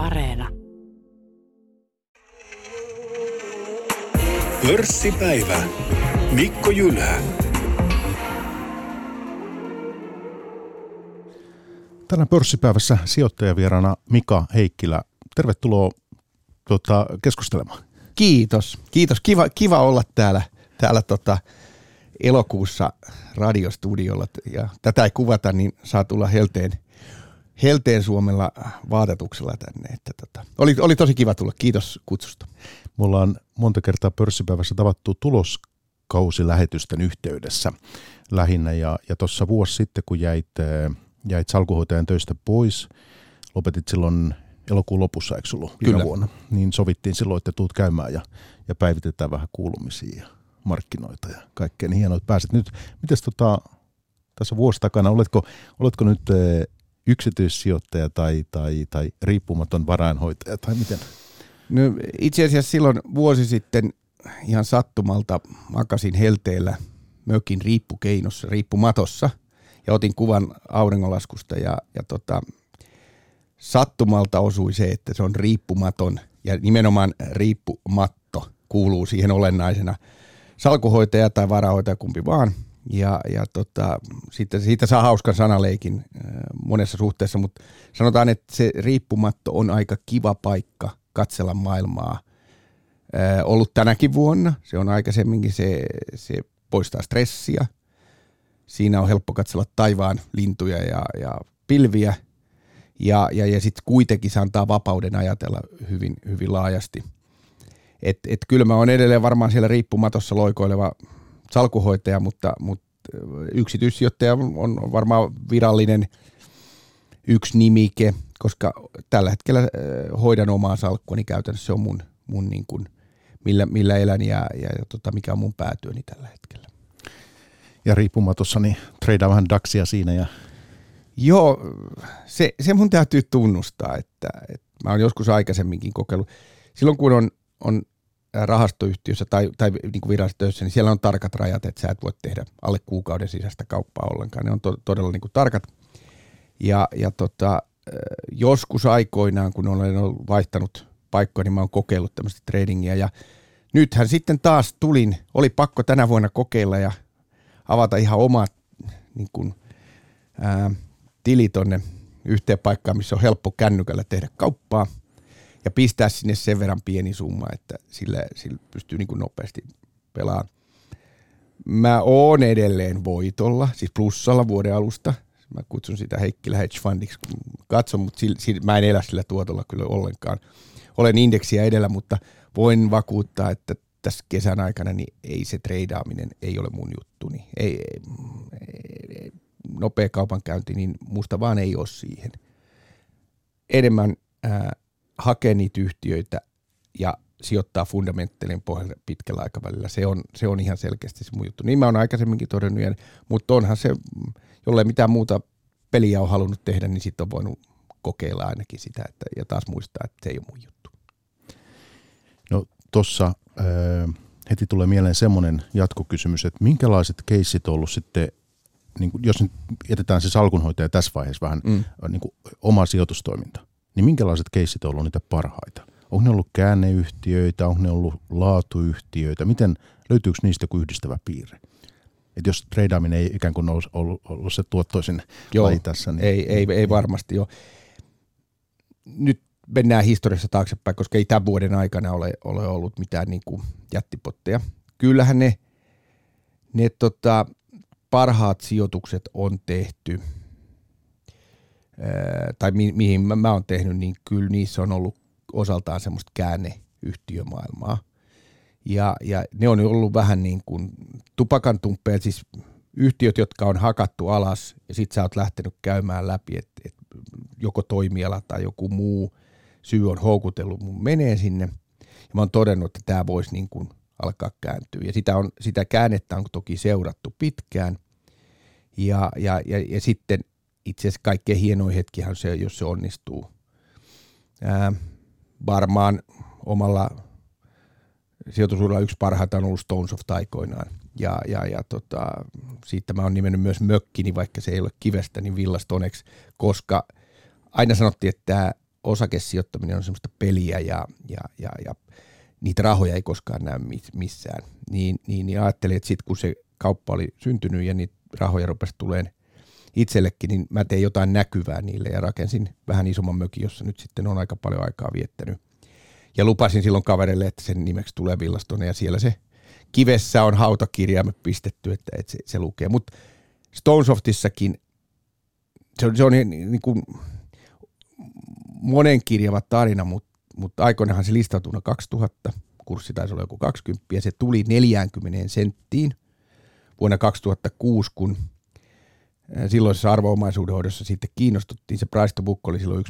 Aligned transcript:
Areena. 0.00 0.48
Pörssipäivä. 4.66 5.62
Mikko 6.32 6.70
Jylhä. 6.70 7.20
Tänään 12.08 12.28
pörssipäivässä 12.28 12.98
sijoittajavieraana 13.04 13.96
Mika 14.10 14.46
Heikkilä. 14.54 15.02
Tervetuloa 15.34 15.90
tuota, 16.68 17.06
keskustelemaan. 17.22 17.84
Kiitos. 18.14 18.78
Kiitos. 18.90 19.20
Kiva, 19.20 19.48
kiva 19.48 19.78
olla 19.78 20.02
täällä, 20.14 20.42
täällä 20.78 21.02
tota, 21.02 21.38
elokuussa 22.22 22.92
radiostudiolla. 23.34 24.26
Ja 24.52 24.68
tätä 24.82 25.04
ei 25.04 25.10
kuvata, 25.10 25.52
niin 25.52 25.72
saa 25.82 26.04
tulla 26.04 26.26
helteen, 26.26 26.72
helteen 27.62 28.02
Suomella 28.02 28.52
vaatetuksella 28.90 29.54
tänne. 29.58 29.88
Että 29.94 30.10
tota, 30.16 30.46
oli, 30.58 30.76
oli 30.80 30.96
tosi 30.96 31.14
kiva 31.14 31.34
tulla. 31.34 31.52
Kiitos 31.58 32.00
kutsusta. 32.06 32.46
Me 32.98 33.04
ollaan 33.04 33.36
monta 33.58 33.80
kertaa 33.80 34.10
pörssipäivässä 34.10 34.74
tavattu 34.74 35.14
tuloskausilähetysten 35.14 37.00
yhteydessä 37.00 37.72
lähinnä. 38.30 38.72
Ja, 38.72 38.98
ja 39.08 39.16
tuossa 39.16 39.48
vuosi 39.48 39.74
sitten, 39.74 40.04
kun 40.06 40.20
jäit, 40.20 40.48
jäit 41.28 41.48
salkuhoitajan 41.48 42.06
töistä 42.06 42.34
pois, 42.44 42.88
lopetit 43.54 43.88
silloin 43.88 44.34
elokuun 44.70 45.00
lopussa, 45.00 45.36
eikö 45.36 45.48
ollut 45.54 45.76
Kyllä. 45.84 46.04
vuonna, 46.04 46.28
niin 46.50 46.72
sovittiin 46.72 47.14
silloin, 47.14 47.38
että 47.38 47.52
tuut 47.52 47.72
käymään 47.72 48.12
ja, 48.12 48.22
ja 48.68 48.74
päivitetään 48.74 49.30
vähän 49.30 49.48
kuulumisia 49.52 50.22
ja 50.22 50.28
markkinoita 50.64 51.28
ja 51.28 51.42
kaikkea 51.54 51.88
niin 51.88 51.98
hienoa, 51.98 52.16
että 52.16 52.26
pääset 52.26 52.52
nyt. 52.52 52.70
Mites 53.02 53.22
tota, 53.22 53.58
tässä 54.38 54.56
vuosi 54.56 54.80
takana, 54.80 55.10
oletko, 55.10 55.46
oletko 55.78 56.04
nyt 56.04 56.30
e, 56.30 56.64
yksityissijoittaja 57.10 58.10
tai, 58.10 58.44
tai, 58.50 58.86
tai 58.90 59.10
riippumaton 59.22 59.86
varainhoitaja 59.86 60.58
tai 60.58 60.74
miten? 60.74 60.98
No, 61.68 61.82
itse 62.20 62.44
asiassa 62.44 62.70
silloin 62.70 63.00
vuosi 63.14 63.46
sitten 63.46 63.92
ihan 64.46 64.64
sattumalta 64.64 65.40
makasin 65.72 66.14
helteellä 66.14 66.76
mökin 67.26 67.60
riippukeinossa, 67.62 68.48
riippumatossa 68.50 69.30
ja 69.86 69.94
otin 69.94 70.14
kuvan 70.14 70.54
auringonlaskusta 70.68 71.56
ja, 71.56 71.78
ja 71.94 72.02
tota, 72.02 72.40
sattumalta 73.58 74.40
osui 74.40 74.72
se, 74.72 74.84
että 74.84 75.14
se 75.14 75.22
on 75.22 75.34
riippumaton 75.34 76.20
ja 76.44 76.56
nimenomaan 76.56 77.14
riippumatto 77.32 78.48
kuuluu 78.68 79.06
siihen 79.06 79.30
olennaisena 79.30 79.94
salkuhoitaja 80.56 81.30
tai 81.30 81.48
varahoitaja 81.48 81.96
kumpi 81.96 82.24
vaan. 82.24 82.52
Ja, 82.92 83.20
ja 83.32 83.44
tota, 83.52 83.98
sitten 84.30 84.60
siitä 84.60 84.86
saa 84.86 85.02
hauskan 85.02 85.34
sanaleikin 85.34 85.94
äh, 85.94 86.32
monessa 86.64 86.98
suhteessa, 86.98 87.38
mutta 87.38 87.62
sanotaan, 87.92 88.28
että 88.28 88.56
se 88.56 88.72
riippumatto 88.74 89.50
on 89.54 89.70
aika 89.70 89.96
kiva 90.06 90.34
paikka 90.34 90.90
katsella 91.12 91.54
maailmaa. 91.54 92.20
Äh, 93.16 93.40
ollut 93.44 93.74
tänäkin 93.74 94.12
vuonna, 94.12 94.54
se 94.62 94.78
on 94.78 94.88
aikaisemminkin, 94.88 95.52
se, 95.52 95.86
se 96.14 96.34
poistaa 96.70 97.02
stressiä. 97.02 97.66
Siinä 98.66 99.00
on 99.00 99.08
helppo 99.08 99.32
katsella 99.32 99.64
taivaan 99.76 100.20
lintuja 100.32 100.76
ja, 100.76 101.02
ja 101.20 101.40
pilviä– 101.66 102.14
ja, 103.00 103.28
ja, 103.32 103.46
ja 103.46 103.60
sitten 103.60 103.82
kuitenkin 103.84 104.30
se 104.30 104.40
antaa 104.40 104.68
vapauden 104.68 105.16
ajatella 105.16 105.60
hyvin, 105.90 106.14
hyvin 106.28 106.52
laajasti. 106.52 107.04
Et, 108.02 108.18
et 108.28 108.40
kyllä 108.48 108.64
mä 108.64 108.74
oon 108.74 108.90
edelleen 108.90 109.22
varmaan 109.22 109.50
siellä 109.50 109.68
riippumatossa 109.68 110.36
loikoileva 110.36 110.92
salkuhoitaja, 111.52 112.20
mutta, 112.20 112.52
mutta 112.60 112.84
yksityissijoittaja 113.54 114.32
on 114.34 114.92
varmaan 114.92 115.32
virallinen 115.50 116.06
yksi 117.28 117.58
nimike, 117.58 118.14
koska 118.38 118.72
tällä 119.10 119.30
hetkellä 119.30 119.68
hoidan 120.22 120.50
omaa 120.50 120.76
salkkua, 120.76 121.16
niin 121.16 121.26
käytännössä 121.26 121.66
se 121.66 121.72
on 121.72 121.80
mun, 121.80 122.02
mun 122.26 122.48
niin 122.48 122.64
kuin, 122.66 122.86
millä, 123.44 123.66
millä 123.66 123.96
elän 123.96 124.22
ja, 124.22 124.46
ja, 124.54 124.68
ja 124.78 124.84
tota, 124.88 125.12
mikä 125.12 125.32
on 125.32 125.38
mun 125.38 125.54
päätyöni 125.54 126.02
tällä 126.02 126.28
hetkellä. 126.28 126.68
Ja 127.84 127.94
riippumatossa, 127.94 128.60
niin 128.60 128.76
treidaa 129.04 129.28
vähän 129.28 129.48
daksia 129.48 129.86
siinä 129.86 130.12
ja 130.12 130.26
Joo, 131.16 131.60
se, 132.26 132.54
se 132.60 132.74
mun 132.74 132.90
täytyy 132.90 133.22
tunnustaa, 133.22 133.96
että, 133.96 134.28
että 134.48 134.66
mä 134.84 134.90
oon 134.90 135.00
joskus 135.00 135.28
aikaisemminkin 135.28 135.92
kokeillut. 135.92 136.28
Silloin 136.74 136.98
kun 136.98 137.12
on, 137.12 137.30
on 137.64 137.82
rahastoyhtiössä 138.34 139.24
tai, 139.30 139.50
tai 139.58 139.70
niin 139.70 140.00
kuin 140.00 140.10
virastoissa, 140.10 140.64
niin 140.64 140.72
siellä 140.72 140.90
on 140.90 141.00
tarkat 141.00 141.34
rajat, 141.34 141.64
että 141.64 141.80
sä 141.80 141.88
et 141.88 142.02
voi 142.02 142.12
tehdä 142.22 142.44
alle 142.62 142.78
kuukauden 142.86 143.28
sisäistä 143.28 143.64
kauppaa 143.64 144.08
ollenkaan. 144.14 144.46
Ne 144.46 144.52
on 144.52 144.60
to, 144.60 144.76
todella 144.84 145.10
niin 145.10 145.20
kuin 145.20 145.32
tarkat. 145.32 145.62
Ja, 146.60 146.88
ja 146.96 147.10
tota, 147.10 147.62
joskus 148.32 148.86
aikoinaan, 148.86 149.52
kun 149.52 149.68
olen 149.68 149.94
vaihtanut 150.28 150.86
paikkoja, 151.10 151.44
niin 151.44 151.52
mä 151.52 151.60
oon 151.60 151.70
kokeillut 151.70 152.14
tämmöistä 152.14 152.40
tradingia. 152.46 152.94
Ja 152.94 153.08
nythän 153.74 154.08
sitten 154.08 154.40
taas 154.40 154.74
tulin, 154.80 155.16
oli 155.34 155.50
pakko 155.50 155.82
tänä 155.82 156.08
vuonna 156.08 156.28
kokeilla 156.28 156.78
ja 156.78 156.92
avata 157.68 157.96
ihan 157.96 158.18
omat 158.18 158.52
niin 159.14 159.28
kuin, 159.32 159.54
ää, 160.40 160.70
tili 161.22 161.48
tonne 161.48 161.80
yhteen 162.24 162.58
paikkaan, 162.58 162.96
missä 162.96 163.16
on 163.16 163.22
helppo 163.22 163.50
kännykällä 163.50 164.04
tehdä 164.08 164.28
kauppaa 164.36 164.86
ja 165.64 165.70
pistää 165.70 166.08
sinne 166.08 166.34
sen 166.34 166.58
verran 166.58 166.80
pieni 166.84 167.14
summa, 167.14 167.46
että 167.52 167.74
sillä, 167.88 168.22
sillä 168.34 168.58
pystyy 168.70 168.98
niin 168.98 169.08
kuin 169.08 169.18
nopeasti 169.18 169.64
pelaamaan. 170.12 170.48
Mä 171.64 172.02
oon 172.02 172.42
edelleen 172.42 173.04
voitolla, 173.04 173.68
siis 173.74 173.90
plussalla 173.96 174.48
vuoden 174.48 174.74
alusta. 174.74 175.14
Mä 175.54 175.60
kutsun 175.68 175.96
sitä 175.96 176.18
Heikkilä 176.18 176.56
Hedge 176.56 176.78
Fundiksi, 176.80 177.18
kun 177.26 177.40
katson, 177.68 178.00
mutta 178.00 178.20
sillä, 178.20 178.36
sillä, 178.38 178.60
mä 178.64 178.78
en 178.78 178.84
elä 178.84 179.02
sillä 179.02 179.22
tuotolla 179.28 179.64
kyllä 179.68 179.84
ollenkaan. 179.84 180.38
Olen 180.96 181.18
indeksiä 181.18 181.64
edellä, 181.64 181.88
mutta 181.88 182.16
voin 182.56 182.90
vakuuttaa, 182.90 183.50
että 183.50 183.74
tässä 184.02 184.24
kesän 184.28 184.60
aikana 184.60 184.92
niin 184.92 185.14
ei 185.24 185.44
se 185.44 185.58
treidaaminen 185.58 186.28
ei 186.42 186.58
ole 186.58 186.68
mun 186.72 186.90
juttuni. 186.98 187.48
Ei, 187.56 187.76
ei, 187.76 188.00
ei, 189.20 189.30
nopea 189.80 190.08
kaupankäynti, 190.08 190.74
niin 190.74 190.94
musta 191.08 191.40
vaan 191.40 191.58
ei 191.58 191.76
ole 191.76 191.86
siihen. 191.86 192.32
Enemmän 193.70 194.16
ää, 194.42 194.72
hakee 195.20 195.54
niitä 195.54 195.80
yhtiöitä 195.80 196.40
ja 196.98 197.14
sijoittaa 197.42 197.84
fundamentteilin 197.84 198.62
pohjalle 198.62 198.94
pitkällä 199.06 199.42
aikavälillä. 199.42 199.88
Se 199.88 200.06
on, 200.06 200.22
se 200.36 200.48
on 200.48 200.60
ihan 200.60 200.76
selkeästi 200.76 201.24
se 201.24 201.30
mun 201.36 201.46
juttu. 201.46 201.64
Niin 201.64 201.78
mä 201.78 201.86
oon 201.86 201.96
aikaisemminkin 201.96 202.48
todennut, 202.48 202.98
mutta 203.28 203.54
onhan 203.54 203.76
se, 203.76 203.94
jollei 204.66 204.84
mitään 204.84 205.10
muuta 205.10 205.40
peliä 205.90 206.20
on 206.20 206.28
halunnut 206.28 206.64
tehdä, 206.64 206.88
niin 206.88 207.00
sitten 207.00 207.24
on 207.24 207.30
voinut 207.30 207.58
kokeilla 208.02 208.44
ainakin 208.44 208.78
sitä 208.78 209.02
että, 209.08 209.26
ja 209.36 209.44
taas 209.44 209.62
muistaa, 209.68 210.02
että 210.04 210.16
se 210.22 210.30
ei 210.30 210.38
ole 210.38 210.46
mun 210.50 210.62
juttu. 210.64 210.90
No 212.50 212.64
tuossa 212.90 213.32
heti 214.50 214.66
tulee 214.66 214.86
mieleen 214.86 215.14
semmoinen 215.14 215.62
jatkokysymys, 215.74 216.44
että 216.44 216.64
minkälaiset 216.64 217.22
keissit 217.26 217.68
on 217.68 217.74
ollut 217.74 217.90
sitten 217.90 218.28
niin 218.98 219.10
kuin, 219.10 219.24
jos 219.24 219.42
nyt 219.42 219.52
jätetään 219.88 220.20
se 220.20 220.30
salkunhoitaja 220.30 220.88
tässä 220.88 221.10
vaiheessa 221.14 221.46
vähän 221.46 221.60
mm. 221.64 221.84
niin 222.08 222.20
kuin, 222.20 222.34
oma 222.62 222.86
sijoitustoiminta, 222.86 223.66
niin 223.94 224.04
minkälaiset 224.04 224.46
keissit 224.52 224.84
on 224.84 224.90
ollut 224.90 225.04
niitä 225.04 225.20
parhaita? 225.20 225.86
Onko 226.10 226.24
ne 226.24 226.30
ollut 226.30 226.48
käänneyhtiöitä, 226.52 227.68
onko 227.68 227.82
ne 227.82 227.90
ollut 227.90 228.14
laatuyhtiöitä, 228.30 229.44
miten 229.44 229.74
löytyykö 230.10 230.38
niistä 230.42 230.64
joku 230.64 230.78
yhdistävä 230.78 231.16
piirre? 231.24 231.60
Et 232.36 232.46
jos 232.46 232.66
treidaaminen 232.70 233.18
ei 233.18 233.30
ikään 233.34 233.54
kuin 233.54 233.68
ollut, 233.68 233.88
ollut, 233.92 234.20
ollut 234.28 234.52
se 234.52 234.62
tuottoisin 234.70 235.22
joo, 235.54 235.66
laji 235.66 235.80
tässä. 235.80 236.12
Niin, 236.12 236.24
ei, 236.24 236.52
ei, 236.52 236.66
ei 236.70 236.88
varmasti 236.88 237.38
ole. 237.38 237.46
Nyt 239.04 239.40
mennään 239.66 240.04
historiassa 240.04 240.48
taaksepäin, 240.50 240.94
koska 240.94 241.18
ei 241.18 241.24
tämän 241.24 241.46
vuoden 241.46 241.74
aikana 241.74 242.12
ole, 242.12 242.32
ole 242.44 242.66
ollut 242.66 242.98
mitään 242.98 243.28
niin 243.28 243.42
kuin 243.44 243.62
jättipotteja. 243.94 244.60
Kyllähän 244.98 245.38
ne, 245.38 245.54
ne 246.72 246.88
tota, 246.88 247.46
parhaat 248.10 248.60
sijoitukset 248.60 249.22
on 249.34 249.58
tehty, 249.66 250.20
tai 252.58 252.70
mi- 252.70 252.92
mihin 252.92 253.20
mä, 253.20 253.36
mä 253.36 253.52
oon 253.52 253.64
tehnyt, 253.64 253.96
niin 253.96 254.14
kyllä 254.28 254.48
niissä 254.48 254.82
on 254.82 254.92
ollut 254.92 255.16
osaltaan 255.52 256.00
semmoista 256.00 256.32
käänneyhtiömaailmaa. 256.34 257.98
Ja, 258.84 259.16
ja 259.24 259.44
ne 259.54 259.68
on 259.68 259.80
ollut 259.80 260.14
vähän 260.14 260.42
niin 260.42 260.60
kuin 260.66 260.90
tupakan 261.36 261.80
tumppeet, 261.80 262.22
siis 262.22 262.46
yhtiöt, 262.96 263.38
jotka 263.38 263.64
on 263.64 263.76
hakattu 263.76 264.28
alas 264.28 264.74
ja 264.88 264.94
sit 264.94 265.12
sä 265.12 265.22
oot 265.22 265.36
lähtenyt 265.36 265.74
käymään 265.82 266.26
läpi, 266.26 266.52
että 266.58 266.82
et 266.84 266.94
joko 267.62 267.82
toimiala 267.82 268.42
tai 268.48 268.62
joku 268.62 268.88
muu 268.88 269.36
syy 269.82 270.10
on 270.10 270.18
houkutellut 270.18 270.82
mun 270.82 271.02
menee 271.02 271.36
sinne. 271.36 271.68
Ja 272.00 272.30
mä 272.34 272.40
oon 272.40 272.50
todennut, 272.50 272.86
että 272.86 273.00
tämä 273.06 273.26
voisi 273.26 273.52
niin 273.52 273.68
kuin 273.68 273.88
alkaa 274.22 274.50
kääntyä. 274.60 275.00
Ja 275.04 275.12
sitä, 275.12 275.36
on, 275.36 275.48
sitä 275.60 275.84
käännettä 275.84 276.36
on 276.36 276.44
toki 276.52 276.76
seurattu 276.76 277.34
pitkään. 277.38 277.96
Ja, 278.96 279.32
ja, 279.36 279.60
ja, 279.66 279.78
ja 279.78 280.00
sitten 280.00 280.40
itse 280.84 281.00
asiassa 281.00 281.20
kaikkein 281.22 281.58
hienoin 281.58 281.94
hetkihän 281.94 282.30
on 282.30 282.36
se, 282.36 282.54
jos 282.54 282.78
se 282.78 282.84
onnistuu. 282.84 283.46
Ää, 284.62 284.92
varmaan 285.66 286.22
omalla 286.66 287.10
sijoitusuralla 288.50 289.00
yksi 289.00 289.16
parhaita 289.18 289.56
on 289.56 289.64
ollut 289.64 289.80
Stones 289.80 290.12
of 290.12 290.20
aikoinaan. 290.28 290.90
Ja, 291.18 291.38
ja, 291.48 291.66
ja 291.66 291.84
tota, 291.88 292.26
siitä 292.86 293.12
mä 293.12 293.22
oon 293.22 293.34
nimennyt 293.34 293.60
myös 293.60 293.80
mökkini, 293.80 294.34
vaikka 294.34 294.60
se 294.60 294.70
ei 294.70 294.80
ole 294.80 294.90
kivestä, 295.00 295.40
niin 295.40 295.56
Villastoneksi, 295.56 296.24
koska 296.56 297.06
aina 297.72 297.94
sanottiin, 297.94 298.28
että 298.28 298.42
tämä 298.46 298.72
osakesijoittaminen 299.04 299.96
on 299.96 300.02
semmoista 300.02 300.28
peliä 300.38 300.78
ja, 300.78 301.04
ja, 301.28 301.40
ja, 301.58 301.70
ja 301.84 301.94
niitä 302.60 302.82
rahoja 302.82 303.14
ei 303.14 303.22
koskaan 303.22 303.64
näy 303.64 303.78
missään, 304.14 304.62
niin, 304.90 305.16
niin, 305.26 305.46
niin 305.46 305.60
ajattelin, 305.60 305.96
että 305.96 306.06
sitten 306.06 306.24
kun 306.26 306.36
se 306.36 306.54
kauppa 306.78 307.12
oli 307.12 307.28
syntynyt 307.38 307.82
ja 307.82 307.94
niitä 307.94 308.14
rahoja 308.40 308.66
rupesi 308.66 308.94
tulemaan 308.98 309.34
itsellekin, 309.96 310.48
niin 310.48 310.66
mä 310.70 310.84
tein 310.84 311.02
jotain 311.02 311.32
näkyvää 311.32 311.82
niille 311.82 312.08
ja 312.08 312.20
rakensin 312.20 312.68
vähän 312.88 313.06
isomman 313.06 313.38
mökin, 313.38 313.62
jossa 313.62 313.84
nyt 313.84 313.98
sitten 313.98 314.26
on 314.26 314.38
aika 314.38 314.56
paljon 314.56 314.84
aikaa 314.84 315.08
viettänyt. 315.14 315.58
Ja 316.36 316.44
lupasin 316.44 316.82
silloin 316.82 317.04
kaverille, 317.04 317.46
että 317.46 317.62
sen 317.64 317.84
nimeksi 317.84 318.14
tulee 318.14 318.38
Villastone 318.38 318.86
ja 318.86 318.94
siellä 318.94 319.18
se 319.18 319.34
kivessä 319.92 320.44
on 320.44 320.54
hautakirjaimet 320.54 321.42
pistetty, 321.42 321.92
että, 321.92 322.12
että 322.18 322.32
se, 322.32 322.38
se 322.46 322.58
lukee. 322.58 322.88
Mutta 322.88 323.12
Stonesoftissakin 323.72 324.80
se 326.00 326.06
on, 326.06 326.16
se 326.16 326.24
on 326.24 326.32
niin, 326.32 326.50
niin 326.50 326.80
kuin 326.80 327.02
monenkirjava 328.82 329.60
tarina, 329.60 330.04
mutta, 330.04 330.38
mutta 330.56 330.84
aikoinaanhan 330.84 331.24
se 331.24 331.32
listautui 331.32 331.80
2000, 331.84 332.52
kurssi 332.84 333.12
taisi 333.12 333.34
olla 333.34 333.42
joku 333.42 333.58
20, 333.58 334.04
ja 334.12 334.22
se 334.22 334.30
tuli 334.38 334.64
40 334.68 335.48
senttiin 335.48 336.14
vuonna 337.00 337.18
2006, 337.18 338.10
kun 338.14 338.36
silloisessa 339.68 340.12
arvoomaisuudenhoidossa 340.12 341.04
sitten 341.04 341.30
kiinnostuttiin. 341.34 341.98
Se 341.98 342.06
price 342.06 342.34
to 342.34 342.42
book 342.42 342.68
oli 342.68 342.78
silloin 342.78 343.04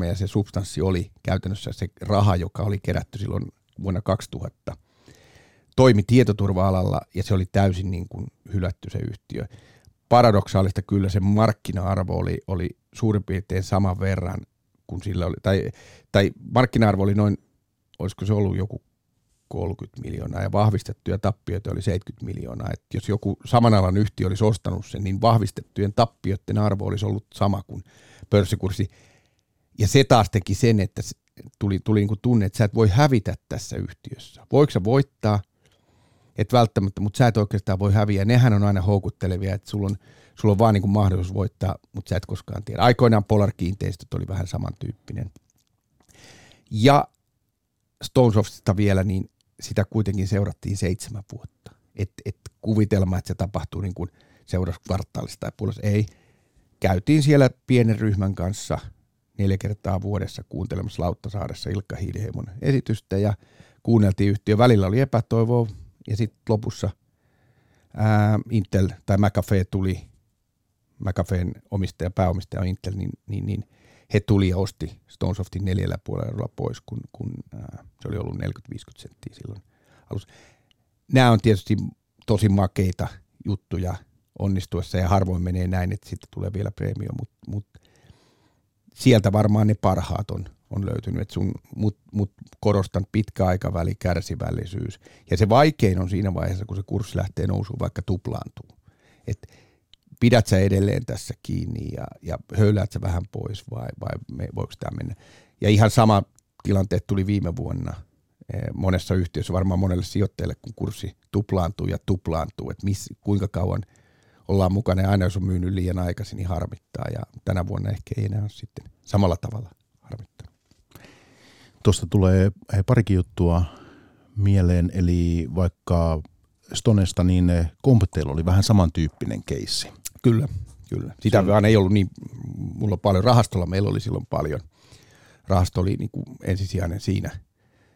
1,3 0.00 0.04
ja 0.04 0.14
se 0.14 0.26
substanssi 0.26 0.80
oli 0.80 1.10
käytännössä 1.22 1.72
se 1.72 1.86
raha, 2.00 2.36
joka 2.36 2.62
oli 2.62 2.78
kerätty 2.82 3.18
silloin 3.18 3.44
vuonna 3.82 4.00
2000. 4.02 4.76
Toimi 5.76 6.02
tietoturva-alalla 6.02 7.00
ja 7.14 7.22
se 7.22 7.34
oli 7.34 7.46
täysin 7.52 7.90
niin 7.90 8.08
kuin 8.08 8.26
hylätty 8.52 8.90
se 8.90 8.98
yhtiö. 8.98 9.44
Paradoksaalista 10.08 10.82
kyllä 10.82 11.08
se 11.08 11.20
markkina-arvo 11.20 12.16
oli, 12.16 12.38
oli 12.46 12.70
suurin 12.94 13.24
piirtein 13.24 13.62
saman 13.62 14.00
verran 14.00 14.40
kuin 14.86 15.02
sillä 15.02 15.26
oli, 15.26 15.36
tai, 15.42 15.70
tai 16.12 16.30
markkina-arvo 16.52 17.02
oli 17.02 17.14
noin, 17.14 17.36
olisiko 17.98 18.26
se 18.26 18.32
ollut 18.32 18.56
joku 18.56 18.82
30 19.48 20.00
miljoonaa 20.02 20.42
ja 20.42 20.52
vahvistettuja 20.52 21.18
tappioita 21.18 21.70
oli 21.72 21.82
70 21.82 22.26
miljoonaa. 22.26 22.68
Et 22.72 22.82
jos 22.94 23.08
joku 23.08 23.36
saman 23.44 23.74
alan 23.74 23.96
yhtiö 23.96 24.26
olisi 24.26 24.44
ostanut 24.44 24.86
sen, 24.86 25.04
niin 25.04 25.20
vahvistettujen 25.20 25.92
tappioiden 25.92 26.58
arvo 26.58 26.84
olisi 26.86 27.06
ollut 27.06 27.26
sama 27.34 27.62
kuin 27.66 27.84
pörssikurssi. 28.30 28.88
Ja 29.78 29.88
se 29.88 30.04
taas 30.04 30.30
teki 30.30 30.54
sen, 30.54 30.80
että 30.80 31.02
tuli, 31.58 31.78
tuli 31.84 32.00
niin 32.00 32.08
kuin 32.08 32.20
tunne, 32.22 32.46
että 32.46 32.56
sä 32.56 32.64
et 32.64 32.74
voi 32.74 32.88
hävitä 32.88 33.34
tässä 33.48 33.76
yhtiössä. 33.76 34.46
Voiko 34.52 34.70
sä 34.70 34.84
voittaa? 34.84 35.42
Et 36.36 36.52
välttämättä, 36.52 37.00
mutta 37.00 37.18
sä 37.18 37.26
et 37.26 37.36
oikeastaan 37.36 37.78
voi 37.78 37.92
häviä. 37.92 38.24
Nehän 38.24 38.52
on 38.52 38.62
aina 38.62 38.82
houkuttelevia, 38.82 39.54
että 39.54 39.70
sulla 39.70 39.86
on, 39.86 39.96
sulla 40.40 40.52
on 40.52 40.58
vaan 40.58 40.74
niin 40.74 40.82
kuin 40.82 40.90
mahdollisuus 40.90 41.34
voittaa, 41.34 41.76
mutta 41.92 42.08
sä 42.08 42.16
et 42.16 42.26
koskaan 42.26 42.64
tiedä. 42.64 42.82
Aikoinaan 42.82 43.24
Polar 43.24 43.52
Kiinteistöt 43.56 44.14
oli 44.14 44.28
vähän 44.28 44.46
samantyyppinen. 44.46 45.30
Ja 46.70 47.08
Stonesoftista 48.04 48.76
vielä, 48.76 49.04
niin 49.04 49.30
sitä 49.64 49.84
kuitenkin 49.84 50.28
seurattiin 50.28 50.76
seitsemän 50.76 51.22
vuotta. 51.32 51.72
Et, 51.96 52.12
et 52.24 52.36
kuvitelma, 52.60 53.18
että 53.18 53.28
se 53.28 53.34
tapahtuu 53.34 53.80
niin 53.80 53.94
kuin 53.94 54.10
seuraavassa 54.46 54.82
kvartaalissa 54.86 55.40
tai 55.40 55.50
puolessa. 55.56 55.82
Ei. 55.82 56.06
Käytiin 56.80 57.22
siellä 57.22 57.50
pienen 57.66 57.98
ryhmän 57.98 58.34
kanssa 58.34 58.78
neljä 59.38 59.58
kertaa 59.58 60.02
vuodessa 60.02 60.44
kuuntelemassa 60.48 61.02
Lauttasaaressa 61.02 61.70
Ilkka 61.70 61.96
Hiiliheimon 61.96 62.46
esitystä 62.62 63.18
ja 63.18 63.34
kuunneltiin 63.82 64.30
yhtiö. 64.30 64.58
Välillä 64.58 64.86
oli 64.86 65.00
epätoivoa 65.00 65.66
ja 66.08 66.16
sitten 66.16 66.40
lopussa 66.48 66.90
ää, 67.96 68.38
Intel 68.50 68.88
tai 69.06 69.16
McAfee 69.18 69.64
tuli, 69.64 70.00
McAfeen 70.98 71.52
omistaja, 71.70 72.10
pääomistaja 72.10 72.60
on 72.60 72.66
Intel, 72.66 72.94
niin, 72.96 73.10
niin, 73.26 73.46
niin 73.46 73.64
he 74.14 74.20
tuli 74.20 74.48
ja 74.48 74.56
osti 74.56 75.00
Stonesoftin 75.08 75.64
neljällä 75.64 75.98
puolella 76.04 76.48
pois, 76.56 76.80
kun, 76.86 77.00
kun 77.12 77.30
ää, 77.54 77.84
se 78.02 78.08
oli 78.08 78.16
ollut 78.16 78.34
40-50 78.34 78.38
senttiä 78.96 79.34
silloin 79.34 79.62
alussa. 80.10 80.28
Nämä 81.12 81.30
on 81.30 81.38
tietysti 81.40 81.76
tosi 82.26 82.48
makeita 82.48 83.08
juttuja 83.46 83.94
onnistuessa 84.38 84.98
ja 84.98 85.08
harvoin 85.08 85.42
menee 85.42 85.66
näin, 85.66 85.92
että 85.92 86.08
sitten 86.08 86.28
tulee 86.34 86.52
vielä 86.52 86.70
preemio, 86.70 87.08
mutta 87.20 87.34
mut 87.48 87.66
sieltä 88.94 89.32
varmaan 89.32 89.66
ne 89.66 89.74
parhaat 89.74 90.30
on, 90.30 90.44
on 90.70 90.86
löytynyt, 90.86 91.30
sun, 91.30 91.52
mut, 91.76 91.98
mut 92.12 92.32
korostan 92.60 93.06
pitkä 93.12 93.46
aikaväli, 93.46 93.94
kärsivällisyys. 93.94 95.00
Ja 95.30 95.36
se 95.36 95.48
vaikein 95.48 96.00
on 96.00 96.10
siinä 96.10 96.34
vaiheessa, 96.34 96.64
kun 96.64 96.76
se 96.76 96.82
kurssi 96.86 97.16
lähtee 97.16 97.46
nousuun, 97.46 97.78
vaikka 97.80 98.02
tuplaantuu. 98.02 98.68
Että 99.26 99.46
pidät 100.20 100.46
sä 100.46 100.58
edelleen 100.58 101.06
tässä 101.06 101.34
kiinni 101.42 101.88
ja, 101.96 102.06
ja 102.22 102.38
höyläät 102.58 102.92
sä 102.92 103.00
vähän 103.00 103.22
pois 103.32 103.70
vai, 103.70 103.88
vai 104.00 104.36
me, 104.36 104.48
voiko 104.54 104.72
tämä 104.80 104.96
mennä. 104.96 105.14
Ja 105.60 105.68
ihan 105.68 105.90
sama 105.90 106.22
tilanteet 106.62 107.06
tuli 107.06 107.26
viime 107.26 107.56
vuonna 107.56 107.94
monessa 108.74 109.14
yhtiössä, 109.14 109.52
varmaan 109.52 109.80
monelle 109.80 110.04
sijoittajalle, 110.04 110.54
kun 110.54 110.72
kurssi 110.76 111.16
tuplaantuu 111.32 111.86
ja 111.86 111.98
tuplaantuu, 112.06 112.70
että 112.70 112.84
miss, 112.84 113.08
kuinka 113.20 113.48
kauan 113.48 113.82
ollaan 114.48 114.72
mukana 114.72 115.02
ja 115.02 115.10
aina 115.10 115.26
jos 115.26 115.36
on 115.36 115.44
myynyt 115.44 115.74
liian 115.74 115.98
aikaisin, 115.98 116.36
niin 116.36 116.48
harmittaa 116.48 117.04
ja 117.12 117.20
tänä 117.44 117.66
vuonna 117.66 117.90
ehkä 117.90 118.14
ei 118.16 118.24
enää 118.24 118.40
ole 118.40 118.48
sitten 118.48 118.84
samalla 119.02 119.36
tavalla 119.36 119.70
harmittanut. 120.00 120.54
Tuosta 121.84 122.06
tulee 122.10 122.52
parikin 122.86 123.14
juttua 123.14 123.64
mieleen, 124.36 124.90
eli 124.94 125.48
vaikka 125.54 126.22
Stonesta, 126.72 127.24
niin 127.24 127.52
Comptel 127.84 128.28
oli 128.28 128.44
vähän 128.44 128.62
samantyyppinen 128.62 129.42
keissi. 129.46 129.88
Kyllä, 130.24 130.48
kyllä. 130.88 131.14
Sitä 131.20 131.40
se 131.40 131.46
vaan 131.46 131.64
ei 131.64 131.76
ollut 131.76 131.92
niin, 131.92 132.10
mulla 132.56 132.96
paljon 132.96 133.24
rahastolla, 133.24 133.66
meillä 133.66 133.88
oli 133.88 134.00
silloin 134.00 134.26
paljon. 134.26 134.60
Rahasto 135.48 135.80
oli 135.80 135.96
niin 135.96 136.10
kuin 136.10 136.24
ensisijainen 136.42 137.00
siinä. 137.00 137.30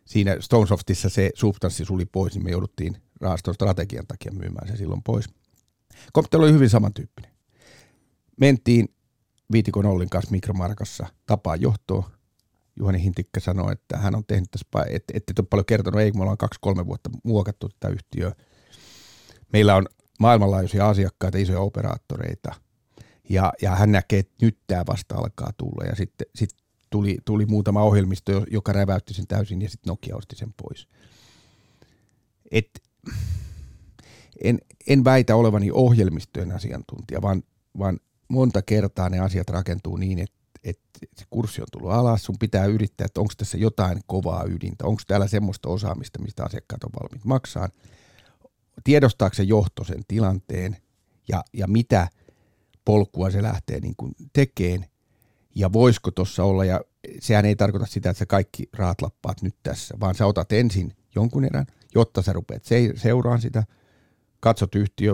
Siinä 0.04 0.36
Stonesoftissa 0.40 1.08
se 1.08 1.30
substanssi 1.34 1.84
suli 1.84 2.06
pois, 2.06 2.34
niin 2.34 2.44
me 2.44 2.50
jouduttiin 2.50 2.96
rahaston 3.20 3.54
strategian 3.54 4.06
takia 4.06 4.32
myymään 4.32 4.68
se 4.68 4.76
silloin 4.76 5.02
pois. 5.02 5.28
Comptel 6.14 6.40
oli 6.42 6.52
hyvin 6.52 6.70
samantyyppinen. 6.70 7.30
Mentiin 8.40 8.88
Viitikon 9.52 9.86
Ollin 9.86 10.10
kanssa 10.10 10.30
mikromarkassa 10.30 11.06
tapaa 11.26 11.56
johtoa. 11.56 12.10
Juhani 12.76 13.02
Hintikkä 13.02 13.40
sanoi, 13.40 13.72
että 13.72 13.96
hän 13.98 14.14
on 14.14 14.24
tehnyt 14.26 14.50
tässä, 14.50 14.66
että 14.90 15.12
ette 15.16 15.32
ole 15.38 15.46
paljon 15.50 15.64
kertonut, 15.64 16.00
ei 16.00 16.10
kun 16.10 16.20
me 16.20 16.22
ollaan 16.22 16.38
kaksi-kolme 16.38 16.86
vuotta 16.86 17.10
muokattu 17.24 17.68
tätä 17.68 17.94
yhtiöä. 17.94 18.32
Meillä 19.52 19.76
on 19.76 19.86
maailmanlaajuisia 20.18 20.88
asiakkaita, 20.88 21.38
isoja 21.38 21.60
operaattoreita. 21.60 22.54
Ja, 23.28 23.52
ja 23.62 23.76
hän 23.76 23.92
näkee, 23.92 24.18
että 24.18 24.34
nyt 24.42 24.58
tämä 24.66 24.84
vasta 24.86 25.14
alkaa 25.14 25.52
tulla. 25.56 25.84
Ja 25.84 25.96
sitten 25.96 26.26
sit 26.34 26.50
tuli, 26.90 27.18
tuli 27.24 27.46
muutama 27.46 27.82
ohjelmisto, 27.82 28.44
joka 28.50 28.72
räväytti 28.72 29.14
sen 29.14 29.26
täysin 29.26 29.62
ja 29.62 29.68
sitten 29.68 29.90
Nokia 29.90 30.16
osti 30.16 30.36
sen 30.36 30.54
pois. 30.62 30.88
Et, 32.50 32.70
en, 34.44 34.58
en 34.86 35.04
väitä 35.04 35.36
olevani 35.36 35.70
ohjelmistojen 35.72 36.52
asiantuntija, 36.52 37.22
vaan, 37.22 37.42
vaan 37.78 37.98
monta 38.28 38.62
kertaa 38.62 39.08
ne 39.08 39.18
asiat 39.18 39.48
rakentuu 39.48 39.96
niin, 39.96 40.18
että 40.18 40.38
että 40.64 40.98
se 41.16 41.24
kurssi 41.30 41.60
on 41.60 41.66
tullut 41.72 41.90
alas, 41.90 42.24
sun 42.24 42.38
pitää 42.40 42.64
yrittää, 42.64 43.04
että 43.04 43.20
onko 43.20 43.32
tässä 43.36 43.58
jotain 43.58 44.00
kovaa 44.06 44.44
ydintä, 44.44 44.86
onko 44.86 45.02
täällä 45.06 45.28
semmoista 45.28 45.68
osaamista, 45.68 46.22
mistä 46.22 46.44
asiakkaat 46.44 46.84
on 46.84 46.90
valmiit 47.00 47.24
maksaa 47.24 47.68
tiedostaako 48.84 49.34
se 49.34 49.42
johto 49.42 49.84
sen 49.84 50.02
tilanteen 50.08 50.76
ja, 51.28 51.44
ja 51.52 51.66
mitä 51.66 52.08
polkua 52.84 53.30
se 53.30 53.42
lähtee 53.42 53.80
niin 53.80 53.94
kuin 53.96 54.12
tekeen? 54.32 54.86
Ja 55.54 55.72
voisiko 55.72 56.10
tuossa 56.10 56.44
olla, 56.44 56.64
ja 56.64 56.80
sehän 57.20 57.44
ei 57.44 57.56
tarkoita 57.56 57.86
sitä, 57.86 58.10
että 58.10 58.18
sä 58.18 58.26
kaikki 58.26 58.68
rahat 58.72 59.02
lappaat 59.02 59.42
nyt 59.42 59.54
tässä, 59.62 59.94
vaan 60.00 60.14
sä 60.14 60.26
otat 60.26 60.52
ensin 60.52 60.92
jonkun 61.14 61.44
erän, 61.44 61.66
jotta 61.94 62.22
sä 62.22 62.32
rupeat 62.32 62.64
se- 62.64 62.92
seuraan 62.96 63.40
sitä, 63.40 63.64
katsot 64.40 64.74
yhtiö, 64.74 65.12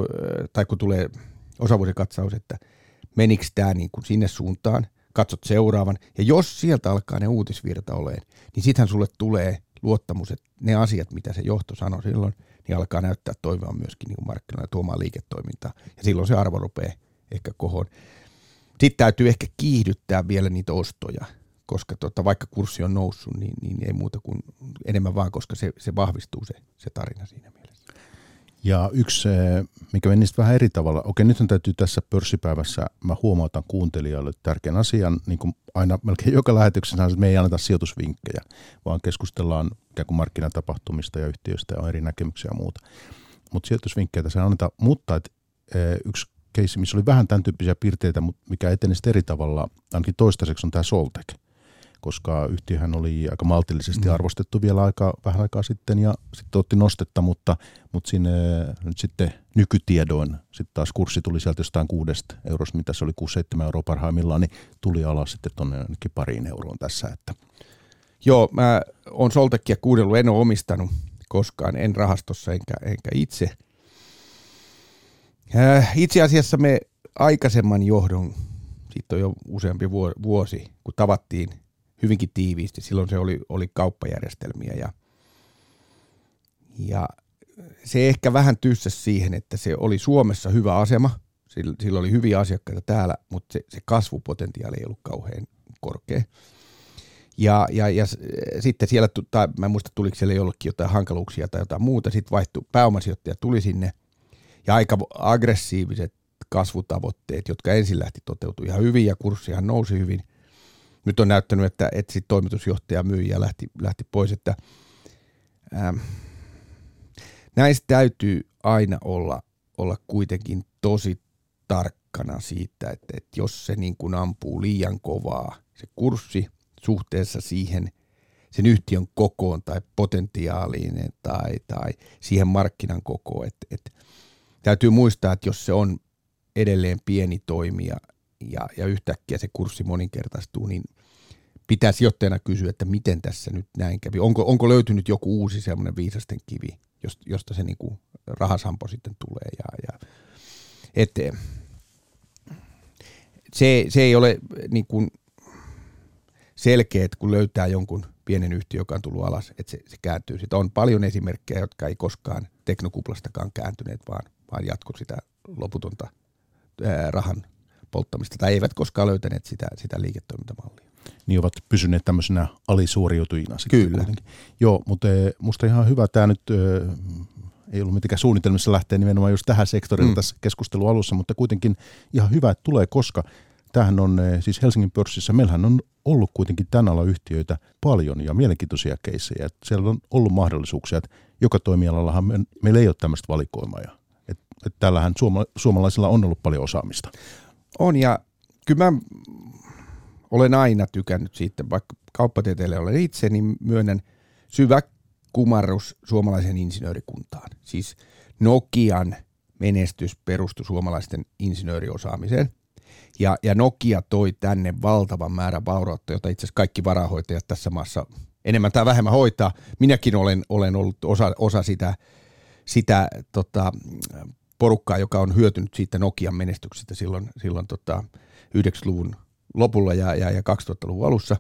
tai 0.53 0.65
kun 0.65 0.79
tulee 0.79 1.09
osavuosikatsaus, 1.59 2.35
että 2.35 2.57
menikö 3.17 3.45
tämä 3.55 3.75
niin 3.75 3.91
kuin 3.93 4.05
sinne 4.05 4.29
suuntaan, 4.29 4.87
katsot 5.13 5.41
seuraavan, 5.45 5.99
ja 6.19 6.25
jos 6.25 6.61
sieltä 6.61 6.91
alkaa 6.91 7.19
ne 7.19 7.29
uutisvirta 7.29 7.95
oleen, 7.95 8.23
niin 8.57 8.63
sittenhän 8.63 8.89
sulle 8.89 9.07
tulee 9.19 9.59
luottamus, 9.85 10.31
että 10.31 10.51
ne 10.61 10.75
asiat, 10.75 11.13
mitä 11.13 11.33
se 11.33 11.41
johto 11.41 11.75
sanoi 11.75 12.03
silloin, 12.03 12.35
niin 12.69 12.77
alkaa 12.77 13.01
näyttää 13.01 13.35
toivoa 13.43 13.73
myöskin 13.73 14.09
niin 14.09 14.27
markkinoilla 14.27 14.69
tuomaan 14.71 14.99
liiketoimintaa. 14.99 15.73
Ja 15.97 16.05
silloin 16.05 16.29
se 16.29 16.35
arvo 16.35 16.59
rupeaa 16.59 16.93
ehkä 17.31 17.51
kohoon. 17.57 17.87
Sitten 18.81 18.97
täytyy 18.97 19.29
ehkä 19.29 19.47
kiihdyttää 19.57 20.29
vielä 20.29 20.51
niitä 20.51 20.73
ostoja, 20.73 21.25
koska 21.67 21.97
tota, 22.01 22.25
vaikka 22.25 22.47
kurssi 22.51 22.83
on 22.83 22.95
noussut, 22.95 23.37
niin, 23.37 23.55
niin 23.63 23.87
ei 23.87 23.93
muuta 23.93 24.21
kuin 24.23 24.39
enemmän 24.85 25.15
vaan, 25.15 25.31
koska 25.31 25.55
se, 25.55 25.73
se 25.79 25.95
vahvistuu 25.97 26.45
se, 26.45 26.55
se 26.77 26.91
tarina 26.91 27.27
siinä 27.27 27.51
mielessä. 27.51 27.64
Ja 28.65 28.91
yksi, 28.93 29.29
mikä 29.93 30.09
meni 30.09 30.27
vähän 30.39 30.55
eri 30.55 30.69
tavalla. 30.69 31.03
Okei, 31.03 31.27
nyt 31.27 31.37
täytyy 31.49 31.75
tässä 31.75 32.03
pörssipäivässä, 32.11 32.87
mä 33.05 33.17
huomautan 33.23 33.63
kuuntelijoille 33.69 34.31
tärkeän 34.43 34.77
asian, 34.77 35.21
niin 35.27 35.39
kuin 35.39 35.53
aina 35.75 35.99
melkein 36.03 36.33
joka 36.33 36.55
lähetyksessä, 36.55 37.05
että 37.05 37.17
me 37.17 37.29
ei 37.29 37.37
anneta 37.37 37.59
sijoitusvinkkejä, 37.59 38.41
vaan 38.85 39.01
keskustellaan 39.05 39.71
ikään 39.91 40.07
kuin 40.07 40.17
markkinatapahtumista 40.17 41.19
ja 41.19 41.27
yhtiöistä 41.27 41.75
ja 41.75 41.83
on 41.83 41.89
eri 41.89 42.01
näkemyksiä 42.01 42.49
ja 42.53 42.57
muuta. 42.57 42.81
Mutta 43.53 43.67
sijoitusvinkkejä 43.67 44.23
tässä 44.23 44.45
anneta, 44.45 44.71
mutta 44.81 45.17
et, 45.17 45.33
yksi 46.05 46.27
keissi, 46.53 46.79
missä 46.79 46.97
oli 46.97 47.07
vähän 47.07 47.29
tämän 47.29 47.43
tyyppisiä 47.43 47.75
piirteitä, 47.81 48.21
mutta 48.21 48.43
mikä 48.51 48.71
eteni 48.71 48.95
eri 49.07 49.23
tavalla, 49.23 49.69
ainakin 49.93 50.15
toistaiseksi 50.17 50.67
on 50.67 50.71
tämä 50.71 50.83
Soltek. 50.83 51.44
Koska 52.05 52.47
yhtiöhän 52.47 52.95
oli 52.95 53.29
aika 53.31 53.45
maltillisesti 53.45 54.09
Mm. 54.09 54.15
arvostettu 54.15 54.63
vielä 54.63 54.83
aika 54.85 55.15
vähän 55.25 55.41
aikaa 55.41 55.63
sitten 55.63 55.99
ja 55.99 56.15
sitten 56.35 56.59
otti 56.59 56.77
nostetta, 56.77 57.21
mutta, 57.23 57.57
mutta 57.93 58.11
sinne 58.11 58.31
nyt 58.85 58.99
sitten 58.99 59.35
nykytiedoin 59.57 60.37
sitten 60.53 60.71
taas 60.75 60.93
kurssi 60.93 61.21
tuli 61.23 61.41
sieltä 61.41 61.61
jostain 61.61 61.89
kuudesta 61.89 62.35
eurosta, 62.51 62.79
mitä 62.79 62.93
se 62.93 63.05
oli 63.05 63.13
6-7 63.61 63.63
euroa 63.63 63.83
parhaimmillaan, 63.83 64.41
niin 64.41 64.51
tuli 64.81 65.05
alas 65.05 65.31
sitten 65.33 65.53
tuonne 65.57 65.77
ainakin 65.77 66.11
pariin 66.15 66.47
euroon 66.47 66.79
tässä, 66.79 67.09
että 67.09 67.35
Joo, 68.27 68.49
mä 68.53 68.81
oon 69.11 69.33
Soltekia 69.33 69.77
kuunnellut, 69.81 70.17
en 70.17 70.29
ole 70.29 70.39
omistanut 70.39 70.91
koskaan, 71.29 71.77
en 71.77 71.97
rahastossa 71.97 72.53
enkä, 72.53 72.75
enkä 72.83 73.11
itse. 73.15 73.51
Äh, 75.57 75.93
itse 75.97 76.23
asiassa 76.23 76.57
me 76.57 76.79
aikaisemman 77.19 77.83
johdon, 77.83 78.35
siitä 78.93 79.15
on 79.15 79.21
jo 79.21 79.33
useampi 79.49 79.87
vuo- 79.87 80.23
vuosi, 80.23 80.67
kun 80.85 80.95
tavattiin 80.97 81.49
hyvinkin 82.03 82.31
tiiviisti, 82.35 82.81
silloin 82.81 83.09
se 83.09 83.19
oli, 83.19 83.41
oli 83.49 83.69
kauppajärjestelmiä 83.75 84.73
ja, 84.73 84.93
ja 86.79 87.09
se 87.85 88.09
ehkä 88.09 88.33
vähän 88.33 88.57
tyssäsi 88.59 89.03
siihen, 89.03 89.35
että 89.35 89.57
se 89.57 89.75
oli 89.77 89.99
Suomessa 89.99 90.51
hyvä 90.51 90.77
asema, 90.77 91.11
sillä, 91.81 91.99
oli 91.99 92.11
hyviä 92.11 92.39
asiakkaita 92.39 92.81
täällä, 92.81 93.15
mutta 93.31 93.53
se, 93.53 93.61
se 93.69 93.81
kasvupotentiaali 93.85 94.77
ei 94.79 94.85
ollut 94.85 95.01
kauhean 95.03 95.47
korkea. 95.81 96.23
Ja, 97.37 97.67
ja, 97.73 97.89
ja 97.89 98.05
sitten 98.61 98.89
siellä, 98.89 99.09
tai 99.31 99.49
mä 99.59 99.67
en 99.67 99.73
muista 99.73 99.91
tuliko 99.95 100.17
siellä 100.17 100.35
jollekin 100.35 100.69
jotain 100.69 100.91
hankaluuksia 100.91 101.49
tai 101.49 101.61
jotain 101.61 101.83
muuta, 101.83 102.11
sitten 102.11 102.31
vaihtui, 102.31 102.63
pääomasijoittaja 102.73 103.35
tuli 103.41 103.61
sinne 103.61 103.93
ja 104.67 104.75
aika 104.75 104.99
aggressiiviset 105.19 106.15
kasvutavoitteet, 106.49 107.49
jotka 107.49 107.73
ensin 107.73 107.99
lähti 107.99 108.21
toteutui 108.25 108.67
ihan 108.67 108.83
hyvin 108.83 109.07
ja 109.07 109.17
kurssihan 109.17 109.67
nousi 109.67 109.99
hyvin. 109.99 110.23
Nyt 111.05 111.21
on 111.21 111.29
näyttänyt, 111.29 111.67
että, 111.67 111.89
että 111.93 112.13
sit 112.13 112.25
toimitusjohtaja 112.29 113.03
myi 113.03 113.29
ja 113.29 113.41
lähti, 113.41 113.67
lähti 113.81 114.05
pois, 114.11 114.33
että 114.33 114.57
ähm, 115.75 115.97
näistä 117.57 117.85
täytyy 117.87 118.41
aina 118.63 118.99
olla, 119.05 119.43
olla 119.79 119.97
kuitenkin 120.07 120.65
tosi 120.81 121.21
tarkkana 121.69 122.41
siitä, 122.41 122.91
että, 122.91 123.15
että 123.17 123.41
jos 123.41 123.67
se 123.67 123.77
niin 123.77 123.97
kuin 123.97 124.15
ampuu 124.15 124.63
liian 124.63 125.01
kovaa, 125.01 125.57
se 125.75 125.87
kurssi 125.97 126.47
suhteessa 126.85 127.41
siihen 127.41 127.89
sen 128.51 128.67
yhtiön 128.67 129.07
kokoon 129.15 129.63
tai 129.63 129.81
potentiaaliin 129.97 131.09
tai, 131.23 131.55
tai 131.67 131.93
siihen 132.21 132.47
markkinan 132.47 133.03
kokoon. 133.03 133.47
Et, 133.47 133.57
et, 133.71 133.93
täytyy 134.63 134.91
muistaa, 134.91 135.33
että 135.33 135.49
jos 135.49 135.67
se 135.67 135.73
on 135.73 135.99
edelleen 136.57 136.99
pieni 137.05 137.39
toimija 137.47 137.97
ja, 138.41 138.69
ja 138.77 138.87
yhtäkkiä 138.87 139.39
se 139.39 139.49
kurssi 139.53 139.85
moninkertaistuu, 139.85 140.67
niin 140.67 140.83
pitää 141.67 141.93
sijoittajana 141.93 142.39
kysyä, 142.39 142.71
että 142.71 142.85
miten 142.85 143.23
tässä 143.23 143.51
nyt 143.51 143.67
näin 143.79 144.01
kävi. 144.01 144.19
Onko, 144.19 144.45
onko 144.47 144.69
löytynyt 144.69 145.09
joku 145.09 145.41
uusi 145.41 145.61
semmoinen 145.61 145.97
viisasten 145.97 146.39
kivi, 146.47 146.79
josta, 147.27 147.55
se 147.55 147.63
niinku 147.63 147.99
rahasampo 148.27 148.89
sitten 148.89 149.17
tulee. 149.27 149.49
Ja, 149.59 149.93
ja, 149.93 150.09
et, 150.95 151.11
se, 153.53 153.87
se 153.89 154.03
ei 154.03 154.15
ole 154.15 154.39
niin 154.71 154.87
kuin 154.87 155.11
selkeä, 156.57 157.05
että 157.05 157.17
kun 157.19 157.31
löytää 157.31 157.67
jonkun 157.67 158.07
pienen 158.25 158.53
yhtiön, 158.53 158.81
joka 158.81 158.95
on 158.95 159.03
tullut 159.03 159.25
alas, 159.25 159.53
että 159.59 159.71
se, 159.71 159.79
se 159.89 159.97
kääntyy. 160.03 160.39
Sitä 160.39 160.57
on 160.57 160.71
paljon 160.71 161.05
esimerkkejä, 161.05 161.61
jotka 161.61 161.87
ei 161.87 161.97
koskaan 161.97 162.49
teknokuplastakaan 162.65 163.51
kääntyneet, 163.55 164.01
vaan, 164.09 164.33
vaan 164.53 164.67
jatko 164.67 164.93
sitä 164.97 165.17
loputonta 165.57 166.09
ää, 166.85 167.11
rahan 167.11 167.43
polttamista, 167.91 168.37
tai 168.39 168.53
eivät 168.53 168.75
koskaan 168.75 169.09
löytäneet 169.09 169.47
sitä, 169.47 169.67
sitä 169.77 170.01
liiketoimintamallia. 170.01 170.94
Niin 171.27 171.41
ovat 171.41 171.53
pysyneet 171.69 172.05
tämmöisenä 172.05 172.47
alisuoriutujina. 172.69 173.57
Kyllä. 173.71 173.97
kuitenkin. 173.97 174.25
Joo, 174.61 174.83
mutta 174.87 175.13
eh, 175.13 175.33
musta 175.39 175.67
ihan 175.67 175.89
hyvä 175.89 176.09
tämä 176.09 176.27
nyt, 176.27 176.41
eh, 176.51 176.89
ei 177.73 177.81
ollut 177.81 177.95
mitenkään 177.95 178.19
suunnitelmissa 178.19 178.73
lähteä 178.73 178.99
nimenomaan 178.99 179.33
just 179.33 179.43
tähän 179.47 179.67
sektorille 179.67 180.11
Mm. 180.11 180.15
tässä 180.15 180.37
keskustelun 180.41 180.91
alussa, 180.91 181.15
mutta 181.15 181.35
kuitenkin 181.35 181.77
ihan 182.13 182.31
hyvä, 182.31 182.51
että 182.51 182.63
tulee, 182.65 182.87
koska 182.87 183.23
tämähän 183.73 184.01
on 184.01 184.19
eh, 184.21 184.43
siis 184.43 184.63
Helsingin 184.63 184.91
pörssissä, 184.91 185.33
meillähän 185.33 185.65
on 185.65 185.81
ollut 186.05 186.31
kuitenkin 186.35 186.67
tämän 186.71 186.89
alan 186.89 187.09
yhtiöitä 187.09 187.59
paljon 187.81 188.25
ja 188.25 188.35
mielenkiintoisia 188.35 188.97
keissejä. 189.03 189.49
Siellä 189.65 189.91
on 189.91 189.99
ollut 190.11 190.33
mahdollisuuksia, 190.33 190.99
että 190.99 191.11
joka 191.41 191.59
toimialallahan 191.61 192.25
me, 192.25 192.41
meillä 192.63 192.81
ei 192.81 192.89
ole 192.89 192.95
tämmöistä 193.01 193.29
valikoimaa. 193.29 193.81
Ja, 193.81 193.91
et, 194.29 194.39
et 194.67 194.75
täällähän 194.81 195.13
suoma, 195.19 195.45
suomalaisilla 195.57 196.09
on 196.09 196.25
ollut 196.25 196.43
paljon 196.43 196.65
osaamista. 196.65 197.11
On 197.79 197.97
ja 197.97 198.19
kyllä 198.67 198.91
mä 198.91 198.99
olen 200.31 200.55
aina 200.55 200.87
tykännyt 200.93 201.35
siitä, 201.35 201.65
vaikka 201.71 201.97
kauppatieteelle 202.13 202.79
olen 202.79 202.97
itse, 202.97 203.29
niin 203.29 203.57
myönnän 203.61 204.01
syvä 204.49 204.81
kumarrus 205.33 205.97
suomalaisen 206.05 206.57
insinöörikuntaan. 206.57 207.51
Siis 207.65 207.97
Nokian 208.41 209.17
menestys 209.59 210.17
perustui 210.25 210.67
suomalaisten 210.67 211.25
insinööriosaamiseen. 211.39 212.49
Ja, 213.19 213.37
ja 213.43 213.55
Nokia 213.55 214.03
toi 214.03 214.33
tänne 214.33 214.75
valtavan 214.83 215.33
määrän 215.33 215.65
vaurautta, 215.65 216.13
jota 216.13 216.29
itse 216.29 216.41
asiassa 216.41 216.55
kaikki 216.55 216.85
varahoitajat 216.85 217.47
tässä 217.47 217.71
maassa 217.71 218.07
enemmän 218.45 218.73
tai 218.73 218.85
vähemmän 218.85 219.13
hoitaa. 219.13 219.53
Minäkin 219.79 220.17
olen, 220.17 220.43
olen 220.49 220.77
ollut 220.77 221.05
osa, 221.05 221.33
osa 221.39 221.63
sitä, 221.63 221.95
sitä 222.65 223.09
tota, 223.33 223.73
porukkaa, 224.59 224.99
joka 224.99 225.21
on 225.21 225.37
hyötynyt 225.37 225.75
siitä 225.75 225.99
Nokian 225.99 226.35
menestyksestä 226.35 226.95
silloin, 226.95 227.31
silloin 227.43 227.67
tota 227.67 228.05
90-luvun 228.59 229.17
lopulla 229.55 229.95
ja, 229.95 230.15
ja, 230.15 230.31
ja 230.31 230.41
2000-luvun 230.41 231.07
alussa. 231.07 231.37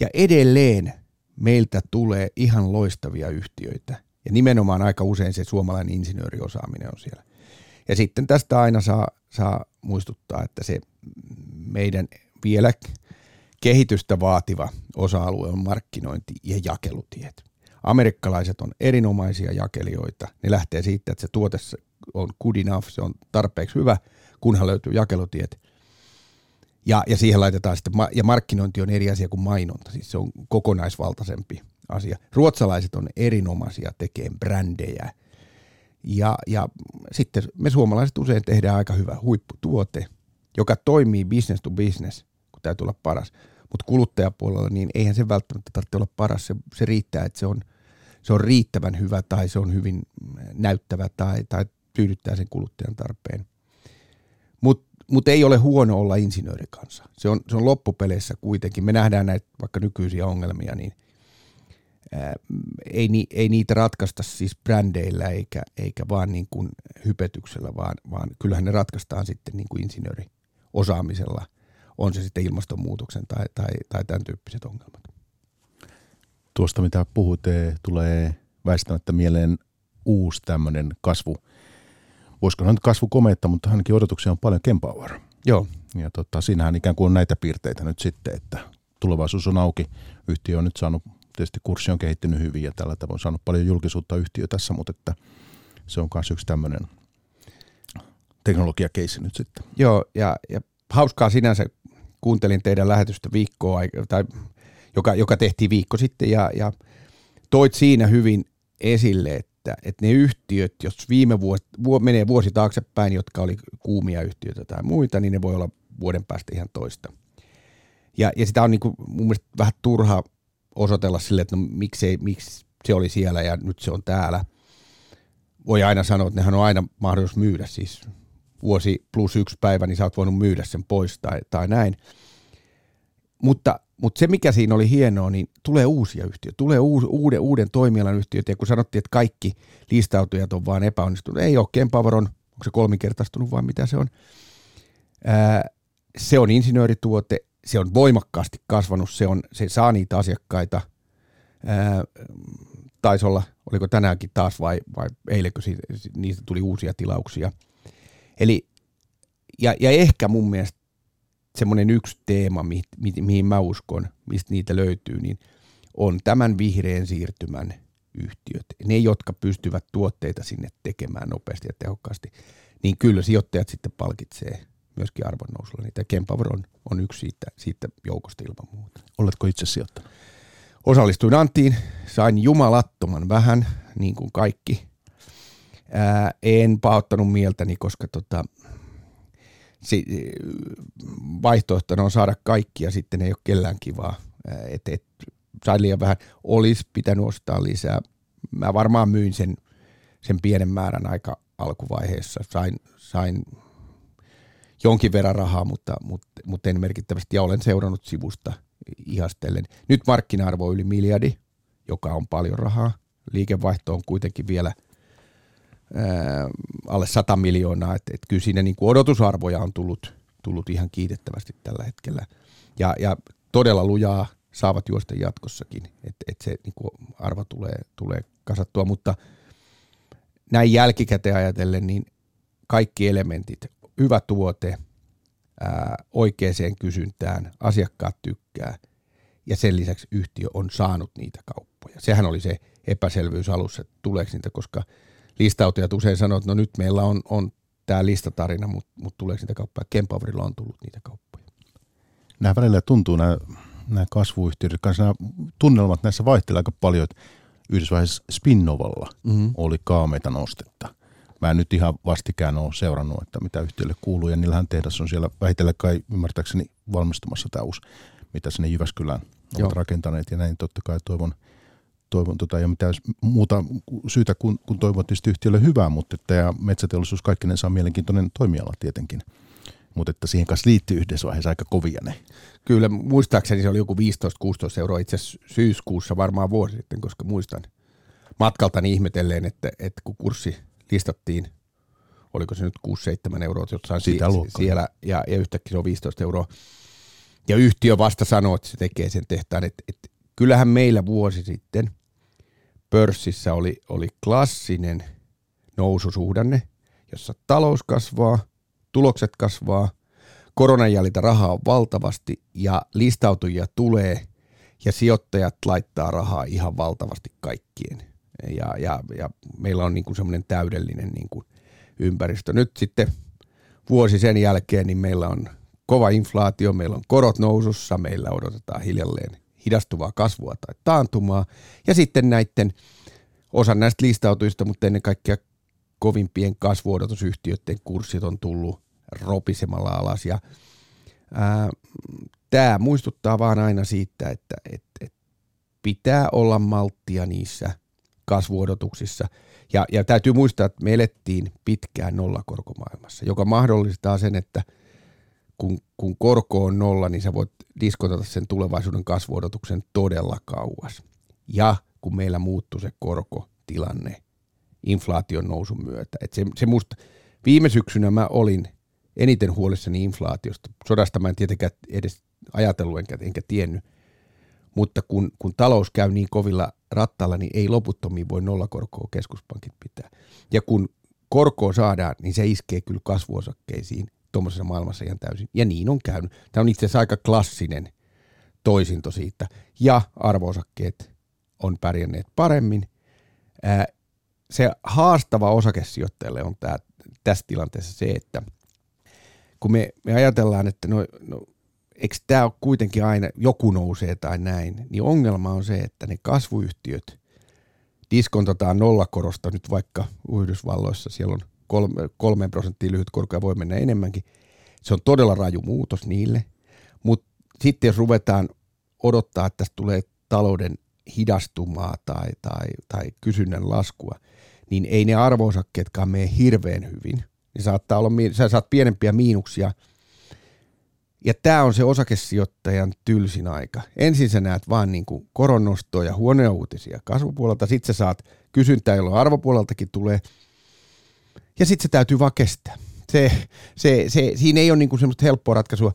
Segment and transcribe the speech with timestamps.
[0.00, 0.92] Ja edelleen
[1.36, 3.96] meiltä tulee ihan loistavia yhtiöitä.
[4.24, 7.22] Ja nimenomaan aika usein se suomalainen insinööriosaaminen on siellä.
[7.88, 10.80] Ja sitten tästä aina saa, saa muistuttaa, että se
[11.66, 12.08] meidän
[12.44, 12.72] vielä
[13.62, 17.44] kehitystä vaativa osa-alue on markkinointi ja jakelutiet.
[17.82, 20.28] Amerikkalaiset on erinomaisia jakelijoita.
[20.42, 21.58] Ne lähtee siitä, että se tuote
[22.14, 23.96] on good enough, se on tarpeeksi hyvä,
[24.40, 25.58] kunhan löytyy jakelutiet.
[26.86, 30.30] Ja, ja siihen laitetaan sitten, ja markkinointi on eri asia kuin mainonta, siis se on
[30.48, 32.18] kokonaisvaltaisempi asia.
[32.32, 35.12] Ruotsalaiset on erinomaisia tekemään brändejä,
[36.06, 36.68] ja, ja
[37.12, 40.06] sitten me suomalaiset usein tehdään aika hyvä huipputuote,
[40.56, 43.32] joka toimii business to business, kun täytyy olla paras.
[43.60, 46.46] Mutta kuluttajapuolella, niin eihän se välttämättä tarvitse olla paras.
[46.46, 47.60] Se, se riittää, että se on,
[48.22, 50.02] se on riittävän hyvä tai se on hyvin
[50.52, 53.46] näyttävä tai, tai tyydyttää sen kuluttajan tarpeen.
[54.60, 57.04] Mutta mut ei ole huono olla insinööri kanssa.
[57.18, 58.84] Se on, se on loppupeleissä kuitenkin.
[58.84, 60.92] Me nähdään näitä vaikka nykyisiä ongelmia, niin
[62.12, 62.34] ää,
[62.92, 66.68] ei, ni, ei niitä ratkaista siis brändeillä eikä, eikä vaan niin kuin
[67.04, 71.46] hypetyksellä, vaan, vaan kyllähän ne ratkaistaan sitten niin kuin insinööriosaamisella,
[71.98, 75.02] on se sitten ilmastonmuutoksen tai, tai, tai tämän tyyppiset ongelmat.
[76.54, 78.36] Tuosta mitä puhutte, tulee
[78.66, 79.58] väistämättä mieleen
[80.04, 81.36] uusi tämmöinen kasvu.
[82.42, 85.20] Voisiko sanoa nyt kasvu komeetta, mutta ainakin odotuksia on paljon Kempower.
[85.46, 88.58] Joo, Ja tota, siinähän ikään kuin on näitä piirteitä nyt sitten, että
[89.00, 89.86] tulevaisuus on auki.
[90.28, 91.02] Yhtiö on nyt saanut,
[91.36, 95.14] tietysti kurssi on kehittynyt hyvin ja tällä tavoin saanut paljon julkisuutta yhtiö tässä, mutta että
[95.86, 96.80] se on myös yksi tämmöinen
[98.44, 99.64] teknologiakeissi nyt sitten.
[99.76, 101.66] Joo, ja, ja hauskaa sinänsä,
[102.20, 104.24] kuuntelin teidän lähetystä viikkoa, tai,
[104.96, 106.72] joka, joka tehtiin viikko sitten, ja, ja
[107.50, 108.44] toit siinä hyvin
[108.80, 114.22] esille, että, että ne yhtiöt, jos viime vuosi, vuo, menee vuosi taaksepäin, jotka oli kuumia
[114.22, 115.68] yhtiöitä tai muita, niin ne voi olla
[116.00, 117.12] vuoden päästä ihan toista.
[118.18, 120.22] Ja, ja sitä on niin kuin, mun mielestä vähän turha
[120.74, 124.44] osoitella sille, että no, miksi, miksi se oli siellä ja nyt se on täällä.
[125.66, 128.00] Voi aina sanoa, että nehän on aina mahdollisuus myydä, siis
[128.62, 131.96] vuosi plus yksi päivä, niin sä oot voinut myydä sen pois tai, tai näin.
[133.46, 137.70] Mutta, mutta se, mikä siinä oli hienoa, niin tulee uusia yhtiöitä, tulee uus, uuden, uuden
[137.70, 139.52] toimialan yhtiöitä, ja kun sanottiin, että kaikki
[139.90, 144.06] listautujat on vaan epäonnistunut, ei ole, Kempower on, onko se kolminkertaistunut vai mitä se on,
[145.24, 145.64] ää,
[146.18, 150.80] se on insinöörituote, se on voimakkaasti kasvanut, se, on, se saa niitä asiakkaita,
[151.66, 152.04] ää,
[153.02, 155.82] taisi olla, oliko tänäänkin taas vai, vai eilenkö siitä,
[156.16, 157.52] niistä tuli uusia tilauksia.
[158.40, 158.66] Eli,
[159.62, 160.75] ja, ja ehkä mun mielestä
[161.56, 165.38] semmoinen yksi teema, mi, mi, mihin mä uskon, mistä niitä löytyy, niin
[165.96, 167.74] on tämän vihreän siirtymän
[168.14, 168.66] yhtiöt.
[168.84, 172.32] Ne, jotka pystyvät tuotteita sinne tekemään nopeasti ja tehokkaasti,
[172.82, 175.84] niin kyllä sijoittajat sitten palkitsee myöskin arvonnousulla.
[175.84, 179.00] Niitä Kempower on, on yksi siitä, siitä joukosta ilman muuta.
[179.18, 180.10] Oletko itse sijoittanut?
[180.86, 183.66] Osallistuin Anttiin, sain jumalattoman vähän,
[183.98, 184.86] niin kuin kaikki.
[185.92, 188.44] Ää, en paottanut mieltäni, koska tota,
[191.42, 194.14] vaihtoehtona on saada kaikki ja sitten ei ole kellään kivaa.
[194.68, 195.04] Et, et,
[195.64, 198.00] sain liian vähän, olisi pitänyt ostaa lisää.
[198.50, 199.56] Mä varmaan myin sen,
[200.20, 202.40] sen pienen määrän aika alkuvaiheessa.
[202.50, 203.42] Sain, sain
[204.84, 208.52] jonkin verran rahaa, mutta, mutta, mutta en merkittävästi ja olen seurannut sivusta
[209.06, 209.64] ihastellen.
[209.88, 211.34] Nyt markkina-arvo on yli miljardi,
[211.88, 212.92] joka on paljon rahaa.
[213.32, 214.72] Liikevaihto on kuitenkin vielä–
[216.88, 221.56] alle 100 miljoonaa, että et kyllä siinä niin kuin odotusarvoja on tullut, tullut ihan kiitettävästi
[221.64, 222.26] tällä hetkellä.
[222.78, 223.16] Ja, ja
[223.52, 229.14] todella lujaa saavat juosta jatkossakin, että et se niin kuin arvo tulee, tulee kasattua, mutta
[230.52, 232.06] näin jälkikäteen ajatellen, niin
[232.66, 233.66] kaikki elementit,
[234.00, 234.78] hyvä tuote,
[235.60, 238.78] ää, oikeaan kysyntään, asiakkaat tykkää
[239.46, 241.96] ja sen lisäksi yhtiö on saanut niitä kauppoja.
[241.98, 244.82] Sehän oli se epäselvyys alussa, että tuleeko niitä, koska–
[245.38, 247.52] listautujat usein sanoo, että no nyt meillä on, on
[247.86, 249.86] tämä listatarina, mutta mut tuleeko niitä kauppoja?
[249.90, 251.44] Kempowerilla on tullut niitä kauppoja.
[252.40, 253.36] Nämä välillä tuntuu, nämä,
[253.88, 255.14] nämä kasvuyhtiöt, kanssa nämä
[255.58, 257.16] tunnelmat näissä vaihtelevat aika paljon, että
[257.70, 259.50] yhdessä vaiheessa Spinnovalla mm-hmm.
[259.56, 260.94] oli kaameita nostetta.
[261.40, 265.08] Mä en nyt ihan vastikään ole seurannut, että mitä yhtiölle kuuluu, ja niillähän tehdas on
[265.08, 267.80] siellä vähitellen kai ymmärtääkseni valmistumassa tämä uusi,
[268.34, 269.70] mitä sinne Jyväskylään ovat Joo.
[269.70, 271.34] rakentaneet, ja näin totta kai toivon,
[272.10, 273.64] toivon tota, ei ole mitään muuta
[274.06, 278.72] syytä kuin, kuin toivon tietysti yhtiölle hyvää, mutta että ja metsäteollisuus kaikkinen saa mielenkiintoinen toimiala
[278.80, 279.20] tietenkin.
[279.94, 282.20] Mutta että siihen kanssa liittyy yhdessä vaiheessa aika kovia ne.
[282.64, 283.98] Kyllä, muistaakseni se oli joku 15-16
[284.78, 285.16] euroa itse
[285.46, 287.62] syyskuussa varmaan vuosi sitten, koska muistan
[288.40, 290.56] matkaltani ihmetelleen, että, että kun kurssi
[290.90, 291.48] listattiin,
[292.34, 292.74] oliko se nyt
[293.38, 296.46] 6-7 euroa jossain Siitä si- siellä, ja, ja yhtäkkiä se on 15 euroa.
[297.48, 301.90] Ja yhtiö vasta sanoo, että se tekee sen tehtaan, että, että kyllähän meillä vuosi sitten
[302.90, 305.04] pörssissä oli, oli klassinen
[305.76, 306.62] noususuhdanne,
[307.12, 308.38] jossa talous kasvaa,
[308.92, 309.88] tulokset kasvaa,
[310.54, 314.26] koronan jäljiltä rahaa on valtavasti ja listautujia tulee
[314.84, 318.02] ja sijoittajat laittaa rahaa ihan valtavasti kaikkien.
[318.56, 321.46] Ja, ja, ja meillä on niin semmoinen täydellinen niin kuin
[321.98, 322.52] ympäristö.
[322.52, 323.12] Nyt sitten
[323.90, 325.48] vuosi sen jälkeen niin meillä on
[325.86, 331.44] kova inflaatio, meillä on korot nousussa, meillä odotetaan hiljalleen hidastuvaa kasvua tai taantumaa.
[331.86, 332.72] Ja sitten näiden
[333.52, 335.36] osan näistä listautuista, mutta ennen kaikkea
[335.98, 338.80] kovimpien kasvuodotusyhtiöiden kurssit on tullut
[339.20, 340.26] ropisemalla alas.
[340.26, 340.38] Ja,
[342.50, 345.12] tämä muistuttaa vaan aina siitä, että et, et
[345.82, 347.70] pitää olla malttia niissä
[348.24, 349.28] kasvuodotuksissa.
[349.72, 354.62] Ja, ja täytyy muistaa, että me elettiin pitkään nollakorkomaailmassa, joka mahdollistaa sen, että–
[355.58, 361.02] kun, kun korko on nolla, niin sä voit diskontata sen tulevaisuuden kasvuodotuksen todella kauas.
[361.48, 364.22] Ja kun meillä muuttui se korkotilanne
[364.86, 366.18] inflaation nousun myötä.
[366.20, 366.96] Et se, se musta,
[367.46, 368.68] viime syksynä mä olin
[369.16, 370.70] eniten huolissani inflaatiosta.
[370.88, 373.84] Sodasta mä en tietenkään edes ajatellut enkä, enkä tiennyt.
[374.74, 380.10] Mutta kun, kun talous käy niin kovilla rattailla, niin ei loputtomiin voi nollakorkoa keskuspankit pitää.
[380.52, 380.88] Ja kun
[381.28, 384.06] korkoa saadaan, niin se iskee kyllä kasvuosakkeisiin
[384.36, 385.48] tuommoisessa maailmassa ihan täysin.
[385.54, 386.32] Ja niin on käynyt.
[386.52, 387.92] Tämä on itse asiassa aika klassinen
[388.64, 389.46] toisinto siitä.
[389.80, 391.10] Ja arvoosakkeet
[391.62, 392.88] on pärjänneet paremmin.
[394.50, 396.76] Se haastava osakesijoittajalle on tämä,
[397.24, 398.42] tässä tilanteessa se, että
[399.60, 401.40] kun me, me ajatellaan, että no, no
[401.94, 406.16] eikö tämä ole kuitenkin aina, joku nousee tai näin, niin ongelma on se, että ne
[406.22, 407.18] kasvuyhtiöt
[408.10, 414.24] diskontataan nollakorosta nyt vaikka Yhdysvalloissa, siellä on kolme, kolmeen prosenttiin lyhyt korko voi mennä enemmänkin.
[414.82, 416.44] Se on todella raju muutos niille,
[417.02, 417.26] mutta
[417.60, 418.48] sitten jos ruvetaan
[419.02, 420.74] odottaa, että tästä tulee talouden
[421.16, 424.18] hidastumaa tai, tai, tai kysynnän laskua,
[424.70, 427.24] niin ei ne arvoosakkeetkaan mene hirveän hyvin.
[427.54, 429.72] Niin saattaa olla, sä saat pienempiä miinuksia.
[431.24, 433.80] Ja tämä on se osakesijoittajan tylsin aika.
[433.96, 438.96] Ensin sä näet vaan niin kuin koronnostoa ja huonoja uutisia kasvupuolelta, sitten sä saat kysyntää,
[438.96, 440.20] jolloin arvopuoleltakin tulee.
[441.58, 442.76] Ja sitten se täytyy vaan kestää.
[443.12, 443.32] Se,
[443.76, 445.92] se, se, siinä ei ole niin kuin semmoista helppoa ratkaisua.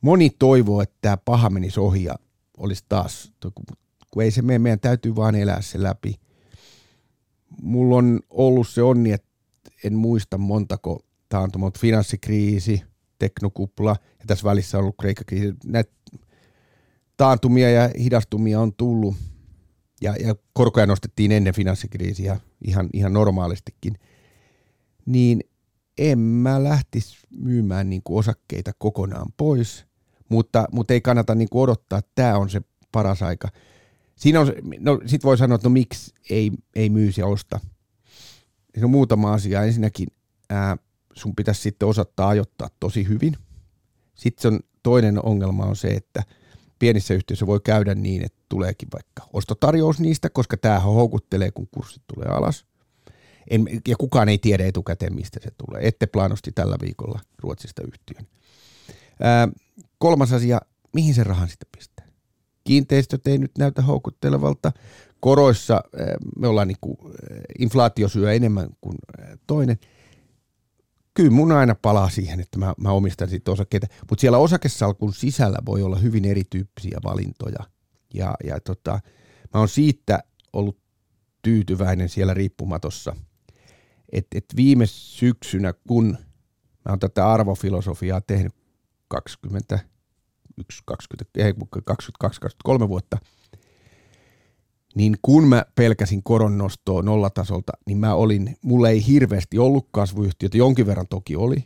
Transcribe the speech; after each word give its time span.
Moni 0.00 0.30
toivoo, 0.38 0.82
että 0.82 0.96
tämä 1.00 1.16
paha 1.16 1.50
menisi 1.50 1.80
ohi 1.80 2.04
ja 2.04 2.14
olisi 2.56 2.84
taas, 2.88 3.32
kun 4.10 4.22
ei 4.22 4.30
se 4.30 4.42
mene, 4.42 4.58
meidän 4.58 4.80
täytyy 4.80 5.16
vaan 5.16 5.34
elää 5.34 5.62
se 5.62 5.82
läpi. 5.82 6.14
Mulla 7.62 7.96
on 7.96 8.20
ollut 8.30 8.68
se 8.68 8.82
onni, 8.82 9.12
että 9.12 9.28
en 9.84 9.94
muista 9.94 10.38
montako 10.38 11.00
taantuma, 11.28 11.66
mutta 11.66 11.80
finanssikriisi, 11.80 12.82
teknokupla 13.18 13.96
ja 14.18 14.24
tässä 14.26 14.44
välissä 14.44 14.78
on 14.78 14.82
ollut 14.82 14.96
kreikkakriisi. 15.00 15.54
Näitä 15.64 15.92
taantumia 17.16 17.70
ja 17.70 17.90
hidastumia 17.98 18.60
on 18.60 18.74
tullut 18.74 19.16
ja, 20.00 20.14
ja 20.20 20.34
korkoja 20.52 20.86
nostettiin 20.86 21.32
ennen 21.32 21.54
finanssikriisiä 21.54 22.40
ihan, 22.66 22.88
ihan 22.92 23.12
normaalistikin, 23.12 23.94
niin 25.08 25.40
en 25.98 26.18
mä 26.18 26.64
lähtisi 26.64 27.18
myymään 27.30 27.90
niin 27.90 28.02
kuin 28.04 28.18
osakkeita 28.18 28.72
kokonaan 28.78 29.32
pois, 29.36 29.86
mutta, 30.28 30.64
mutta 30.72 30.94
ei 30.94 31.00
kannata 31.00 31.34
niin 31.34 31.48
kuin 31.48 31.62
odottaa, 31.62 31.98
että 31.98 32.12
tämä 32.14 32.38
on 32.38 32.50
se 32.50 32.60
paras 32.92 33.22
aika. 33.22 33.48
Siinä 34.16 34.40
on, 34.40 34.52
no 34.78 35.00
sit 35.06 35.24
voi 35.24 35.38
sanoa, 35.38 35.54
että 35.54 35.68
no 35.68 35.72
miksi 35.72 36.14
ei, 36.30 36.50
ei 36.74 36.90
myisi 36.90 37.20
ja 37.20 37.26
osta. 37.26 37.60
Siinä 38.74 38.84
on 38.86 38.90
muutama 38.90 39.32
asia. 39.32 39.64
Ensinnäkin 39.64 40.08
ää, 40.50 40.76
sun 41.14 41.36
pitäisi 41.36 41.60
sitten 41.60 41.88
osata 41.88 42.28
ajoittaa 42.28 42.68
tosi 42.80 43.08
hyvin. 43.08 43.36
Sitten 44.14 44.52
on, 44.52 44.60
toinen 44.82 45.24
ongelma 45.24 45.64
on 45.64 45.76
se, 45.76 45.88
että 45.88 46.22
pienissä 46.78 47.14
yhtiöissä 47.14 47.46
voi 47.46 47.60
käydä 47.64 47.94
niin, 47.94 48.24
että 48.24 48.42
tuleekin 48.48 48.88
vaikka 48.92 49.28
ostotarjous 49.32 50.00
niistä, 50.00 50.30
koska 50.30 50.56
tämä 50.56 50.80
houkuttelee, 50.80 51.50
kun 51.50 51.68
kurssit 51.70 52.02
tulee 52.14 52.28
alas. 52.28 52.67
En, 53.50 53.68
ja 53.88 53.96
kukaan 53.96 54.28
ei 54.28 54.38
tiedä 54.38 54.66
etukäteen, 54.66 55.14
mistä 55.14 55.40
se 55.42 55.50
tulee. 55.50 55.88
Ette 55.88 56.06
plaanosti 56.06 56.52
tällä 56.52 56.76
viikolla 56.82 57.20
Ruotsista 57.38 57.82
yhtiön. 57.82 58.26
Ää, 59.20 59.48
kolmas 59.98 60.32
asia, 60.32 60.60
mihin 60.92 61.14
se 61.14 61.24
rahan 61.24 61.48
sitten 61.48 61.68
pistää? 61.76 62.08
Kiinteistöt 62.64 63.26
ei 63.26 63.38
nyt 63.38 63.58
näytä 63.58 63.82
houkuttelevalta. 63.82 64.72
Koroissa 65.20 65.82
me 66.38 66.48
ollaan 66.48 66.68
niin 66.68 66.78
kuin, 66.80 66.96
inflaatio 67.58 68.08
syö 68.08 68.32
enemmän 68.32 68.68
kuin 68.80 68.94
toinen. 69.46 69.78
Kyllä 71.14 71.30
mun 71.30 71.52
aina 71.52 71.74
palaa 71.74 72.10
siihen, 72.10 72.40
että 72.40 72.58
mä, 72.58 72.74
mä 72.78 72.90
omistan 72.90 73.28
sitten 73.28 73.52
osakkeita. 73.52 73.86
Mutta 74.10 74.20
siellä 74.20 74.38
osakesalkun 74.38 75.14
sisällä 75.14 75.58
voi 75.66 75.82
olla 75.82 75.98
hyvin 75.98 76.24
erityyppisiä 76.24 76.98
valintoja. 77.04 77.64
Ja, 78.14 78.34
ja 78.44 78.60
tota, 78.60 79.00
mä 79.54 79.60
oon 79.60 79.68
siitä 79.68 80.22
ollut 80.52 80.78
tyytyväinen 81.42 82.08
siellä 82.08 82.34
riippumatossa, 82.34 83.16
että 84.12 84.38
et 84.38 84.44
viime 84.56 84.86
syksynä, 84.86 85.74
kun 85.88 86.18
mä 86.84 86.92
oon 86.92 86.98
tätä 86.98 87.32
arvofilosofiaa 87.32 88.20
tehnyt 88.20 88.52
20, 89.08 89.78
22, 91.84 92.12
23 92.20 92.88
vuotta, 92.88 93.18
niin 94.94 95.16
kun 95.22 95.48
mä 95.48 95.64
pelkäsin 95.74 96.22
koronnostoa 96.22 97.02
nollatasolta, 97.02 97.72
niin 97.86 97.98
mä 97.98 98.14
olin, 98.14 98.56
mulla 98.62 98.88
ei 98.88 99.06
hirveästi 99.06 99.58
ollut 99.58 99.88
kasvuyhtiötä, 99.90 100.56
jonkin 100.56 100.86
verran 100.86 101.08
toki 101.08 101.36
oli, 101.36 101.64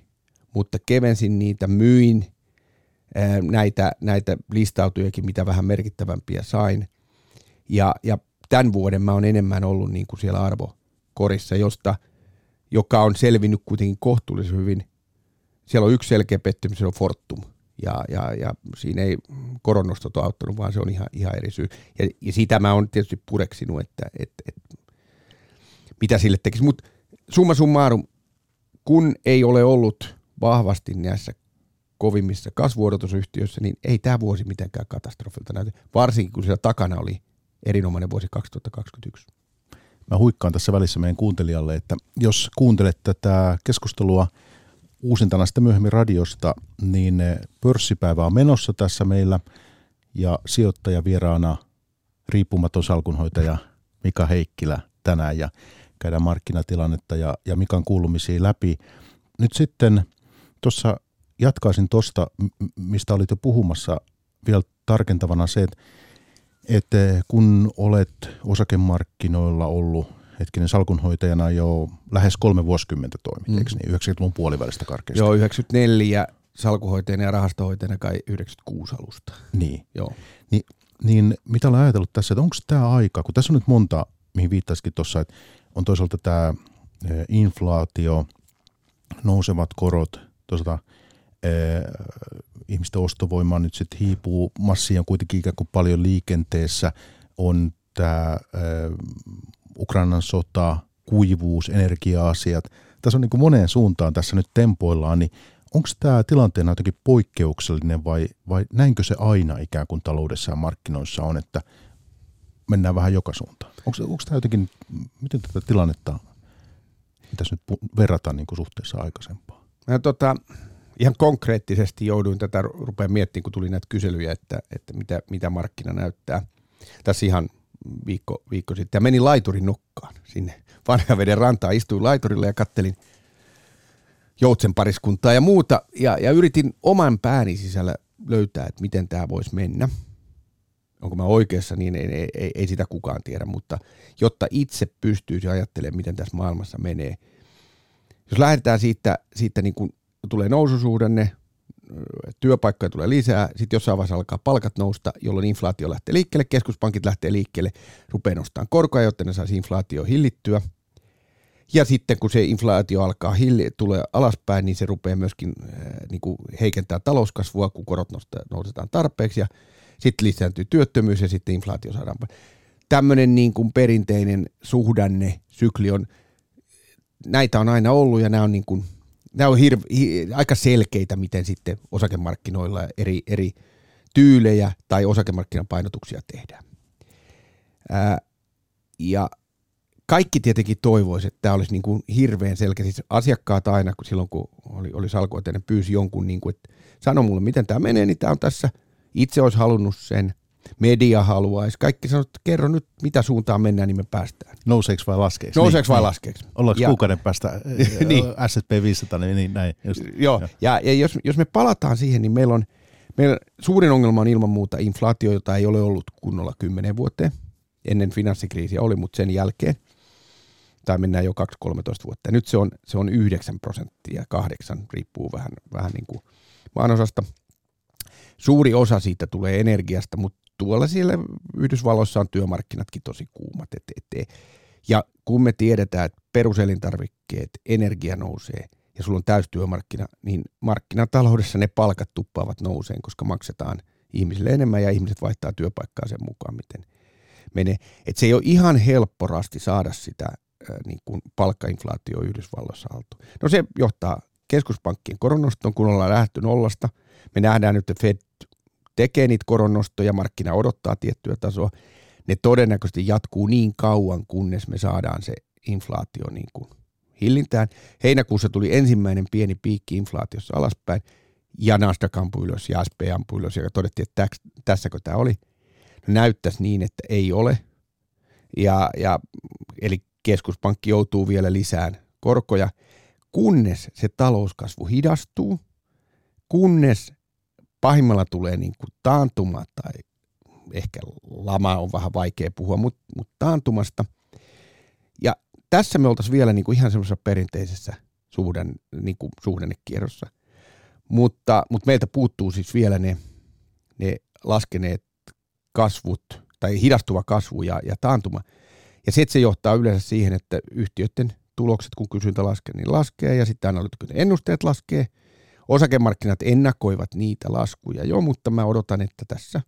mutta 0.54 0.78
kevensin 0.86 1.38
niitä, 1.38 1.66
myin 1.66 2.26
näitä, 3.42 3.92
näitä 4.00 4.36
listautujakin, 4.52 5.26
mitä 5.26 5.46
vähän 5.46 5.64
merkittävämpiä 5.64 6.42
sain. 6.42 6.88
Ja, 7.68 7.94
ja 8.02 8.18
tämän 8.48 8.72
vuoden 8.72 9.02
mä 9.02 9.12
oon 9.12 9.24
enemmän 9.24 9.64
ollut 9.64 9.90
niin 9.90 10.06
kuin 10.06 10.20
siellä 10.20 10.42
arvokorissa, 10.42 11.56
josta, 11.56 11.94
joka 12.72 13.02
on 13.02 13.16
selvinnyt 13.16 13.62
kuitenkin 13.64 13.96
kohtuullisen 14.00 14.56
hyvin. 14.56 14.84
Siellä 15.66 15.86
on 15.86 15.92
yksi 15.92 16.08
selkeä 16.08 16.38
pettymys, 16.38 16.78
se 16.78 16.86
on 16.86 16.92
Fortum 16.92 17.42
ja, 17.82 18.04
ja, 18.08 18.34
ja 18.34 18.54
siinä 18.76 19.02
ei 19.02 19.16
koronnostot 19.62 20.16
ole 20.16 20.24
auttanut, 20.24 20.56
vaan 20.56 20.72
se 20.72 20.80
on 20.80 20.88
ihan, 20.88 21.06
ihan 21.12 21.36
eri 21.36 21.50
syy. 21.50 21.68
Ja, 21.98 22.08
ja 22.20 22.32
sitä 22.32 22.58
mä 22.58 22.74
oon 22.74 22.88
tietysti 22.90 23.22
pureksinut, 23.30 23.80
että, 23.80 24.06
että, 24.18 24.42
että 24.48 24.76
mitä 26.00 26.18
sille 26.18 26.36
tekisi. 26.42 26.64
Mutta 26.64 26.88
summa 27.30 27.54
summarum, 27.54 28.04
kun 28.84 29.14
ei 29.24 29.44
ole 29.44 29.64
ollut 29.64 30.16
vahvasti 30.40 30.94
näissä 30.94 31.32
kovimmissa 31.98 32.50
kasvuodotusyhtiöissä, 32.54 33.60
niin 33.60 33.76
ei 33.84 33.98
tämä 33.98 34.20
vuosi 34.20 34.44
mitenkään 34.44 34.86
katastrofilta 34.88 35.52
näytä, 35.52 35.72
varsinkin 35.94 36.32
kun 36.32 36.42
siellä 36.42 36.58
takana 36.62 36.96
oli 36.98 37.22
erinomainen 37.66 38.10
vuosi 38.10 38.26
2021. 38.30 39.26
Mä 40.10 40.18
huikkaan 40.18 40.52
tässä 40.52 40.72
välissä 40.72 41.00
meidän 41.00 41.16
kuuntelijalle, 41.16 41.74
että 41.74 41.96
jos 42.16 42.50
kuuntelet 42.56 42.98
tätä 43.02 43.58
keskustelua– 43.64 44.26
uusintana 45.02 45.46
sitten 45.46 45.62
myöhemmin 45.62 45.92
radiosta, 45.92 46.54
niin 46.82 47.20
eh, 47.20 47.38
pörssipäivä 47.60 48.26
on 48.26 48.34
menossa 48.34 48.72
tässä 48.72 49.04
meillä 49.04 49.40
ja 50.14 50.38
sijoittaja 50.46 51.04
vieraana 51.04 51.56
riippumaton 52.28 52.84
salkunhoitaja 52.84 53.56
Mika 54.04 54.26
Heikkilä 54.26 54.80
tänään 55.04 55.38
ja 55.38 55.48
käydään 55.98 56.22
markkinatilannetta 56.22 57.16
ja, 57.16 57.34
ja 57.46 57.56
Mikan 57.56 57.84
kuulumisia 57.84 58.42
läpi. 58.42 58.78
Nyt 59.38 59.52
sitten 59.52 60.02
tuossa 60.60 60.96
jatkaisin 61.38 61.88
tuosta, 61.88 62.26
mistä 62.76 63.14
olit 63.14 63.30
jo 63.30 63.36
puhumassa 63.36 64.00
vielä 64.46 64.62
tarkentavana 64.86 65.46
se, 65.46 65.62
että, 65.62 65.76
että 66.68 66.96
kun 67.28 67.72
olet 67.76 68.30
osakemarkkinoilla 68.44 69.66
ollut 69.66 70.06
hetkinen 70.40 70.68
salkunhoitajana 70.68 71.50
jo 71.50 71.88
lähes 72.10 72.36
kolme 72.36 72.64
vuosikymmentä 72.64 73.18
toimit, 73.22 73.48
mm. 73.48 73.58
eikö 73.58 73.70
niin? 73.70 73.94
90-luvun 73.94 74.32
puolivälistä 74.32 74.84
karkeasti. 74.84 75.18
Joo, 75.18 75.34
94 75.34 76.26
salkuhoitajana 76.56 77.24
ja 77.24 77.30
rahastohoitajana 77.30 77.98
kai 77.98 78.18
96 78.26 78.94
alusta. 79.02 79.32
Niin. 79.52 79.86
Joo. 79.94 80.12
Ni, 80.50 80.60
niin 81.02 81.34
mitä 81.48 81.68
olen 81.68 81.80
ajatellut 81.80 82.12
tässä, 82.12 82.34
että 82.34 82.42
onko 82.42 82.56
tämä 82.66 82.90
aika, 82.90 83.22
kun 83.22 83.34
tässä 83.34 83.52
on 83.52 83.54
nyt 83.54 83.66
monta, 83.66 84.06
mihin 84.34 84.50
viittasikin 84.50 84.92
tuossa, 84.94 85.20
että 85.20 85.34
on 85.74 85.84
toisaalta 85.84 86.18
tämä 86.22 86.54
inflaatio, 87.28 88.26
nousevat 89.24 89.70
korot, 89.76 90.20
toisaalta 90.46 90.78
eh, 91.42 91.82
ihmisten 92.68 93.02
ostovoima 93.02 93.58
nyt 93.58 93.74
sitten 93.74 93.98
hiipuu, 93.98 94.52
massia 94.58 95.00
on 95.00 95.04
kuitenkin 95.04 95.40
ikään 95.40 95.56
kuin 95.56 95.68
paljon 95.72 96.02
liikenteessä, 96.02 96.92
on 97.38 97.72
tämä 97.94 98.36
Ukrainan 99.78 100.22
sota, 100.22 100.76
kuivuus, 101.06 101.68
energia-asiat. 101.68 102.64
Tässä 103.02 103.16
on 103.16 103.20
niin 103.20 103.30
kuin 103.30 103.40
moneen 103.40 103.68
suuntaan 103.68 104.12
tässä 104.12 104.36
nyt 104.36 104.46
tempoillaan, 104.54 105.18
niin 105.18 105.30
onko 105.74 105.88
tämä 106.00 106.22
tilanteena 106.22 106.70
jotenkin 106.70 106.98
poikkeuksellinen 107.04 108.04
vai, 108.04 108.28
vai 108.48 108.64
näinkö 108.72 109.04
se 109.04 109.14
aina 109.18 109.58
ikään 109.58 109.86
kuin 109.86 110.00
taloudessa 110.04 110.52
ja 110.52 110.56
markkinoissa 110.56 111.22
on, 111.22 111.36
että 111.36 111.60
mennään 112.70 112.94
vähän 112.94 113.12
joka 113.12 113.32
suuntaan? 113.34 113.72
Onko, 113.86 114.02
onko 114.02 114.22
tämä 114.24 114.36
jotenkin, 114.36 114.70
miten 115.20 115.42
tätä 115.42 115.60
tilannetta 115.66 116.18
pitäisi 117.30 117.54
nyt 117.54 117.80
verrata 117.96 118.32
niin 118.32 118.46
kuin 118.46 118.56
suhteessa 118.56 118.98
aikaisempaan? 118.98 119.60
Mä 119.86 119.98
tota, 119.98 120.36
ihan 120.98 121.14
konkreettisesti 121.18 122.06
jouduin 122.06 122.38
tätä 122.38 122.62
rupeaa 122.62 123.08
miettimään, 123.08 123.42
kun 123.42 123.52
tuli 123.52 123.68
näitä 123.68 123.86
kyselyjä, 123.88 124.32
että, 124.32 124.58
että 124.76 124.92
mitä, 124.92 125.20
mitä 125.30 125.50
markkina 125.50 125.92
näyttää. 125.92 126.42
Tässä 127.04 127.26
ihan 127.26 127.48
viikko, 128.06 128.42
viikko 128.50 128.74
sitten 128.74 128.98
ja 128.98 129.02
menin 129.02 129.24
laiturin 129.24 129.66
nokkaan 129.66 130.14
sinne 130.24 130.62
veden 131.18 131.38
rantaan. 131.38 131.74
Istuin 131.74 132.02
laiturilla 132.02 132.46
ja 132.46 132.54
kattelin 132.54 132.96
joutsen 134.40 134.74
pariskuntaa 134.74 135.32
ja 135.32 135.40
muuta 135.40 135.82
ja, 136.00 136.18
ja 136.20 136.30
yritin 136.30 136.74
oman 136.82 137.18
pääni 137.18 137.56
sisällä 137.56 137.94
löytää, 138.26 138.66
että 138.66 138.82
miten 138.82 139.08
tämä 139.08 139.28
voisi 139.28 139.54
mennä. 139.54 139.88
Onko 141.02 141.16
mä 141.16 141.24
oikeassa, 141.24 141.76
niin 141.76 141.96
ei, 141.96 142.28
ei, 142.34 142.50
ei, 142.54 142.66
sitä 142.66 142.84
kukaan 142.88 143.20
tiedä, 143.24 143.44
mutta 143.44 143.78
jotta 144.20 144.46
itse 144.50 144.86
pystyisi 145.00 145.48
ajattelemaan, 145.48 145.96
miten 145.96 146.16
tässä 146.16 146.36
maailmassa 146.36 146.78
menee. 146.78 147.14
Jos 148.30 148.38
lähdetään 148.38 148.80
siitä, 148.80 149.18
siitä 149.36 149.62
niin 149.62 149.74
kun 149.74 149.92
tulee 150.28 150.48
noususuhdanne, 150.48 151.32
työpaikkoja 152.40 152.90
tulee 152.90 153.08
lisää, 153.08 153.48
sitten 153.56 153.76
jossain 153.76 153.98
vaiheessa 153.98 154.14
alkaa 154.14 154.38
palkat 154.38 154.78
nousta, 154.78 155.12
jolloin 155.20 155.46
inflaatio 155.46 155.90
lähtee 155.90 156.14
liikkeelle, 156.14 156.44
keskuspankit 156.44 157.06
lähtee 157.06 157.32
liikkeelle, 157.32 157.70
rupeaa 158.08 158.34
nostamaan 158.34 158.68
korkoja, 158.70 159.04
jotta 159.04 159.24
ne 159.24 159.32
saisi 159.32 159.56
inflaatio 159.56 160.04
hillittyä. 160.04 160.60
Ja 161.74 161.84
sitten 161.84 162.18
kun 162.18 162.30
se 162.30 162.44
inflaatio 162.44 163.02
alkaa 163.02 163.32
hilli, 163.32 163.70
tulee 163.76 164.04
alaspäin, 164.12 164.64
niin 164.64 164.76
se 164.76 164.86
rupeaa 164.86 165.16
myöskin 165.16 165.52
äh, 165.62 165.68
niin 166.10 166.20
kuin 166.20 166.36
heikentää 166.60 167.00
talouskasvua, 167.00 167.70
kun 167.70 167.84
korot 167.84 168.08
nousetaan 168.50 168.88
tarpeeksi 168.90 169.40
ja 169.40 169.46
sitten 169.98 170.28
lisääntyy 170.28 170.64
työttömyys 170.64 171.20
ja 171.20 171.28
sitten 171.28 171.54
inflaatio 171.54 171.92
saadaan. 171.92 172.16
Tämmöinen 172.88 173.34
niin 173.34 173.54
kuin 173.54 173.72
perinteinen 173.72 174.46
suhdanne, 174.62 175.40
sykli 175.48 175.90
on, 175.90 176.06
näitä 177.26 177.60
on 177.60 177.68
aina 177.68 177.92
ollut 177.92 178.20
ja 178.20 178.28
nämä 178.28 178.42
on, 178.42 178.52
niin 178.52 178.64
kuin, 178.66 178.84
nämä 179.34 179.50
on 179.50 179.58
hirve, 179.58 179.82
aika 180.34 180.54
selkeitä, 180.54 181.16
miten 181.16 181.44
sitten 181.44 181.78
osakemarkkinoilla 181.90 182.88
eri, 182.98 183.22
eri 183.26 183.50
tyylejä 184.14 184.72
tai 184.88 185.04
osakemarkkinan 185.04 185.66
painotuksia 185.66 186.20
tehdään. 186.32 186.64
Ää, 187.90 188.18
ja 188.98 189.30
kaikki 190.06 190.40
tietenkin 190.40 190.76
toivoisi, 190.82 191.26
että 191.26 191.38
tämä 191.42 191.54
olisi 191.54 191.72
niin 191.72 191.82
kuin 191.82 192.02
hirveän 192.16 192.56
selkeä. 192.56 192.84
Siis 192.84 193.02
asiakkaat 193.10 193.68
aina, 193.68 193.92
kun 193.96 194.04
silloin 194.04 194.28
kun 194.28 194.48
oli, 194.68 194.90
oli 194.92 195.08
salkueteinen, 195.08 195.62
pyysi 195.62 195.92
jonkun, 195.92 196.26
niin 196.26 196.40
kuin, 196.40 196.54
että 196.54 196.68
sano 197.00 197.22
mulle, 197.22 197.40
miten 197.40 197.66
tämä 197.66 197.80
menee, 197.80 198.06
niin 198.06 198.18
tämä 198.18 198.30
on 198.30 198.38
tässä. 198.38 198.70
Itse 199.14 199.42
olisi 199.42 199.58
halunnut 199.58 199.96
sen, 199.98 200.34
media 200.80 201.22
haluaisi. 201.22 201.76
Kaikki 201.80 202.08
sanoo, 202.08 202.20
että 202.20 202.40
kerro 202.44 202.68
nyt, 202.68 202.86
mitä 203.02 203.22
suuntaan 203.22 203.60
mennään, 203.60 203.86
niin 203.86 203.96
me 203.96 204.04
päästään. 204.10 204.56
Nouseeko 204.66 205.02
vai 205.06 205.16
laskeeko? 205.16 205.60
Nouseeko 205.60 205.84
niin, 205.84 205.88
vai 205.88 205.98
niin. 205.98 206.06
laskeeko? 206.06 206.38
Ollaanko 206.54 206.82
ja, 206.82 206.88
kuukauden 206.88 207.18
päästä 207.18 207.60
niin. 208.08 208.24
S&P 208.46 208.82
500, 208.82 209.18
niin, 209.18 209.36
niin 209.36 209.54
näin. 209.54 209.74
Just. 209.84 210.02
Joo, 210.16 210.40
ja, 210.40 210.48
ja, 210.60 210.80
ja 210.84 210.92
jos, 210.94 211.18
jos 211.24 211.36
me 211.36 211.44
palataan 211.44 211.96
siihen, 211.96 212.22
niin 212.22 212.32
meillä 212.32 212.54
on, 212.54 212.64
meillä 213.16 213.36
suurin 213.60 213.92
ongelma 213.92 214.20
on 214.20 214.28
ilman 214.28 214.50
muuta 214.50 214.76
inflaatio, 214.80 215.32
jota 215.32 215.56
ei 215.56 215.66
ole 215.66 215.80
ollut 215.80 216.04
kunnolla 216.22 216.52
kymmenen 216.58 216.96
vuoteen. 216.96 217.32
Ennen 217.84 218.10
finanssikriisiä 218.10 218.82
oli, 218.82 218.96
mutta 218.96 219.16
sen 219.16 219.30
jälkeen– 219.30 219.74
tai 220.84 220.98
mennään 220.98 221.24
jo 221.24 221.32
2-13 221.64 221.64
vuotta. 222.04 222.28
Ja 222.28 222.32
nyt 222.32 222.46
se 222.46 222.56
on, 222.56 222.70
se 222.86 222.98
on 222.98 223.08
9 223.08 223.60
prosenttia, 223.60 224.24
8, 224.28 224.86
riippuu 224.92 225.32
vähän, 225.32 225.52
vähän 225.72 225.90
niin 225.90 226.06
kuin 226.06 226.20
maanosasta. 226.74 227.22
Suuri 228.36 228.74
osa 228.74 229.00
siitä 229.00 229.26
tulee 229.26 229.60
energiasta, 229.60 230.16
mutta 230.16 230.41
tuolla 230.64 230.86
siellä 230.86 231.14
Yhdysvalloissa 231.56 232.20
on 232.20 232.28
työmarkkinatkin 232.28 233.02
tosi 233.04 233.28
kuumat. 233.32 233.68
Et, 233.76 233.82
et, 233.96 234.28
ja 234.88 235.04
kun 235.24 235.42
me 235.42 235.52
tiedetään, 235.52 236.06
että 236.06 236.22
peruselintarvikkeet, 236.32 237.50
energia 237.66 238.16
nousee 238.16 238.64
ja 238.98 239.04
sulla 239.04 239.16
on 239.16 239.24
täystyömarkkina, 239.24 240.06
niin 240.22 240.42
markkinataloudessa 240.60 241.58
ne 241.58 241.66
palkat 241.66 242.10
tuppaavat 242.14 242.60
nouseen, 242.60 243.02
koska 243.02 243.24
maksetaan 243.24 243.78
ihmisille 244.12 244.50
enemmän 244.50 244.82
ja 244.82 244.90
ihmiset 244.90 245.22
vaihtaa 245.22 245.52
työpaikkaa 245.52 246.08
sen 246.08 246.18
mukaan, 246.28 246.56
miten 246.56 246.90
menee. 247.54 247.76
Et 248.06 248.16
se 248.16 248.26
ei 248.26 248.34
ole 248.34 248.42
ihan 248.44 248.76
helppo 248.76 249.26
rasti 249.26 249.58
saada 249.58 249.92
sitä 249.92 250.26
niin 250.86 250.98
kuin 251.04 251.20
palkkainflaatio 251.36 252.20
Yhdysvalloissa 252.20 252.88
altu. 252.94 253.16
No 253.42 253.48
se 253.48 253.64
johtaa 253.78 254.20
keskuspankkien 254.48 255.18
koronnostoon, 255.18 255.74
kun 255.74 255.86
ollaan 255.86 256.10
lähty 256.10 256.40
nollasta. 256.40 256.88
Me 257.34 257.40
nähdään 257.40 257.74
nyt, 257.74 257.90
että 257.90 258.00
Fed 258.00 258.16
tekee 258.96 259.28
niitä 259.28 259.44
koronnostoja, 259.46 260.12
markkina 260.12 260.54
odottaa 260.54 260.96
tiettyä 260.96 261.36
tasoa. 261.40 261.70
Ne 262.28 262.36
todennäköisesti 262.42 263.06
jatkuu 263.06 263.46
niin 263.46 263.72
kauan, 263.76 264.26
kunnes 264.28 264.68
me 264.68 264.78
saadaan 264.78 265.22
se 265.22 265.34
inflaatio 265.66 266.24
niin 266.30 266.48
kuin 266.52 266.70
hillintään. 267.20 267.68
Heinäkuussa 268.04 268.48
tuli 268.48 268.76
ensimmäinen 268.76 269.24
pieni 269.30 269.54
piikki 269.54 269.96
inflaatiossa 269.96 270.56
alaspäin, 270.56 271.02
ja 271.58 271.78
Nasdaq 271.78 272.16
ampui 272.16 272.44
ylös 272.44 272.68
ja 272.68 272.84
SP 272.88 273.00
ampui 273.14 273.40
ylös, 273.40 273.56
ja 273.56 273.70
todettiin, 273.72 274.06
että 274.08 274.26
tässäkö 274.64 274.98
tämä 275.04 275.16
oli. 275.16 275.34
No, 276.06 276.14
näyttäisi 276.14 276.62
niin, 276.62 276.82
että 276.82 277.02
ei 277.08 277.32
ole. 277.32 277.58
Ja, 278.56 278.90
ja, 278.96 279.20
eli 279.82 280.02
keskuspankki 280.22 280.90
joutuu 280.90 281.28
vielä 281.28 281.52
lisään 281.52 281.96
korkoja, 282.20 282.68
kunnes 283.32 283.90
se 283.94 284.08
talouskasvu 284.08 284.84
hidastuu, 284.84 285.60
kunnes 286.48 287.12
pahimmalla 287.82 288.24
tulee 288.30 288.56
niin 288.56 288.72
kuin 288.78 288.90
taantuma 289.02 289.64
tai 289.82 289.92
ehkä 290.72 291.00
lama 291.30 291.76
on 291.76 291.90
vähän 291.92 292.12
vaikea 292.14 292.50
puhua, 292.56 292.76
mutta, 292.76 293.00
mutta 293.16 293.34
taantumasta. 293.38 294.04
Ja 295.22 295.36
tässä 295.70 295.98
me 295.98 296.08
oltaisiin 296.08 296.32
vielä 296.32 296.52
niin 296.52 296.64
kuin 296.64 296.78
ihan 296.78 296.90
semmoisessa 296.90 297.16
perinteisessä 297.24 297.94
suhdan, 298.30 298.72
niin 299.00 299.16
kuin 299.18 299.30
suhdannekierrossa. 299.44 300.26
Mutta, 301.08 301.62
mutta 301.70 301.86
meiltä 301.86 302.06
puuttuu 302.06 302.50
siis 302.50 302.74
vielä 302.74 302.98
ne, 302.98 303.16
ne 303.98 304.16
laskeneet 304.44 305.04
kasvut 305.72 306.24
tai 306.60 306.80
hidastuva 306.80 307.22
kasvu 307.26 307.62
ja, 307.62 307.80
ja 307.84 307.94
taantuma– 308.00 308.40
ja 309.06 309.12
sitten 309.12 309.32
se 309.32 309.38
johtaa 309.38 309.74
yleensä 309.74 310.08
siihen, 310.08 310.32
että 310.32 310.60
yhtiöiden 310.70 311.32
tulokset, 311.56 311.94
kun 311.94 312.08
kysyntä 312.08 312.44
laskee, 312.44 312.76
niin 312.76 312.92
laskee 312.92 313.36
ja 313.36 313.46
sitten 313.46 313.68
analyytikot 313.68 314.10
ennusteet 314.14 314.62
laskee. 314.62 315.06
Osakemarkkinat 315.72 316.42
ennakoivat 316.42 317.14
niitä 317.14 317.52
laskuja 317.52 318.04
jo, 318.04 318.20
mutta 318.20 318.50
mä 318.50 318.64
odotan, 318.64 319.00
että 319.00 319.24
tässä 319.28 319.60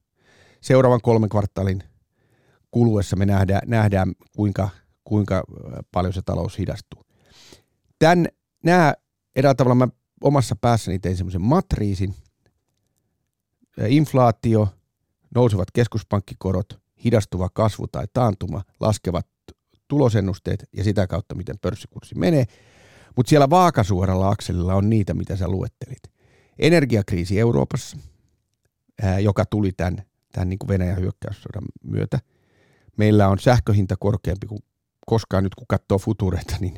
seuraavan 0.60 1.00
kolmen 1.00 1.28
kvartaalin 1.28 1.82
kuluessa 2.70 3.16
me 3.16 3.26
nähdään, 3.26 3.62
nähdään 3.66 4.12
kuinka, 4.36 4.68
kuinka 5.04 5.44
paljon 5.92 6.12
se 6.12 6.22
talous 6.22 6.58
hidastuu. 6.58 7.04
Tän, 7.98 8.26
nämä 8.64 8.94
eräällä 9.36 9.54
tavalla 9.54 9.74
mä 9.74 9.88
omassa 10.20 10.56
päässäni 10.60 10.98
tein 10.98 11.16
semmoisen 11.16 11.42
matriisin. 11.42 12.14
Inflaatio, 13.88 14.68
nousevat 15.34 15.70
keskuspankkikorot, 15.70 16.80
hidastuva 17.04 17.48
kasvu 17.48 17.86
tai 17.86 18.04
taantuma 18.12 18.62
laskevat 18.80 19.26
tulosennusteet 19.88 20.64
ja 20.76 20.84
sitä 20.84 21.06
kautta, 21.06 21.34
miten 21.34 21.58
pörssikurssi 21.58 22.14
menee. 22.14 22.44
Mutta 23.16 23.30
siellä 23.30 23.50
vaakasuoralla 23.50 24.28
akselilla 24.28 24.74
on 24.74 24.90
niitä, 24.90 25.14
mitä 25.14 25.36
sä 25.36 25.48
luettelit. 25.48 26.02
Energiakriisi 26.58 27.40
Euroopassa, 27.40 27.96
ää, 29.02 29.18
joka 29.18 29.46
tuli 29.46 29.72
tämän, 29.72 30.02
tämän 30.32 30.48
niin 30.48 30.58
kuin 30.58 30.68
Venäjän 30.68 31.00
hyökkäyssodan 31.00 31.64
myötä. 31.84 32.18
Meillä 32.96 33.28
on 33.28 33.38
sähköhinta 33.38 33.96
korkeampi 34.00 34.46
kuin 34.46 34.60
koskaan 35.06 35.44
nyt, 35.44 35.54
kun 35.54 35.66
katsoo 35.68 35.98
futureita, 35.98 36.56
niin 36.60 36.74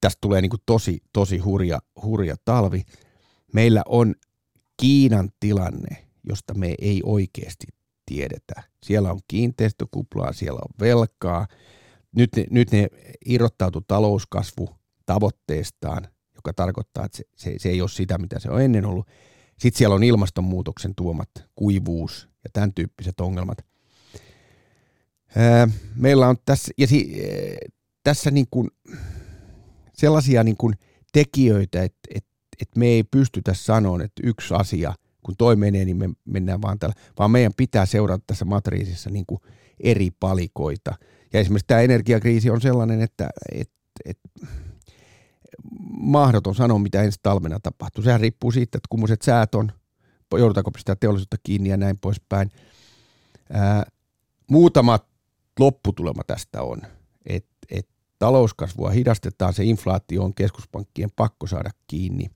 tästä 0.00 0.18
tulee 0.20 0.40
niin 0.40 0.50
kuin 0.50 0.62
tosi, 0.66 0.98
tosi 1.12 1.38
hurja, 1.38 1.78
hurja 2.02 2.36
talvi. 2.44 2.82
Meillä 3.52 3.82
on 3.86 4.14
Kiinan 4.80 5.28
tilanne, 5.40 6.06
josta 6.28 6.54
me 6.54 6.74
ei 6.78 7.00
oikeasti 7.04 7.66
tiedetä. 8.06 8.62
Siellä 8.82 9.10
on 9.10 9.20
kiinteistökuplaa, 9.28 10.32
siellä 10.32 10.58
on 10.58 10.74
velkaa. 10.80 11.46
Nyt 12.16 12.30
ne, 12.36 12.44
nyt 12.50 12.72
ne 12.72 12.88
irrottautu 13.26 13.80
talouskasvu 13.80 14.77
tavoitteestaan, 15.08 16.08
joka 16.34 16.52
tarkoittaa, 16.52 17.04
että 17.04 17.16
se, 17.16 17.24
se, 17.36 17.54
se 17.58 17.68
ei 17.68 17.80
ole 17.80 17.88
sitä, 17.88 18.18
mitä 18.18 18.38
se 18.38 18.50
on 18.50 18.62
ennen 18.62 18.84
ollut. 18.84 19.06
Sitten 19.58 19.78
siellä 19.78 19.94
on 19.94 20.02
ilmastonmuutoksen 20.02 20.94
tuomat 20.94 21.30
kuivuus 21.54 22.28
ja 22.44 22.50
tämän 22.52 22.74
tyyppiset 22.74 23.20
ongelmat. 23.20 23.58
Meillä 25.96 26.28
on 26.28 26.36
tässä, 26.44 26.72
ja 26.78 26.86
si, 26.86 27.22
tässä 28.04 28.30
niin 28.30 28.46
kuin 28.50 28.70
sellaisia 29.92 30.44
niin 30.44 30.56
kuin 30.56 30.74
tekijöitä, 31.12 31.82
että, 31.82 31.98
että, 32.14 32.30
että 32.60 32.78
me 32.78 32.86
ei 32.86 33.04
pystytä 33.04 33.54
sanoa, 33.54 34.02
että 34.02 34.22
yksi 34.24 34.54
asia– 34.54 34.94
kun 35.28 35.36
toi 35.38 35.56
menee, 35.56 35.84
niin 35.84 35.96
me 35.96 36.08
mennään 36.24 36.62
vaan 36.62 36.78
tällä, 36.78 36.94
vaan 37.18 37.30
meidän 37.30 37.52
pitää 37.56 37.86
seurata 37.86 38.24
tässä 38.26 38.44
matriisissa 38.44 39.10
niin 39.10 39.26
kuin 39.26 39.40
eri 39.80 40.10
palikoita. 40.20 40.94
Ja 41.32 41.40
esimerkiksi 41.40 41.66
tämä 41.66 41.80
energiakriisi 41.80 42.50
on 42.50 42.60
sellainen, 42.60 43.02
että 43.02 43.28
et, 43.52 43.70
et, 44.04 44.18
mahdoton 45.90 46.54
sanoa, 46.54 46.78
mitä 46.78 47.02
ensi 47.02 47.18
talvena 47.22 47.60
tapahtuu. 47.60 48.04
Sehän 48.04 48.20
riippuu 48.20 48.52
siitä, 48.52 48.78
että 48.78 48.88
kummoiset 48.88 49.22
säät 49.22 49.54
on, 49.54 49.72
joudutaanko 50.32 50.70
pistää 50.70 50.96
teollisuutta 50.96 51.36
kiinni 51.42 51.68
ja 51.68 51.76
näin 51.76 51.98
poispäin. 51.98 52.50
Ää, 53.52 53.86
muutama 54.50 54.98
lopputulema 55.58 56.22
tästä 56.26 56.62
on, 56.62 56.82
että 57.26 57.56
et 57.70 57.88
talouskasvua 58.18 58.90
hidastetaan, 58.90 59.54
se 59.54 59.64
inflaatio 59.64 60.24
on 60.24 60.34
keskuspankkien 60.34 61.10
pakko 61.16 61.46
saada 61.46 61.70
kiinni, 61.86 62.30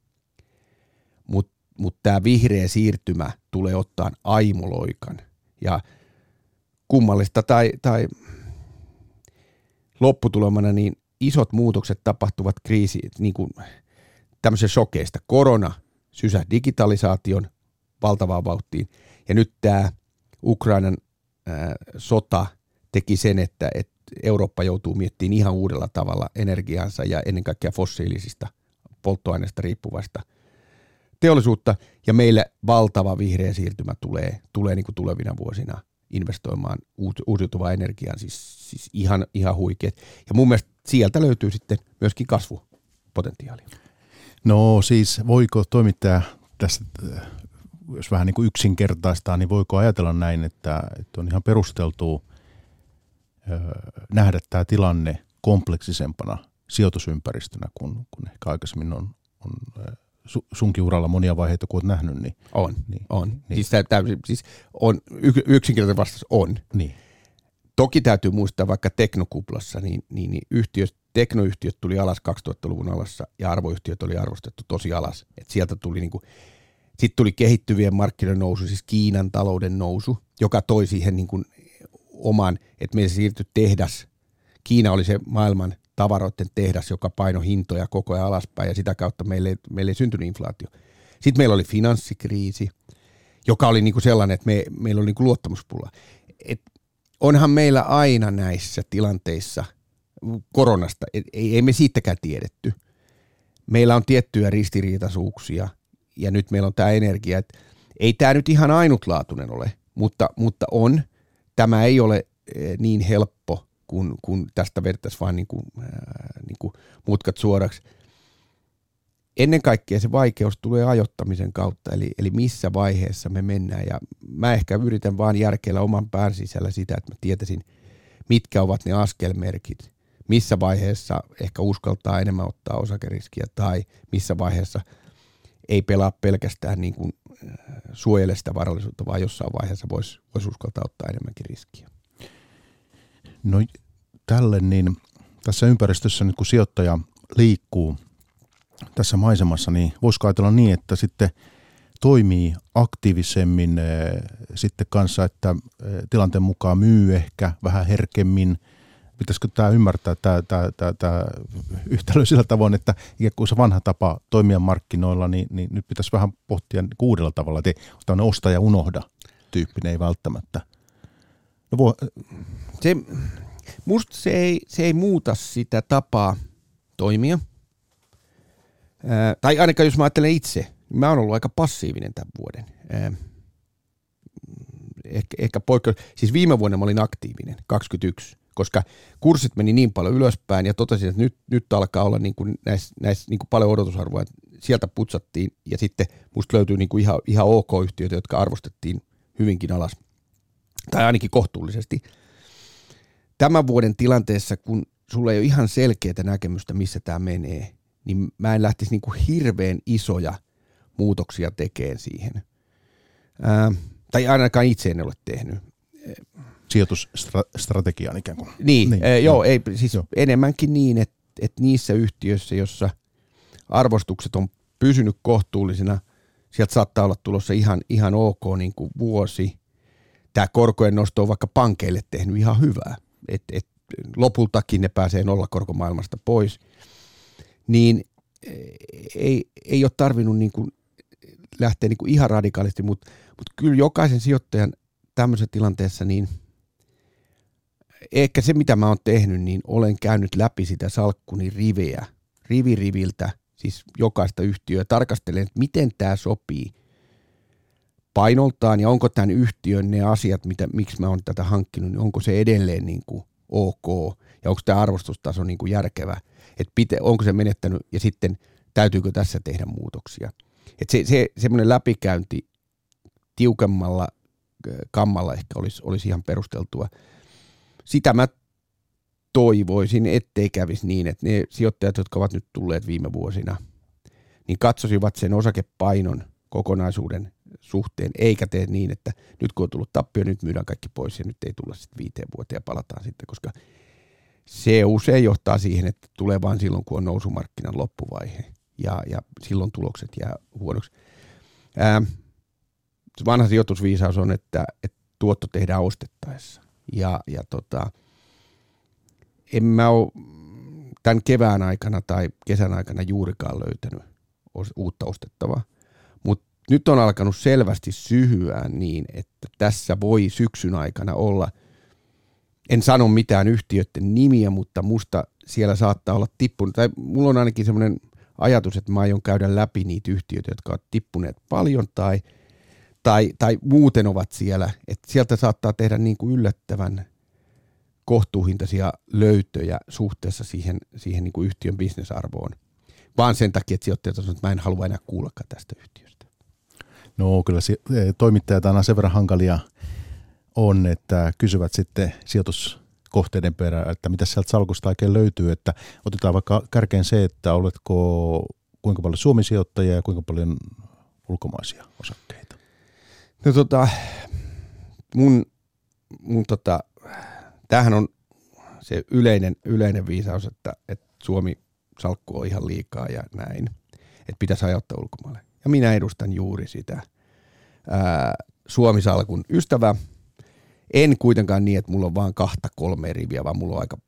mutta 1.26 1.52
mutta 1.78 2.00
tämä 2.02 2.22
vihreä 2.24 2.68
siirtymä 2.68 3.30
tulee 3.50 3.74
ottaa 3.74 4.10
aimuloikan. 4.24 5.20
Ja 5.60 5.80
kummallista 6.88 7.42
tai, 7.42 7.72
tai 7.82 8.06
lopputulemana 10.00 10.72
niin 10.72 10.92
isot 11.26 11.52
muutokset 11.52 12.00
tapahtuvat 12.04 12.56
kriisi, 12.62 13.00
niin 13.18 13.35
kuin 13.35 13.50
tämmöisen 14.42 14.68
shokeista. 14.68 15.18
Korona 15.26 15.72
sysää 16.11 16.42
digitalisaation 16.50 17.46
valtavaan 18.02 18.44
vauhtiin 18.44 18.88
ja 19.28 19.35
nyt 19.35 19.52
tämä 19.61 19.92
Ukrainan 20.44 20.96
ää, 21.46 21.74
sota 21.96 22.46
teki 22.92 23.16
sen, 23.16 23.38
että, 23.38 23.70
että 23.74 23.92
Eurooppa 24.22 24.62
joutuu 24.62 24.94
miettimään 24.94 25.32
ihan 25.32 25.52
uudella 25.52 25.88
tavalla 25.88 26.26
energiansa 26.35 27.04
ja 27.04 27.22
ennen 27.26 27.44
kaikkea 27.44 27.70
fossiilisista 27.70 28.48
polttoaineista 29.02 29.62
riippuvasta– 29.62 30.20
teollisuutta 31.22 31.74
ja 32.06 32.14
meille 32.14 32.52
valtava 32.66 33.18
vihreä 33.18 33.52
siirtymä 33.52 33.94
tulee, 34.00 34.40
tulee 34.52 34.74
niin 34.74 34.85
kuin 34.85 34.94
tulevina 34.94 35.37
vuosina 35.37 35.82
investoimaan 36.11 36.78
uusiutuvaan 37.26 37.74
energiaan, 37.74 38.18
siis, 38.18 38.70
siis 38.70 38.90
ihan, 38.92 39.26
ihan 39.35 39.56
huikeet. 39.56 39.96
Ja 40.28 40.35
mun 40.35 40.48
mielestä 40.48 40.70
sieltä 40.86 41.20
löytyy 41.20 41.50
sitten 41.50 41.78
myöskin 42.00 42.26
kasvupotentiaalia. 42.26 43.66
No 44.44 44.82
siis 44.82 45.20
voiko 45.26 45.64
toimittaja 45.70 46.22
tässä, 46.58 46.84
jos 47.94 48.10
vähän 48.10 48.26
niin 48.26 48.34
kuin 48.34 48.46
yksinkertaistaa, 48.46 49.36
niin 49.36 49.48
voiko 49.48 49.76
ajatella 49.76 50.12
näin, 50.12 50.44
että, 50.44 50.82
että 51.00 51.20
on 51.20 51.28
ihan 51.28 51.42
perusteltua 51.42 52.22
nähdä 54.14 54.38
tämä 54.50 54.64
tilanne 54.64 55.24
kompleksisempana 55.40 56.38
sijoitusympäristönä 56.70 57.68
kuin, 57.74 57.94
kuin 57.94 58.28
ehkä 58.28 58.50
aikaisemmin 58.50 58.92
on, 58.92 59.10
on 59.44 59.52
sunkin 60.54 60.84
uralla 60.84 61.08
monia 61.08 61.36
vaiheita, 61.36 61.66
kun 61.66 61.78
olet 61.78 61.86
nähnyt. 61.86 62.22
Niin, 62.22 62.36
on, 62.52 62.74
niin, 62.88 63.06
on. 63.08 63.28
Niin. 63.28 63.64
Siis, 63.64 63.70
täysin, 63.88 64.18
siis 64.26 64.42
on, 64.80 65.00
yksinkertainen 65.46 65.96
vastaus 65.96 66.26
on. 66.30 66.58
Niin. 66.74 66.94
Toki 67.76 68.00
täytyy 68.00 68.30
muistaa 68.30 68.66
vaikka 68.66 68.90
teknokuplassa, 68.90 69.80
niin, 69.80 70.04
niin, 70.12 70.30
niin 70.30 70.46
yhtiöt, 70.50 70.96
teknoyhtiöt 71.12 71.76
tuli 71.80 71.98
alas 71.98 72.18
2000-luvun 72.48 72.92
alassa 72.92 73.26
ja 73.38 73.50
arvoyhtiöt 73.50 74.02
oli 74.02 74.16
arvostettu 74.16 74.62
tosi 74.68 74.92
alas. 74.92 75.26
Et 75.38 75.50
sieltä 75.50 75.76
tuli 75.76 76.00
niinku, 76.00 76.22
sitten 76.88 77.16
tuli 77.16 77.32
kehittyvien 77.32 77.94
markkinoiden 77.94 78.38
nousu, 78.40 78.66
siis 78.66 78.82
Kiinan 78.82 79.30
talouden 79.30 79.78
nousu, 79.78 80.18
joka 80.40 80.62
toi 80.62 80.87
siihen 80.87 81.16
niinku 81.16 81.42
oman, 82.12 82.58
että 82.80 82.94
meillä 82.94 83.14
siirtyi 83.14 83.46
tehdas. 83.54 84.06
Kiina 84.64 84.92
oli 84.92 85.04
se 85.04 85.18
maailman 85.26 85.74
tavaroiden 85.96 86.46
tehdas, 86.54 86.90
joka 86.90 87.11
paino 87.11 87.40
hintoja 87.40 87.87
koko 87.87 88.14
ajan 88.14 88.26
alaspäin 88.26 88.68
ja 88.68 88.74
sitä 88.74 88.94
kautta 88.94 89.24
meille, 89.24 89.48
ei, 89.48 89.56
meille 89.70 89.90
ei 89.90 89.94
syntynyt 89.94 90.26
inflaatio. 90.26 90.68
Sitten 91.20 91.40
meillä 91.40 91.54
oli 91.54 91.64
finanssikriisi, 91.64 92.68
joka 93.46 93.68
oli 93.68 93.82
niinku 93.82 94.00
sellainen, 94.00 94.35
että 94.35 94.46
me, 94.46 94.64
meillä 94.80 94.98
oli 94.98 95.06
niinku 95.06 95.24
luottamuspula. 95.24 95.90
Et 96.44 96.61
onhan 97.22 97.50
meillä 97.50 97.82
aina 97.82 98.30
näissä 98.30 98.82
tilanteissa 98.90 99.64
koronasta, 100.52 101.06
ei, 101.14 101.54
ei 101.56 101.62
me 101.62 101.72
siitäkään 101.72 102.16
tiedetty. 102.20 102.72
Meillä 103.70 103.96
on 103.96 104.04
tiettyjä 104.04 104.50
ristiriitaisuuksia 104.50 105.68
ja 106.16 106.30
nyt 106.30 106.50
meillä 106.50 106.66
on 106.66 106.74
tämä 106.74 106.90
energia, 106.90 107.38
että 107.38 107.58
ei 108.00 108.12
tämä 108.12 108.35
nyt 108.35 108.48
ihan 108.48 108.70
ainutlaatuinen 108.70 109.50
ole, 109.50 109.72
mutta, 109.94 110.28
mutta 110.37 110.66
on. 110.70 111.02
Tämä 111.56 111.85
ei 111.85 112.00
ole 112.00 112.26
eh, 112.54 112.78
niin 112.78 113.00
helppo, 113.00 113.66
kun, 113.87 114.14
kun 114.22 114.46
tästä 114.54 114.82
vedettäisiin 114.82 115.20
vain 115.20 115.37
niin 115.37 115.46
kuin, 115.46 115.62
ää, 115.80 116.40
niin 116.48 116.56
kuin 116.58 116.72
mutkat 117.06 117.37
suoraksi. 117.37 117.82
Ennen 119.36 119.62
kaikkea 119.62 120.00
se 120.00 120.12
vaikeus 120.12 120.58
tulee 120.62 120.84
ajottamisen 120.84 121.52
kautta, 121.52 121.90
eli, 121.94 122.10
eli 122.18 122.30
missä 122.30 122.72
vaiheessa 122.72 123.28
me 123.28 123.42
mennään. 123.42 123.84
Ja 123.90 123.98
mä 124.28 124.54
ehkä 124.54 124.76
yritän 124.76 125.18
vaan 125.18 125.36
järkeillä 125.36 125.80
oman 125.80 126.10
pään 126.10 126.34
sisällä 126.34 126.70
sitä, 126.70 126.94
että 126.98 127.12
mä 127.12 127.16
tietäisin, 127.20 127.64
mitkä 128.28 128.62
ovat 128.62 128.84
ne 128.84 128.92
askelmerkit, 128.92 129.92
missä 130.28 130.60
vaiheessa 130.60 131.20
ehkä 131.40 131.62
uskaltaa 131.62 132.20
enemmän 132.20 132.48
ottaa 132.48 132.78
osakeriskiä 132.78 133.44
tai 133.54 133.84
missä 134.12 134.38
vaiheessa 134.38 134.80
ei 135.68 135.82
pelaa 135.82 136.12
pelkästään 136.20 136.80
niin 136.80 136.94
kuin 136.94 137.12
suojele 137.92 138.36
sitä 138.36 138.54
varallisuutta, 138.54 139.06
vaan 139.06 139.20
jossain 139.20 139.50
vaiheessa 139.60 139.86
voisi 139.90 140.20
vois 140.34 140.46
uskaltaa 140.46 140.84
ottaa 140.84 141.08
enemmänkin 141.10 141.46
riskiä. 141.46 141.88
No 143.42 143.58
tälle 144.26 144.60
niin 144.60 144.96
tässä 145.44 145.66
ympäristössä 145.66 146.24
nyt 146.24 146.36
kun 146.36 146.46
sijoittaja 146.46 146.98
liikkuu 147.36 147.96
tässä 148.94 149.16
maisemassa, 149.16 149.70
niin 149.70 149.92
voisiko 150.02 150.26
ajatella 150.26 150.50
niin, 150.50 150.74
että 150.74 150.96
sitten 150.96 151.30
toimii 152.00 152.54
aktiivisemmin 152.74 153.78
äh, 153.78 153.84
sitten 154.54 154.86
kanssa, 154.90 155.24
että 155.24 155.48
äh, 155.50 155.56
tilanteen 156.10 156.42
mukaan 156.42 156.78
myy 156.78 157.16
ehkä 157.16 157.52
vähän 157.64 157.86
herkemmin. 157.86 158.58
Pitäisikö 159.18 159.48
tämä 159.54 159.68
ymmärtää, 159.68 160.14
tämä, 160.22 160.42
tämä, 160.42 160.70
tämä, 160.76 160.92
tämä 160.92 161.24
yhtälö 161.86 162.24
sillä 162.26 162.44
tavoin, 162.44 162.74
että 162.74 162.94
ikään 163.18 163.32
kuin 163.36 163.48
se 163.48 163.56
vanha 163.56 163.80
tapa 163.80 164.20
toimia 164.30 164.58
markkinoilla, 164.58 165.28
niin, 165.28 165.46
niin 165.50 165.68
nyt 165.72 165.88
pitäisi 165.88 166.12
vähän 166.12 166.32
pohtia 166.46 166.84
uudella 167.02 167.32
tavalla, 167.34 167.58
että 167.58 167.72
tämmöinen 168.06 168.28
ostaja 168.28 168.60
unohda 168.60 169.02
tyyppinen 169.50 169.92
ei 169.92 169.98
välttämättä. 169.98 170.60
No 171.70 171.78
voi... 171.78 171.92
se, 172.80 172.96
Musta 173.84 174.16
se 174.16 174.30
ei, 174.30 174.60
se 174.68 174.84
ei 174.84 174.92
muuta 174.92 175.34
sitä 175.34 175.82
tapaa 175.82 176.36
toimia. 176.96 177.38
Tai 179.40 179.58
ainakaan 179.58 179.86
jos 179.86 179.96
mä 179.98 180.04
ajattelen 180.04 180.30
itse, 180.30 180.66
mä 180.94 181.08
oon 181.08 181.18
ollut 181.18 181.34
aika 181.34 181.48
passiivinen 181.48 182.14
tämän 182.14 182.30
vuoden. 182.38 182.64
Ää, 182.90 183.12
ehkä, 185.04 185.36
ehkä 185.38 185.60
poikkeus. 185.60 185.96
Siis 186.16 186.32
viime 186.32 186.58
vuonna 186.58 186.76
mä 186.76 186.84
olin 186.84 187.02
aktiivinen, 187.02 187.56
21, 187.66 188.36
koska 188.54 188.82
kurssit 189.20 189.56
meni 189.56 189.72
niin 189.72 189.92
paljon 189.92 190.14
ylöspäin 190.14 190.66
ja 190.66 190.74
totesin, 190.74 191.08
että 191.08 191.22
nyt, 191.22 191.36
nyt 191.50 191.72
alkaa 191.72 192.04
olla 192.04 192.18
niin 192.18 192.34
kuin 192.34 192.54
näissä, 192.66 192.94
näissä 193.00 193.26
niin 193.30 193.38
kuin 193.38 193.48
paljon 193.48 193.70
odotusarvoa, 193.70 194.24
sieltä 194.60 194.88
putsattiin 194.88 195.56
ja 195.64 195.78
sitten 195.78 196.06
musta 196.34 196.56
löytyy 196.56 196.76
niin 196.76 196.88
kuin 196.88 197.02
ihan, 197.02 197.20
ihan 197.26 197.46
ok-yhtiöitä, 197.46 198.14
jotka 198.14 198.38
arvostettiin 198.38 199.02
hyvinkin 199.38 199.72
alas, 199.72 199.92
tai 200.90 201.04
ainakin 201.04 201.30
kohtuullisesti– 201.30 202.02
tämän 203.42 203.66
vuoden 203.66 203.96
tilanteessa, 203.96 204.56
kun 204.56 204.82
sulla 205.12 205.32
ei 205.32 205.38
ole 205.38 205.46
ihan 205.46 205.68
selkeää 205.68 206.22
näkemystä, 206.24 206.74
missä 206.74 207.00
tämä 207.00 207.18
menee, 207.18 207.74
niin 208.04 208.28
mä 208.38 208.54
en 208.54 208.62
lähtisi 208.62 208.90
niin 208.90 209.00
kuin 209.00 209.20
hirveän 209.20 209.78
isoja 209.86 210.34
muutoksia 210.98 211.50
tekemään 211.50 211.98
siihen. 211.98 212.32
Ää, 213.42 213.72
tai 214.10 214.26
ainakaan 214.26 214.66
itse 214.66 214.90
en 214.90 215.04
ole 215.04 215.12
tehnyt. 215.24 215.58
Sijoitusstrategiaan 216.68 218.16
ikään 218.16 218.38
kuin. 218.38 218.50
Niin, 218.58 218.90
niin 218.90 219.04
äh, 219.04 219.22
joo, 219.22 219.44
ei, 219.44 219.60
siis 219.74 219.94
joo. 219.94 220.04
enemmänkin 220.16 220.72
niin, 220.72 220.98
että, 220.98 221.16
että 221.40 221.62
niissä 221.62 221.92
yhtiöissä, 221.92 222.54
jossa 222.54 222.90
arvostukset 223.68 224.36
on 224.36 224.48
pysynyt 224.78 225.16
kohtuullisina, 225.22 225.98
sieltä 226.50 226.74
saattaa 226.74 227.04
olla 227.04 227.16
tulossa 227.22 227.52
ihan, 227.52 227.80
ihan 227.88 228.14
ok 228.14 228.58
niin 228.58 228.72
kuin 228.76 228.90
vuosi. 228.98 229.58
Tämä 230.32 230.46
korkojen 230.52 230.94
nosto 230.94 231.22
on 231.22 231.28
vaikka 231.28 231.46
pankeille 231.46 232.00
tehnyt 232.10 232.36
ihan 232.36 232.60
hyvää 232.60 232.96
että 233.28 233.56
et 233.56 233.66
lopultakin 234.16 234.80
ne 234.80 234.88
pääsee 234.88 235.24
nollakorkomaailmasta 235.24 236.16
pois, 236.24 236.60
niin 237.72 238.04
eh, 238.46 238.54
ei, 239.14 239.44
ei 239.64 239.85
ole 239.85 239.92
tarvinnut 239.96 240.38
niin 240.38 240.52
kuin 240.52 240.68
lähteä 241.61 241.88
niin 241.88 241.96
kuin 241.96 242.12
ihan 242.12 242.30
radikaalisti, 242.30 242.82
mutta, 242.82 243.11
mutta 243.28 243.52
kyllä 243.56 243.74
jokaisen 243.74 244.20
sijoittajan 244.20 244.72
tämmöisessä 245.14 245.48
tilanteessa, 245.50 246.04
niin 246.04 246.28
ehkä 248.12 248.40
se 248.40 248.54
mitä 248.54 248.76
mä 248.76 248.88
oon 248.88 248.96
tehnyt, 249.04 249.40
niin 249.40 249.61
olen 249.66 249.96
käynyt 250.00 250.35
läpi 250.35 250.66
sitä 250.66 250.88
salkkuni 250.88 251.50
rivejä, 251.50 252.06
riviriviltä, 252.46 253.30
siis 253.56 253.85
jokaista 253.98 254.42
yhtiöä, 254.42 254.85
tarkastelen, 254.85 255.42
että 255.42 255.58
miten 255.58 255.90
tämä 255.98 256.16
sopii 256.16 256.72
painoltaan 258.14 258.80
ja 258.80 258.88
onko 258.88 259.08
tämän 259.08 259.30
yhtiön 259.30 259.90
ne 259.90 260.00
asiat, 260.00 260.46
mitä, 260.46 260.66
miksi 260.72 261.00
mä 261.00 261.08
oon 261.08 261.18
tätä 261.24 261.44
hankkinut, 261.44 261.90
niin 261.90 262.00
onko 262.00 262.20
se 262.20 262.40
edelleen 262.40 262.87
niin 262.87 263.02
kuin 263.06 263.22
ok 263.48 264.18
ja 264.44 264.50
onko 264.50 264.61
tämä 264.64 264.81
arvostustaso 264.81 265.44
niin 265.44 265.59
kuin 265.59 265.72
järkevä, 265.72 266.16
että 266.57 266.72
pite, 266.74 266.96
onko 267.00 267.24
se 267.24 267.33
menettänyt 267.33 267.83
ja 267.92 268.00
sitten 268.00 268.38
täytyykö 268.74 269.11
tässä 269.12 269.40
tehdä 269.44 269.66
muutoksia. 269.66 270.31
Et 270.78 270.90
se, 270.90 271.05
se, 271.05 271.26
semmoinen 271.38 271.68
läpikäynti 271.68 272.48
tiukemmalla 273.37 274.09
kammalla 274.90 275.35
ehkä 275.35 275.52
olisi, 275.57 275.83
olisi 275.85 276.09
ihan 276.09 276.22
perusteltua. 276.22 276.88
Sitä 277.85 278.12
mä 278.12 278.28
toivoisin, 279.33 280.07
ettei 280.07 280.50
kävisi 280.50 280.87
niin, 280.87 281.07
että 281.07 281.26
ne 281.26 281.44
sijoittajat, 281.50 281.96
jotka 281.96 282.18
ovat 282.18 282.33
nyt 282.33 282.44
tulleet 282.52 282.87
viime 282.87 283.12
vuosina, 283.12 283.57
niin 284.48 284.59
katsosivat 284.59 285.16
sen 285.16 285.35
osakepainon 285.35 286.24
kokonaisuuden 286.48 287.33
suhteen, 287.61 288.11
eikä 288.18 288.46
tee 288.46 288.66
niin, 288.66 288.90
että 288.90 289.12
nyt 289.42 289.52
kun 289.52 289.64
on 289.64 289.70
tullut 289.70 289.92
tappio, 289.92 290.24
nyt 290.24 290.42
myydään 290.42 290.66
kaikki 290.66 290.88
pois 290.88 291.18
ja 291.18 291.24
nyt 291.24 291.37
ei 291.46 291.52
tulla 291.52 291.74
sitten 291.74 291.98
viiteen 291.98 292.28
vuoteen 292.37 292.57
ja 292.57 292.61
palataan 292.61 293.05
sitten, 293.05 293.26
koska 293.26 293.50
se 294.52 294.84
usein 294.84 295.24
johtaa 295.24 295.58
siihen, 295.58 295.86
että 295.86 296.08
tulee 296.18 296.40
vain 296.42 296.60
silloin, 296.60 296.84
kun 296.84 296.98
on 296.98 297.04
nousumarkkinan 297.04 297.78
loppuvaihe. 297.78 298.44
Ja, 298.78 299.02
ja 299.10 299.18
silloin 299.42 299.72
tulokset 299.72 300.10
jää 300.20 300.37
huonoksi. 300.58 300.90
Ää, 301.77 302.02
vanha 303.24 303.48
sijoitusviisaus 303.48 304.18
on, 304.18 304.31
että, 304.31 304.64
että 304.83 304.98
tuotto 305.18 305.46
tehdään 305.52 305.83
ostettaessa. 305.83 306.62
Ja, 306.92 307.20
ja 307.27 307.42
tota, 307.50 307.90
en 309.52 309.64
mä 309.64 309.88
ole 309.88 310.08
tämän 311.02 311.22
kevään 311.24 311.62
aikana 311.62 312.00
tai 312.06 312.29
kesän 312.46 312.72
aikana 312.72 313.02
juurikaan 313.02 313.58
löytänyt 313.58 314.02
uutta 314.77 315.06
ostettavaa. 315.06 315.62
Nyt 316.70 316.88
on 316.88 316.98
alkanut 316.98 317.37
selvästi 317.37 317.92
syhyä 317.92 318.64
niin, 318.68 319.04
että 319.12 319.48
tässä 319.58 319.96
voi 320.00 320.29
syksyn 320.29 320.74
aikana 320.74 321.14
olla, 321.14 321.48
en 322.71 322.83
sano 322.83 323.08
mitään 323.08 323.48
yhtiöiden 323.48 324.15
nimiä, 324.15 324.50
mutta 324.50 324.83
musta 324.83 325.25
siellä 325.46 325.77
saattaa 325.77 326.15
olla 326.15 326.27
tippunut, 326.38 326.75
tai 326.75 326.88
mulla 326.96 327.29
on 327.29 327.37
ainakin 327.37 327.65
semmoinen 327.65 327.96
ajatus, 328.38 328.77
että 328.77 328.92
mä 328.92 329.00
aion 329.00 329.23
käydä 329.23 329.54
läpi 329.54 329.85
niitä 329.85 330.10
yhtiöitä, 330.10 330.50
jotka 330.50 330.73
ovat 330.73 330.83
tippuneet 330.90 331.37
paljon 331.48 331.87
tai, 331.94 332.21
tai, 333.02 333.31
tai 333.38 333.58
muuten 333.63 334.06
ovat 334.06 334.33
siellä, 334.33 334.71
että 334.88 335.13
sieltä 335.13 335.37
saattaa 335.37 335.73
tehdä 335.73 335.98
niin 335.98 336.17
kuin 336.17 336.35
yllättävän 336.38 337.06
kohtuuhintaisia 338.04 338.92
löytöjä 339.13 339.79
suhteessa 339.88 340.44
siihen, 340.44 340.79
siihen 340.96 341.25
niin 341.25 341.33
kuin 341.33 341.46
yhtiön 341.46 341.77
bisnesarvoon, 341.77 342.50
vaan 343.17 343.35
sen 343.35 343.52
takia, 343.52 343.75
että 343.75 343.85
sijoittajat 343.85 344.17
sanovat, 344.17 344.37
että 344.37 344.48
mä 344.48 344.52
en 344.52 344.58
halua 344.58 344.87
enää 344.87 344.98
kuullakaan 345.06 345.48
tästä 345.48 345.75
yhtiöstä. 345.79 346.27
No 347.17 347.42
kyllä 347.42 347.60
e, 347.90 348.13
toimittajat 348.19 348.67
aina 348.67 348.83
sen 348.83 348.96
verran 348.96 349.13
hankalia 349.13 349.58
on, 350.57 350.87
että 350.87 351.33
kysyvät 351.38 351.73
sitten 351.73 352.15
sijoituskohteiden 352.25 353.55
perään, 353.55 353.90
että 353.90 354.09
mitä 354.09 354.25
sieltä 354.25 354.50
salkusta 354.50 354.88
oikein 354.88 355.13
löytyy, 355.13 355.53
että 355.53 355.75
otetaan 356.05 356.35
vaikka 356.35 356.63
kärkeen 356.71 357.05
se, 357.05 357.25
että 357.25 357.55
oletko 357.55 358.46
kuinka 358.83 359.03
paljon 359.03 359.17
Suomi-sijoittajia 359.17 359.94
ja 359.94 360.03
kuinka 360.03 360.23
paljon 360.23 360.57
ulkomaisia 361.29 361.85
osakkeita? 362.00 362.57
No 363.44 363.53
tota, 363.53 363.88
mun, 365.15 365.46
mun 366.21 366.44
tota, 366.48 366.81
tämähän 367.69 367.94
on 367.94 368.09
se 368.81 369.05
yleinen, 369.11 369.57
yleinen 369.65 370.07
viisaus, 370.07 370.44
että, 370.44 370.73
että 370.88 371.07
Suomi 371.23 371.59
salkku 371.98 372.40
on 372.40 372.46
ihan 372.46 372.67
liikaa 372.67 373.07
ja 373.07 373.23
näin, 373.35 373.67
että 374.21 374.37
pitäisi 374.38 374.65
ajauttaa 374.65 374.98
ulkomaille. 375.00 375.40
Ja 375.65 375.71
minä 375.71 375.94
edustan 375.94 376.33
juuri 376.33 376.69
sitä 376.69 377.03
Suomi-salkun 378.67 379.44
ystävää. 379.50 379.94
En 380.92 381.18
kuitenkaan 381.18 381.64
niin, 381.64 381.78
että 381.78 381.92
mulla 381.92 382.06
on 382.06 382.14
vain 382.14 382.34
kahta 382.34 382.68
kolme 382.76 383.12
riviä, 383.12 383.44
vaan 383.44 383.58
mulla 383.58 383.74
on 383.74 383.80
aika, 383.80 383.98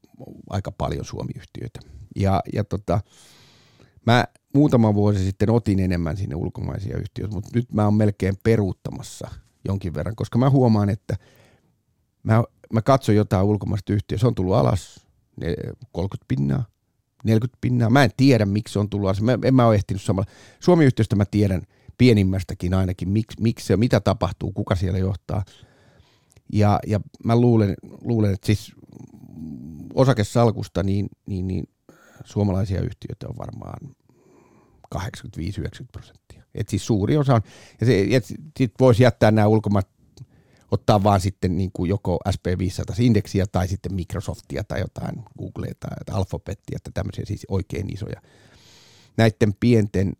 aika 0.50 0.72
paljon 0.72 1.04
Suomi-yhtiöitä. 1.04 1.80
Ja, 2.16 2.42
ja 2.52 2.64
tota, 2.64 3.00
mä 4.06 4.24
muutama 4.54 4.94
vuosi 4.94 5.24
sitten 5.24 5.50
otin 5.50 5.80
enemmän 5.80 6.16
sinne 6.16 6.34
ulkomaisia 6.34 6.98
yhtiöitä, 6.98 7.34
mutta 7.34 7.50
nyt 7.54 7.72
mä 7.72 7.84
oon 7.84 7.94
melkein 7.94 8.34
peruuttamassa 8.42 9.28
jonkin 9.64 9.94
verran, 9.94 10.16
koska 10.16 10.38
mä 10.38 10.50
huomaan, 10.50 10.90
että 10.90 11.16
mä, 12.22 12.44
mä 12.72 12.82
katson 12.82 13.16
jotain 13.16 13.46
ulkomaista 13.46 13.92
yhtiöä, 13.92 14.18
se 14.18 14.26
on 14.26 14.34
tullut 14.34 14.54
alas 14.54 15.06
30 15.92 16.24
pinnaa, 16.28 16.64
40 17.24 17.58
pinnaa. 17.60 17.90
Mä 17.90 18.04
en 18.04 18.10
tiedä, 18.16 18.46
miksi 18.46 18.72
se 18.72 18.78
on 18.78 18.88
tullut 18.88 19.06
alas. 19.06 19.20
Mä, 19.20 19.38
en 19.44 19.54
mä 19.54 19.66
ole 19.66 19.74
ehtinyt 19.74 20.02
samalla. 20.02 20.30
Suomi-yhtiöstä 20.60 21.16
mä 21.16 21.24
tiedän 21.24 21.62
pienimmästäkin 21.98 22.74
ainakin, 22.74 23.08
miksi, 23.08 23.42
miksi 23.42 23.66
se, 23.66 23.76
mitä 23.76 24.00
tapahtuu, 24.00 24.52
kuka 24.52 24.74
siellä 24.74 24.98
johtaa. 24.98 25.44
Ja, 26.52 26.80
ja 26.86 27.00
mä 27.24 27.36
luulen, 27.36 27.74
luulen, 28.02 28.34
että 28.34 28.46
siis 28.46 28.72
osakesalkusta 29.94 30.82
niin, 30.82 31.08
niin, 31.26 31.46
niin 31.46 31.68
suomalaisia 32.24 32.80
yhtiöitä 32.80 33.28
on 33.28 33.36
varmaan 33.38 33.96
85-90 34.94 34.98
prosenttia. 35.92 36.42
Et 36.54 36.68
siis 36.68 36.86
suuri 36.86 37.16
osa 37.16 37.34
on, 37.34 37.40
ja, 37.80 37.86
se, 37.86 38.06
et 38.10 38.24
sit 38.58 38.72
voisi 38.80 39.02
jättää 39.02 39.30
nämä 39.30 39.46
ulkomaat, 39.46 39.88
ottaa 40.70 41.02
vaan 41.02 41.20
sitten 41.20 41.56
niin 41.56 41.70
kuin 41.72 41.88
joko 41.88 42.20
SP500-indeksiä 42.28 43.44
tai 43.52 43.68
sitten 43.68 43.94
Microsoftia 43.94 44.64
tai 44.64 44.80
jotain 44.80 45.14
Googlea 45.38 45.72
tai 45.80 45.90
Alphabetia, 46.10 46.76
että 46.76 46.90
tämmöisiä 46.94 47.24
siis 47.26 47.46
oikein 47.48 47.94
isoja. 47.94 48.20
Näiden 49.16 49.54
pienten 49.60 50.12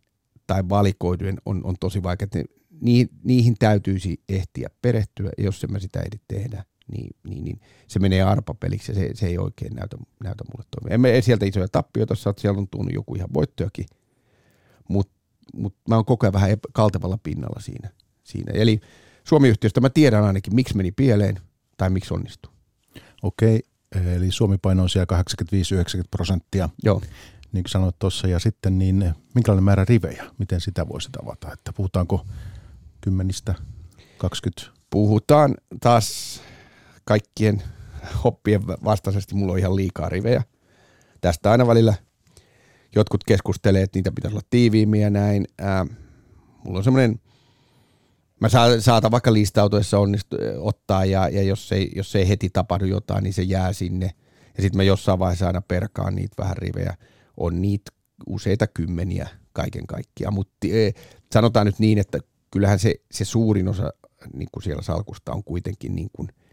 tai 0.46 0.68
valikoidujen 0.68 1.36
on, 1.46 1.60
on 1.64 1.74
tosi 1.80 2.02
vaikea, 2.02 2.24
että 2.24 2.44
niihin, 2.80 3.08
niihin 3.24 3.54
täytyisi 3.58 4.20
ehtiä 4.28 4.68
perehtyä, 4.82 5.30
ja 5.38 5.44
jos 5.44 5.66
mä 5.68 5.78
sitä 5.78 6.00
ehdi 6.00 6.16
tehdä, 6.28 6.64
niin, 6.92 7.16
niin, 7.28 7.44
niin 7.44 7.60
se 7.88 7.98
menee 7.98 8.22
arpapeliksi 8.22 8.92
ja 8.92 8.96
se, 8.96 9.10
se 9.14 9.26
ei 9.26 9.38
oikein 9.38 9.74
näytä, 9.74 9.96
näytä 10.24 10.44
mulle 10.44 10.66
toimia. 10.70 10.94
Emme 10.94 11.22
sieltä 11.22 11.46
isoja 11.46 11.68
tappioita 11.68 12.14
saa, 12.14 12.34
siellä 12.36 12.58
on 12.58 12.68
tullut 12.68 12.92
joku 12.92 13.14
ihan 13.14 13.34
voittojakin, 13.34 13.86
mutta 14.88 15.12
mut 15.54 15.74
mä 15.88 15.94
oon 15.94 16.04
koko 16.04 16.26
ajan 16.26 16.32
vähän 16.32 16.50
kaltevalla 16.72 17.18
pinnalla 17.22 17.60
siinä. 17.60 17.90
siinä. 18.24 18.52
Eli 18.54 18.80
Suomi-yhtiöstä 19.24 19.80
mä 19.80 19.90
tiedän 19.90 20.24
ainakin, 20.24 20.54
miksi 20.54 20.76
meni 20.76 20.92
pieleen 20.92 21.40
tai 21.76 21.90
miksi 21.90 22.14
onnistui. 22.14 22.52
Okei, 23.22 23.62
eli 24.16 24.30
Suomi 24.30 24.58
paino 24.58 24.82
on 24.82 24.88
siellä 24.90 25.22
85-90 26.00 26.02
prosenttia. 26.10 26.68
Joo. 26.82 27.00
Niin 27.52 27.64
kuin 27.64 27.70
sanoit 27.70 27.98
tuossa, 27.98 28.28
ja 28.28 28.38
sitten 28.38 28.78
niin 28.78 29.14
minkälainen 29.34 29.64
määrä 29.64 29.84
rivejä, 29.88 30.24
miten 30.38 30.60
sitä 30.60 30.88
voisi 30.88 31.08
avata, 31.22 31.52
että 31.52 31.72
puhutaanko 31.72 32.26
kymmenistä, 33.04 33.54
20? 34.18 34.80
Puhutaan 34.90 35.54
taas 35.80 36.40
kaikkien 37.04 37.62
hoppien 38.24 38.66
vastaisesti, 38.66 39.34
mulla 39.34 39.52
on 39.52 39.58
ihan 39.58 39.76
liikaa 39.76 40.08
rivejä. 40.08 40.42
Tästä 41.20 41.50
aina 41.50 41.66
välillä 41.66 41.94
jotkut 42.94 43.24
keskustelee, 43.24 43.82
että 43.82 43.98
niitä 43.98 44.12
pitäisi 44.14 44.34
olla 44.36 44.46
tiiviimmin 44.50 45.00
ja 45.00 45.10
näin. 45.10 45.44
Ää, 45.58 45.86
mulla 46.64 46.78
on 46.78 46.84
semmoinen, 46.84 47.20
mä 48.40 48.48
saatan 48.80 49.10
vaikka 49.10 49.32
listautuessa 49.32 49.98
onnistu, 49.98 50.36
ottaa 50.58 51.04
ja, 51.04 51.28
ja 51.28 51.42
jos, 51.42 51.72
ei, 51.72 51.90
jos 51.96 52.16
ei 52.16 52.28
heti 52.28 52.50
tapahdu 52.50 52.84
jotain, 52.84 53.24
niin 53.24 53.34
se 53.34 53.42
jää 53.42 53.72
sinne. 53.72 54.10
Ja 54.56 54.62
sitten 54.62 54.76
mä 54.76 54.82
jossain 54.82 55.18
vaiheessa 55.18 55.46
aina 55.46 55.62
perkaan 55.62 56.14
niitä 56.14 56.34
vähän 56.38 56.56
rivejä. 56.56 56.94
On 57.36 57.62
niitä 57.62 57.90
useita 58.26 58.66
kymmeniä 58.66 59.28
kaiken 59.52 59.86
kaikkiaan, 59.86 60.34
mutta 60.34 60.66
e, 60.70 60.90
sanotaan 61.32 61.66
nyt 61.66 61.78
niin, 61.78 61.98
että 61.98 62.18
kyllähän 62.54 62.78
se, 62.78 62.94
se 63.10 63.24
suurin 63.24 63.68
osa 63.68 63.92
niin 64.32 64.48
kuin 64.52 64.62
siellä 64.62 64.82
salkusta 64.82 65.32
on 65.32 65.44
kuitenkin 65.44 65.94
niin 65.94 66.10
kuin– 66.12 66.28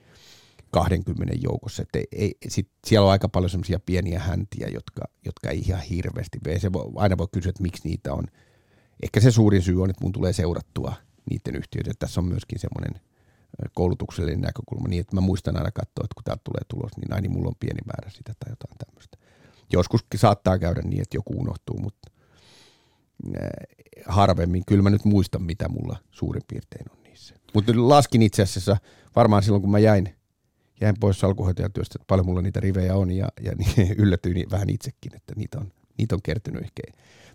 20 0.71 1.33
joukossa. 1.41 1.81
Että 1.81 1.99
ei, 2.11 2.37
sit 2.47 2.69
siellä 2.87 3.05
on 3.05 3.11
aika 3.11 3.29
paljon 3.29 3.49
semmoisia 3.49 3.79
pieniä 3.79 4.19
häntiä, 4.19 4.67
jotka, 4.67 5.01
jotka 5.25 5.49
ei 5.49 5.59
ihan 5.59 5.81
hirveästi 5.81 6.37
vee. 6.45 6.59
Se 6.59 6.73
voi, 6.73 6.91
aina 6.95 7.17
voi 7.17 7.27
kysyä, 7.31 7.49
että 7.49 7.63
miksi 7.63 7.87
niitä 7.87 8.13
on. 8.13 8.23
Ehkä 9.03 9.19
se 9.19 9.31
suurin 9.31 9.61
syy 9.61 9.83
on, 9.83 9.89
että 9.89 10.03
mun 10.03 10.11
tulee 10.11 10.33
seurattua 10.33 10.93
niiden 11.29 11.55
yhtiöiden. 11.55 11.93
Tässä 11.99 12.21
on 12.21 12.25
myöskin 12.25 12.59
semmoinen 12.59 13.01
koulutuksellinen 13.73 14.41
näkökulma 14.41 14.87
niin, 14.87 15.01
että 15.01 15.15
mä 15.15 15.21
muistan 15.21 15.57
aina 15.57 15.71
katsoa, 15.71 16.03
että 16.03 16.15
kun 16.15 16.23
täältä 16.23 16.41
tulee 16.43 16.61
tulos, 16.67 16.91
niin 16.97 17.13
aina 17.13 17.29
mulla 17.29 17.47
on 17.47 17.55
pieni 17.59 17.79
määrä 17.85 18.09
sitä 18.09 18.33
tai 18.39 18.51
jotain 18.51 18.77
tämmöistä. 18.77 19.17
Joskus 19.73 20.05
saattaa 20.15 20.59
käydä 20.59 20.81
niin, 20.81 21.01
että 21.01 21.17
joku 21.17 21.33
unohtuu, 21.41 21.79
mutta 21.79 22.11
harvemmin. 24.05 24.63
Kyllä 24.67 24.83
mä 24.83 24.89
nyt 24.89 25.05
muistan, 25.05 25.43
mitä 25.43 25.69
mulla 25.69 25.97
suurin 26.11 26.43
piirtein 26.47 26.85
on 26.91 27.03
niissä. 27.03 27.35
Mutta 27.53 27.71
laskin 27.75 28.21
itse 28.21 28.41
asiassa 28.41 28.77
varmaan 29.15 29.43
silloin, 29.43 29.61
kun 29.61 29.71
mä 29.71 29.79
jäin 29.79 30.15
jäin 30.81 30.95
pois 30.99 31.19
salkuhoitajatyöstä, 31.19 31.97
että 31.97 32.07
paljon 32.07 32.25
mulla 32.25 32.41
niitä 32.41 32.59
rivejä 32.59 32.95
on 32.95 33.11
ja, 33.11 33.27
ja 33.41 33.51
niin 33.55 33.95
yllätyin 34.03 34.51
vähän 34.51 34.69
itsekin, 34.69 35.15
että 35.15 35.33
niitä 35.35 35.59
on, 35.59 35.71
niitä 35.97 36.15
on 36.15 36.21
kertynyt 36.21 36.63
ehkä 36.63 36.81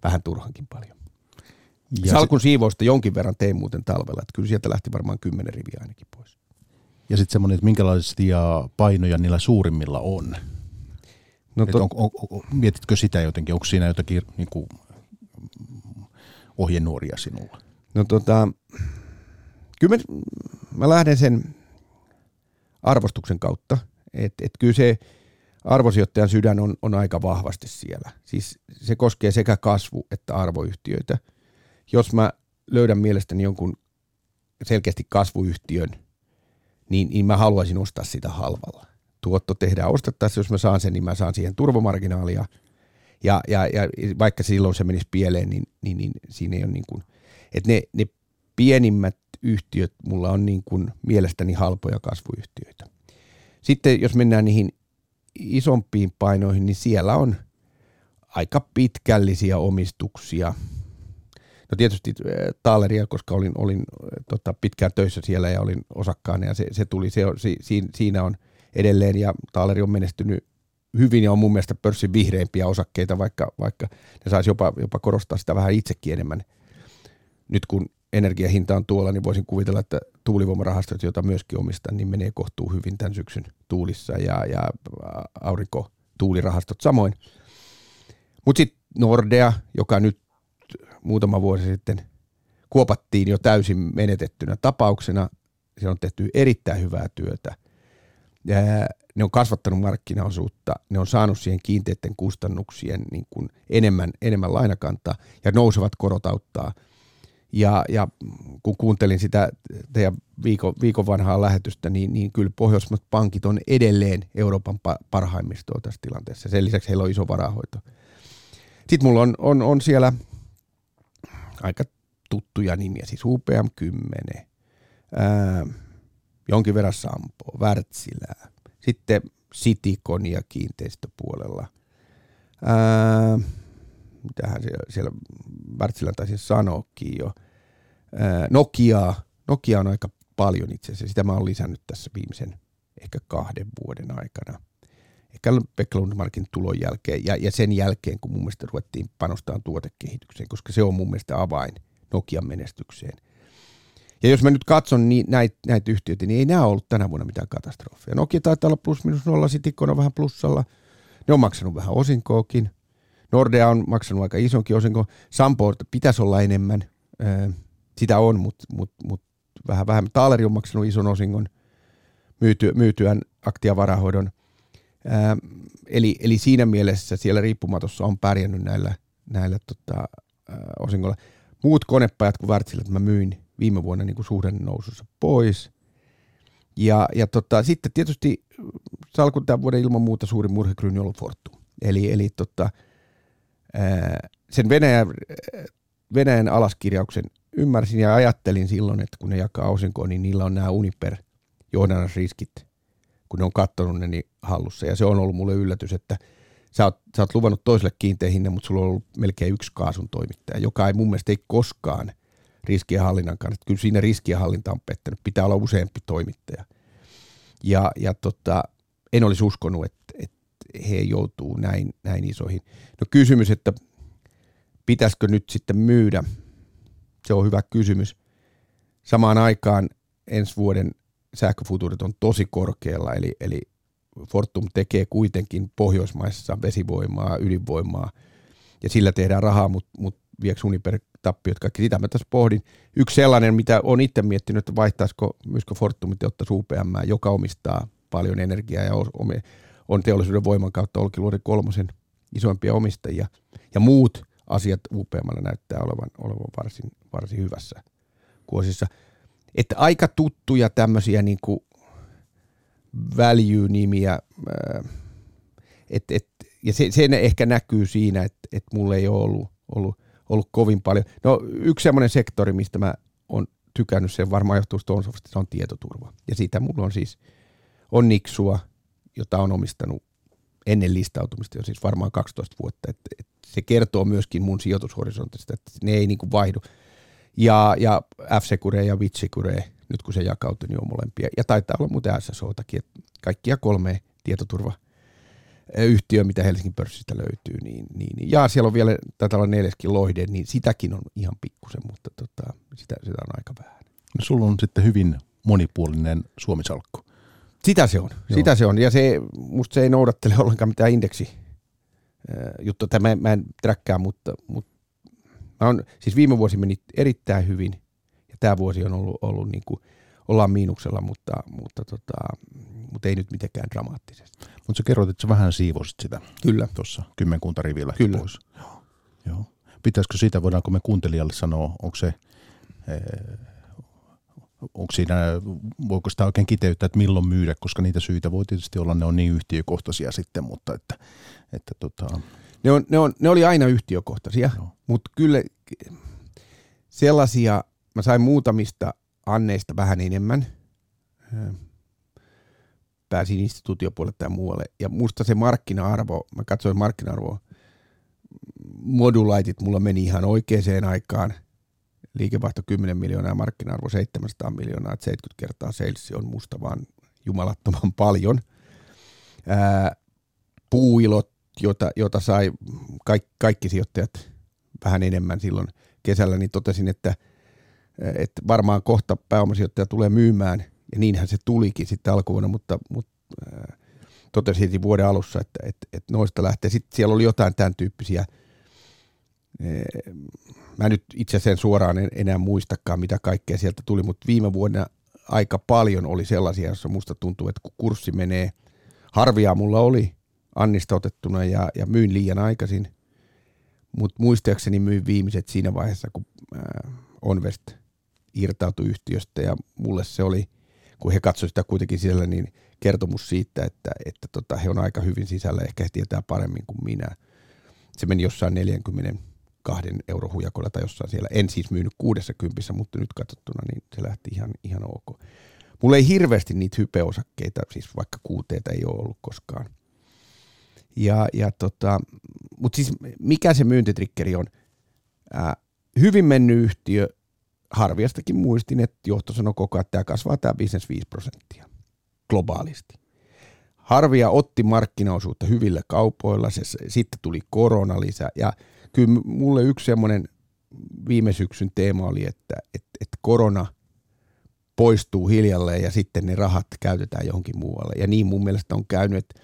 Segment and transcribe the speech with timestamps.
[0.05, 0.97] vähän turhankin paljon.
[2.05, 5.55] Ja Salkun se, siivousta jonkin verran tein muuten talvella, että kyllä sieltä lähti varmaan kymmenen
[5.55, 6.39] riviä ainakin pois.
[7.09, 10.37] Ja sitten semmoinen, että minkälaisia painoja niillä suurimmilla on?
[11.57, 11.79] No to...
[11.79, 14.67] on, on, on, mietitkö sitä jotenkin, onko siinä jotakin niin kuin,
[16.59, 17.59] ohjenuoria sinulla?
[17.95, 18.49] No tota,
[19.81, 20.21] kyllä mä,
[20.77, 21.55] mä lähden sen
[22.83, 23.79] arvostuksen kautta.
[24.15, 24.99] Että et kyllä se
[25.65, 28.11] arvosijoittajan sydän on, on aika vahvasti siellä.
[28.25, 31.19] Siis se koskee sekä kasvu- että arvoyhtiöitä.
[31.93, 32.33] Jos mä
[32.71, 33.77] löydän mielestäni jonkun
[34.65, 35.89] selkeästi kasvuyhtiön,
[36.91, 38.87] niin, niin mä haluaisin ostaa sitä halvalla.
[39.21, 42.45] Tuotto tehdään ostettaessa, jos mä saan sen, niin mä saan siihen turvamarginaalia.
[43.25, 43.89] Ja, ja, ja
[44.19, 47.03] vaikka silloin se menisi pieleen, niin, niin, niin siinä ei ole niin kuin,
[47.55, 48.07] että ne, ne
[48.57, 52.85] pienimmät yhtiöt mulla on niin kuin mielestäni halpoja kasvuyhtiöitä.
[53.63, 54.69] Sitten jos mennään niihin
[55.39, 57.37] isompiin painoihin, niin siellä on
[58.29, 60.55] aika pitkällisiä omistuksia.
[61.71, 66.47] No tietysti äh, Taaleria, koska olin, olin äh, tota, pitkään töissä siellä ja olin osakkaana
[66.47, 67.25] ja se, se tuli, se,
[67.61, 68.37] si, siinä on
[68.75, 70.45] edelleen ja Taaleri on menestynyt
[70.99, 73.87] hyvin ja on mun mielestä pörssin vihreimpiä osakkeita, vaikka, vaikka
[74.25, 76.43] ne saisi jopa, jopa korostaa sitä vähän itsekin enemmän.
[77.49, 82.31] Nyt kun energiahinta on tuolla, niin voisin kuvitella, että tuulivoimarahastot, joita myöskin omistan, niin menee
[82.35, 84.71] kohtuu hyvin tämän syksyn tuulissa ja, ja
[85.41, 87.15] aurinko tuulirahastot samoin.
[88.47, 90.19] Mutta sitten Nordea, joka nyt
[91.03, 92.01] muutama vuosi sitten
[92.71, 95.29] kuopattiin jo täysin menetettynä tapauksena,
[95.79, 97.55] siellä on tehty erittäin hyvää työtä.
[98.45, 98.57] Ja
[99.17, 105.15] ne on kasvattanut markkinaosuutta, ne on saanut siihen kiinteiden kustannuksien niin kuin enemmän, enemmän lainakantaa
[105.45, 106.73] ja nousevat korot auttaa.
[107.53, 108.09] Ja, ja
[108.63, 109.49] kun kuuntelin sitä
[109.93, 110.15] teidän
[110.45, 114.79] viikon, viikon vanhaa lähetystä, niin, niin kyllä pohjoismat pankit on edelleen Euroopan
[115.11, 116.49] parhaimmistoa tässä tilanteessa.
[116.49, 117.79] Sen lisäksi heillä on iso varahoito.
[118.89, 120.13] Sitten mulla on, on, on siellä
[121.63, 121.85] aika
[122.31, 124.47] tuttuja nimiä, siis UPM 10,
[125.17, 125.67] ää,
[126.49, 128.49] jonkin verran Sampo, Wärtsilää,
[128.87, 129.23] sitten
[129.55, 131.67] Cityconia kiinteistöpuolella.
[132.65, 133.39] Ää,
[134.23, 135.11] mitähän siellä, siellä
[135.79, 137.33] Wärtsilän taisi sanoakin jo.
[138.17, 139.15] Ää, Nokia,
[139.49, 142.61] Nokia on aika paljon itse asiassa, sitä mä oon lisännyt tässä viimeisen
[143.01, 144.61] ehkä kahden vuoden aikana.
[145.35, 145.99] Ehkä Pekka
[146.51, 150.95] tulon jälkeen ja, ja sen jälkeen, kun mun mielestä ruvettiin panostamaan tuotekehitykseen, koska se on
[150.95, 151.75] mun mielestä avain
[152.13, 153.19] Nokian menestykseen.
[154.23, 157.25] Ja jos mä nyt katson niin, näitä, näitä yhtiöitä, niin ei nämä ollut tänä vuonna
[157.25, 158.15] mitään katastrofia.
[158.15, 160.65] Nokia taitaa olla plus minus nolla, Sitikon on vähän plussalla.
[161.29, 162.71] Ne on maksanut vähän osinkoakin.
[163.33, 165.05] Nordea on maksanut aika isonkin osinko.
[165.31, 166.85] Sampo pitäisi olla enemmän.
[167.99, 169.23] Sitä on, mutta mut, mut
[169.69, 170.11] vähän vähemmän.
[170.13, 171.47] Taaleri on maksanut ison osingon
[172.41, 174.31] myyty, myytyään aktiavarahoidon.
[175.87, 178.95] eli, eli siinä mielessä siellä riippumatossa on pärjännyt näillä,
[179.31, 180.05] näillä tota,
[180.79, 181.17] osingoilla.
[181.65, 185.71] Muut konepajat kuin Wärtsilä, että mä myin viime vuonna niin kuin nousussa pois.
[186.77, 188.45] Ja, ja tota, sitten tietysti
[189.17, 191.55] salkun tämän vuoden ilman muuta suurin murhekryyni on Fortum.
[191.83, 192.71] Eli, eli tota,
[194.51, 195.07] sen Venäjän,
[196.15, 197.25] Venäjän alaskirjauksen
[197.57, 201.17] ymmärsin ja ajattelin silloin, että kun ne jakaa osinkoa, niin niillä on nämä Uniper
[201.73, 202.53] johdannasriskit,
[203.29, 204.87] kun ne on katsonut ne niin hallussa.
[204.87, 206.17] Ja se on ollut mulle yllätys, että
[206.73, 210.09] sä oot, sä oot luvannut toiselle kiinteän hinnan, mutta sulla on ollut melkein yksi kaasun
[210.09, 212.13] toimittaja, joka ei mun mielestä ei koskaan–
[212.69, 213.63] riskienhallinnan kanssa.
[213.67, 215.21] Kyllä siinä riskienhallinta on pettänyt.
[215.25, 216.65] Pitää olla useampi toimittaja.
[217.63, 218.63] Ja, ja tota,
[219.13, 220.37] en olisi uskonut, että, että
[220.89, 222.61] he joutuu näin, näin isoihin.
[223.01, 223.73] No kysymys, että
[224.87, 226.25] pitäisikö nyt sitten myydä?
[227.27, 228.17] Se on hyvä kysymys.
[229.03, 229.89] Samaan aikaan
[230.27, 230.91] ensi vuoden
[231.35, 233.61] sähköfutuurit on tosi korkealla, eli, eli
[234.29, 238.11] Fortum tekee kuitenkin Pohjoismaissa vesivoimaa, ydinvoimaa,
[238.83, 241.83] ja sillä tehdään rahaa, mutta mut vieks Uniper tappiot kaikki.
[241.83, 242.63] Sitä mä tässä pohdin.
[242.97, 248.39] Yksi sellainen, mitä on itse miettinyt, että vaihtaisiko myöskö Fortumit ottaisi UPM, joka omistaa paljon
[248.39, 248.93] energiaa ja
[249.89, 251.87] on teollisuuden voiman kautta Olkiluodon kolmosen
[252.35, 253.27] isoimpia omistajia.
[253.75, 257.83] Ja muut asiat UPMllä näyttää olevan, olevan varsin, varsin hyvässä
[258.47, 258.87] kuosissa.
[259.55, 261.61] Että aika tuttuja tämmöisiä niin kuin
[263.17, 264.19] value-nimiä,
[265.91, 266.29] et, et,
[266.63, 270.83] ja se, se ehkä näkyy siinä, että et mulla ei ole ollut, ollut ollut kovin
[270.83, 271.05] paljon.
[271.25, 272.95] No yksi semmoinen sektori, mistä mä
[273.29, 276.13] oon tykännyt, se varmaan johtuu Stonesoftista, se on tietoturva.
[276.29, 277.19] Ja siitä mulla on siis,
[277.93, 278.59] on Nixua,
[279.17, 280.03] jota on omistanut
[280.67, 282.91] ennen listautumista jo siis varmaan 12 vuotta.
[282.91, 286.61] Et, et se kertoo myöskin mun sijoitushorisontista, että ne ei niinku vaihdu.
[287.37, 291.29] Ja, ja F-Secure ja Vitsecure, nyt kun se jakautui, niin on molempia.
[291.37, 294.73] Ja taitaa olla muuten SSO-takin, että kaikkia kolme tietoturva
[295.77, 298.97] yhtiö, mitä Helsingin pörssistä löytyy, niin, niin, niin ja siellä on vielä,
[299.35, 303.81] olla neljäskin loihde, niin sitäkin on ihan pikkusen, mutta tota, sitä, sitä on aika vähän.
[304.19, 307.01] No sulla on sitten hyvin monipuolinen Suomisalkku.
[307.65, 308.35] Sitä se on, Joo.
[308.35, 311.29] sitä se on, ja se, musta se ei noudattele ollenkaan mitään indeksi
[312.63, 314.71] juttu, tämä mä en träkkää, mutta, mutta
[315.61, 317.73] mä on, siis viime vuosi meni erittäin hyvin,
[318.29, 319.81] ja tämä vuosi on ollut, ollut niin kuin,
[320.29, 322.13] ollaan miinuksella, mutta, mutta, tota,
[322.93, 324.47] mutta ei nyt mitenkään dramaattisesti.
[324.67, 326.21] Mutta sä kerroit, että sä vähän siivosit sitä.
[326.43, 326.69] Kyllä.
[326.75, 328.19] Tuossa kymmenkunta rivillä Kyllä.
[328.19, 328.39] pois.
[328.59, 328.83] Joo.
[329.27, 329.45] Joo.
[329.83, 333.39] Pitäisikö sitä, voidaanko me kuuntelijalle sanoa, onko se, eh,
[334.75, 335.15] onko siinä,
[335.89, 339.17] voiko sitä oikein kiteyttää, että milloin myydä, koska niitä syitä voi tietysti olla, ne on
[339.17, 340.95] niin yhtiökohtaisia sitten, mutta että,
[341.53, 342.21] että tota...
[342.63, 344.69] ne, on, ne, on, ne oli aina yhtiökohtaisia, Joo.
[344.87, 345.43] mutta kyllä
[346.89, 347.65] sellaisia,
[347.95, 348.95] mä sain muutamista
[349.27, 350.47] anneista vähän enemmän,
[353.17, 354.65] pääsin instituutiopuolelle tai muualle.
[354.81, 357.39] Ja musta se markkina-arvo, mä katsoin markkina-arvoa,
[358.75, 361.35] modulaitit mulla meni ihan oikeaan aikaan.
[362.15, 366.87] Liikevaihto 10 miljoonaa, markkina-arvo 700 miljoonaa, että 70 kertaa sales on musta vaan
[367.27, 368.41] jumalattoman paljon.
[369.47, 369.97] Ää,
[370.71, 372.53] puuilot, jota, jota sai
[373.05, 374.31] kaikki, kaikki sijoittajat
[374.85, 375.69] vähän enemmän silloin
[376.03, 377.15] kesällä, niin totesin, että,
[377.99, 383.13] että varmaan kohta pääomasijoittaja tulee myymään– ja niinhän se tulikin sitten alkuvuonna, mutta, mutta
[384.33, 386.71] totesin vuoden alussa, että, että, että noista lähtee.
[386.71, 388.25] Sitten siellä oli jotain tämän tyyppisiä,
[390.79, 394.87] mä nyt itse sen suoraan en enää muistakaan, mitä kaikkea sieltä tuli, mutta viime vuonna
[395.29, 398.51] aika paljon oli sellaisia, joissa musta tuntuu, että kun kurssi menee
[399.13, 400.15] Harvia mulla oli
[400.55, 402.89] Annista otettuna ja, ja myin liian aikaisin,
[403.99, 406.27] mutta muistaakseni myin viimeiset siinä vaiheessa, kun
[407.23, 407.63] Onvest
[408.35, 410.49] irtautui yhtiöstä ja mulle se oli,
[410.99, 415.01] kun he katsoivat sitä kuitenkin siellä, niin kertomus siitä, että, että tota, he on aika
[415.01, 417.17] hyvin sisällä, ehkä he tietää paremmin kuin minä.
[417.97, 421.29] Se meni jossain 42 euro hujakolla tai jossain siellä.
[421.31, 425.21] En siis myynyt 60, mutta nyt katsottuna niin se lähti ihan, ihan ok.
[425.83, 429.71] Mulla ei hirveästi niitä hypeosakkeita, siis vaikka kuuteita ei ole ollut koskaan.
[430.97, 432.01] Ja, ja tota,
[432.57, 434.45] mutta siis mikä se myyntitrikkeri on?
[435.33, 435.57] Ää,
[436.01, 437.09] hyvin mennyt yhtiö,
[437.71, 441.65] Harviastakin muistin, että johto sanoi koko ajan, että tämä kasvaa tämä business 5 prosenttia
[442.31, 442.95] globaalisti.
[443.77, 448.53] Harvia otti markkinaosuutta hyvillä kaupoilla, se, sitten tuli korona lisää ja
[448.93, 450.25] kyllä mulle yksi semmoinen
[451.09, 453.67] viime syksyn teema oli, että, että, että korona
[454.77, 458.01] poistuu hiljalleen ja sitten ne rahat käytetään johonkin muualle.
[458.01, 459.41] Ja niin mun mielestä on käynyt, että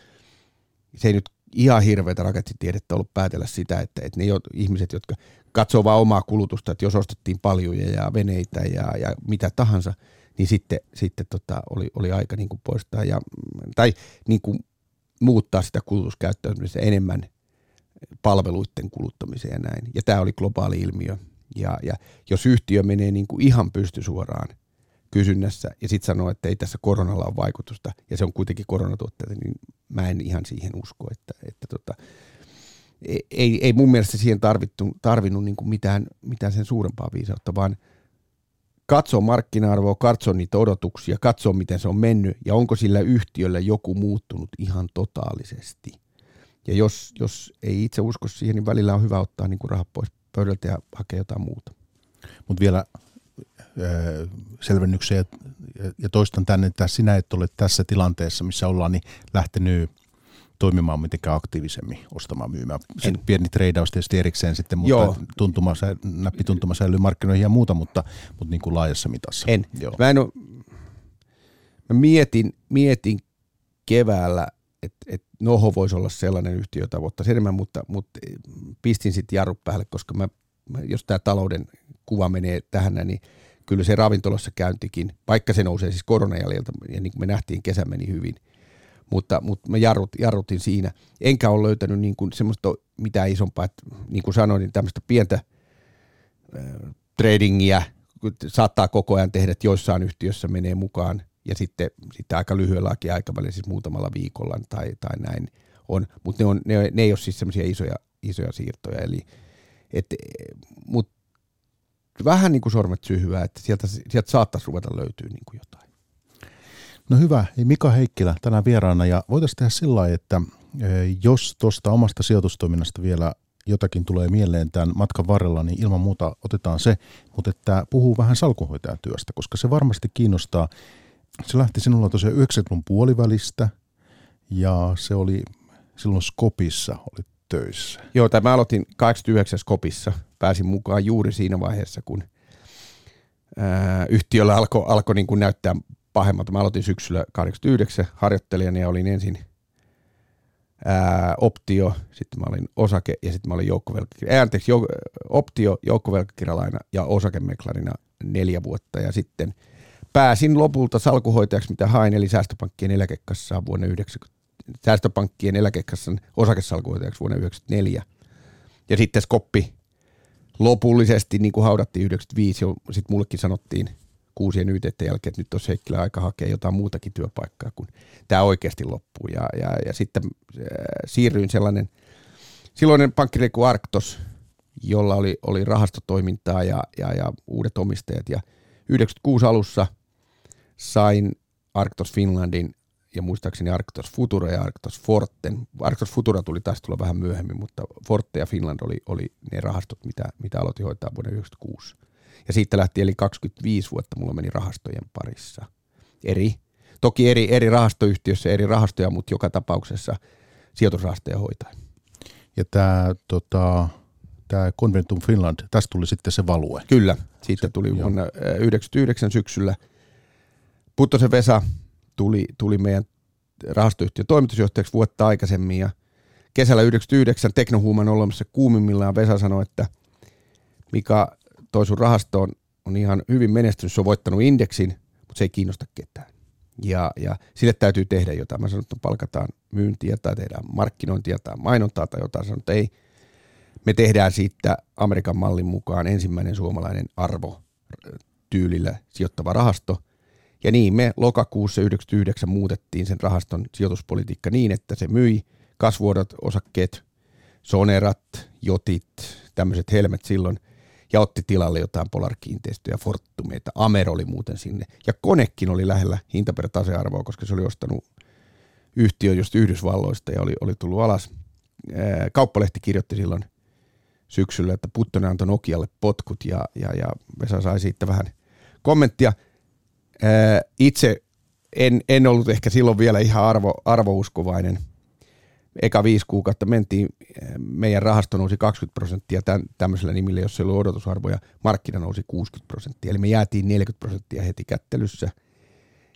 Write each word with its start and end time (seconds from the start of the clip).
se 0.96 1.08
ei 1.08 1.14
nyt 1.14 1.30
ihan 1.54 1.82
hirveätä 1.82 2.22
rakettitiedettä 2.22 2.94
ollut 2.94 3.14
päätellä 3.14 3.46
sitä, 3.46 3.80
että, 3.80 4.02
että 4.04 4.20
ne 4.20 4.24
ihmiset, 4.54 4.92
jotka 4.92 5.14
katsoo 5.52 5.84
vaan 5.84 6.00
omaa 6.00 6.22
kulutusta, 6.22 6.72
että 6.72 6.84
jos 6.84 6.94
ostettiin 6.94 7.38
paljon 7.38 7.78
ja 7.78 8.10
veneitä 8.14 8.60
ja, 8.60 8.96
ja 8.98 9.14
mitä 9.28 9.50
tahansa, 9.56 9.94
niin 10.38 10.48
sitten, 10.48 10.80
sitten 10.94 11.26
tota, 11.30 11.62
oli, 11.76 11.90
oli 11.94 12.12
aika 12.12 12.36
niin 12.36 12.48
kuin 12.48 12.60
poistaa 12.64 13.04
ja, 13.04 13.20
tai 13.76 13.94
niin 14.28 14.40
kuin 14.40 14.58
muuttaa 15.20 15.62
sitä 15.62 15.80
kulutuskäyttäytymistä 15.86 16.80
enemmän 16.80 17.22
palveluiden 18.22 18.90
kuluttamiseen 18.90 19.52
ja 19.52 19.58
näin. 19.58 19.90
Ja 19.94 20.02
tämä 20.04 20.20
oli 20.20 20.32
globaali 20.32 20.80
ilmiö. 20.80 21.16
Ja, 21.56 21.78
ja 21.82 21.94
jos 22.30 22.46
yhtiö 22.46 22.82
menee 22.82 23.10
niin 23.10 23.26
kuin 23.26 23.42
ihan 23.42 23.72
pystysuoraan 23.72 24.48
kysynnässä 25.10 25.70
ja 25.82 25.88
sitten 25.88 26.06
sanoo, 26.06 26.30
että 26.30 26.48
ei 26.48 26.56
tässä 26.56 26.78
koronalla 26.80 27.24
ole 27.24 27.36
vaikutusta 27.36 27.90
ja 28.10 28.16
se 28.16 28.24
on 28.24 28.32
kuitenkin 28.32 28.64
koronatuotteita, 28.68 29.34
niin 29.34 29.54
mä 29.88 30.08
en 30.08 30.20
ihan 30.20 30.46
siihen 30.46 30.70
usko, 30.74 31.06
että, 31.10 31.34
että 31.48 31.66
tota, 31.70 32.02
ei, 33.30 33.64
ei 33.66 33.72
mun 33.72 33.90
mielestä 33.90 34.18
siihen 34.18 34.40
tarvittu, 34.40 34.96
tarvinnut 35.02 35.44
niin 35.44 35.56
kuin 35.56 35.68
mitään, 35.68 36.06
mitään 36.22 36.52
sen 36.52 36.64
suurempaa 36.64 37.08
viisautta, 37.14 37.54
vaan 37.54 37.76
katso 38.86 39.20
markkina-arvoa, 39.20 39.94
katso 39.94 40.32
niitä 40.32 40.58
odotuksia, 40.58 41.16
katso 41.20 41.52
miten 41.52 41.78
se 41.78 41.88
on 41.88 41.96
mennyt 41.96 42.36
ja 42.44 42.54
onko 42.54 42.76
sillä 42.76 43.00
yhtiöllä 43.00 43.58
joku 43.58 43.94
muuttunut 43.94 44.50
ihan 44.58 44.88
totaalisesti. 44.94 45.92
Ja 46.66 46.74
jos, 46.74 47.12
jos 47.20 47.52
ei 47.62 47.84
itse 47.84 48.00
usko 48.00 48.28
siihen, 48.28 48.56
niin 48.56 48.66
välillä 48.66 48.94
on 48.94 49.02
hyvä 49.02 49.20
ottaa 49.20 49.48
niin 49.48 49.58
kuin 49.58 49.70
rahat 49.70 49.88
pois 49.92 50.08
pöydältä 50.32 50.68
ja 50.68 50.78
hakea 50.96 51.18
jotain 51.18 51.40
muuta. 51.40 51.74
Mutta 52.48 52.60
vielä 52.60 52.84
selvennyksiä 54.60 55.16
ja, 55.16 55.24
ja 55.98 56.08
toistan 56.08 56.46
tänne, 56.46 56.66
että 56.66 56.88
sinä 56.88 57.16
et 57.16 57.32
ole 57.32 57.46
tässä 57.56 57.84
tilanteessa, 57.84 58.44
missä 58.44 58.68
ollaan, 58.68 58.92
niin 58.92 59.02
lähtenyt 59.34 59.90
toimimaan 60.62 61.00
mitenkään 61.00 61.36
aktiivisemmin 61.36 61.98
ostamaan 62.14 62.50
myymään. 62.50 62.80
Sen 62.98 63.18
pieni 63.26 63.48
treidaus 63.48 63.90
tietysti 63.90 64.18
erikseen 64.18 64.56
sitten, 64.56 64.78
mutta 64.78 64.90
Joo. 64.90 65.16
tuntuma, 65.36 65.72
näppituntuma 66.04 66.74
säilyy 66.74 66.98
markkinoihin 66.98 67.42
ja 67.42 67.48
muuta, 67.48 67.74
mutta, 67.74 68.04
mutta 68.38 68.50
niin 68.50 68.60
kuin 68.60 68.74
laajassa 68.74 69.08
mitassa. 69.08 69.46
En. 69.48 69.66
Joo. 69.80 69.94
Mä, 69.98 70.10
en 70.10 70.18
ole, 70.18 70.28
mä 71.88 72.00
mietin, 72.00 72.52
mietin 72.68 73.18
keväällä, 73.86 74.46
että 74.82 75.06
et 75.06 75.24
Noho 75.40 75.72
voisi 75.76 75.96
olla 75.96 76.08
sellainen 76.08 76.54
yhtiö, 76.54 76.82
jota 76.82 77.00
voittaisi 77.00 77.30
enemmän, 77.30 77.54
mutta, 77.54 77.82
mutta 77.88 78.20
pistin 78.82 79.12
sitten 79.12 79.36
jarru 79.36 79.54
päälle, 79.64 79.84
koska 79.84 80.14
mä, 80.14 80.28
jos 80.88 81.04
tämä 81.04 81.18
talouden 81.18 81.66
kuva 82.06 82.28
menee 82.28 82.60
tähän, 82.70 82.94
niin 83.04 83.20
kyllä 83.66 83.84
se 83.84 83.96
ravintolassa 83.96 84.50
käyntikin, 84.54 85.12
vaikka 85.28 85.52
se 85.52 85.64
nousee 85.64 85.90
siis 85.90 86.04
koronajäljiltä, 86.04 86.72
ja 86.88 87.00
niin 87.00 87.12
kuin 87.12 87.20
me 87.20 87.26
nähtiin, 87.26 87.62
kesä 87.62 87.84
meni 87.84 88.06
hyvin, 88.06 88.34
mutta, 89.10 89.40
mutta 89.40 89.70
mä 89.70 89.78
jarrut, 89.78 90.10
jarrutin 90.18 90.60
siinä. 90.60 90.90
Enkä 91.20 91.50
ole 91.50 91.68
löytänyt 91.68 92.00
niin 92.00 92.16
kuin 92.16 92.32
semmoista 92.32 92.74
mitään 93.00 93.30
isompaa, 93.30 93.64
että 93.64 93.82
niin 94.08 94.22
kuin 94.22 94.34
sanoin, 94.34 94.60
niin 94.60 94.72
tämmöistä 94.72 95.00
pientä 95.06 95.34
äh, 96.56 96.64
tradingia 97.16 97.82
saattaa 98.46 98.88
koko 98.88 99.14
ajan 99.14 99.32
tehdä, 99.32 99.52
että 99.52 99.66
joissain 99.66 100.02
yhtiössä 100.02 100.48
menee 100.48 100.74
mukaan, 100.74 101.22
ja 101.48 101.54
sitten, 101.54 101.90
sitten 102.12 102.38
aika 102.38 102.56
lyhyelläkin 102.56 103.12
aikavälillä, 103.12 103.52
siis 103.52 103.66
muutamalla 103.66 104.10
viikolla 104.14 104.60
tai, 104.68 104.92
tai 105.00 105.18
näin 105.18 105.48
on, 105.88 106.06
mutta 106.24 106.42
ne, 106.42 106.46
on, 106.46 106.60
ne, 106.66 106.90
ne 106.92 107.02
ei 107.02 107.12
ole 107.12 107.18
siis 107.18 107.38
semmoisia 107.38 107.64
isoja, 107.66 107.94
isoja 108.22 108.52
siirtoja, 108.52 108.98
eli 108.98 109.26
et, 109.92 110.06
mutta 110.86 111.12
vähän 112.24 112.52
niin 112.52 112.60
kuin 112.60 112.72
sormet 112.72 113.04
syhyää, 113.04 113.44
että 113.44 113.60
sieltä, 113.60 113.86
sieltä 113.86 114.30
saattaisi 114.30 114.66
ruveta 114.66 114.96
löytyä 114.96 115.28
niin 115.28 115.44
kuin 115.46 115.60
jotain. 115.64 115.91
No 117.10 117.16
hyvä, 117.16 117.44
Mika 117.64 117.90
Heikkilä 117.90 118.34
tänään 118.42 118.64
vieraana 118.64 119.06
ja 119.06 119.24
voitaisiin 119.30 119.56
tehdä 119.56 119.70
sillä 119.70 119.94
lailla, 119.94 120.14
että 120.14 120.40
e, 120.80 120.86
jos 121.22 121.56
tuosta 121.58 121.90
omasta 121.90 122.22
sijoitustoiminnasta 122.22 123.02
vielä 123.02 123.32
jotakin 123.66 124.04
tulee 124.04 124.28
mieleen 124.28 124.70
tämän 124.70 124.92
matkan 124.94 125.26
varrella, 125.26 125.62
niin 125.62 125.82
ilman 125.82 126.00
muuta 126.00 126.36
otetaan 126.44 126.80
se, 126.80 126.96
mutta 127.36 127.50
että 127.50 127.86
puhuu 127.90 128.16
vähän 128.18 128.36
salkunhoitajan 128.36 128.98
työstä, 129.02 129.32
koska 129.34 129.56
se 129.56 129.70
varmasti 129.70 130.08
kiinnostaa. 130.14 130.68
Se 131.46 131.58
lähti 131.58 131.80
sinulla 131.80 132.08
tosiaan 132.08 132.36
90-luvun 132.36 132.82
puolivälistä 132.84 133.68
ja 134.50 134.92
se 134.96 135.14
oli 135.14 135.42
silloin 135.96 136.22
Skopissa, 136.22 136.92
oli 136.94 137.26
töissä. 137.48 138.00
Joo, 138.14 138.28
tai 138.28 138.40
mä 138.40 138.52
aloitin 138.52 138.86
89 138.96 139.58
Skopissa. 139.58 140.12
Pääsin 140.38 140.66
mukaan 140.66 141.04
juuri 141.04 141.32
siinä 141.32 141.60
vaiheessa, 141.60 142.02
kun 142.04 142.24
yhtiöllä 144.08 144.56
alkoi 144.56 144.84
alko 144.88 145.12
niin 145.12 145.26
näyttää 145.36 145.74
pahemmalta. 146.12 146.52
Mä 146.52 146.60
aloitin 146.60 146.82
syksyllä 146.82 147.24
89 147.32 148.06
harjoittelijana 148.14 148.78
ja 148.78 148.88
olin 148.88 149.06
ensin 149.06 149.38
ää, 150.84 151.34
optio, 151.40 151.94
sitten 152.12 152.40
mä 152.40 152.46
olin 152.48 152.68
osake 152.76 153.14
ja 153.22 153.32
sitten 153.32 153.48
mä 153.48 153.54
olin 153.54 153.66
joukkovelkakirja, 153.66 154.42
anteeksi, 154.42 154.72
jouk- 154.72 155.20
optio, 155.28 155.78
joukkovelkakirjalaina 155.86 156.78
ja 156.92 157.04
osakemeklarina 157.04 157.92
neljä 158.24 158.62
vuotta 158.62 159.00
ja 159.00 159.12
sitten 159.12 159.54
pääsin 160.12 160.58
lopulta 160.58 160.98
salkuhoitajaksi, 160.98 161.70
mitä 161.70 161.86
hain, 161.86 162.14
eli 162.14 162.28
säästöpankkien 162.28 162.90
eläkekassaa 162.90 163.66
vuonna 163.66 163.86
90, 163.86 164.42
säästöpankkien 164.84 165.56
eläkekassan 165.56 166.20
osakesalkuhoitajaksi 166.36 167.20
vuonna 167.20 167.36
1994. 167.36 168.02
Ja 168.88 168.96
sitten 168.96 169.22
Skoppi 169.22 169.72
lopullisesti 170.58 171.38
niin 171.38 171.52
kuin 171.52 171.64
haudattiin 171.64 172.06
95, 172.06 172.64
sitten 172.90 173.14
mullekin 173.14 173.38
sanottiin 173.38 173.88
kuusien 174.34 174.68
yteiden 174.68 175.06
jälkeen, 175.06 175.30
että 175.30 175.40
nyt 175.40 175.54
on 175.54 175.60
Heikkilä 175.68 176.00
aika 176.00 176.20
hakea 176.20 176.48
jotain 176.48 176.74
muutakin 176.74 177.12
työpaikkaa, 177.12 177.70
kun 177.76 177.86
tämä 178.28 178.42
oikeasti 178.42 178.84
loppuu. 178.84 179.28
Ja, 179.34 179.48
ja, 179.60 179.76
ja 179.86 179.92
sitten 179.92 180.22
äh, 180.58 180.66
siirryin 181.06 181.50
sellainen 181.50 181.88
silloinen 182.74 183.12
pankkiri 183.12 183.50
kuin 183.50 183.68
Arktos, 183.68 184.18
jolla 184.82 185.14
oli, 185.14 185.38
oli 185.42 185.64
rahastotoimintaa 185.64 186.64
ja, 186.64 186.82
ja, 186.98 187.12
ja 187.12 187.32
uudet 187.46 187.78
omistajat. 187.78 188.28
Ja 188.28 188.40
96 188.88 189.46
alussa 189.46 189.86
sain 190.76 191.32
Arktos 191.74 192.12
Finlandin 192.12 192.74
ja 193.14 193.22
muistaakseni 193.22 193.70
Arctos 193.70 194.10
Futura 194.10 194.52
ja 194.52 194.62
Arctos 194.62 195.00
Forten. 195.00 195.68
Arctos 195.80 196.10
Futura 196.10 196.42
tuli 196.42 196.60
taas 196.60 196.82
tulla 196.82 196.98
vähän 196.98 197.16
myöhemmin, 197.16 197.60
mutta 197.60 197.82
Forte 198.06 198.38
ja 198.38 198.46
Finland 198.46 198.78
oli, 198.82 198.96
oli 199.06 199.32
ne 199.52 199.60
rahastot, 199.60 200.04
mitä, 200.04 200.24
mitä 200.38 200.60
aloitin 200.60 200.86
hoitaa 200.86 201.10
vuonna 201.14 201.30
1996. 201.30 202.11
Ja 202.48 202.54
siitä 202.54 202.76
lähti 202.76 203.00
eli 203.00 203.12
25 203.16 203.90
vuotta 203.90 204.20
mulla 204.20 204.32
meni 204.32 204.50
rahastojen 204.50 205.04
parissa. 205.12 205.66
Eri, 206.24 206.54
toki 207.00 207.30
eri, 207.30 207.54
eri 207.54 207.70
rahastoyhtiössä 207.70 208.50
eri 208.50 208.66
rahastoja, 208.66 209.10
mutta 209.10 209.34
joka 209.34 209.50
tapauksessa 209.50 210.16
sijoitusrahastoja 210.74 211.38
hoitaa. 211.38 211.70
Ja 212.56 212.64
tämä 212.70 213.14
tota, 213.28 213.88
tämä 214.48 214.72
Conventum 214.80 215.20
Finland, 215.20 215.58
tästä 215.70 215.88
tuli 215.92 216.06
sitten 216.06 216.32
se 216.32 216.46
value. 216.46 216.82
Kyllä, 216.88 217.16
siitä 217.42 217.68
tuli 217.68 217.88
se, 217.88 217.94
vuonna 217.94 218.22
1999 218.22 219.30
syksyllä. 219.30 219.74
Puttosen 220.96 221.30
Vesa 221.30 221.62
tuli, 222.16 222.44
tuli 222.58 222.78
meidän 222.78 223.04
rahastoyhtiön 223.68 224.26
toimitusjohtajaksi 224.26 224.92
vuotta 224.92 225.26
aikaisemmin 225.26 225.78
ja 225.78 225.90
kesällä 226.54 226.82
99 226.82 227.50
teknohuuman 227.54 228.08
olemassa 228.08 228.44
kuumimmillaan 228.52 229.14
Vesa 229.14 229.38
sanoi, 229.38 229.62
että 229.62 229.86
Mika 230.92 231.36
toi 231.72 231.86
sun 231.86 231.98
rahastoon 231.98 232.48
on 232.84 232.96
ihan 232.96 233.22
hyvin 233.28 233.50
menestynyt, 233.50 233.92
se 233.92 234.00
on 234.00 234.04
voittanut 234.04 234.42
indeksin, 234.42 234.88
mutta 234.88 235.34
se 235.38 235.44
ei 235.44 235.48
kiinnosta 235.48 235.84
ketään. 235.94 236.26
Ja, 236.82 237.10
ja 237.16 237.36
sille 237.54 237.72
täytyy 237.72 238.04
tehdä 238.04 238.32
jotain. 238.32 238.60
Mä 238.60 238.68
sanon, 238.68 238.82
että 238.82 238.96
palkataan 239.02 239.48
myyntiä 239.72 240.16
tai 240.16 240.36
tehdään 240.36 240.64
markkinointia 240.72 241.38
tai 241.44 241.54
mainontaa 241.56 242.06
tai 242.06 242.20
jotain. 242.20 242.44
Sanon, 242.44 242.58
että 242.58 242.72
ei, 242.72 242.88
me 243.86 243.94
tehdään 243.94 244.32
siitä 244.32 244.76
Amerikan 244.96 245.36
mallin 245.36 245.66
mukaan 245.66 246.06
ensimmäinen 246.06 246.54
suomalainen 246.54 247.06
arvo 247.16 247.62
tyylillä 248.50 248.98
sijoittava 249.08 249.52
rahasto. 249.52 249.98
Ja 250.64 250.72
niin 250.72 250.94
me 250.94 251.12
lokakuussa 251.16 251.80
1999 251.80 252.48
muutettiin 252.48 253.06
sen 253.06 253.20
rahaston 253.20 253.64
sijoituspolitiikka 253.74 254.50
niin, 254.50 254.72
että 254.72 254.94
se 254.94 255.08
myi 255.08 255.42
kasvuodot, 255.76 256.34
osakkeet, 256.42 257.04
sonerat, 257.62 258.50
jotit, 258.62 259.06
tämmöiset 259.54 259.92
helmet 259.92 260.24
silloin– 260.24 260.58
ja 261.12 261.20
otti 261.20 261.42
tilalle 261.46 261.80
jotain 261.80 262.10
Polar-kiinteistöjä, 262.10 262.96
Fortumeita, 262.96 263.70
Amer 263.74 264.10
oli 264.10 264.24
muuten 264.24 264.56
sinne. 264.56 264.84
Ja 265.06 265.12
Konekin 265.20 265.70
oli 265.70 265.88
lähellä 265.88 266.18
hinta 266.34 266.52
per 266.52 266.68
tasearvoa, 266.68 267.22
koska 267.22 267.46
se 267.46 267.54
oli 267.54 267.64
ostanut 267.64 268.04
yhtiö 268.96 269.34
just 269.34 269.54
Yhdysvalloista 269.54 270.32
ja 270.32 270.42
oli, 270.42 270.52
oli 270.60 270.72
tullut 270.78 271.00
alas. 271.00 271.30
Kauppalehti 272.32 272.80
kirjoitti 272.80 273.16
silloin 273.16 273.44
syksyllä, 274.28 274.74
että 274.74 274.88
Puttonen 274.92 275.30
antoi 275.30 275.46
Nokialle 275.46 275.86
potkut 276.00 276.44
ja, 276.44 276.64
ja, 276.74 276.92
ja 276.92 277.06
Vesa 277.40 277.60
sai 277.60 277.80
siitä 277.80 278.06
vähän 278.06 278.26
kommenttia. 278.82 279.32
Itse 280.78 281.22
en, 281.76 282.00
en 282.08 282.26
ollut 282.26 282.48
ehkä 282.48 282.70
silloin 282.70 282.98
vielä 282.98 283.18
ihan 283.18 283.44
arvo, 283.44 283.74
arvouskovainen– 283.84 284.78
eka 285.82 286.02
viisi 286.02 286.26
kuukautta 286.28 286.66
mentiin, 286.66 287.08
meidän 287.58 288.02
rahasto 288.02 288.38
nousi 288.38 288.56
20 288.56 288.94
prosenttia 288.94 289.40
tämmöisellä 289.78 290.12
nimillä, 290.12 290.40
jos 290.40 290.56
se 290.56 290.62
oli 290.62 290.72
odotusarvoja, 290.72 291.38
markkina 291.64 291.98
nousi 291.98 292.22
60 292.26 292.68
prosenttia, 292.68 293.10
eli 293.10 293.18
me 293.18 293.28
jäätiin 293.28 293.68
40 293.68 294.00
prosenttia 294.00 294.42
heti 294.42 294.64
kättelyssä. 294.64 295.28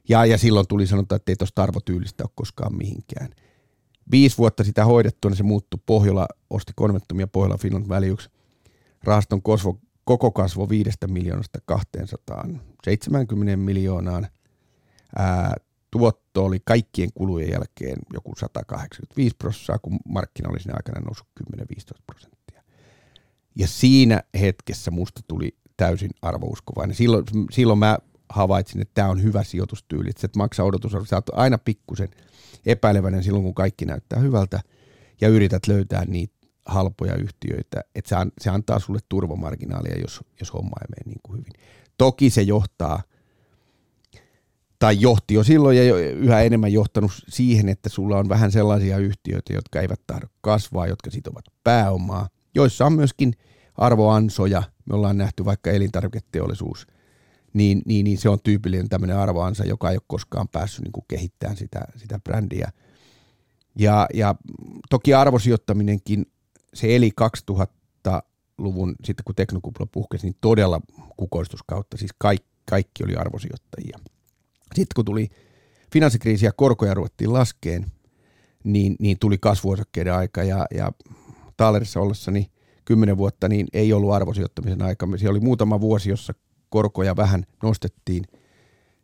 Ja, 0.08 0.26
ja 0.26 0.38
silloin 0.38 0.66
tuli 0.68 0.86
sanota, 0.86 1.16
että 1.16 1.32
ei 1.32 1.36
tuosta 1.36 1.62
arvotyylistä 1.62 2.24
ole 2.24 2.30
koskaan 2.34 2.76
mihinkään. 2.76 3.28
Viisi 4.10 4.38
vuotta 4.38 4.64
sitä 4.64 4.84
hoidettua, 4.84 5.30
niin 5.30 5.36
se 5.36 5.42
muuttui. 5.42 5.80
Pohjola 5.86 6.26
osti 6.50 6.72
konventumia 6.76 7.26
Pohjola 7.26 7.58
Finland 7.58 7.88
välijuksi. 7.88 8.30
Rahaston 9.04 9.42
kosvo, 9.42 9.78
koko 10.04 10.30
kasvo 10.30 10.68
5 10.68 10.90
miljoonasta 11.06 11.58
270 11.64 13.56
miljoonaan. 13.56 14.26
Ää, 15.16 15.54
tuotto 15.98 16.44
oli 16.44 16.58
kaikkien 16.64 17.08
kulujen 17.14 17.50
jälkeen 17.50 17.98
joku 18.12 18.32
185 18.36 19.36
prosenttia, 19.36 19.78
kun 19.78 19.98
markkina 20.08 20.50
oli 20.50 20.60
sinne 20.60 20.74
aikana 20.76 21.00
noussut 21.00 21.26
10-15 21.56 22.02
prosenttia. 22.06 22.62
Ja 23.54 23.68
siinä 23.68 24.22
hetkessä 24.40 24.90
musta 24.90 25.20
tuli 25.28 25.56
täysin 25.76 26.10
arvouskovainen. 26.22 26.96
Silloin, 26.96 27.24
silloin 27.50 27.78
mä 27.78 27.98
havaitsin, 28.28 28.80
että 28.80 28.94
tämä 28.94 29.08
on 29.08 29.22
hyvä 29.22 29.44
sijoitustyyli, 29.44 30.10
että 30.10 30.26
et 30.26 30.36
maksaa 30.36 30.66
odotusarvo. 30.66 31.04
Sä 31.04 31.16
oot 31.16 31.30
aina 31.32 31.58
pikkusen 31.58 32.08
epäileväinen 32.66 33.22
silloin, 33.22 33.44
kun 33.44 33.54
kaikki 33.54 33.84
näyttää 33.84 34.18
hyvältä 34.20 34.60
ja 35.20 35.28
yrität 35.28 35.66
löytää 35.66 36.04
niitä 36.04 36.34
halpoja 36.66 37.14
yhtiöitä, 37.14 37.80
että 37.94 38.08
se, 38.08 38.16
se 38.40 38.50
antaa 38.50 38.78
sulle 38.78 38.98
turvamarginaalia, 39.08 40.00
jos, 40.00 40.20
jos 40.40 40.52
homma 40.52 40.76
ei 40.80 40.88
mene 40.88 41.10
niin 41.10 41.20
kuin 41.22 41.38
hyvin. 41.38 41.52
Toki 41.98 42.30
se 42.30 42.42
johtaa– 42.42 43.02
tai 44.78 45.00
johti 45.00 45.34
jo 45.34 45.44
silloin 45.44 45.76
ja 45.76 45.98
yhä 45.98 46.42
enemmän 46.42 46.72
johtanut 46.72 47.12
siihen, 47.28 47.68
että 47.68 47.88
sulla 47.88 48.18
on 48.18 48.28
vähän 48.28 48.52
sellaisia 48.52 48.98
yhtiöitä, 48.98 49.52
jotka 49.52 49.80
eivät 49.80 50.00
tahdo 50.06 50.26
kasvaa, 50.40 50.86
jotka 50.86 51.10
sitovat 51.10 51.44
pääomaa, 51.64 52.28
joissa 52.54 52.86
on 52.86 52.92
myöskin 52.92 53.34
arvoansoja. 53.74 54.62
Me 54.84 54.94
ollaan 54.94 55.18
nähty 55.18 55.44
vaikka 55.44 55.70
elintarviketeollisuus, 55.70 56.86
niin, 57.52 57.82
niin, 57.86 58.04
niin 58.04 58.18
se 58.18 58.28
on 58.28 58.38
tyypillinen 58.44 58.88
tämmöinen 58.88 59.16
arvoansa, 59.16 59.64
joka 59.64 59.90
ei 59.90 59.96
ole 59.96 60.02
koskaan 60.06 60.48
päässyt 60.48 60.84
niin 60.84 60.92
kuin 60.92 61.04
kehittämään 61.08 61.56
sitä, 61.56 61.80
sitä 61.96 62.18
brändiä. 62.18 62.72
Ja, 63.78 64.06
ja 64.14 64.34
toki 64.90 65.14
arvosijoittaminenkin, 65.14 66.26
se 66.74 66.96
eli 66.96 67.10
2000-luvun, 67.50 68.94
sitten 69.04 69.24
kun 69.24 69.34
teknokupla 69.34 69.86
puhkesi, 69.86 70.26
niin 70.26 70.36
todella 70.40 70.80
kukoistuskautta, 71.16 71.96
siis 71.96 72.10
kaikki, 72.18 72.48
kaikki 72.70 73.04
oli 73.04 73.14
arvosijoittajia– 73.14 73.98
sitten 74.74 74.94
kun 74.94 75.04
tuli 75.04 75.28
finanssikriisi 75.92 76.46
ja 76.46 76.52
korkoja 76.52 76.94
ruvettiin 76.94 77.32
laskeen, 77.32 77.86
niin, 78.64 78.96
niin 78.98 79.18
tuli 79.18 79.38
kasvuosakkeiden 79.38 80.14
aika 80.14 80.42
ja, 80.42 80.66
ja 80.74 80.92
Taalerissa 81.56 82.00
ollessani 82.00 82.50
kymmenen 82.84 83.16
vuotta, 83.16 83.48
niin 83.48 83.66
ei 83.72 83.92
ollut 83.92 84.12
arvosijoittamisen 84.12 84.82
aika. 84.82 85.08
Siellä 85.16 85.30
oli 85.30 85.44
muutama 85.44 85.80
vuosi, 85.80 86.10
jossa 86.10 86.34
korkoja 86.68 87.16
vähän 87.16 87.46
nostettiin, 87.62 88.24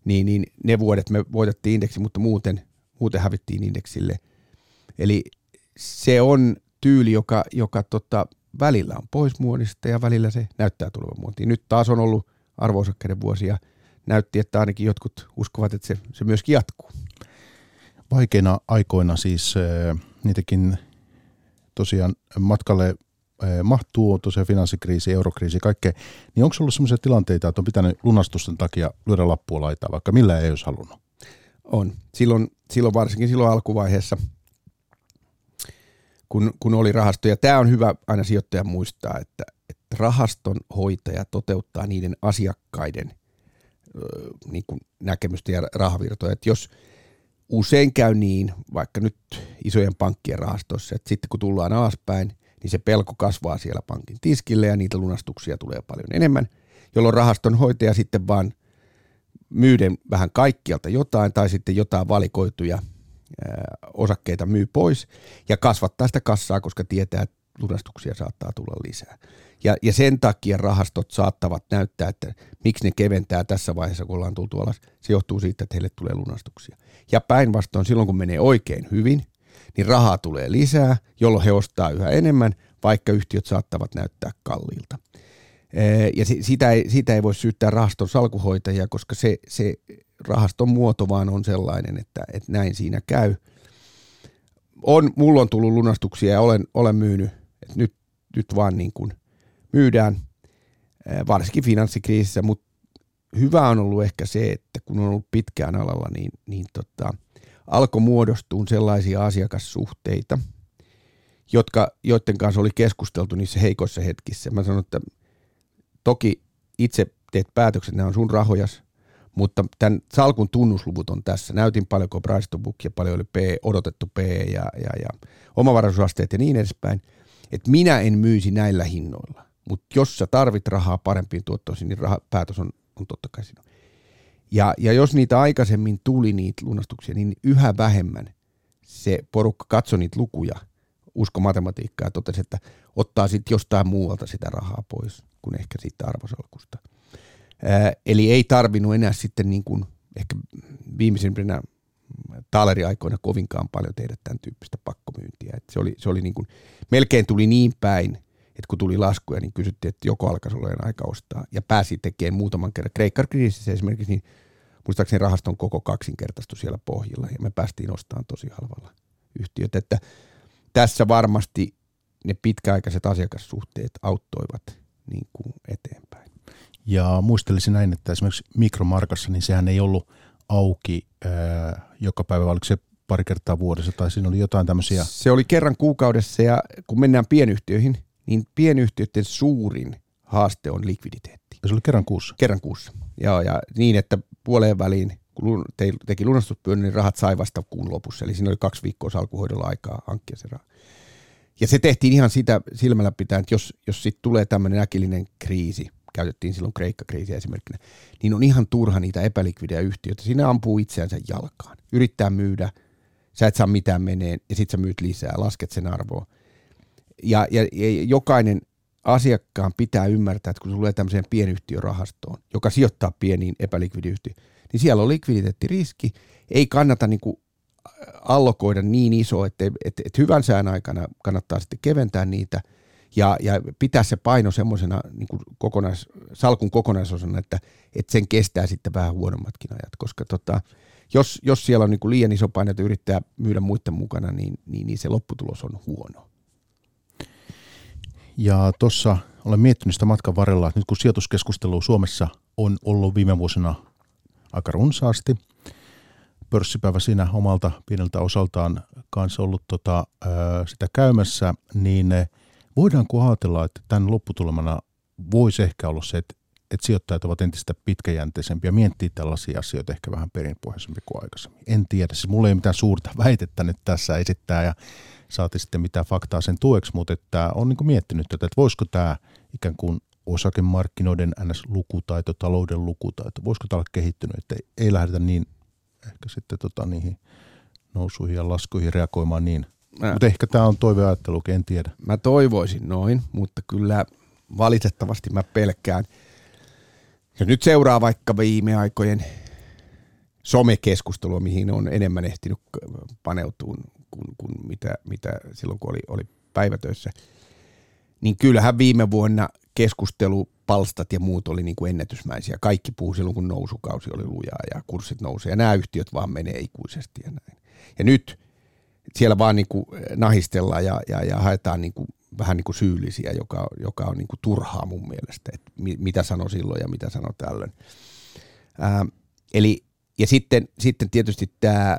niin, 0.05 0.27
niin 0.27 0.47
ne 0.65 0.79
vuodet 0.79 1.11
me 1.11 1.25
voitettiin 1.33 1.75
indeksi, 1.75 2.01
mutta 2.01 2.21
muuten, 2.21 2.61
muuten 3.01 3.21
hävittiin 3.21 3.63
indeksille. 3.63 4.17
Eli 4.99 5.23
se 5.77 6.21
on 6.21 6.57
tyyli, 6.81 7.13
joka, 7.13 7.45
joka 7.53 7.83
tota, 7.83 8.27
välillä 8.61 8.95
on 8.97 9.09
pois 9.11 9.41
muodista 9.41 9.89
ja 9.89 10.01
välillä 10.01 10.31
se 10.31 10.49
näyttää 10.59 10.91
tulevan 10.91 11.21
muotiin. 11.21 11.49
Nyt 11.49 11.63
taas 11.69 11.89
on 11.89 11.99
ollut 11.99 12.27
arvoosakkeiden 12.59 13.21
vuosia– 13.21 13.59
näytti, 14.07 14.39
että 14.39 14.61
ainakin 14.61 14.87
jotkut 14.87 15.29
uskovat, 15.37 15.75
että 15.75 15.87
se, 15.87 15.99
se 16.13 16.25
myöskin 16.25 16.53
jatkuu. 16.53 16.91
Vaikeina 18.11 18.59
aikoina 18.69 19.17
siis 19.17 19.55
äh, 19.57 19.97
niitäkin 20.25 20.79
tosiaan 21.75 22.15
matkalle 22.39 22.89
äh, 22.89 23.49
mahtuu 23.63 24.19
tosiaan 24.19 24.47
finanssikriisi, 24.47 25.13
eurokriisi, 25.13 25.59
kaikkea, 25.59 25.93
niin 26.35 26.45
onko 26.45 26.57
ollut 26.61 26.75
sellaisia 26.75 26.99
tilanteita, 27.03 27.49
että 27.49 27.61
on 27.61 27.65
pitänyt 27.65 27.99
lunastusten 28.03 28.57
takia 28.57 28.91
lyödä 29.07 29.29
lappua 29.29 29.61
laitaa, 29.61 29.93
vaikka 29.93 30.13
millä 30.13 30.41
ei 30.41 30.51
olisi 30.51 30.67
halunnut? 30.67 31.01
On. 31.65 31.93
Silloin, 32.15 32.49
silloin 32.71 32.95
varsinkin 32.95 33.29
silloin 33.29 33.53
alkuvaiheessa, 33.53 34.17
kun, 36.29 36.53
kun 36.61 36.75
oli 36.75 36.93
rahasto, 36.93 37.29
ja 37.29 37.37
tämä 37.37 37.59
on 37.59 37.71
hyvä 37.71 37.95
aina 38.07 38.25
sijoittaja 38.25 38.65
muistaa, 38.65 39.19
että, 39.19 39.45
että 39.69 39.97
rahaston 39.99 40.57
hoitaja 40.77 41.25
toteuttaa 41.25 41.87
niiden 41.87 42.17
asiakkaiden– 42.23 43.13
niin 44.51 44.65
kuin 44.67 44.81
näkemystä 45.01 45.53
ja 45.53 45.63
rahavirtoja. 45.75 46.33
Että 46.33 46.49
jos 46.49 46.71
usein 47.49 47.93
käy 47.93 48.15
niin, 48.15 48.53
vaikka 48.75 49.01
nyt 49.01 49.17
isojen 49.65 49.95
pankkien 49.95 50.39
rahastossa, 50.39 50.95
että 50.95 51.09
sitten 51.09 51.29
kun 51.29 51.41
tullaan 51.41 51.73
alaspäin, 51.73 52.33
niin 52.63 52.71
se 52.71 52.79
pelko 52.79 53.15
kasvaa 53.19 53.59
siellä 53.59 53.81
pankin 53.87 54.17
tiskille 54.21 54.67
ja 54.67 54.77
niitä 54.77 54.99
lunastuksia 54.99 55.59
tulee 55.59 55.83
paljon 55.87 56.07
enemmän, 56.13 56.49
jolloin 56.95 57.15
rahaston 57.15 57.55
hoitaja 57.55 57.95
sitten 57.95 58.27
vaan 58.27 58.53
myyden 59.49 59.99
vähän 60.11 60.31
kaikkialta 60.33 60.89
jotain 60.89 61.33
tai 61.33 61.49
sitten 61.49 61.77
jotain 61.77 62.09
valikoituja 62.09 62.79
osakkeita 63.95 64.47
myy 64.47 64.67
pois 64.67 65.09
ja 65.49 65.57
kasvattaa 65.57 66.07
sitä 66.07 66.21
kassaa, 66.21 66.61
koska 66.61 66.85
tietää, 66.85 67.23
että 67.23 67.37
lunastuksia 67.61 68.15
saattaa 68.15 68.53
tulla 68.57 68.77
lisää. 68.87 69.19
Ja, 69.65 69.77
ja 69.83 69.93
sen 69.93 70.21
takia 70.21 70.57
rahastot 70.57 71.11
saattavat 71.11 71.65
näyttää, 71.71 72.09
että 72.09 72.35
miksi 72.65 72.85
ne 72.85 72.91
keventää 72.97 73.45
tässä 73.45 73.75
vaiheessa, 73.75 74.05
kun 74.05 74.17
ollaan 74.17 74.35
tultu 74.35 74.61
alas. 74.61 74.81
Se 75.01 75.13
johtuu 75.13 75.41
siitä, 75.41 75.65
että 75.65 75.75
heille 75.75 75.89
tulee 75.97 76.15
lunastuksia. 76.15 76.77
Ja 77.13 77.21
päinvastoin 77.21 77.87
silloin, 77.87 78.07
kun 78.07 78.17
menee 78.17 78.41
oikein 78.41 78.89
hyvin, 78.91 79.23
niin 79.77 79.87
rahaa 79.87 80.19
tulee 80.19 80.53
lisää, 80.53 80.97
jolloin 81.21 81.45
he 81.45 81.53
ostaa 81.53 81.91
yhä 81.91 82.11
enemmän, 82.11 82.53
vaikka 82.83 83.13
yhtiöt 83.13 83.47
saattavat 83.47 83.95
näyttää 83.95 84.31
kalliilta. 84.43 84.99
Ja 86.17 86.25
sitä 86.25 86.71
ei, 86.71 86.91
sitä 86.91 87.15
ei 87.15 87.23
voi 87.23 87.35
syyttää 87.35 87.71
rahaston 87.71 88.09
salkuhoitajia, 88.09 88.89
koska 88.89 89.15
se, 89.15 89.39
se 89.49 89.75
rahaston 90.29 90.69
muoto 90.69 91.09
vaan 91.09 91.29
on 91.29 91.45
sellainen, 91.45 91.99
että, 91.99 92.25
että 92.33 92.53
näin 92.53 92.75
siinä 92.75 93.01
käy. 93.07 93.35
On, 94.83 95.11
mulla 95.17 95.41
on 95.41 95.49
tullut 95.49 95.73
lunastuksia 95.73 96.33
ja 96.33 96.41
olen, 96.41 96.65
olen 96.75 96.97
myynyt, 96.97 97.31
että 97.63 97.75
nyt, 97.77 97.95
nyt 98.37 98.47
vaan 98.55 98.77
niin 98.77 98.91
kuin 98.95 99.13
myydään, 99.73 100.17
varsinkin 101.27 101.65
finanssikriisissä, 101.65 102.43
mutta 102.43 102.73
hyvä 103.39 103.69
on 103.69 103.79
ollut 103.79 104.03
ehkä 104.03 104.27
se, 104.27 104.53
että 104.53 104.81
kun 104.85 104.99
on 104.99 105.09
ollut 105.09 105.31
pitkään 105.31 105.77
alalla, 105.77 106.09
niin, 106.15 106.31
niin 106.47 106.65
tota, 106.73 107.11
alkoi 107.67 108.01
muodostua 108.01 108.65
sellaisia 108.69 109.27
asiakassuhteita, 109.27 110.39
jotka, 111.53 111.89
joiden 112.05 112.39
kanssa 112.39 112.61
oli 112.61 112.71
keskusteltu 112.75 113.37
niissä 113.37 113.61
heikoissa 113.61 114.01
hetkissä. 114.01 114.51
Mä 114.51 114.63
sanon, 114.63 114.81
että 114.81 115.01
toki 116.05 116.43
itse 116.79 117.07
teet 117.33 117.47
päätökset, 117.55 117.95
nämä 117.95 118.07
on 118.07 118.15
sun 118.15 118.31
rahojas, 118.31 118.83
mutta 119.35 119.65
tämän 119.79 120.01
salkun 120.15 120.49
tunnusluvut 120.49 121.11
on 121.11 121.23
tässä. 121.25 121.55
Näytin 121.55 121.87
paljonko 121.87 122.21
price 122.21 122.47
to 122.51 122.59
book 122.59 122.77
ja 122.85 122.91
paljon 122.91 123.15
oli 123.15 123.25
P, 123.25 123.37
odotettu 123.63 124.07
P 124.15 124.19
ja, 124.19 124.65
ja, 124.77 124.91
ja 125.03 125.29
omavaraisuusasteet 125.57 126.33
ja 126.33 126.39
niin 126.39 126.57
edespäin. 126.57 127.03
Että 127.53 127.71
minä 127.71 128.01
en 128.01 128.19
myisi 128.19 128.51
näillä 128.51 128.85
hinnoilla. 128.85 129.52
Mutta 129.69 129.87
jos 129.95 130.19
sä 130.19 130.27
tarvit 130.27 130.69
rahaa 130.69 130.99
parempiin 130.99 131.45
tuottoisiin, 131.45 131.89
niin 131.89 131.99
raha, 131.99 132.19
päätös 132.31 132.59
on, 132.59 132.71
on 132.97 133.07
totta 133.07 133.29
kai 133.33 133.45
sinun. 133.45 133.65
Ja, 134.51 134.75
ja 134.79 134.93
jos 134.93 135.15
niitä 135.15 135.41
aikaisemmin 135.41 136.01
tuli 136.05 136.33
niitä 136.33 136.67
lunastuksia, 136.67 137.15
niin 137.15 137.33
yhä 137.45 137.75
vähemmän 137.77 138.35
se 138.85 139.19
porukka 139.33 139.65
katsoi 139.69 139.99
niitä 139.99 140.21
lukuja, 140.21 140.55
usko 141.15 141.41
matematiikkaa 141.41 142.07
ja 142.07 142.11
totesi, 142.11 142.41
että 142.41 142.59
ottaa 142.97 143.29
sitten 143.29 143.55
jostain 143.55 143.89
muualta 143.89 144.27
sitä 144.27 144.51
rahaa 144.51 144.83
pois 144.89 145.23
kuin 145.43 145.61
ehkä 145.61 145.79
siitä 145.81 146.07
arvosalkusta. 146.07 146.79
Ää, 147.63 147.93
eli 148.07 148.33
ei 148.33 148.45
tarvinnut 148.45 148.95
enää 148.95 149.13
sitten 149.13 149.51
niin 149.51 149.65
kuin 149.65 149.85
ehkä 150.17 150.37
viimeisimpänä 150.99 151.63
taleriaikoina 152.51 153.19
kovinkaan 153.23 153.69
paljon 153.73 153.95
tehdä 153.95 154.15
tämän 154.25 154.39
tyyppistä 154.39 154.79
pakkomyyntiä. 154.85 155.53
Et 155.57 155.65
se 155.71 155.81
oli, 155.81 155.95
se 155.99 156.09
oli 156.09 156.21
niin 156.21 156.35
kuin, 156.35 156.47
melkein 156.91 157.27
tuli 157.27 157.47
niin 157.47 157.73
päin, 157.81 158.19
että 158.55 158.67
kun 158.69 158.79
tuli 158.79 158.99
laskuja, 158.99 159.41
niin 159.41 159.53
kysyttiin, 159.53 159.89
että 159.89 160.09
joko 160.09 160.29
alkaisi 160.29 160.57
olla 160.57 160.69
aika 160.79 161.05
ostaa. 161.07 161.45
Ja 161.53 161.63
pääsi 161.63 161.99
tekemään 161.99 162.35
muutaman 162.39 162.73
kerran. 162.73 162.91
Kreikan 162.95 163.29
kriisissä 163.31 163.73
esimerkiksi, 163.73 164.13
niin 164.13 164.23
muistaakseni 164.89 165.19
rahaston 165.19 165.57
koko 165.57 165.81
kaksinkertaistui 165.81 166.59
siellä 166.59 166.79
pohjilla, 166.85 167.27
ja 167.31 167.37
me 167.41 167.51
päästiin 167.51 167.95
ostamaan 167.95 168.25
tosi 168.29 168.49
halvalla 168.61 168.95
yhtiöt. 169.41 169.75
Että 169.75 169.99
tässä 170.73 171.09
varmasti 171.09 171.75
ne 172.25 172.35
pitkäaikaiset 172.35 173.07
asiakassuhteet 173.07 173.91
auttoivat 174.03 174.63
niin 175.11 175.27
kuin 175.33 175.53
eteenpäin. 175.69 176.33
Ja 176.87 177.19
muistelisin 177.23 177.73
näin, 177.73 177.93
että 177.93 178.13
esimerkiksi 178.13 178.45
mikromarkassa, 178.57 179.31
niin 179.31 179.43
sehän 179.43 179.69
ei 179.69 179.81
ollut 179.81 180.09
auki 180.49 181.07
ää, 181.25 181.97
joka 182.01 182.25
päivä, 182.25 182.45
oliko 182.45 182.65
se 182.65 182.77
pari 183.07 183.25
kertaa 183.25 183.59
vuodessa, 183.59 183.93
tai 183.93 184.11
siinä 184.11 184.29
oli 184.29 184.39
jotain 184.39 184.67
tämmöisiä? 184.67 185.05
Se 185.05 185.31
oli 185.31 185.45
kerran 185.45 185.77
kuukaudessa, 185.77 186.43
ja 186.43 186.63
kun 186.87 187.01
mennään 187.01 187.27
pienyhtiöihin, 187.29 187.99
niin 188.27 188.47
pienyhtiöiden 188.55 189.25
suurin 189.25 189.97
haaste 190.23 190.71
on 190.71 190.87
likviditeetti. 190.87 191.59
Ja 191.63 191.69
se 191.69 191.75
oli 191.75 191.81
kerran 191.85 192.05
kuussa? 192.05 192.35
Kerran 192.39 192.61
kuussa, 192.61 192.93
joo, 193.21 193.41
ja 193.41 193.61
niin, 193.77 193.97
että 193.97 194.19
puoleen 194.45 194.79
väliin, 194.79 195.19
kun 195.35 195.65
teki 196.07 196.25
lunastuspyön, 196.25 196.83
niin 196.83 196.95
rahat 196.95 197.17
sai 197.17 197.39
vasta 197.39 197.63
kuun 197.63 197.91
lopussa, 197.91 198.25
eli 198.25 198.35
siinä 198.35 198.51
oli 198.51 198.57
kaksi 198.61 198.83
viikkoa 198.83 199.11
salkuhoidolla 199.11 199.67
aikaa 199.67 200.03
hankkia 200.07 200.37
se 200.37 200.49
raha. 200.51 200.65
Ja 201.61 201.67
se 201.67 201.79
tehtiin 201.79 202.13
ihan 202.13 202.31
sitä 202.31 202.61
silmällä 202.75 203.13
pitäen, 203.13 203.41
että 203.41 203.55
jos, 203.55 203.75
jos 203.87 204.03
sitten 204.03 204.23
tulee 204.23 204.47
tämmöinen 204.47 204.81
äkillinen 204.81 205.27
kriisi, 205.39 205.89
käytettiin 206.15 206.55
silloin 206.55 206.73
Kreikka-kriisiä 206.73 207.37
esimerkkinä, 207.37 207.79
niin 208.23 208.35
on 208.35 208.43
ihan 208.43 208.67
turha 208.67 209.01
niitä 209.01 209.23
epälikvidejä 209.23 209.81
yhtiöitä. 209.81 210.23
Siinä 210.23 210.49
ampuu 210.49 210.79
itseänsä 210.79 211.19
jalkaan. 211.29 211.77
Yrittää 211.93 212.31
myydä, 212.31 212.71
sä 213.33 213.47
et 213.47 213.55
saa 213.55 213.67
mitään 213.67 214.03
meneen 214.03 214.41
ja 214.49 214.57
sitten 214.57 214.79
sä 214.79 214.83
myyt 214.83 215.01
lisää, 215.01 215.35
lasket 215.37 215.71
sen 215.71 215.87
arvoa. 215.87 216.27
Ja, 217.23 217.47
ja, 217.51 217.63
ja 217.73 218.03
jokainen 218.05 218.61
asiakkaan 219.05 219.73
pitää 219.77 220.07
ymmärtää, 220.07 220.51
että 220.51 220.63
kun 220.63 220.73
tulee 220.73 220.93
tämmöiseen 220.93 221.25
pienyhtiörahastoon, 221.31 222.39
joka 222.55 222.71
sijoittaa 222.71 223.13
pieniin 223.21 223.55
epälikvidiyhtiöihin, 223.59 224.43
niin 224.73 224.81
siellä 224.81 225.03
on 225.03 225.09
likviditeettiriski. 225.09 226.13
Ei 226.51 226.67
kannata 226.67 227.07
niin 227.07 227.21
kuin 227.21 227.37
allokoida 228.23 228.83
niin 228.83 229.13
iso, 229.13 229.45
että, 229.45 229.65
että, 229.85 230.03
että 230.07 230.23
hyvän 230.23 230.43
sään 230.43 230.69
aikana 230.69 231.07
kannattaa 231.25 231.61
sitten 231.61 231.79
keventää 231.83 232.25
niitä 232.25 232.61
ja, 233.17 233.37
ja 233.41 233.61
pitää 233.79 234.03
se 234.03 234.17
paino 234.17 234.51
semmoisena 234.51 235.01
niin 235.13 235.29
kokonais, 235.59 236.09
salkun 236.33 236.71
kokonaisosana, 236.71 237.39
että, 237.39 237.59
että 237.97 238.13
sen 238.13 238.29
kestää 238.29 238.67
sitten 238.67 238.95
vähän 238.95 239.15
huonommatkin 239.15 239.73
ajat, 239.73 239.97
koska 239.99 240.25
tota, 240.25 240.61
jos, 241.15 241.39
jos 241.43 241.67
siellä 241.67 241.85
on 241.85 241.91
niin 241.91 242.01
kuin 242.01 242.11
liian 242.11 242.33
iso 242.33 242.49
paino, 242.49 242.71
että 242.71 242.83
yrittää 242.83 243.23
myydä 243.37 243.61
muiden 243.61 243.95
mukana, 243.95 244.33
niin, 244.33 244.55
niin, 244.67 244.87
niin 244.87 244.99
se 244.99 245.09
lopputulos 245.09 245.65
on 245.65 245.81
huono. 245.87 246.32
Ja 248.37 248.73
tuossa 248.79 249.17
olen 249.45 249.61
miettinyt 249.61 249.95
sitä 249.95 250.07
matkan 250.07 250.37
varrella, 250.37 250.69
että 250.69 250.81
nyt 250.81 250.87
kun 250.87 250.97
sijoituskeskustelu 250.97 251.83
Suomessa 251.83 252.29
on 252.57 252.77
ollut 252.85 253.15
viime 253.15 253.39
vuosina 253.39 253.75
aika 254.53 254.73
runsaasti– 254.73 255.35
pörssipäivä 256.53 257.01
siinä 257.01 257.29
omalta 257.33 257.71
pieneltä 257.87 258.21
osaltaan 258.21 258.83
kanssa 259.11 259.43
ollut 259.43 259.63
tota, 259.69 260.05
sitä 260.67 260.87
käymässä, 260.95 261.55
niin 261.75 262.15
voidaanko 262.77 263.29
ajatella, 263.29 263.65
että 263.65 263.81
tämän 263.89 264.11
lopputulemana 264.11 264.79
voisi 265.31 265.63
ehkä 265.63 265.89
olla 265.89 266.03
se, 266.03 266.19
että, 266.19 266.35
että 266.71 266.87
sijoittajat 266.87 267.25
ovat 267.25 267.41
entistä 267.41 267.75
pitkäjänteisempiä 267.85 268.73
miettii 268.73 269.11
tällaisia 269.11 269.59
asioita 269.59 269.93
ehkä 269.93 270.11
vähän 270.11 270.31
perinpohjaisempi 270.31 271.01
kuin 271.07 271.23
aikaisemmin. 271.23 271.63
En 271.67 271.89
tiedä, 271.89 272.15
siis 272.15 272.29
mulla 272.29 272.49
ei 272.49 272.55
mitään 272.55 272.75
suurta 272.75 273.11
väitettä 273.19 273.65
nyt 273.65 273.77
tässä 273.85 274.19
esittää 274.19 274.65
ja 274.65 274.75
saati 275.33 275.59
sitten 275.59 275.81
mitään 275.81 276.07
faktaa 276.07 276.41
sen 276.41 276.57
tueksi, 276.61 276.93
mutta 276.95 277.13
että 277.13 277.51
on 277.55 277.69
niin 277.69 277.87
miettinyt 277.87 278.27
tätä, 278.29 278.47
että 278.47 278.57
voisiko 278.57 278.85
tämä 278.85 279.17
ikään 279.55 279.75
kuin 279.77 280.01
osakemarkkinoiden 280.27 281.33
NS-lukutaito, 281.41 282.33
talouden 282.39 282.85
lukutaito, 282.85 283.45
voisiko 283.45 283.67
tämä 283.69 283.79
olla 283.79 283.91
kehittynyt, 283.93 284.39
että 284.39 284.57
ei 284.79 284.93
lähdetä 284.93 285.19
niin 285.19 285.47
ehkä 286.07 286.29
sitten 286.29 286.59
tota, 286.59 286.87
niihin 286.87 287.19
nousuihin 287.95 288.37
ja 288.37 288.49
laskuihin 288.49 288.93
reagoimaan 288.93 289.45
niin. 289.45 289.67
Mutta 290.13 290.27
ehkä 290.27 290.47
tämä 290.47 290.67
on 290.67 290.77
toiveajattelu, 290.77 291.43
en 291.49 291.65
tiedä. 291.65 291.91
Mä 292.07 292.17
toivoisin 292.17 292.89
noin, 292.89 293.23
mutta 293.33 293.63
kyllä 293.71 294.05
valitettavasti 294.59 295.31
mä 295.31 295.43
pelkään. 295.43 296.05
Ja 297.41 297.47
nyt 297.47 297.63
seuraa 297.63 298.01
vaikka 298.01 298.37
viime 298.37 298.77
aikojen 298.77 299.25
somekeskustelua, 300.43 301.41
mihin 301.41 301.71
on 301.71 301.89
enemmän 301.89 302.25
ehtinyt 302.25 302.59
paneutua 303.23 303.75
kuin, 304.13 304.37
kuin 304.39 304.69
mitä, 304.69 304.95
mitä 305.09 305.31
silloin, 305.53 305.79
kun 305.79 305.91
oli, 305.91 306.01
oli 306.09 306.23
päivätöissä. 306.55 307.11
Niin 308.21 308.37
kyllähän 308.37 308.79
viime 308.79 309.11
vuonna 309.11 309.49
keskustelu 309.75 310.49
palstat 310.67 311.13
ja 311.13 311.21
muut 311.21 311.49
oli 311.49 311.63
niin 311.63 311.77
kuin 311.77 311.91
ennätysmäisiä. 311.91 312.57
Kaikki 312.61 312.93
puhuu 312.93 313.15
silloin, 313.15 313.35
kun 313.35 313.49
nousukausi 313.49 314.11
oli 314.15 314.25
lujaa 314.25 314.63
ja 314.75 314.83
kurssit 314.87 315.21
nousee. 315.21 315.51
Ja 315.51 315.57
nämä 315.57 315.75
yhtiöt 315.75 316.15
vaan 316.15 316.31
menee 316.31 316.59
ikuisesti 316.59 317.21
ja 317.25 317.31
näin. 317.31 317.63
Ja 317.99 318.05
nyt 318.05 318.39
siellä 319.17 319.39
vaan 319.39 319.57
niin 319.57 319.67
kuin 319.69 319.85
nahistellaan 320.17 320.85
ja, 320.85 321.01
ja, 321.09 321.25
ja 321.25 321.37
haetaan 321.37 321.81
niin 321.81 321.93
kuin, 321.93 322.09
vähän 322.39 322.57
niin 322.57 322.65
kuin 322.65 322.77
syyllisiä, 322.77 323.33
joka, 323.33 323.67
joka 323.81 324.05
on 324.05 324.19
niin 324.19 324.29
kuin 324.29 324.41
turhaa 324.43 324.87
mun 324.87 325.09
mielestä, 325.09 325.51
että 325.55 325.73
mitä 325.99 326.23
sano 326.23 326.49
silloin 326.49 326.81
ja 326.81 326.89
mitä 326.89 327.11
sano 327.11 327.29
tällöin. 327.39 327.73
Ää, 328.79 329.07
eli, 329.55 329.85
ja 330.19 330.27
sitten, 330.27 330.69
sitten 330.79 331.11
tietysti 331.11 331.53
tämä 331.61 331.97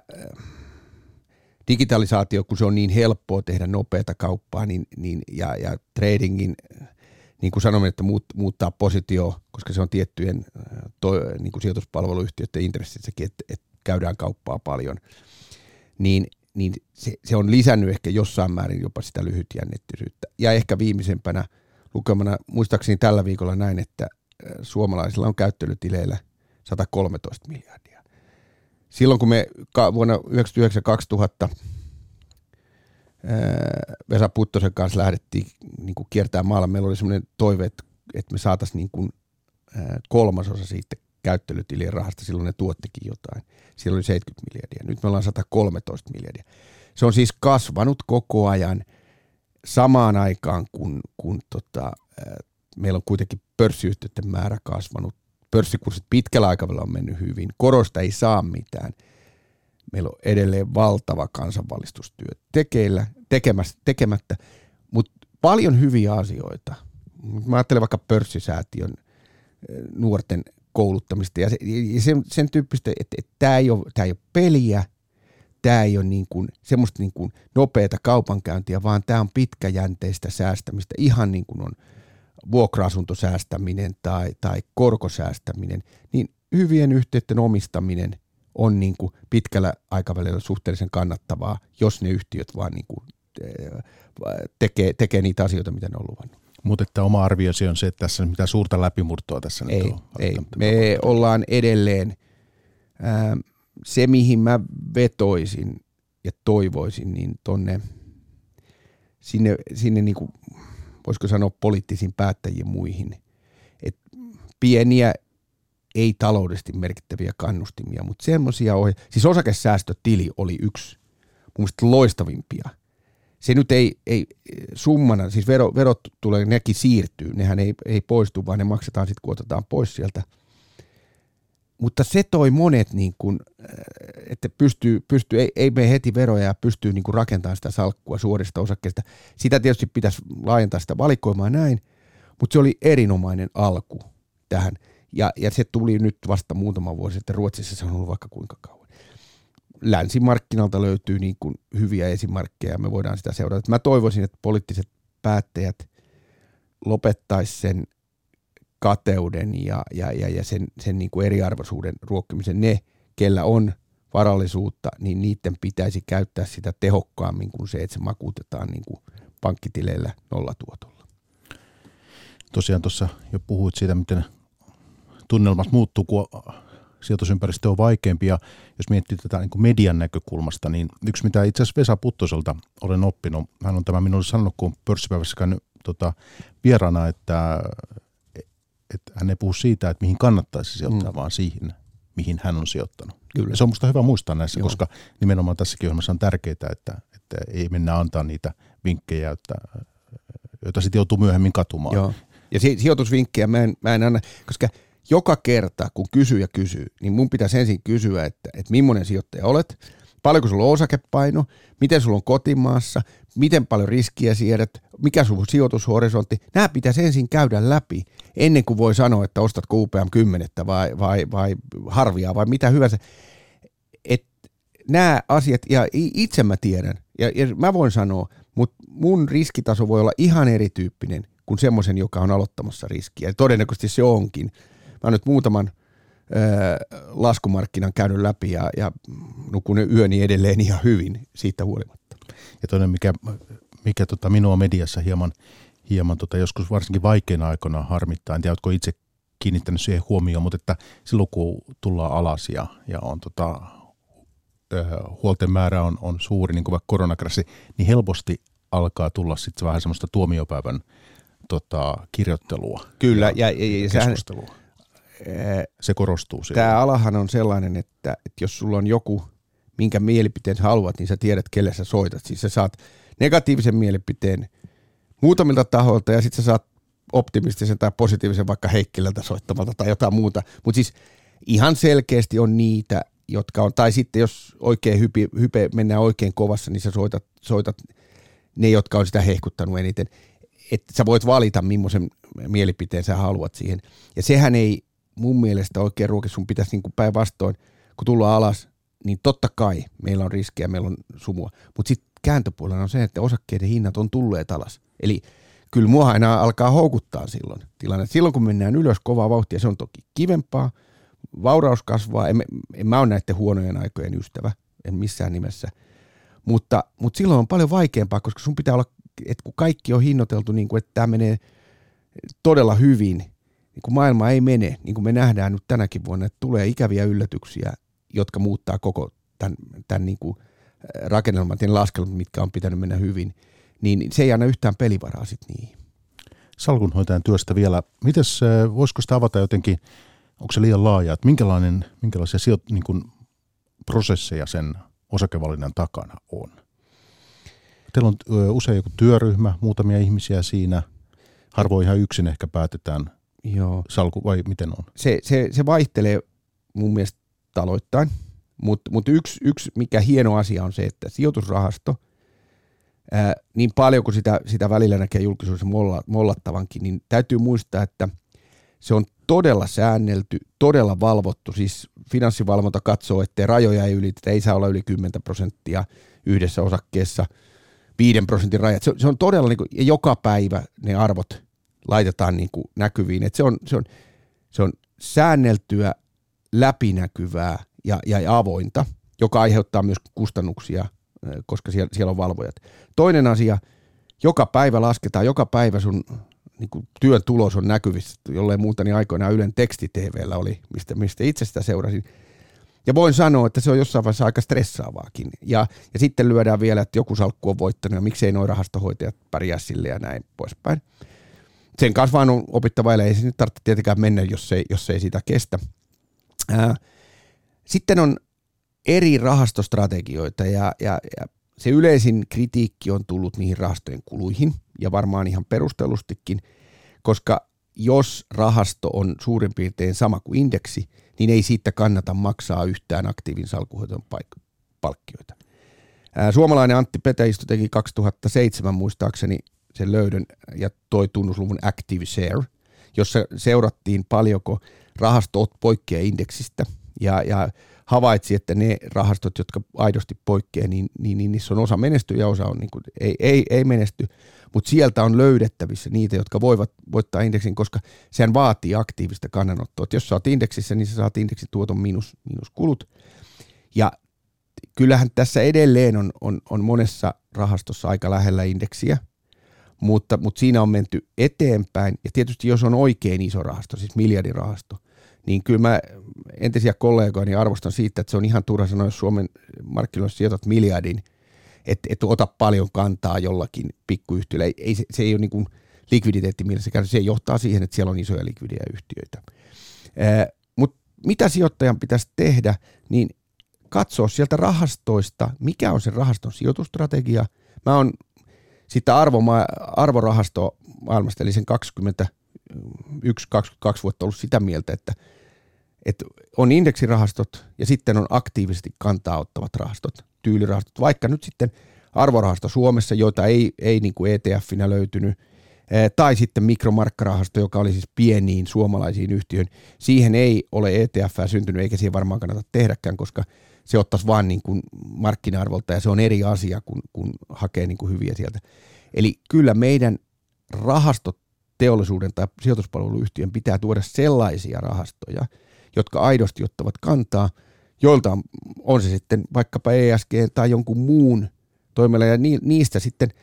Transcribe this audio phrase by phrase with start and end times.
[1.68, 6.56] digitalisaatio, kun se on niin helppoa tehdä nopeata kauppaa niin, niin, ja, ja tradingin
[7.44, 11.62] niin kuin sanoin, että muut, muuttaa positio, koska se on tiettyjen äh, to, niin kuin
[11.62, 14.98] sijoituspalveluyhtiöiden intressissäkin, että, että käydään kauppaa paljon,
[15.98, 20.28] niin, niin se, se on lisännyt ehkä jossain määrin jopa sitä lyhytjännittyisyyttä.
[20.40, 21.46] Ja ehkä viimeisempänä
[21.94, 26.18] lukemana, muistaakseni tällä viikolla näin, että äh, suomalaisilla on käyttelytileillä
[26.64, 27.93] 113 miljardia.
[28.94, 29.48] Silloin kun me
[29.94, 30.16] vuonna
[31.46, 31.50] 1999-2000
[34.10, 35.48] Vesa Puttosen kanssa lähdettiin
[35.82, 36.68] niin kuin kiertämään maalla.
[36.68, 37.84] Meillä oli sellainen toive, että,
[38.32, 39.10] me saataisiin niin kuin,
[40.10, 42.26] kolmasosa siitä käyttelytilien rahasta.
[42.26, 43.44] Silloin ne tuottikin jotain.
[43.76, 44.84] Siellä oli 70 miljardia.
[44.88, 46.44] Nyt me ollaan 113 miljardia.
[46.96, 48.84] Se on siis kasvanut koko ajan
[49.66, 51.92] samaan aikaan, kun, kun tota,
[52.78, 55.16] meillä on kuitenkin pörssiyhtiöiden määrä kasvanut.
[55.54, 57.50] Pörssikurssit pitkällä aikavälillä on mennyt hyvin.
[57.58, 58.94] Korosta ei saa mitään–
[59.94, 63.08] meillä on edelleen valtava kansanvalistustyö tekeillä,
[63.86, 64.36] tekemättä,
[64.92, 66.76] mutta paljon hyviä asioita.
[67.46, 68.94] Mä ajattelen vaikka pörssisäätiön
[69.70, 70.44] eh, nuorten
[70.74, 71.58] kouluttamista ja, se,
[71.94, 74.84] ja sen, sen tyyppistä, että, että tämä ei, ole, tämä ei ole peliä,
[75.62, 80.96] tämä ei ole niin kuin, semmoista niin kuin nopeata kaupankäyntiä, vaan tämä on pitkäjänteistä säästämistä,
[80.98, 81.72] ihan niin kuin on
[82.52, 85.84] vuokra-asuntosäästäminen tai, tai korkosäästäminen,
[86.14, 88.16] niin hyvien yhteyden omistaminen
[88.56, 93.08] on niin kuin pitkällä aikavälillä suhteellisen kannattavaa, jos ne yhtiöt vaan niin kuin
[93.42, 93.72] eh,
[94.60, 96.44] tekee, tekee niitä asioita, mitä ne on luvannut.
[96.64, 100.00] Mutta että oma arviosi on se, että tässä mitä suurta läpimurtoa tässä ei, nyt on.
[100.20, 102.14] Ei, me ollaan edelleen,
[103.02, 103.38] ää,
[103.86, 104.60] se mihin mä
[104.96, 105.80] vetoisin
[106.24, 107.82] ja toivoisin, niin tonne
[109.20, 110.32] sinne, sinne niin kuin,
[111.08, 113.16] voisiko sanoa poliittisiin päättäjiin muihin,
[113.84, 114.10] että
[114.60, 115.14] pieniä
[115.96, 120.98] ei taloudellisesti merkittäviä kannustimia, mutta semmoisia ohje- siis osakesäästötili oli yksi
[121.60, 122.70] mun loistavimpia.
[123.40, 124.26] Se nyt ei, ei
[124.74, 129.22] summana, siis vero, verot tulee, nekin siirtyy, nehän ei, ei poistu, vaan ne maksetaan sitten,
[129.22, 130.24] kun otetaan pois sieltä.
[131.78, 133.40] Mutta se toi monet, niin kun,
[134.30, 138.18] että pystyy, pystyy ei, ei mene heti veroja ja pystyy niin kun rakentamaan sitä salkkua
[138.18, 139.02] suorista osakkeista.
[139.38, 141.82] Sitä tietysti pitäisi laajentaa sitä valikoimaa näin,
[142.40, 144.00] mutta se oli erinomainen alku
[144.50, 144.74] tähän.
[145.12, 147.36] Ja, ja se tuli nyt vasta muutama vuosi sitten.
[147.36, 148.88] Ruotsissa se on ollut vaikka kuinka kauan.
[149.82, 153.72] Länsimarkkinalta löytyy niin kuin hyviä esimerkkejä ja me voidaan sitä seurata.
[153.72, 154.88] Mä toivoisin, että poliittiset
[155.22, 155.90] päättäjät
[156.86, 157.84] lopettaisi sen
[158.84, 162.62] kateuden ja, ja, ja, ja sen, sen niin kuin eriarvoisuuden ruokkimisen.
[162.62, 162.80] Ne,
[163.16, 163.74] kellä on
[164.14, 169.02] varallisuutta, niin niiden pitäisi käyttää sitä tehokkaammin kuin se, että se makuutetaan niin kuin
[169.42, 171.08] pankkitileillä nollatuotolla.
[172.52, 174.26] Tosiaan tuossa jo puhuit siitä, miten
[175.28, 176.26] tunnelmat muuttuu, kun
[177.02, 178.28] sijoitusympäristö on vaikeampi.
[178.28, 178.40] Ja
[178.78, 183.04] jos miettii tätä niin kuin median näkökulmasta, niin yksi mitä itse asiassa Vesa Puttoselta olen
[183.04, 186.14] oppinut, hän on tämä minulle sanonut, kun pörssipäivässä käynyt tota,
[186.64, 187.60] vieraana, että,
[188.94, 191.16] että hän ei puhu siitä, että mihin kannattaisi sijoittaa, mm.
[191.16, 191.74] vaan siihen,
[192.16, 193.18] mihin hän on sijoittanut.
[193.36, 193.50] Kyllä.
[193.50, 194.66] Ja se on minusta hyvä muistaa näissä, Joo.
[194.66, 194.88] koska
[195.20, 198.54] nimenomaan tässäkin ohjelmassa on tärkeää, että, että ei mennä antaa niitä
[198.86, 199.54] vinkkejä, että,
[200.66, 201.96] joita sitten joutuu myöhemmin katumaan.
[201.96, 202.14] Joo.
[202.52, 204.70] Ja sijoitusvinkkejä mä en, mä en anna, koska–
[205.10, 209.94] joka kerta, kun kysyjä kysyy, niin mun pitäisi ensin kysyä, että, että millainen sijoittaja olet,
[210.24, 211.46] paljonko sulla on osakepaino,
[211.82, 213.02] miten sulla on kotimaassa,
[213.36, 214.70] miten paljon riskiä siedät,
[215.04, 216.38] mikä sun sijoitushorisontti.
[216.56, 218.04] Nämä pitäisi ensin käydä läpi
[218.38, 221.56] ennen kuin voi sanoa, että ostatko UPM 10 vai, vai, vai
[221.88, 222.98] harvia vai mitä hyvänsä.
[224.06, 224.26] Et
[224.90, 230.02] nämä asiat, ja itse mä tiedän, ja, ja mä voin sanoa, mutta mun riskitaso voi
[230.02, 233.30] olla ihan erityyppinen kuin semmoisen, joka on aloittamassa riskiä.
[233.30, 234.52] Ja todennäköisesti se onkin
[235.04, 235.72] mä oon nyt muutaman
[237.08, 238.92] laskumarkkinan käynyt läpi ja, ja
[239.52, 242.18] nukun yöni edelleen ihan hyvin siitä huolimatta.
[242.62, 243.14] Ja toinen, mikä,
[243.86, 245.32] mikä tota minua mediassa hieman,
[245.90, 248.92] hieman tota joskus varsinkin vaikeina aikoina harmittaa, en tiedä, oletko itse
[249.40, 253.62] kiinnittänyt siihen huomioon, mutta että silloin kun tullaan alas ja, ja on tota,
[255.24, 257.44] huolten määrä on, on suuri, niin kuin vaikka koronakrassi,
[257.78, 260.80] niin helposti alkaa tulla sitten vähän semmoista tuomiopäivän
[261.50, 262.86] tota, kirjoittelua.
[263.00, 264.48] Kyllä, ja, ja, ja keskustelua.
[264.48, 264.63] Sehän,
[265.82, 266.62] se korostuu siellä.
[266.62, 269.24] Tämä alahan on sellainen, että, että jos sulla on joku,
[269.78, 272.26] minkä mielipiteen haluat, niin sä tiedät, kelle sä soitat.
[272.26, 272.78] Siis sä saat
[273.20, 274.50] negatiivisen mielipiteen
[275.22, 276.66] muutamilta tahoilta ja sitten sä saat
[277.14, 280.42] optimistisen tai positiivisen vaikka Heikkilältä soittamalta tai jotain muuta.
[280.66, 280.94] Mutta siis
[281.46, 286.72] ihan selkeästi on niitä, jotka on, tai sitten jos oikein hype, hype mennään oikein kovassa,
[286.72, 287.78] niin sä soitat, soitat
[288.56, 290.06] ne, jotka on sitä hehkuttanut eniten.
[290.72, 292.08] Että sä voit valita, millaisen
[292.48, 293.80] mielipiteen sä haluat siihen.
[294.16, 294.84] Ja sehän ei
[295.16, 297.56] mun mielestä oikein ruoki sun pitäisi niin kuin päinvastoin,
[297.98, 298.70] kun tullaan alas,
[299.06, 301.50] niin totta kai meillä on riskejä, meillä on sumua.
[301.78, 304.82] Mutta sitten kääntöpuolella on se, että osakkeiden hinnat on tulleet alas.
[305.04, 305.22] Eli
[305.72, 308.06] kyllä mua aina alkaa houkuttaa silloin tilanne.
[308.06, 310.72] Silloin kun mennään ylös kovaa vauhtia, se on toki kivempaa,
[311.44, 312.44] vauraus kasvaa, en,
[312.74, 314.52] en mä ole näiden huonojen aikojen ystävä,
[314.86, 315.68] en missään nimessä.
[316.46, 318.86] Mutta, mutta silloin on paljon vaikeampaa, koska sun pitää olla,
[319.26, 321.38] että kun kaikki on hinnoiteltu niin kuin, että tämä menee
[322.44, 323.33] todella hyvin,
[323.76, 327.04] niin kuin maailma ei mene, niin kuin me nähdään nyt tänäkin vuonna, että tulee ikäviä
[327.04, 327.74] yllätyksiä,
[328.14, 329.10] jotka muuttaa koko
[329.40, 329.56] tämän,
[329.88, 330.38] tämän niin kuin
[331.06, 333.36] rakennelman, ja laskelmat, mitkä on pitänyt mennä hyvin,
[333.82, 335.78] niin se ei anna yhtään pelivaraa sitten niihin.
[336.58, 337.84] Salkunhoitajan työstä vielä.
[338.04, 338.42] Mites,
[338.76, 339.78] voisiko sitä avata jotenkin,
[340.40, 343.04] onko se liian laaja, että minkälainen, minkälaisia sijo, niin kuin
[343.86, 344.74] prosesseja sen
[345.10, 346.50] osakevalinnan takana on?
[347.94, 348.16] Teillä on
[348.50, 350.84] usein joku työryhmä, muutamia ihmisiä siinä,
[351.54, 353.12] harvoin ihan yksin ehkä päätetään
[353.44, 353.84] Joo.
[353.90, 354.86] salku vai miten on?
[354.96, 356.20] Se, se, se vaihtelee
[356.74, 357.20] mun mielestä
[357.54, 358.10] taloittain,
[358.62, 361.96] mutta mut yksi, yksi mikä hieno asia on se, että sijoitusrahasto,
[363.12, 368.10] ää, niin paljon kuin sitä, sitä välillä näkee julkisuudessa molla, mollattavankin, niin täytyy muistaa, että
[368.80, 374.56] se on todella säännelty, todella valvottu, siis finanssivalvonta katsoo, että rajoja ei ylitetä, ei saa
[374.56, 375.84] olla yli 10 prosenttia
[376.26, 377.26] yhdessä osakkeessa,
[378.00, 378.84] 5 prosentin rajat.
[378.84, 381.44] Se, se on todella, niin kuin, joka päivä ne arvot
[381.88, 383.24] laitetaan niin kuin näkyviin.
[383.24, 383.84] Et se, on, se, on,
[384.50, 385.94] se on säänneltyä,
[386.52, 388.86] läpinäkyvää ja, ja avointa,
[389.22, 390.86] joka aiheuttaa myös kustannuksia,
[391.46, 392.56] koska siellä, siellä on valvojat.
[392.96, 393.58] Toinen asia,
[394.24, 396.04] joka päivä lasketaan, joka päivä sun
[396.60, 401.24] niin kuin työn tulos on näkyvissä, jollei muuta niin aikoinaan Ylen teksti-TVllä oli, mistä, mistä
[401.24, 402.04] itse sitä seurasin.
[402.88, 405.30] Ja voin sanoa, että se on jossain vaiheessa aika stressaavaakin.
[405.42, 409.60] Ja, ja sitten lyödään vielä, että joku salkku on voittanut ja miksei noin rahastohoitajat pärjää
[409.60, 410.82] sille ja näin poispäin
[411.80, 414.90] sen kanssa vaan on opittava, eli ei se nyt tarvitse tietenkään mennä, jos ei, jos
[414.90, 415.60] ei sitä kestä.
[416.50, 416.76] Ää,
[417.66, 418.18] sitten on
[418.88, 421.26] eri rahastostrategioita ja, ja, ja
[421.58, 426.40] se yleisin kritiikki on tullut niihin rahastojen kuluihin ja varmaan ihan perustellustikin,
[427.02, 433.08] koska jos rahasto on suurin piirtein sama kuin indeksi, niin ei siitä kannata maksaa yhtään
[433.08, 434.04] aktiivin salkuhoidon
[434.82, 435.36] palkkioita.
[436.32, 439.38] Suomalainen Antti Petäistö teki 2007 muistaakseni
[439.74, 442.44] sen löydön ja toi tunnusluvun Active Share,
[442.98, 444.60] jossa seurattiin paljonko
[445.00, 446.64] rahastot poikkeaa indeksistä
[447.02, 447.50] ja, ja
[447.86, 452.28] havaitsi, että ne rahastot, jotka aidosti poikkeaa, niin, niin, niin niissä on osa menesty ja
[452.28, 454.08] osa on niin kuin, ei, ei, ei menesty,
[454.54, 457.80] mutta sieltä on löydettävissä niitä, jotka voivat voittaa indeksin, koska
[458.12, 459.84] sehän vaatii aktiivista kannanottoa.
[459.84, 462.90] Et jos oot indeksissä, niin sä saat indeksituoton miinus, miinus kulut.
[463.76, 463.92] Ja
[464.78, 468.98] kyllähän tässä edelleen on, on, on monessa rahastossa aika lähellä indeksiä,
[469.84, 471.96] mutta, mutta siinä on menty eteenpäin.
[472.04, 474.78] Ja tietysti jos on oikein iso rahasto, siis miljardirahasto,
[475.28, 475.80] niin kyllä mä
[476.40, 479.30] entisiä kollegoja arvostan siitä, että se on ihan turha sanoa, jos Suomen
[479.64, 481.04] markkinoissa sijoitat miljardin,
[481.66, 484.46] että et ota paljon kantaa jollakin pikkuyhtiöllä.
[484.46, 485.46] Ei, ei, se, se ei ole niin kuin
[485.92, 489.22] likviditeetti mielessä, se johtaa siihen, että siellä on isoja likvidejä yhtiöitä.
[490.56, 492.56] Mutta mitä sijoittajan pitäisi tehdä,
[492.90, 493.10] niin
[493.70, 497.26] katsoa sieltä rahastoista, mikä on se rahaston sijoitustrategia.
[497.66, 497.92] Mä oon
[498.74, 499.46] sitä arvoma-
[499.78, 502.06] arvorahasto maailmasta, eli sen 21-22
[503.84, 504.94] vuotta ollut sitä mieltä, että,
[505.86, 506.06] että
[506.38, 511.52] on indeksirahastot ja sitten on aktiivisesti kantaa ottavat rahastot, tyylirahastot, vaikka nyt sitten
[511.94, 515.18] arvorahasto Suomessa, joita ei, ei niin kuin ETF-finä löytynyt,
[515.96, 519.52] tai sitten mikromarkkarahasto, joka oli siis pieniin suomalaisiin yhtiöihin.
[519.80, 523.24] Siihen ei ole ETF syntynyt, eikä siihen varmaan kannata tehdäkään, koska
[523.66, 527.78] se ottaisi vain niin kuin markkina-arvolta ja se on eri asia, kun, kun hakee niin
[527.78, 528.40] kuin hyviä sieltä.
[528.94, 529.98] Eli kyllä meidän
[530.50, 535.26] rahastoteollisuuden tai sijoituspalveluyhtiön pitää tuoda sellaisia rahastoja,
[535.76, 537.30] jotka aidosti ottavat kantaa,
[537.82, 538.22] joilta on,
[538.64, 541.28] on se sitten vaikkapa ESG tai jonkun muun
[541.76, 543.10] toimella ja niistä sitten–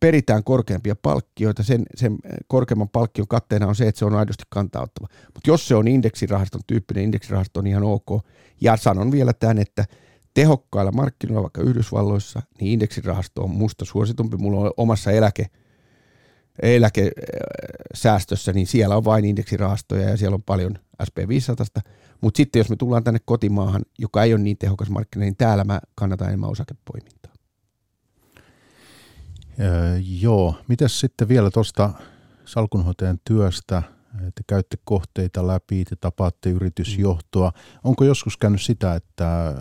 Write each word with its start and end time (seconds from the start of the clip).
peritään 0.00 0.44
korkeampia 0.44 0.96
palkkioita, 0.96 1.62
sen, 1.62 1.82
sen 1.94 2.18
korkeamman 2.46 2.88
palkkion 2.88 3.28
katteena 3.28 3.66
on 3.66 3.74
se, 3.74 3.88
että 3.88 3.98
se 3.98 4.04
on 4.04 4.14
aidosti 4.14 4.44
kantauttava. 4.50 5.08
Mutta 5.34 5.50
jos 5.50 5.68
se 5.68 5.74
on 5.74 5.88
indeksirahaston 5.88 6.60
tyyppinen, 6.66 7.04
indeksirahasto 7.04 7.60
on 7.60 7.66
ihan 7.66 7.82
ok. 7.82 8.06
Ja 8.60 8.76
sanon 8.76 9.12
vielä 9.12 9.32
tämän, 9.32 9.58
että 9.58 9.84
tehokkailla 10.34 10.92
markkinoilla, 10.92 11.42
vaikka 11.42 11.62
Yhdysvalloissa, 11.62 12.42
niin 12.60 12.72
indeksirahasto 12.72 13.42
on 13.42 13.50
musta 13.50 13.84
suositumpi. 13.84 14.36
Mulla 14.36 14.60
on 14.60 14.72
omassa 14.76 15.10
eläke, 15.10 15.46
eläkesäästössä, 16.62 18.52
niin 18.52 18.66
siellä 18.66 18.96
on 18.96 19.04
vain 19.04 19.24
indeksirahastoja 19.24 20.10
ja 20.10 20.16
siellä 20.16 20.34
on 20.34 20.42
paljon 20.42 20.78
SP500. 21.02 21.80
Mutta 22.20 22.36
sitten 22.36 22.60
jos 22.60 22.70
me 22.70 22.76
tullaan 22.76 23.04
tänne 23.04 23.20
kotimaahan, 23.24 23.82
joka 23.98 24.22
ei 24.22 24.34
ole 24.34 24.42
niin 24.42 24.58
tehokas 24.58 24.90
markkina, 24.90 25.24
niin 25.24 25.36
täällä 25.36 25.64
mä 25.64 25.80
kannatan 25.94 26.28
enemmän 26.28 26.50
osakepoimintaa. 26.50 27.15
Öö, 29.60 29.98
joo, 30.20 30.54
mitäs 30.68 31.00
sitten 31.00 31.28
vielä 31.28 31.50
tuosta 31.50 31.92
salkunhoitajan 32.44 33.18
työstä? 33.24 33.82
Te 34.16 34.42
käytte 34.46 34.76
kohteita 34.84 35.46
läpi, 35.46 35.84
te 35.84 35.96
tapaatte 35.96 36.50
yritysjohtoa. 36.50 37.52
Onko 37.84 38.04
joskus 38.04 38.36
käynyt 38.36 38.62
sitä, 38.62 38.94
että 38.94 39.54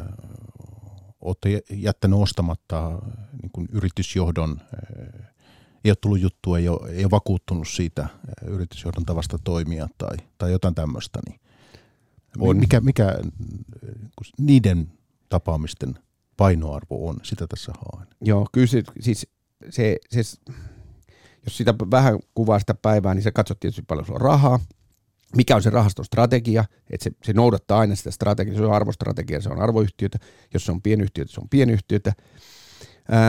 olette 1.21 1.61
jättänyt 1.69 2.19
ostamatta 2.19 3.01
niin 3.41 3.51
kuin 3.53 3.67
yritysjohdon, 3.71 4.61
ei 5.83 5.91
ole 5.91 5.95
tullut 6.01 6.21
juttua, 6.21 6.57
ei 6.57 6.69
ole, 6.69 6.89
ei 6.89 7.03
ole 7.03 7.11
vakuuttunut 7.11 7.67
siitä 7.67 8.07
yritysjohdon 8.47 9.05
tavasta 9.05 9.39
toimia 9.43 9.87
tai, 9.97 10.17
tai 10.37 10.51
jotain 10.51 10.75
tämmöistä, 10.75 11.19
niin 11.27 11.39
on. 12.39 12.57
Mikä, 12.57 12.81
mikä 12.81 13.15
niiden 14.37 14.91
tapaamisten 15.29 15.99
painoarvo 16.37 17.07
on, 17.09 17.17
sitä 17.23 17.47
tässä 17.47 17.71
haen. 17.71 18.07
Joo, 18.21 18.47
kyllä 18.51 18.67
se, 18.67 18.83
siis 18.99 19.27
se, 19.69 19.97
se, 20.11 20.19
jos 21.45 21.57
sitä 21.57 21.73
vähän 21.91 22.19
kuvaa 22.35 22.59
sitä 22.59 22.73
päivää, 22.73 23.13
niin 23.13 23.23
se 23.23 23.31
katsot 23.31 23.59
tietysti 23.59 23.81
paljon 23.87 24.05
sulla 24.05 24.19
rahaa, 24.19 24.59
mikä 25.35 25.55
on 25.55 25.63
se 25.63 25.69
rahaston 25.69 26.05
strategia, 26.05 26.65
että 26.89 27.03
se, 27.03 27.11
se 27.23 27.33
noudattaa 27.33 27.79
aina 27.79 27.95
sitä 27.95 28.11
strategiaa, 28.11 28.57
se 28.57 28.63
on 28.63 28.73
arvostrategia, 28.73 29.41
se 29.41 29.49
on 29.49 29.61
arvoyhtiötä, 29.61 30.19
jos 30.53 30.65
se 30.65 30.71
on 30.71 30.81
pienyhtiötä, 30.81 31.31
se 31.31 31.41
on 31.41 31.49
pienyhtiötä. 31.49 32.13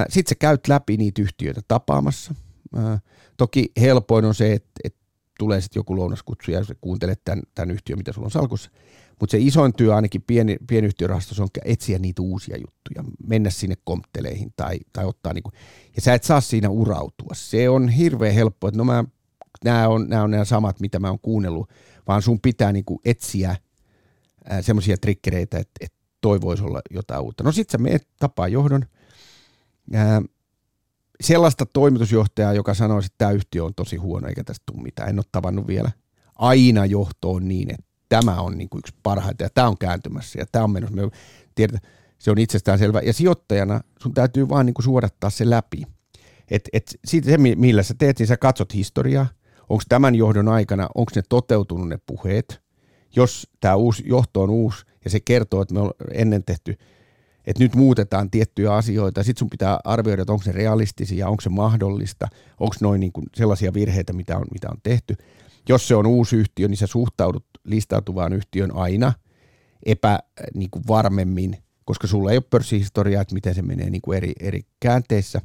Sitten 0.08 0.30
sä 0.30 0.34
käyt 0.34 0.68
läpi 0.68 0.96
niitä 0.96 1.22
yhtiöitä 1.22 1.60
tapaamassa. 1.68 2.34
Ää, 2.74 3.00
toki 3.36 3.72
helpoin 3.80 4.24
on 4.24 4.34
se, 4.34 4.52
että, 4.52 4.70
että 4.84 4.98
tulee 5.38 5.60
sitten 5.60 5.80
joku 5.80 5.96
lounaskutsu 5.96 6.50
ja 6.50 6.60
kuuntelet 6.80 7.20
tämän, 7.24 7.42
tämän 7.54 7.70
yhtiön, 7.70 7.98
mitä 7.98 8.12
sulla 8.12 8.26
on 8.26 8.30
salkussa. 8.30 8.70
Mutta 9.20 9.30
se 9.30 9.38
isoin 9.38 9.72
työ 9.74 9.94
ainakin 9.94 10.22
pieni, 10.26 10.56
pienyhtiörahastossa 10.66 11.42
on 11.42 11.48
etsiä 11.64 11.98
niitä 11.98 12.22
uusia 12.22 12.56
juttuja, 12.56 13.04
mennä 13.26 13.50
sinne 13.50 13.74
kompteleihin 13.84 14.52
tai, 14.56 14.78
tai 14.92 15.04
ottaa 15.04 15.32
niinku, 15.32 15.50
ja 15.96 16.02
sä 16.02 16.14
et 16.14 16.24
saa 16.24 16.40
siinä 16.40 16.68
urautua. 16.68 17.30
Se 17.34 17.68
on 17.68 17.88
hirveän 17.88 18.34
helppo, 18.34 18.68
että 18.68 18.78
no 18.78 18.84
mä, 18.84 19.04
nämä 19.64 19.88
on, 19.88 20.08
nämä 20.08 20.22
on 20.22 20.30
nämä 20.30 20.44
samat, 20.44 20.80
mitä 20.80 20.98
mä 20.98 21.08
oon 21.08 21.18
kuunnellut, 21.18 21.70
vaan 22.08 22.22
sun 22.22 22.40
pitää 22.40 22.72
niinku 22.72 23.00
etsiä 23.04 23.56
semmoisia 24.60 24.96
trikkereitä, 24.96 25.58
että, 25.58 25.78
että 25.80 25.98
toi 26.20 26.40
voisi 26.40 26.62
olla 26.62 26.80
jotain 26.90 27.22
uutta. 27.22 27.44
No 27.44 27.52
sit 27.52 27.70
sä 27.70 27.78
meet 27.78 28.08
tapaa 28.18 28.48
johdon, 28.48 28.86
ää, 29.92 30.22
sellaista 31.20 31.66
toimitusjohtajaa, 31.66 32.52
joka 32.52 32.74
sanoo, 32.74 32.98
että 32.98 33.10
tämä 33.18 33.30
yhtiö 33.30 33.64
on 33.64 33.74
tosi 33.74 33.96
huono 33.96 34.28
eikä 34.28 34.44
tästä 34.44 34.62
tule 34.66 34.82
mitään. 34.82 35.08
En 35.08 35.18
ole 35.18 35.24
tavannut 35.32 35.66
vielä. 35.66 35.90
Aina 36.34 36.86
johtoon 36.86 37.48
niin, 37.48 37.70
että 37.70 37.86
tämä 38.08 38.40
on 38.40 38.58
niin 38.58 38.68
kuin 38.68 38.78
yksi 38.78 38.94
parhaita 39.02 39.42
ja 39.42 39.50
tämä 39.54 39.68
on 39.68 39.78
kääntymässä 39.78 40.38
ja 40.38 40.46
tämä 40.52 40.64
on 40.64 40.70
menossa. 40.70 40.96
Me 40.96 41.08
tiedetään, 41.54 41.92
se 42.18 42.30
on 42.30 42.38
itsestään 42.38 42.78
selvä. 42.78 43.00
Ja 43.00 43.12
sijoittajana 43.12 43.80
sun 44.02 44.14
täytyy 44.14 44.48
vaan 44.48 44.66
niin 44.66 44.74
kuin 44.74 44.84
suodattaa 44.84 45.30
se 45.30 45.50
läpi. 45.50 45.82
Et, 46.50 46.68
et 46.72 46.98
siitä 47.04 47.30
se, 47.30 47.36
millä 47.38 47.82
sä 47.82 47.94
teet, 47.98 48.18
niin 48.18 48.26
sä 48.26 48.36
katsot 48.36 48.74
historiaa. 48.74 49.26
Onko 49.68 49.82
tämän 49.88 50.14
johdon 50.14 50.48
aikana, 50.48 50.88
onko 50.94 51.12
ne 51.16 51.22
toteutunut 51.28 51.88
ne 51.88 51.98
puheet? 52.06 52.60
Jos 53.16 53.48
tämä 53.60 53.74
uusi 53.74 54.02
johto 54.06 54.42
on 54.42 54.50
uusi 54.50 54.84
ja 55.04 55.10
se 55.10 55.20
kertoo, 55.20 55.62
että 55.62 55.74
me 55.74 55.80
on 55.80 55.90
ennen 56.12 56.44
tehty, 56.44 56.78
että 57.46 57.62
nyt 57.62 57.74
muutetaan 57.74 58.30
tiettyjä 58.30 58.74
asioita, 58.74 59.22
sitten 59.22 59.38
sun 59.38 59.50
pitää 59.50 59.80
arvioida, 59.84 60.22
että 60.22 60.32
onko 60.32 60.44
se 60.44 60.52
realistisia, 60.52 61.28
onko 61.28 61.40
se 61.40 61.50
mahdollista, 61.50 62.28
onko 62.60 62.74
noin 62.80 63.00
niin 63.00 63.12
sellaisia 63.34 63.74
virheitä, 63.74 64.12
mitä 64.12 64.36
on, 64.36 64.44
mitä 64.52 64.68
on 64.70 64.78
tehty 64.82 65.16
jos 65.68 65.88
se 65.88 65.94
on 65.94 66.06
uusi 66.06 66.36
yhtiö, 66.36 66.68
niin 66.68 66.76
sä 66.76 66.86
suhtaudut 66.86 67.44
listautuvaan 67.66 68.32
yhtiön 68.32 68.76
aina 68.76 69.12
epä 69.86 70.18
niin 70.54 70.70
kuin 70.70 70.82
varmemmin, 70.88 71.56
koska 71.84 72.06
sulla 72.06 72.30
ei 72.30 72.36
ole 72.36 72.44
pörssihistoriaa, 72.50 73.22
että 73.22 73.34
miten 73.34 73.54
se 73.54 73.62
menee 73.62 73.90
niin 73.90 74.02
kuin 74.02 74.16
eri, 74.16 74.32
eri 74.40 74.60
käänteissä. 74.80 75.40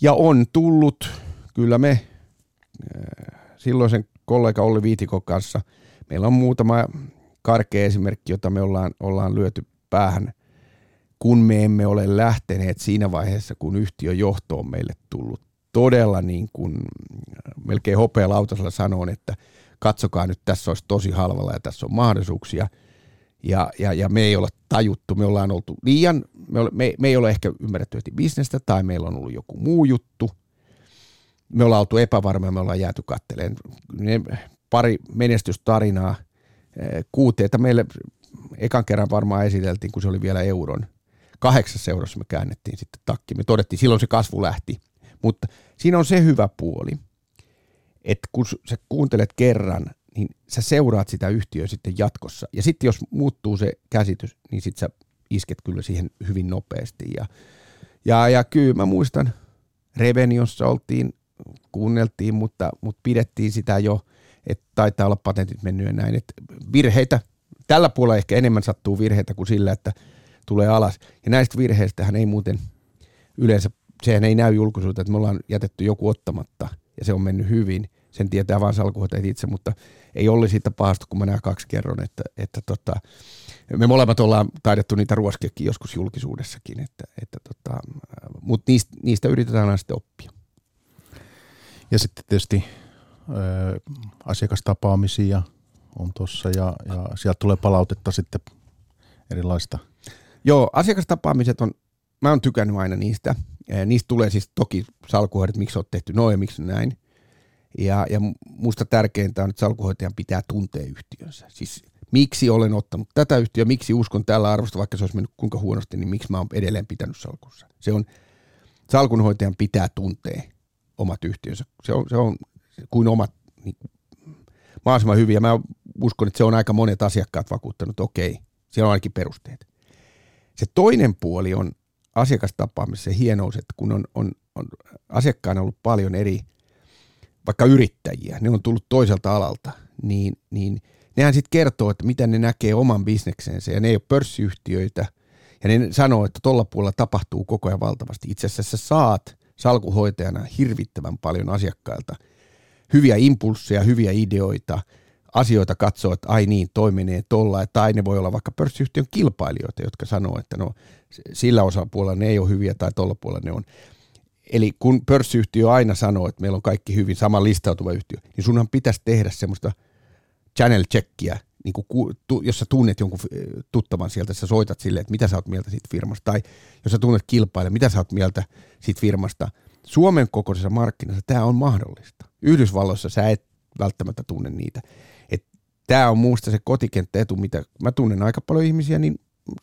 Ja 0.00 0.12
on 0.12 0.44
tullut, 0.52 1.10
kyllä 1.54 1.78
me 1.78 1.90
äh, 1.90 3.40
silloisen 3.56 4.04
kollega 4.24 4.62
Olli 4.62 4.82
Viitikon 4.82 5.22
kanssa, 5.22 5.60
meillä 6.10 6.26
on 6.26 6.32
muutama 6.32 6.84
karkea 7.42 7.84
esimerkki, 7.84 8.32
jota 8.32 8.50
me 8.50 8.60
ollaan, 8.60 8.94
ollaan 9.00 9.34
lyöty 9.34 9.66
päähän, 9.90 10.32
kun 11.18 11.38
me 11.38 11.64
emme 11.64 11.86
ole 11.86 12.16
lähteneet 12.16 12.78
siinä 12.78 13.12
vaiheessa, 13.12 13.54
kun 13.58 13.76
yhtiön 13.76 14.18
johto 14.18 14.58
on 14.58 14.70
meille 14.70 14.92
tullut 15.10 15.40
todella 15.72 16.22
niin 16.22 16.48
kuin, 16.52 16.78
melkein 17.64 17.96
hopealautasella 17.96 18.70
sanon, 18.70 19.08
että 19.08 19.34
katsokaa 19.78 20.26
nyt, 20.26 20.40
tässä 20.44 20.70
olisi 20.70 20.84
tosi 20.88 21.10
halvalla 21.10 21.52
ja 21.52 21.60
tässä 21.60 21.86
on 21.86 21.94
mahdollisuuksia. 21.94 22.68
Ja, 23.42 23.70
ja, 23.78 23.92
ja 23.92 24.08
me 24.08 24.20
ei 24.20 24.36
olla 24.36 24.48
tajuttu, 24.68 25.14
me 25.14 25.24
ollaan 25.24 25.50
oltu 25.50 25.74
liian, 25.82 26.24
me, 26.48 26.60
ole, 26.60 26.70
me, 26.72 26.94
me 26.98 27.08
ei 27.08 27.16
ole 27.16 27.30
ehkä 27.30 27.52
ymmärretty 27.60 27.98
heti 27.98 28.10
bisnestä 28.10 28.58
tai 28.66 28.82
meillä 28.82 29.08
on 29.08 29.16
ollut 29.16 29.32
joku 29.32 29.56
muu 29.56 29.84
juttu. 29.84 30.30
Me 31.48 31.64
ollaan 31.64 31.80
oltu 31.80 31.96
epävarmoja, 31.96 32.52
me 32.52 32.60
ollaan 32.60 32.80
jääty 32.80 33.02
katteleen. 33.06 33.56
Ne 34.00 34.20
pari 34.70 34.98
menestystarinaa, 35.14 36.14
eh, 36.76 37.04
kuuteita 37.12 37.58
meille 37.58 37.86
ekan 38.58 38.84
kerran 38.84 39.10
varmaan 39.10 39.46
esiteltiin, 39.46 39.92
kun 39.92 40.02
se 40.02 40.08
oli 40.08 40.20
vielä 40.20 40.42
euron. 40.42 40.86
Kahdeksassa 41.38 41.90
eurossa 41.90 42.18
me 42.18 42.24
käännettiin 42.28 42.78
sitten 42.78 43.02
takki. 43.06 43.34
Me 43.34 43.44
todettiin, 43.44 43.78
silloin 43.78 44.00
se 44.00 44.06
kasvu 44.06 44.42
lähti. 44.42 44.80
Mutta 45.22 45.46
siinä 45.76 45.98
on 45.98 46.04
se 46.04 46.22
hyvä 46.24 46.48
puoli, 46.56 46.90
että 48.08 48.28
kun 48.32 48.46
sä 48.68 48.76
kuuntelet 48.88 49.32
kerran, 49.36 49.86
niin 50.16 50.28
sä 50.48 50.62
seuraat 50.62 51.08
sitä 51.08 51.28
yhtiöä 51.28 51.66
sitten 51.66 51.94
jatkossa. 51.98 52.48
Ja 52.52 52.62
sitten 52.62 52.88
jos 52.88 52.98
muuttuu 53.10 53.56
se 53.56 53.72
käsitys, 53.90 54.36
niin 54.50 54.62
sitten 54.62 54.80
sä 54.80 54.88
isket 55.30 55.58
kyllä 55.64 55.82
siihen 55.82 56.10
hyvin 56.28 56.46
nopeasti. 56.46 57.04
Ja, 57.16 57.26
ja, 58.04 58.28
ja 58.28 58.44
kyllä 58.44 58.74
mä 58.74 58.86
muistan, 58.86 59.32
Reveniossa 59.96 60.66
oltiin, 60.66 61.14
kuunneltiin, 61.72 62.34
mutta, 62.34 62.70
mutta 62.80 63.00
pidettiin 63.02 63.52
sitä 63.52 63.78
jo, 63.78 64.00
että 64.46 64.64
taitaa 64.74 65.06
olla 65.06 65.16
patentit 65.16 65.62
mennyt 65.62 65.86
ja 65.86 65.92
näin. 65.92 66.14
Että 66.14 66.32
virheitä, 66.72 67.20
tällä 67.66 67.88
puolella 67.88 68.16
ehkä 68.16 68.36
enemmän 68.36 68.62
sattuu 68.62 68.98
virheitä 68.98 69.34
kuin 69.34 69.46
sillä, 69.46 69.72
että 69.72 69.92
tulee 70.46 70.68
alas. 70.68 70.98
Ja 71.24 71.30
näistä 71.30 71.58
virheistä 71.58 72.04
hän 72.04 72.16
ei 72.16 72.26
muuten 72.26 72.58
yleensä, 73.38 73.70
sehän 74.02 74.24
ei 74.24 74.34
näy 74.34 74.54
julkisuuteen, 74.54 75.02
että 75.02 75.12
me 75.12 75.16
ollaan 75.16 75.40
jätetty 75.48 75.84
joku 75.84 76.08
ottamatta 76.08 76.68
ja 76.98 77.04
se 77.04 77.12
on 77.12 77.22
mennyt 77.22 77.48
hyvin. 77.48 77.90
Sen 78.18 78.30
tietää 78.30 78.60
vaan 78.60 78.74
salkuhoitajat 78.74 79.24
itse, 79.24 79.46
mutta 79.46 79.72
ei 80.14 80.28
ole 80.28 80.48
siitä 80.48 80.70
pahasta, 80.70 81.06
kun 81.08 81.18
mä 81.18 81.26
nämä 81.26 81.38
kaksi 81.42 81.68
kerron, 81.68 82.02
että, 82.04 82.22
että 82.36 82.60
tota, 82.66 82.92
me 83.76 83.86
molemmat 83.86 84.20
ollaan 84.20 84.48
taidettu 84.62 84.94
niitä 84.94 85.14
ruoskiakin 85.14 85.66
joskus 85.66 85.94
julkisuudessakin, 85.94 86.80
että, 86.80 87.04
että 87.22 87.38
tota, 87.48 87.78
mutta 88.42 88.72
niistä, 88.72 88.96
niistä 89.02 89.28
yritetään 89.28 89.64
aina 89.64 89.76
sitten 89.76 89.96
oppia. 89.96 90.30
Ja 91.90 91.98
sitten 91.98 92.24
tietysti 92.28 92.64
ö, 93.28 93.80
asiakastapaamisia 94.24 95.42
on 95.98 96.10
tuossa 96.16 96.48
ja, 96.48 96.76
ja 96.88 97.08
sieltä 97.16 97.38
tulee 97.38 97.56
palautetta 97.56 98.12
sitten 98.12 98.40
erilaista. 99.30 99.78
Joo, 100.44 100.70
asiakastapaamiset 100.72 101.60
on, 101.60 101.70
mä 102.20 102.30
oon 102.30 102.40
tykännyt 102.40 102.76
aina 102.76 102.96
niistä. 102.96 103.34
Niistä 103.86 104.08
tulee 104.08 104.30
siis 104.30 104.50
toki 104.54 104.84
salkuhoidot, 105.08 105.56
miksi 105.56 105.78
oot 105.78 105.90
tehty 105.90 106.12
noin 106.12 106.34
ja 106.34 106.38
miksi 106.38 106.62
näin. 106.62 106.98
Ja, 107.78 108.06
ja 108.10 108.20
musta 108.50 108.84
tärkeintä 108.84 109.44
on, 109.44 109.50
että 109.50 109.60
salkuhoitajan 109.60 110.14
pitää 110.16 110.42
tuntea 110.48 110.82
yhtiönsä. 110.82 111.46
Siis 111.48 111.82
miksi 112.12 112.50
olen 112.50 112.74
ottanut 112.74 113.08
tätä 113.14 113.36
yhtiöä, 113.36 113.64
miksi 113.64 113.94
uskon 113.94 114.24
tällä 114.24 114.52
arvosta, 114.52 114.78
vaikka 114.78 114.96
se 114.96 115.04
olisi 115.04 115.16
mennyt 115.16 115.30
kuinka 115.36 115.58
huonosti, 115.58 115.96
niin 115.96 116.08
miksi 116.08 116.30
mä 116.30 116.38
oon 116.38 116.46
edelleen 116.52 116.86
pitänyt 116.86 117.16
salkussa. 117.16 117.66
Se 117.80 117.92
on, 117.92 118.04
salkunhoitajan 118.90 119.54
pitää 119.58 119.88
tuntea 119.94 120.42
omat 120.98 121.24
yhtiönsä. 121.24 121.64
Se 121.84 121.92
on, 121.92 122.04
se 122.08 122.16
on 122.16 122.36
kuin 122.90 123.08
omat 123.08 123.34
niin, 123.64 123.76
mahdollisimman 124.84 125.16
hyviä. 125.16 125.40
Mä 125.40 125.60
uskon, 126.02 126.28
että 126.28 126.38
se 126.38 126.44
on 126.44 126.54
aika 126.54 126.72
monet 126.72 127.02
asiakkaat 127.02 127.50
vakuuttanut, 127.50 128.00
okei, 128.00 128.38
siellä 128.70 128.86
on 128.86 128.92
ainakin 128.92 129.12
perusteet. 129.12 129.66
Se 130.56 130.66
toinen 130.74 131.14
puoli 131.14 131.54
on 131.54 131.72
asiakastapaamisessa 132.14 133.10
se 133.10 133.18
hienous, 133.18 133.56
että 133.56 133.74
kun 133.76 133.92
on, 133.92 134.04
on, 134.14 134.32
on 134.54 134.64
asiakkaana 135.08 135.60
ollut 135.60 135.78
paljon 135.82 136.14
eri– 136.14 136.40
vaikka 137.48 137.64
yrittäjiä, 137.64 138.38
ne 138.40 138.50
on 138.50 138.62
tullut 138.62 138.86
toiselta 138.88 139.36
alalta, 139.36 139.70
niin, 140.02 140.38
niin 140.50 140.82
nehän 141.16 141.34
sitten 141.34 141.50
kertoo, 141.50 141.90
että 141.90 142.06
miten 142.06 142.30
ne 142.30 142.38
näkee 142.38 142.74
oman 142.74 143.04
bisneksensä 143.04 143.72
ja 143.72 143.80
ne 143.80 143.88
ei 143.88 143.94
ole 143.94 144.02
pörssiyhtiöitä 144.08 145.06
ja 145.62 145.68
ne 145.68 145.88
sanoo, 145.90 146.24
että 146.24 146.40
tuolla 146.42 146.64
puolella 146.64 146.92
tapahtuu 146.96 147.44
koko 147.44 147.68
ajan 147.68 147.80
valtavasti. 147.80 148.30
Itse 148.30 148.46
asiassa 148.46 148.76
sä 148.76 148.86
saat 148.86 149.38
salkuhoitajana 149.56 150.46
hirvittävän 150.58 151.18
paljon 151.18 151.48
asiakkailta 151.48 152.14
hyviä 152.92 153.16
impulsseja, 153.16 153.82
hyviä 153.82 154.10
ideoita, 154.12 154.80
asioita 155.34 155.74
katsoo, 155.74 156.12
että 156.12 156.28
ai 156.28 156.46
niin, 156.46 156.68
toi 156.74 156.90
menee 156.92 157.22
tolla, 157.28 157.66
tai 157.66 157.92
ne 157.92 158.04
voi 158.04 158.18
olla 158.18 158.32
vaikka 158.32 158.52
pörssiyhtiön 158.52 159.06
kilpailijoita, 159.10 159.82
jotka 159.82 160.06
sanoo, 160.06 160.38
että 160.38 160.56
no 160.56 160.72
sillä 161.32 161.62
osapuolella 161.62 162.14
ne 162.14 162.28
ei 162.28 162.38
ole 162.38 162.48
hyviä 162.48 162.74
tai 162.74 162.90
tuolla 162.94 163.14
puolella 163.14 163.44
ne 163.44 163.52
on. 163.52 163.62
Eli 164.52 164.72
kun 164.78 165.06
pörssiyhtiö 165.06 165.70
aina 165.70 165.94
sanoo, 165.94 166.28
että 166.28 166.40
meillä 166.40 166.56
on 166.56 166.62
kaikki 166.62 166.94
hyvin 166.94 167.16
sama 167.16 167.44
listautuva 167.44 167.92
yhtiö, 167.92 168.18
niin 168.36 168.44
sunhan 168.44 168.68
pitäisi 168.68 169.00
tehdä 169.04 169.30
semmoista 169.30 169.72
channel 170.56 170.84
checkia, 170.92 171.36
niin 171.64 171.72
kuin, 171.72 172.16
jos 172.42 172.58
sä 172.58 172.64
tunnet 172.68 173.00
jonkun 173.00 173.18
eh, 173.32 173.46
tuttavan 173.72 174.10
sieltä, 174.10 174.34
sä 174.34 174.46
soitat 174.46 174.80
silleen, 174.80 175.00
että 175.00 175.10
mitä 175.10 175.28
sä 175.28 175.36
oot 175.36 175.48
mieltä 175.48 175.70
siitä 175.70 175.88
firmasta, 175.90 176.32
tai 176.32 176.42
jos 176.84 176.92
sä 176.92 176.98
tunnet 176.98 177.22
kilpaille, 177.26 177.70
mitä 177.70 177.88
sä 177.88 177.98
oot 177.98 178.12
mieltä 178.12 178.44
siitä 178.80 179.00
firmasta. 179.00 179.48
Suomen 179.86 180.26
kokoisessa 180.30 180.70
markkinassa 180.70 181.22
tämä 181.26 181.44
on 181.44 181.54
mahdollista. 181.54 182.26
Yhdysvalloissa 182.42 183.08
sä 183.08 183.28
et 183.28 183.44
välttämättä 183.78 184.22
tunne 184.26 184.50
niitä. 184.50 184.80
Tämä 185.86 186.10
on 186.10 186.18
muusta 186.18 186.50
se 186.50 186.58
kotikenttäetu, 186.64 187.36
mitä 187.36 187.62
mä 187.82 187.92
tunnen 187.92 188.22
aika 188.22 188.40
paljon 188.40 188.64
ihmisiä, 188.64 188.98
niin 188.98 189.20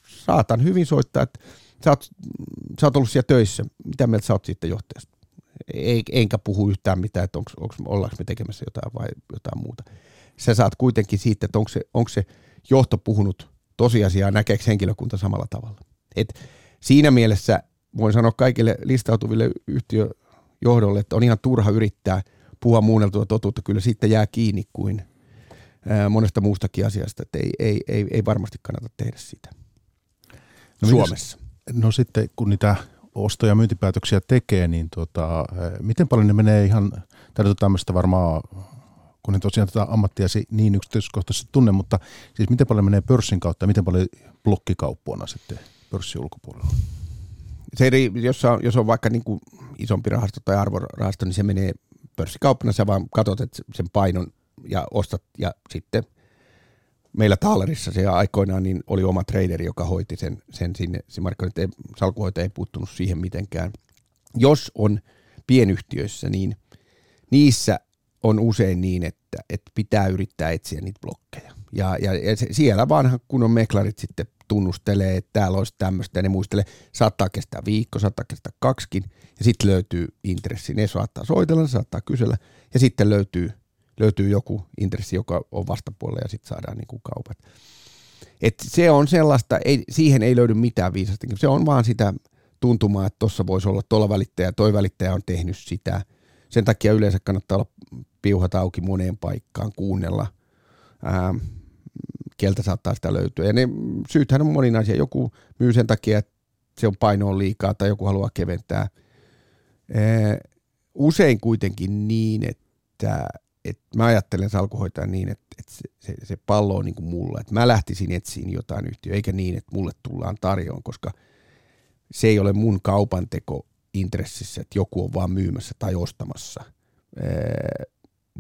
saatan 0.08 0.64
hyvin 0.64 0.86
soittaa, 0.86 1.24
että 1.24 1.40
sä 1.86 1.90
oot, 1.90 2.10
sä 2.82 2.88
oot 2.88 2.96
ollut 2.96 3.10
siellä 3.10 3.26
töissä, 3.28 3.64
mitä 3.86 4.08
mieltä 4.08 4.26
sä 4.26 4.34
oot 4.34 4.46
siitä 4.46 4.68
johtajasta? 4.68 5.18
Ei, 5.74 6.04
enkä 6.12 6.38
puhu 6.38 6.70
yhtään 6.70 7.00
mitään, 7.00 7.24
että 7.24 7.40
onks, 7.40 7.54
onks, 7.60 7.76
ollaanko 7.86 8.16
me 8.20 8.26
tekemässä 8.26 8.66
jotain 8.68 8.94
vai 8.94 9.08
jotain 9.34 9.64
muuta. 9.64 9.84
Sä 10.38 10.56
saat 10.56 10.76
kuitenkin 10.76 11.20
siitä, 11.20 11.46
että 11.46 11.60
onko 11.60 11.70
se, 11.70 11.82
onko 11.94 12.10
se 12.10 12.26
johto 12.70 12.98
puhunut 12.98 13.50
tosiasiaa, 13.78 14.32
näkeekö 14.32 14.64
henkilökunta 14.68 15.18
samalla 15.18 15.46
tavalla. 15.50 15.80
Et 16.16 16.40
siinä 16.80 17.12
mielessä 17.12 17.64
voin 17.98 18.14
sanoa 18.14 18.32
kaikille 18.32 18.78
listautuville 18.84 19.50
yhtiöjohdolle, 19.68 21.00
että 21.00 21.16
on 21.16 21.24
ihan 21.24 21.40
turha 21.42 21.72
yrittää 21.72 22.22
puhua 22.60 22.82
muunneltua 22.82 23.26
totuutta, 23.26 23.62
kyllä 23.62 23.80
siitä 23.80 24.08
jää 24.08 24.28
kiinni 24.28 24.64
kuin 24.74 25.02
ää, 25.90 26.10
monesta 26.10 26.42
muustakin 26.42 26.86
asiasta, 26.86 27.24
että 27.24 27.38
ei, 27.38 27.52
ei, 27.60 27.82
ei, 27.88 28.08
ei 28.12 28.26
varmasti 28.26 28.58
kannata 28.62 28.90
tehdä 28.98 29.18
sitä 29.18 29.50
no, 30.82 30.90
Suomessa. 30.90 31.45
No 31.74 31.92
sitten 31.92 32.30
kun 32.36 32.50
niitä 32.50 32.76
osto- 33.16 33.46
ja 33.46 33.56
myyntipäätöksiä 33.56 34.22
tekee, 34.28 34.68
niin 34.68 34.90
tota, 34.90 35.46
miten 35.82 36.08
paljon 36.08 36.28
ne 36.28 36.34
menee 36.34 36.66
ihan, 36.66 37.04
täytyy 37.34 37.56
tämmöistä 37.56 37.94
varmaan, 37.94 38.42
kun 39.24 39.36
en 39.36 39.42
tosiaan 39.42 39.68
tätä 39.68 39.88
ammattia 39.90 40.28
niin 40.52 40.76
yksityiskohtaisesti 40.76 41.50
tunne, 41.52 41.72
mutta 41.72 42.00
siis 42.34 42.50
miten 42.50 42.68
paljon 42.68 42.86
menee 42.86 43.02
pörssin 43.02 43.40
kautta 43.40 43.64
ja 43.64 43.68
miten 43.68 43.86
paljon 43.86 44.08
blokkikauppuona 44.44 45.28
sitten 45.28 45.60
pörssin 45.92 46.22
ulkopuolella? 46.22 46.70
Se 47.76 47.88
eri, 47.88 48.12
jos, 48.16 48.46
on, 48.46 48.60
jos 48.64 48.78
on 48.78 48.88
vaikka 48.88 49.10
niin 49.10 49.24
kuin 49.24 49.40
isompi 49.78 50.10
rahasto 50.10 50.40
tai 50.46 50.56
arvorahasto, 50.56 51.26
niin 51.26 51.34
se 51.34 51.44
menee 51.44 51.72
pörssikauppana, 52.16 52.72
sä 52.72 52.88
vaan 52.88 53.10
katsot 53.10 53.42
että 53.42 53.64
sen 53.74 53.86
painon 53.94 54.28
ja 54.68 54.88
ostat 54.92 55.24
ja 55.38 55.54
sitten 55.70 56.04
meillä 57.18 57.38
Taalerissa 57.38 57.92
se 57.92 58.08
aikoinaan 58.08 58.64
niin 58.64 58.84
oli 58.88 59.04
oma 59.04 59.24
traderi, 59.24 59.66
joka 59.66 59.84
hoiti 59.84 60.16
sen, 60.16 60.38
sen 60.50 60.76
sinne. 60.76 61.00
Se 61.08 61.22
markkinointi 61.22 61.62
ei, 61.62 61.68
salkuhoitaja 61.98 62.44
ei 62.44 62.50
puuttunut 62.50 62.90
siihen 62.90 63.18
mitenkään. 63.18 63.72
Jos 64.36 64.72
on 64.76 65.00
pienyhtiöissä, 65.48 66.30
niin 66.30 66.56
niissä 67.32 67.80
on 68.24 68.40
usein 68.40 68.82
niin, 68.82 69.04
että, 69.04 69.38
että 69.50 69.72
pitää 69.76 70.08
yrittää 70.08 70.52
etsiä 70.52 70.82
niitä 70.82 71.00
blokkeja. 71.02 71.52
Ja, 71.72 71.98
ja, 72.02 72.14
ja 72.14 72.36
siellä 72.52 72.90
vanha 72.90 73.20
kun 73.28 73.44
on 73.44 73.52
meklarit 73.52 74.00
sitten 74.00 74.26
tunnustelee, 74.48 75.18
että 75.18 75.30
täällä 75.34 75.58
olisi 75.58 75.76
tämmöistä, 75.78 76.20
ja 76.20 76.24
ne 76.24 76.30
muistelee, 76.30 76.66
saattaa 76.92 77.30
kestää 77.30 77.62
viikko, 77.66 78.00
saattaa 78.00 78.26
kestää 78.30 78.54
kaksikin, 78.60 79.04
ja 79.40 79.44
sitten 79.44 79.70
löytyy 79.70 80.08
intressi. 80.24 80.74
Ne 80.74 80.88
saattaa 80.88 81.26
soitella, 81.26 81.62
ne 81.62 81.68
saattaa 81.68 82.02
kysellä, 82.02 82.38
ja 82.74 82.80
sitten 82.80 83.10
löytyy 83.10 83.52
löytyy 84.00 84.30
joku 84.30 84.66
intressi, 84.82 85.16
joka 85.16 85.46
on 85.52 85.68
vastapuolella 85.68 86.22
ja 86.24 86.30
sitten 86.30 86.50
saadaan 86.50 86.78
niin 86.78 86.88
kuin 86.88 87.02
kaupat. 87.04 87.38
Et 88.42 88.56
se 88.62 88.92
on 88.92 89.08
sellaista, 89.08 89.60
ei, 89.66 89.84
siihen 89.90 90.24
ei 90.24 90.36
löydy 90.36 90.54
mitään 90.54 90.94
viisasta. 90.94 91.28
Se 91.36 91.48
on 91.48 91.66
vaan 91.66 91.86
sitä 91.86 92.14
tuntumaa, 92.60 93.06
että 93.06 93.20
tuossa 93.20 93.48
voisi 93.48 93.70
olla 93.70 93.82
tuolla 93.90 94.10
välittäjä, 94.10 94.52
toi 94.52 94.74
välittäjä 94.74 95.14
on 95.14 95.22
tehnyt 95.26 95.58
sitä. 95.58 96.02
Sen 96.50 96.66
takia 96.66 96.94
yleensä 96.94 97.20
kannattaa 97.24 97.58
olla 97.58 97.72
piuhat 98.22 98.56
auki 98.56 98.82
moneen 98.82 99.18
paikkaan, 99.18 99.72
kuunnella, 99.76 100.28
ää, 101.04 101.36
kieltä 102.38 102.64
saattaa 102.64 102.96
sitä 102.96 103.14
löytyä. 103.14 103.46
Ja 103.46 103.54
ne 103.54 103.68
syythän 104.10 104.42
on 104.42 104.48
moninaisia. 104.48 104.96
Joku 104.96 105.32
myy 105.60 105.74
sen 105.74 105.88
takia, 105.88 106.18
että 106.18 106.32
se 106.80 106.88
on 106.88 106.96
painoa 107.00 107.38
liikaa 107.38 107.74
tai 107.74 107.88
joku 107.88 108.06
haluaa 108.06 108.30
keventää. 108.34 108.88
Ää, 109.94 110.38
usein 110.94 111.40
kuitenkin 111.40 112.08
niin, 112.08 112.44
että 112.50 113.28
et 113.66 113.80
mä 113.96 114.06
ajattelen 114.06 114.50
salkuhoitajan 114.50 115.12
niin, 115.12 115.30
että, 115.30 115.46
että 115.60 115.72
se, 115.72 115.84
se, 116.00 116.26
se 116.26 116.38
pallo 116.46 116.76
on 116.76 116.86
niin 116.86 116.96
kuin 116.96 117.06
mulla, 117.06 117.42
että 117.42 117.54
mä 117.54 117.68
lähtisin 117.68 118.12
etsiin 118.12 118.52
jotain 118.52 118.88
yhtiöä, 118.88 119.16
eikä 119.16 119.32
niin, 119.32 119.58
että 119.58 119.76
mulle 119.76 119.92
tullaan 120.04 120.36
tarjoon, 120.42 120.84
koska 120.84 121.12
se 122.12 122.28
ei 122.28 122.40
ole 122.40 122.54
mun 122.54 122.82
kaupanteko 122.82 123.66
intressissä, 123.94 124.62
että 124.62 124.80
joku 124.80 125.04
on 125.04 125.14
vaan 125.14 125.32
myymässä 125.32 125.76
tai 125.80 125.96
ostamassa. 125.96 126.64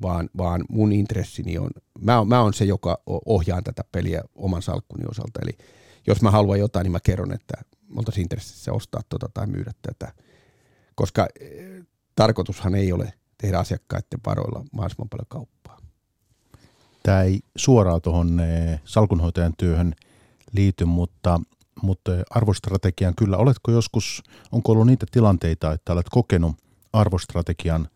vaan, 0.02 0.30
vaan 0.38 0.64
mun 0.70 0.92
intressini 0.92 1.58
on, 1.58 1.70
mä, 2.02 2.20
on, 2.20 2.28
mä 2.28 2.42
on 2.42 2.54
se, 2.54 2.66
joka 2.66 3.02
ohjaan 3.26 3.64
tätä 3.64 3.84
peliä 3.92 4.22
oman 4.36 4.62
salkkuni 4.62 5.06
osalta. 5.10 5.40
Eli 5.44 5.58
jos 6.08 6.22
mä 6.22 6.32
haluan 6.32 6.60
jotain, 6.60 6.84
niin 6.84 6.92
mä 6.92 7.00
kerron, 7.00 7.34
että 7.34 7.54
oltaisiin 7.96 8.22
intressissä 8.22 8.74
ostaa 8.74 9.02
tota 9.10 9.30
tai 9.34 9.48
myydä 9.48 9.72
tätä. 9.82 10.14
Koska 10.96 11.28
eh, 11.40 11.84
tarkoitushan 12.16 12.76
ei 12.76 12.92
ole 12.92 13.14
tehdä 13.38 13.60
asiakkaiden 13.60 14.20
varoilla 14.26 14.64
mahdollisimman 14.72 15.10
paljon 15.10 15.26
kauppaa. 15.30 15.78
Tämä 17.04 17.22
ei 17.22 17.40
suoraan 17.56 18.02
tuohon 18.02 18.40
eh, 18.40 18.82
salkunhoitajan 18.86 19.54
työhön 19.58 19.96
liity, 20.52 20.86
mutta, 20.86 21.42
mutta 21.82 22.12
arvostrategian 22.30 23.16
kyllä. 23.16 23.38
Oletko 23.38 23.72
joskus, 23.72 24.24
onko 24.52 24.72
ollut 24.72 24.88
niitä 24.88 25.06
tilanteita, 25.12 25.74
että 25.74 25.94
olet 25.94 26.10
kokenut 26.10 26.56
arvostrategian 26.94 27.88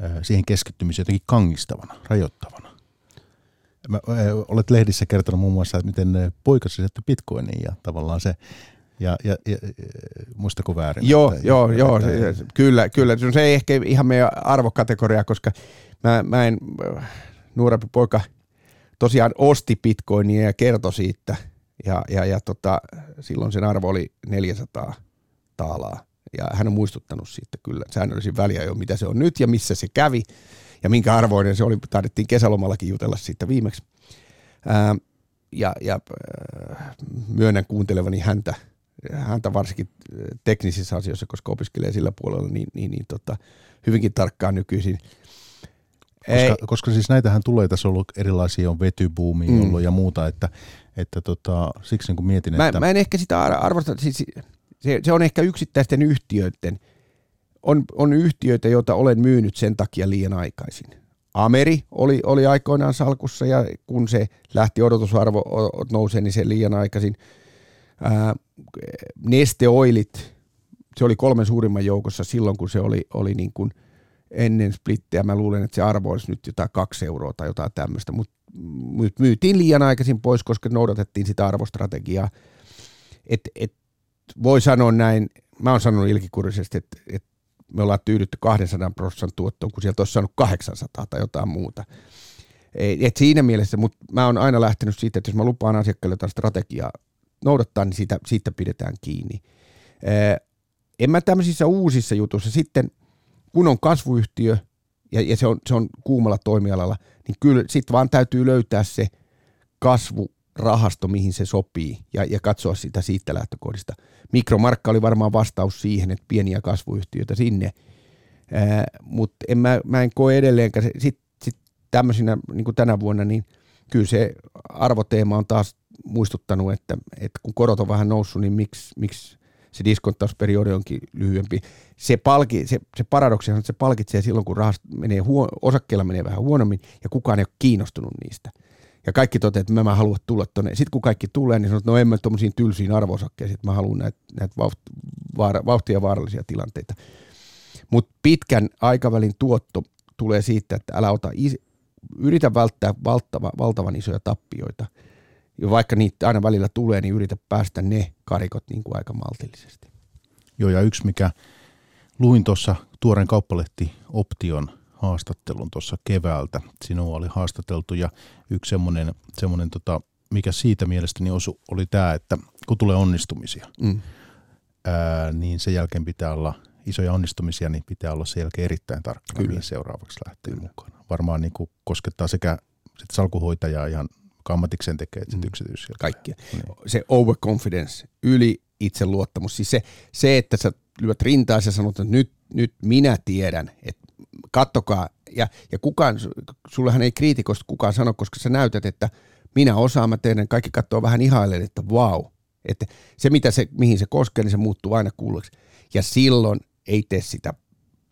eh, 0.00 0.10
siihen 0.22 0.44
keskittymisen 0.44 1.02
jotenkin 1.02 1.24
kangistavana, 1.26 1.94
rajoittavana? 2.08 2.74
Mä, 3.88 4.00
olet 4.48 4.70
lehdissä 4.70 5.06
kertonut 5.06 5.40
muun 5.40 5.52
muassa, 5.52 5.78
että 5.78 5.86
miten 5.86 6.32
poikasi 6.44 6.76
sieltä 6.76 7.02
bitcoiniin 7.06 7.62
ja 7.62 7.72
tavallaan 7.82 8.20
se 8.20 8.34
ja, 9.00 9.16
ja, 9.24 9.36
ja 9.46 9.56
muistako 10.36 10.76
väärin? 10.76 11.08
Joo, 11.08 11.32
että, 11.32 11.46
joo, 11.46 11.66
että, 11.66 11.78
joo 11.78 11.96
että, 11.96 12.44
kyllä, 12.54 12.88
kyllä. 12.88 13.16
Se 13.32 13.42
ei 13.42 13.54
ehkä 13.54 13.80
ihan 13.84 14.06
meidän 14.06 14.30
arvokategoria, 14.34 15.24
koska 15.24 15.50
mä, 16.04 16.22
mä 16.22 16.46
en, 16.46 16.58
nuorempi 17.54 17.86
poika 17.92 18.20
tosiaan 18.98 19.32
osti 19.38 19.76
bitcoinia 19.76 20.42
ja 20.42 20.52
kertoi 20.52 20.92
siitä. 20.92 21.36
Ja, 21.86 22.02
ja, 22.10 22.24
ja 22.24 22.40
tota, 22.40 22.80
silloin 23.20 23.52
sen 23.52 23.64
arvo 23.64 23.88
oli 23.88 24.12
400 24.26 24.94
taalaa. 25.56 26.04
Ja 26.38 26.44
hän 26.52 26.66
on 26.66 26.72
muistuttanut 26.72 27.28
siitä 27.28 27.58
kyllä 27.62 27.84
säännöllisin 27.90 28.36
väliä 28.36 28.64
jo, 28.64 28.74
mitä 28.74 28.96
se 28.96 29.06
on 29.06 29.18
nyt 29.18 29.40
ja 29.40 29.46
missä 29.46 29.74
se 29.74 29.86
kävi. 29.94 30.22
Ja 30.82 30.90
minkä 30.90 31.16
arvoinen 31.16 31.56
se 31.56 31.64
oli, 31.64 31.76
taidettiin 31.90 32.26
kesälomallakin 32.26 32.88
jutella 32.88 33.16
siitä 33.16 33.48
viimeksi. 33.48 33.82
Ää, 34.66 34.96
ja 35.52 35.72
ja 35.80 36.00
myönnän 37.28 37.66
kuuntelevani 37.66 38.18
häntä 38.18 38.54
häntä 39.12 39.52
varsinkin 39.52 39.88
äh, 40.12 40.26
teknisissä 40.44 40.96
asioissa, 40.96 41.26
koska 41.26 41.52
opiskelee 41.52 41.92
sillä 41.92 42.12
puolella, 42.22 42.48
niin, 42.48 42.66
niin, 42.74 42.90
niin 42.90 43.04
tota, 43.08 43.36
hyvinkin 43.86 44.12
tarkkaan 44.12 44.54
nykyisin. 44.54 44.98
Koska, 46.26 46.32
Ei. 46.32 46.56
koska 46.66 46.90
siis 46.90 47.08
näitähän 47.08 47.42
tulee, 47.44 47.68
tässä 47.68 47.88
on 47.88 47.92
ollut 47.92 48.12
erilaisia, 48.16 48.70
on 48.70 48.80
vetybuumi 48.80 49.46
mm. 49.46 49.62
ollut 49.62 49.82
ja 49.82 49.90
muuta, 49.90 50.26
että, 50.26 50.48
että 50.96 51.20
tota, 51.20 51.70
siksi 51.82 52.12
niin 52.12 52.26
mietin, 52.26 52.56
mä, 52.56 52.68
että... 52.68 52.80
Mä 52.80 52.90
en 52.90 52.96
ehkä 52.96 53.18
sitä 53.18 53.42
arvosta, 53.42 53.94
siis 53.98 54.24
se, 54.80 55.00
se 55.02 55.12
on 55.12 55.22
ehkä 55.22 55.42
yksittäisten 55.42 56.02
yhtiöiden, 56.02 56.80
on, 57.62 57.84
on 57.92 58.12
yhtiöitä, 58.12 58.68
joita 58.68 58.94
olen 58.94 59.20
myynyt 59.20 59.56
sen 59.56 59.76
takia 59.76 60.10
liian 60.10 60.32
aikaisin. 60.32 60.86
Ameri 61.34 61.82
oli, 61.90 62.20
oli 62.26 62.46
aikoinaan 62.46 62.94
salkussa 62.94 63.46
ja 63.46 63.66
kun 63.86 64.08
se 64.08 64.26
lähti 64.54 64.82
odotusarvo 64.82 65.42
nousee, 65.92 66.20
niin 66.20 66.32
se 66.32 66.48
liian 66.48 66.74
aikaisin– 66.74 67.16
Ää, 68.00 68.34
nesteoilit, 69.26 70.34
se 70.96 71.04
oli 71.04 71.16
kolmen 71.16 71.46
suurimman 71.46 71.84
joukossa 71.84 72.24
silloin, 72.24 72.56
kun 72.56 72.70
se 72.70 72.80
oli, 72.80 73.06
oli 73.14 73.34
niin 73.34 73.52
kuin 73.52 73.70
ennen 74.30 74.72
splittiä. 74.72 75.22
Mä 75.22 75.34
luulen, 75.34 75.62
että 75.62 75.74
se 75.74 75.82
arvo 75.82 76.10
olisi 76.10 76.30
nyt 76.30 76.46
jotain 76.46 76.68
kaksi 76.72 77.06
euroa 77.06 77.32
tai 77.36 77.48
jotain 77.48 77.70
tämmöistä, 77.74 78.12
mutta 78.12 78.34
myytiin 79.18 79.58
liian 79.58 79.82
aikaisin 79.82 80.20
pois, 80.20 80.42
koska 80.42 80.68
noudatettiin 80.68 81.26
sitä 81.26 81.46
arvostrategiaa. 81.46 82.30
Et, 83.26 83.40
et, 83.54 83.74
voi 84.42 84.60
sanoa 84.60 84.92
näin, 84.92 85.28
mä 85.62 85.70
oon 85.70 85.80
sanonut 85.80 86.08
ilkikurisesti, 86.08 86.78
että, 86.78 86.98
että 87.12 87.28
me 87.72 87.82
ollaan 87.82 87.98
tyydytty 88.04 88.38
200 88.40 88.90
prosentin 88.90 89.36
tuottoon, 89.36 89.72
kun 89.72 89.82
sieltä 89.82 90.00
olisi 90.00 90.12
saanut 90.12 90.32
800 90.34 91.06
tai 91.06 91.20
jotain 91.20 91.48
muuta. 91.48 91.84
Et 92.74 93.16
siinä 93.16 93.42
mielessä, 93.42 93.76
mutta 93.76 93.98
mä 94.12 94.26
oon 94.26 94.38
aina 94.38 94.60
lähtenyt 94.60 94.98
siitä, 94.98 95.18
että 95.18 95.30
jos 95.30 95.36
mä 95.36 95.44
lupaan 95.44 95.76
asiakkaille 95.76 96.12
jotain 96.12 96.30
strategiaa, 96.30 96.90
noudattaa, 97.44 97.84
niin 97.84 97.92
siitä, 97.92 98.18
siitä 98.26 98.52
pidetään 98.52 98.94
kiinni. 99.00 99.42
En 100.98 101.10
mä 101.10 101.20
tämmöisissä 101.20 101.66
uusissa 101.66 102.14
jutuissa 102.14 102.50
sitten, 102.50 102.90
kun 103.52 103.68
on 103.68 103.80
kasvuyhtiö 103.80 104.56
ja, 105.12 105.20
ja 105.20 105.36
se, 105.36 105.46
on, 105.46 105.58
se 105.66 105.74
on 105.74 105.88
kuumalla 106.04 106.38
toimialalla, 106.44 106.96
niin 107.28 107.36
kyllä 107.40 107.64
sitten 107.68 107.92
vaan 107.92 108.10
täytyy 108.10 108.46
löytää 108.46 108.84
se 108.84 109.06
kasvurahasto, 109.78 111.08
mihin 111.08 111.32
se 111.32 111.46
sopii 111.46 111.98
ja, 112.14 112.24
ja 112.24 112.40
katsoa 112.40 112.74
sitä 112.74 113.02
siitä 113.02 113.34
lähtökohdista. 113.34 113.94
Mikromarkka 114.32 114.90
oli 114.90 115.02
varmaan 115.02 115.32
vastaus 115.32 115.80
siihen, 115.80 116.10
että 116.10 116.24
pieniä 116.28 116.60
kasvuyhtiöitä 116.60 117.34
sinne, 117.34 117.70
mutta 119.02 119.36
en 119.48 119.58
mä, 119.58 119.80
mä 119.84 120.02
en 120.02 120.10
koe 120.14 120.38
edelleenkään, 120.38 120.90
sitten 120.98 121.24
sit 121.42 121.56
tämmöisinä 121.90 122.38
niin 122.52 122.64
kuin 122.64 122.74
tänä 122.74 123.00
vuonna, 123.00 123.24
niin 123.24 123.44
kyllä 123.90 124.06
se 124.06 124.32
arvoteema 124.68 125.38
on 125.38 125.46
taas 125.46 125.76
muistuttanut, 126.04 126.72
että, 126.72 126.96
että 127.20 127.40
kun 127.42 127.54
korot 127.54 127.80
on 127.80 127.88
vähän 127.88 128.08
noussut, 128.08 128.42
niin 128.42 128.52
miksi, 128.52 128.94
miksi 128.96 129.38
se 129.74 129.84
diskonttausperiodi 129.84 130.72
onkin 130.72 131.00
lyhyempi. 131.12 131.60
Se, 131.96 132.16
palki, 132.16 132.66
se, 132.66 132.78
se 132.96 133.04
paradoksi 133.04 133.50
on, 133.50 133.58
että 133.58 133.66
se 133.66 133.72
palkitsee 133.72 134.22
silloin, 134.22 134.44
kun 134.44 134.56
rahast 134.56 134.82
menee 134.96 135.18
huo, 135.18 135.48
osakkeella 135.62 136.04
menee 136.04 136.24
vähän 136.24 136.40
huonommin 136.40 136.80
ja 137.04 137.08
kukaan 137.10 137.38
ei 137.38 137.42
ole 137.48 137.54
kiinnostunut 137.58 138.12
niistä. 138.24 138.50
Ja 139.06 139.12
kaikki 139.12 139.38
toteaa, 139.38 139.60
että 139.60 139.72
mä, 139.72 139.84
mä 139.84 139.94
haluan 139.94 140.18
tulla 140.26 140.46
tuonne. 140.54 140.70
Sitten 140.70 140.90
kun 140.90 141.02
kaikki 141.02 141.26
tulee, 141.32 141.58
niin 141.58 141.68
sanoo, 141.68 141.78
että 141.78 141.90
no 141.90 141.96
en 141.96 142.08
mä 142.08 142.18
tuommoisiin 142.18 142.52
tylsiin 142.56 142.92
arvosakkeisiin, 142.92 143.54
että 143.54 143.66
mä 143.66 143.74
haluan 143.74 143.98
näitä, 143.98 144.16
vaara, 145.38 145.64
vauhtia 145.66 146.02
vaarallisia 146.02 146.42
tilanteita. 146.46 146.94
Mutta 147.90 148.14
pitkän 148.22 148.68
aikavälin 148.80 149.32
tuotto 149.38 149.82
tulee 150.16 150.42
siitä, 150.42 150.76
että 150.76 150.92
älä 150.96 151.10
ota, 151.10 151.30
is, 151.32 151.58
yritä 152.18 152.54
välttää 152.54 152.94
valtava, 153.04 153.50
valtavan 153.58 153.96
isoja 153.96 154.20
tappioita– 154.20 154.86
ja 155.58 155.70
vaikka 155.70 155.96
niitä 155.96 156.26
aina 156.26 156.42
välillä 156.42 156.68
tulee, 156.74 157.00
niin 157.00 157.14
yritä 157.14 157.36
päästä 157.48 157.82
ne 157.82 158.12
karikot 158.24 158.64
niin 158.70 158.84
kuin 158.84 158.96
aika 158.96 159.12
maltillisesti. 159.12 159.88
Joo, 160.58 160.70
ja 160.70 160.80
yksi 160.80 161.06
mikä 161.06 161.30
luin 162.18 162.44
tuossa 162.44 162.76
tuoren 163.00 163.26
kauppalehti 163.26 163.92
Option 164.08 164.70
haastattelun 164.92 165.68
tuossa 165.70 165.96
keväältä. 166.04 166.60
Sinua 166.84 167.16
oli 167.16 167.26
haastateltu 167.30 167.94
ja 167.94 168.10
yksi 168.50 168.68
semmoinen, 168.68 169.14
semmoinen 169.38 169.70
tota, 169.70 170.00
mikä 170.30 170.52
siitä 170.52 170.86
mielestäni 170.86 171.30
osu, 171.30 171.60
oli 171.70 171.86
tämä, 171.86 172.14
että 172.14 172.38
kun 172.66 172.78
tulee 172.78 172.96
onnistumisia, 172.96 173.66
mm. 173.80 174.00
ää, 174.84 175.32
niin 175.32 175.60
sen 175.60 175.74
jälkeen 175.74 176.04
pitää 176.04 176.32
olla 176.32 176.54
isoja 176.86 177.12
onnistumisia, 177.12 177.68
niin 177.68 177.84
pitää 177.86 178.12
olla 178.12 178.24
sen 178.24 178.40
jälkeen 178.40 178.64
erittäin 178.64 179.02
tarkkana, 179.02 179.48
mihin 179.48 179.62
seuraavaksi 179.62 180.20
lähtee 180.26 180.54
Kyllä. 180.54 180.68
mukaan. 180.68 180.92
Varmaan 181.10 181.40
niin 181.40 181.52
kuin 181.52 181.70
koskettaa 181.84 182.28
sekä 182.28 182.58
sit 182.98 183.10
salkuhoitajaa 183.12 183.86
ihan 183.86 184.08
kammatikseen 184.44 184.96
tekee 184.96 185.22
mm. 185.34 185.40
yksityisillä. 185.46 185.96
Kaikkia. 186.00 186.34
Niin. 186.52 186.62
Se 186.86 187.04
overconfidence, 187.08 188.08
yli 188.22 188.62
itseluottamus, 188.80 189.56
siis 189.56 189.70
se, 189.70 189.82
se 190.12 190.38
että 190.38 190.56
sä 190.56 190.72
lyöt 191.00 191.22
rintaa 191.22 191.60
ja 191.64 191.72
sanot, 191.72 192.00
että 192.00 192.12
nyt, 192.12 192.32
nyt 192.54 192.74
minä 192.82 193.16
tiedän, 193.24 193.70
että 193.82 194.06
kattokaa, 194.50 195.08
ja, 195.36 195.46
ja 195.72 195.78
kukaan, 195.78 196.16
sullehan 196.68 197.02
ei 197.02 197.12
kriitikosta 197.12 197.64
kukaan 197.66 197.92
sano, 197.92 198.14
koska 198.14 198.40
sä 198.40 198.48
näytät, 198.48 198.86
että 198.86 199.10
minä 199.54 199.76
osaan, 199.76 200.10
mä 200.10 200.16
teen, 200.16 200.48
kaikki 200.48 200.70
katsoo 200.72 201.02
vähän 201.02 201.22
ihailleen, 201.22 201.62
että 201.62 201.88
vau, 201.88 202.22
wow. 202.22 202.32
että 202.64 202.86
se, 203.16 203.30
mitä 203.30 203.50
se, 203.50 203.68
mihin 203.70 203.98
se 203.98 204.06
koskee, 204.08 204.44
niin 204.44 204.50
se 204.50 204.56
muuttuu 204.56 204.94
aina 204.94 205.10
kuuluksi. 205.16 205.50
Ja 205.94 206.02
silloin 206.02 206.60
ei 206.86 207.02
tee 207.08 207.20
sitä 207.20 207.54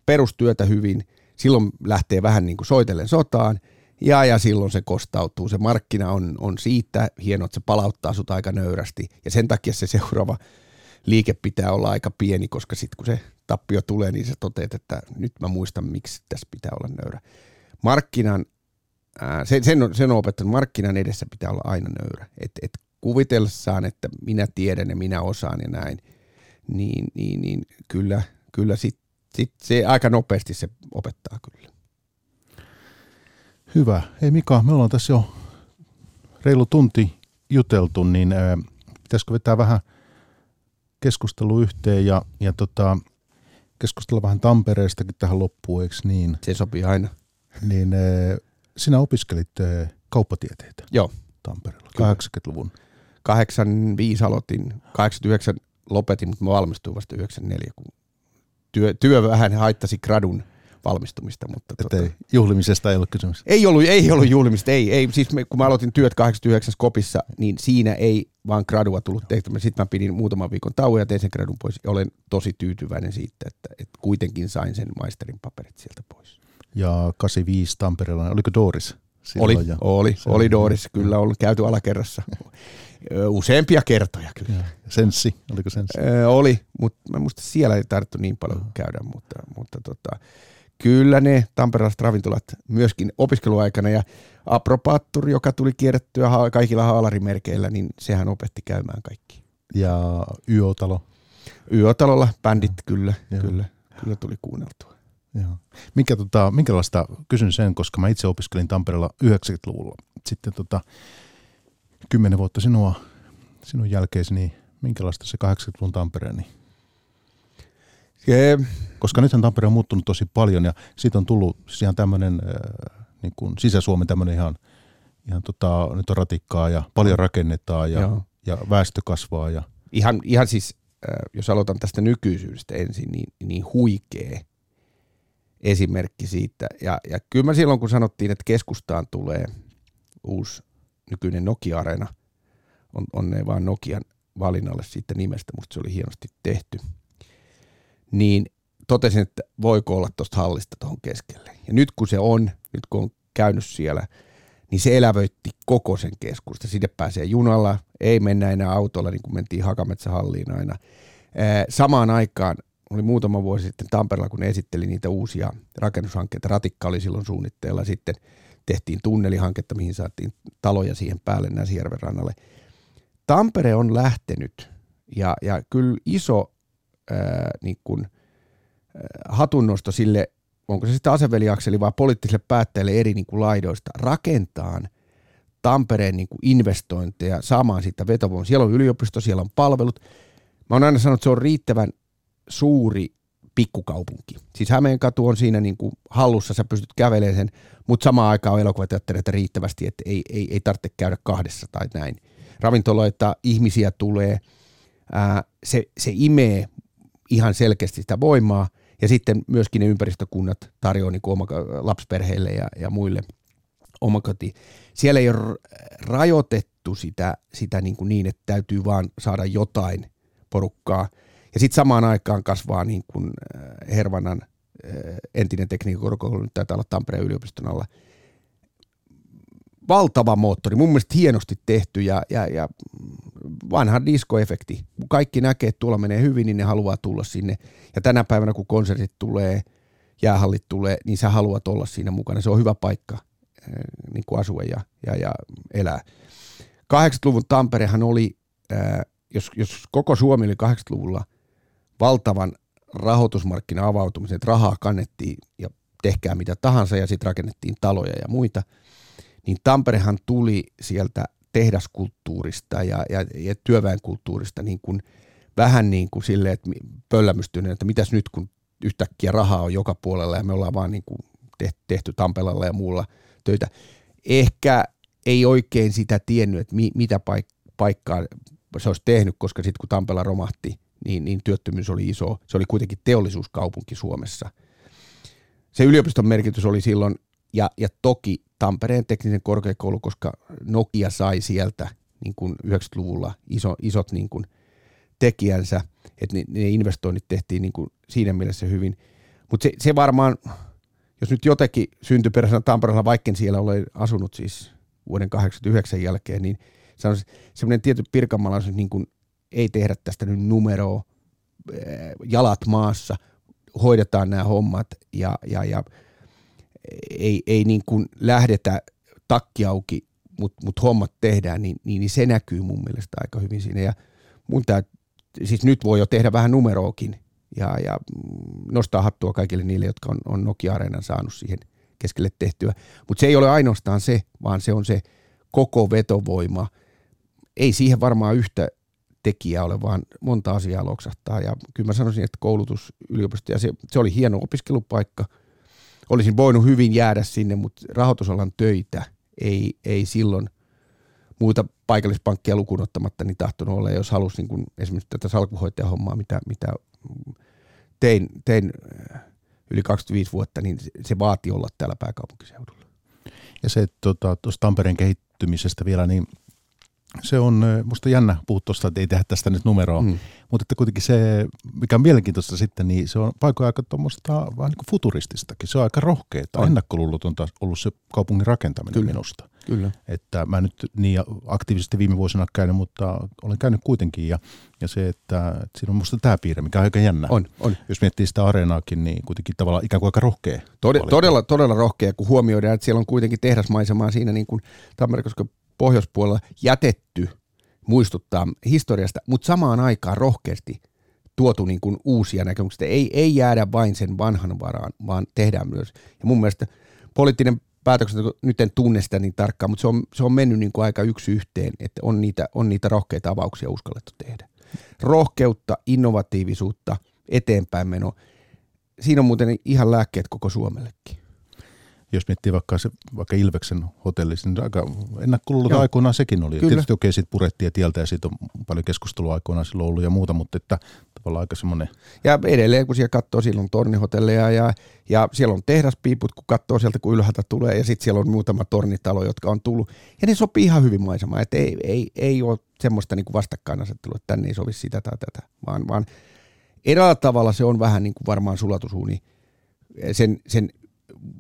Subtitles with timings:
[0.07, 1.05] perustyötä hyvin,
[1.37, 3.61] silloin lähtee vähän niin kuin soitellen sotaan,
[4.05, 5.49] ja, ja silloin se kostautuu.
[5.49, 9.09] Se markkina on, on siitä hieno, että se palauttaa sut aika nöyrästi.
[9.25, 10.37] Ja sen takia se seuraava
[11.07, 15.03] liike pitää olla aika pieni, koska sitten kun se tappio tulee, niin sä toteat, että
[15.17, 17.21] nyt mä muistan, miksi tässä pitää olla nöyrä.
[17.83, 18.45] Markkinan,
[19.21, 22.27] ää, sen, sen, on, sen on opettanut, markkinan edessä pitää olla aina nöyrä.
[22.39, 22.71] Et, et
[23.01, 25.99] kuvitellessaan, että minä tiedän ja minä osaan ja näin,
[26.69, 28.23] niin, niin, niin kyllä,
[28.53, 28.99] kyllä sit,
[29.35, 31.73] sit se aika nopeasti se opettaa kyllä.
[33.75, 34.03] Hyvä.
[34.23, 35.35] Hei Mika, me ollaan tässä jo
[36.45, 37.19] reilu tunti
[37.51, 38.59] juteltu, niin ää,
[39.03, 39.81] pitäisikö vetää vähän
[41.01, 42.99] keskustelu yhteen ja, ja tota,
[43.79, 46.39] keskustella vähän Tampereestakin tähän loppuun, eikö niin?
[46.43, 47.09] Se sopii aina.
[47.63, 48.37] Niin ää,
[48.77, 51.11] sinä opiskelit ää, kauppatieteitä Joo.
[51.43, 52.73] Tampereella, 80-luvun.
[53.23, 55.57] 85 aloitin, 89
[55.91, 57.85] lopetin, mutta mä valmistuin vasta 94, kun
[58.73, 60.43] työ, työ vähän haittasi gradun
[60.85, 61.49] valmistumista.
[61.49, 63.43] Mutta että tota, juhlimisesta ei ollut kysymys.
[63.47, 64.93] Ei ollut, ei ollut juhlimista, ei.
[64.93, 65.09] ei.
[65.13, 69.51] Siis me, kun mä aloitin työt 89 kopissa, niin siinä ei vaan gradua tullut tehty.
[69.59, 71.81] Sitten mä pidin muutaman viikon tauon ja tein sen gradun pois.
[71.87, 76.41] Olen tosi tyytyväinen siitä, että, että kuitenkin sain sen maisterin paperit sieltä pois.
[76.75, 78.97] Ja 85 Tampereella, oliko Doris?
[79.39, 82.23] Oli, ja oli, oli Doris, kyllä on käyty alakerrassa
[83.29, 84.59] useampia kertoja kyllä.
[84.59, 84.65] Ja.
[84.89, 86.01] Senssi, oliko Senssi?
[86.01, 90.19] Ö, oli, mutta mä muista siellä ei tarvittu niin paljon käydä, mutta, mutta tota,
[90.83, 94.03] kyllä ne tamperelaiset ravintolat myöskin opiskeluaikana ja
[94.47, 99.45] Apropaattur, joka tuli kierrettyä kaikilla haalarimerkeillä, niin sehän opetti käymään kaikki.
[99.75, 101.01] Ja Yötalo?
[101.73, 103.65] Yötalolla bändit kyllä, kyllä,
[104.01, 104.95] kyllä tuli kuunneltua.
[105.35, 105.57] Joo.
[105.95, 109.95] Mikä, tota, minkälaista, kysyn sen, koska mä itse opiskelin Tampereella 90-luvulla.
[110.27, 110.81] Sitten tota,
[112.09, 112.95] kymmenen vuotta sinua,
[113.65, 116.47] sinun jälkeesi, niin minkälaista se 80-luvun Tampere, niin
[118.27, 118.59] se,
[118.99, 123.05] koska nythän Tampere on muuttunut tosi paljon ja siitä on tullut siis ihan tämmöinen äh,
[123.23, 124.57] niin kuin Sisä-Suomen tämmöinen ihan,
[125.29, 129.51] ihan tota, nyt on ratikkaa ja paljon rakennetaan ja, ja väestö kasvaa.
[129.51, 129.63] Ja.
[129.93, 130.75] Ihan, ihan siis,
[131.11, 134.41] äh, jos aloitan tästä nykyisyydestä ensin, niin, niin huikee
[135.61, 136.67] esimerkki siitä.
[136.81, 139.45] Ja, ja kyllä mä silloin, kun sanottiin, että keskustaan tulee
[140.25, 140.63] uusi
[141.11, 142.07] nykyinen Nokia-areena,
[142.95, 144.03] on, on ne vaan Nokian
[144.39, 146.79] valinnalle siitä nimestä, musta se oli hienosti tehty,
[148.13, 148.47] niin
[148.89, 151.51] totesin, että voiko olla tuosta hallista tuohon keskelle.
[151.67, 154.07] Ja nyt kun se on, nyt kun on käynyt siellä,
[154.71, 156.69] niin se elävöitti koko sen keskusta.
[156.69, 160.77] Sinne pääsee junalla, ei mennä enää autolla, niin kuin mentiin Hakametsähalliin aina.
[161.69, 162.57] Samaan aikaan
[162.91, 166.49] oli muutama vuosi sitten Tampereella, kun ne esitteli niitä uusia rakennushankkeita.
[166.49, 167.85] Ratikka oli silloin suunnitteilla.
[167.85, 168.15] Sitten
[168.67, 170.33] tehtiin tunnelihanketta, mihin saatiin
[170.63, 172.33] taloja siihen päälle Näsijärven rannalle.
[173.27, 174.71] Tampere on lähtenyt
[175.17, 176.52] ja, ja kyllä iso
[177.11, 178.07] ää, niin ää,
[179.29, 180.31] hatunnosto sille,
[180.69, 184.81] onko se sitten aseveliakseli vai poliittisille päättäjille eri niin kuin laidoista, rakentaa
[185.63, 188.45] Tampereen niin kuin investointeja saamaan siitä vetovoimaa.
[188.45, 190.01] Siellä on yliopisto, siellä on palvelut.
[190.71, 191.89] Mä oon aina sanonut, että se on riittävän
[192.49, 193.15] suuri
[193.55, 194.35] pikkukaupunki.
[194.57, 197.49] Siis Hämeenkatu on siinä niin kuin hallussa, sä pystyt kävelemään sen,
[197.87, 202.17] mutta samaan aikaan on elokuvateattereita riittävästi, että ei, ei, ei tarvitse käydä kahdessa tai näin.
[202.61, 204.39] Ravintoloita, ihmisiä tulee,
[205.13, 206.67] ää, se, se imee
[207.53, 208.69] selkeästi sitä voimaa,
[209.03, 211.47] ja sitten myöskin ne ympäristökunnat tarjoaa niin kuin oma,
[211.81, 213.21] lapsiperheille ja, ja muille
[214.01, 214.53] omakoti.
[214.95, 215.57] Siellä ei ole
[216.01, 220.07] rajoitettu sitä, sitä niin, kuin niin, että täytyy vaan saada jotain
[220.51, 221.09] porukkaa–
[221.55, 226.85] ja sitten samaan aikaan kasvaa niin kuin äh, Hervannan äh, entinen tekniikkakorkeakoulu, nyt taitaa olla
[226.91, 227.85] Tampereen yliopiston alla,
[229.89, 232.69] valtava moottori, mun mielestä hienosti tehty ja, ja, ja
[233.71, 234.85] vanha diskoefekti.
[235.11, 237.57] Kaikki näkee, että tuolla menee hyvin, niin ne haluaa tulla sinne.
[237.95, 239.61] Ja tänä päivänä, kun konsertit tulee,
[240.23, 242.41] jäähallit tulee, niin sä haluat olla siinä mukana.
[242.41, 243.75] Se on hyvä paikka äh,
[244.15, 245.33] niin kuin asua ja, ja, ja
[245.75, 246.01] elää.
[246.95, 248.37] 80-luvun Tamperehan oli,
[249.35, 251.25] jos, jos koko Suomi oli 80-luvulla
[252.01, 252.53] valtavan
[252.95, 255.69] rahoitusmarkkina avautumisen, että rahaa kannettiin ja
[256.03, 258.63] tehkää mitä tahansa ja sitten rakennettiin taloja ja muita,
[259.47, 265.03] niin Tamperehan tuli sieltä tehdaskulttuurista ja, ja, ja työväenkulttuurista niin kuin,
[265.57, 266.71] vähän niin kuin silleen, että
[267.09, 268.51] pöllämystyneen, että mitäs nyt kun
[268.85, 271.19] yhtäkkiä rahaa on joka puolella ja me ollaan vaan niin kuin
[271.89, 273.05] tehty Tampelalla ja muulla
[273.45, 273.67] töitä.
[274.25, 274.85] Ehkä
[275.27, 278.27] ei oikein sitä tiennyt, että mi, mitä paik- paikkaa
[278.79, 282.39] se olisi tehnyt, koska sitten kun Tampella romahti, niin, niin työttömyys oli iso.
[282.47, 284.51] Se oli kuitenkin teollisuuskaupunki Suomessa.
[285.73, 287.15] Se yliopiston merkitys oli silloin,
[287.53, 287.71] ja,
[288.03, 290.33] toki Tampereen tekninen korkeakoulu, koska
[290.65, 291.89] Nokia sai sieltä
[292.25, 294.47] niin kuin 90-luvulla iso, isot niin kuin
[295.19, 295.81] tekijänsä,
[296.19, 298.97] että ne, ne investoinnit tehtiin niin kuin siinä mielessä hyvin.
[299.51, 300.37] Mutta se, se varmaan,
[301.21, 304.73] jos nyt jotenkin syntyi peräisenä Tampereella, vaikka siellä ole asunut siis
[305.09, 306.59] vuoden 89 jälkeen, niin
[307.05, 307.17] on
[307.55, 309.07] semmoinen tietty pirkanmaalaisuus niin kuin
[309.53, 311.03] ei tehdä tästä nyt numeroa,
[312.25, 313.17] jalat maassa,
[313.83, 315.85] hoidetaan nämä hommat ja, ja, ja
[317.11, 318.83] ei, ei niin kuin lähdetä
[319.29, 320.07] takki auki,
[320.41, 323.81] mutta mut hommat tehdään, niin, niin, niin, se näkyy mun mielestä aika hyvin siinä.
[323.81, 323.93] Ja
[324.49, 324.83] mun tää,
[325.45, 327.17] siis nyt voi jo tehdä vähän numeroakin
[327.57, 327.99] ja, ja
[328.73, 331.59] nostaa hattua kaikille niille, jotka on, on Nokia-areenan saanut siihen
[331.99, 332.73] keskelle tehtyä.
[333.09, 335.01] Mutta se ei ole ainoastaan se, vaan se on se
[335.51, 336.67] koko vetovoima.
[337.57, 338.69] Ei siihen varmaan yhtä
[339.23, 341.41] tekijä ole, vaan monta asiaa loksahtaa.
[341.41, 345.25] Ja kyllä mä sanoisin, että koulutus yliopisto, ja se, se oli hieno opiskelupaikka.
[346.11, 349.03] Olisin voinut hyvin jäädä sinne, mutta rahoitusalan töitä
[349.41, 350.49] ei, ei silloin
[351.41, 356.41] muuta paikallispankkia lukuun ottamatta niin tahtonut olla, jos halusi niin kuin esimerkiksi tätä salkuhoitajahommaa, mitä,
[356.49, 356.67] mitä
[358.01, 358.73] tein, tein
[359.71, 362.87] yli 25 vuotta, niin se, vaatii olla täällä pääkaupunkiseudulla.
[363.63, 366.27] Ja se, tuota, tuosta Tampereen kehittymisestä vielä, niin
[367.21, 370.19] se on musta jännä puhua tuosta, että ei tehdä tästä nyt numeroa, mm.
[370.51, 371.47] mutta että kuitenkin se,
[371.81, 375.69] mikä on mielenkiintoista sitten, niin se on paikoin aika tuommoista vähän niin kuin futurististakin.
[375.69, 379.07] Se on aika rohkeaa, ennakkoluulotonta ollut se kaupungin rakentaminen Kyllä.
[379.07, 379.49] minusta.
[379.67, 379.91] Kyllä.
[380.09, 384.39] Että mä nyt niin aktiivisesti viime vuosina käynyt, mutta olen käynyt kuitenkin ja,
[384.81, 387.29] ja se, että, että siinä on musta tämä piirre, mikä on aika jännä.
[387.31, 387.77] On, on.
[387.89, 390.61] Jos miettii sitä areenaakin, niin kuitenkin tavallaan ikään kuin aika rohkea.
[390.87, 394.63] Tod- todella, todella rohkea, kun huomioidaan, että siellä on kuitenkin tehdasmaisemaa siinä niin kuin
[395.83, 397.29] pohjoispuolella jätetty
[397.87, 400.81] muistuttaa historiasta, mutta samaan aikaan rohkeasti
[401.37, 402.89] tuotu niin kuin uusia näkemyksiä.
[402.89, 405.93] Ei, ei jäädä vain sen vanhan varaan, vaan tehdään myös.
[405.97, 406.67] Ja mun mielestä
[407.15, 410.73] poliittinen päätöksenteko, nyt en tunne sitä niin tarkkaan, mutta se on, se on mennyt niin
[410.73, 414.49] kuin aika yksi yhteen, että on niitä, on niitä rohkeita avauksia uskallettu tehdä.
[415.01, 416.97] Rohkeutta, innovatiivisuutta,
[417.29, 418.13] eteenpäin meno.
[419.01, 421.22] Siinä on muuten ihan lääkkeet koko Suomellekin
[422.13, 424.87] jos miettii vaikka, se, vaikka Ilveksen hotelli, niin aika
[425.21, 426.59] ennakkoluulot aikoinaan sekin oli.
[426.59, 426.71] Kyllä.
[426.71, 430.11] Tietysti okei, okay, sitten purettiin tieltä ja siitä on paljon keskustelua aikoinaan silloin ollut ja
[430.11, 430.79] muuta, mutta että
[431.15, 431.89] tavallaan aika semmoinen.
[432.25, 434.73] Ja edelleen, kun siellä katsoo, silloin tornihotelleja ja,
[435.09, 438.65] ja siellä on tehdaspiiput, kun katsoo sieltä, kun ylhäältä tulee ja sitten siellä on muutama
[438.65, 439.89] tornitalo, jotka on tullut.
[440.23, 444.17] Ja ne sopii ihan hyvin maisemaan, että ei, ei, ei ole semmoista niin kuin vastakkainasettelua,
[444.17, 446.07] että tänne ei sovi sitä tai tätä, vaan, vaan
[446.85, 449.19] eräällä tavalla se on vähän niin kuin varmaan sulatusuuni
[450.13, 450.71] sen, sen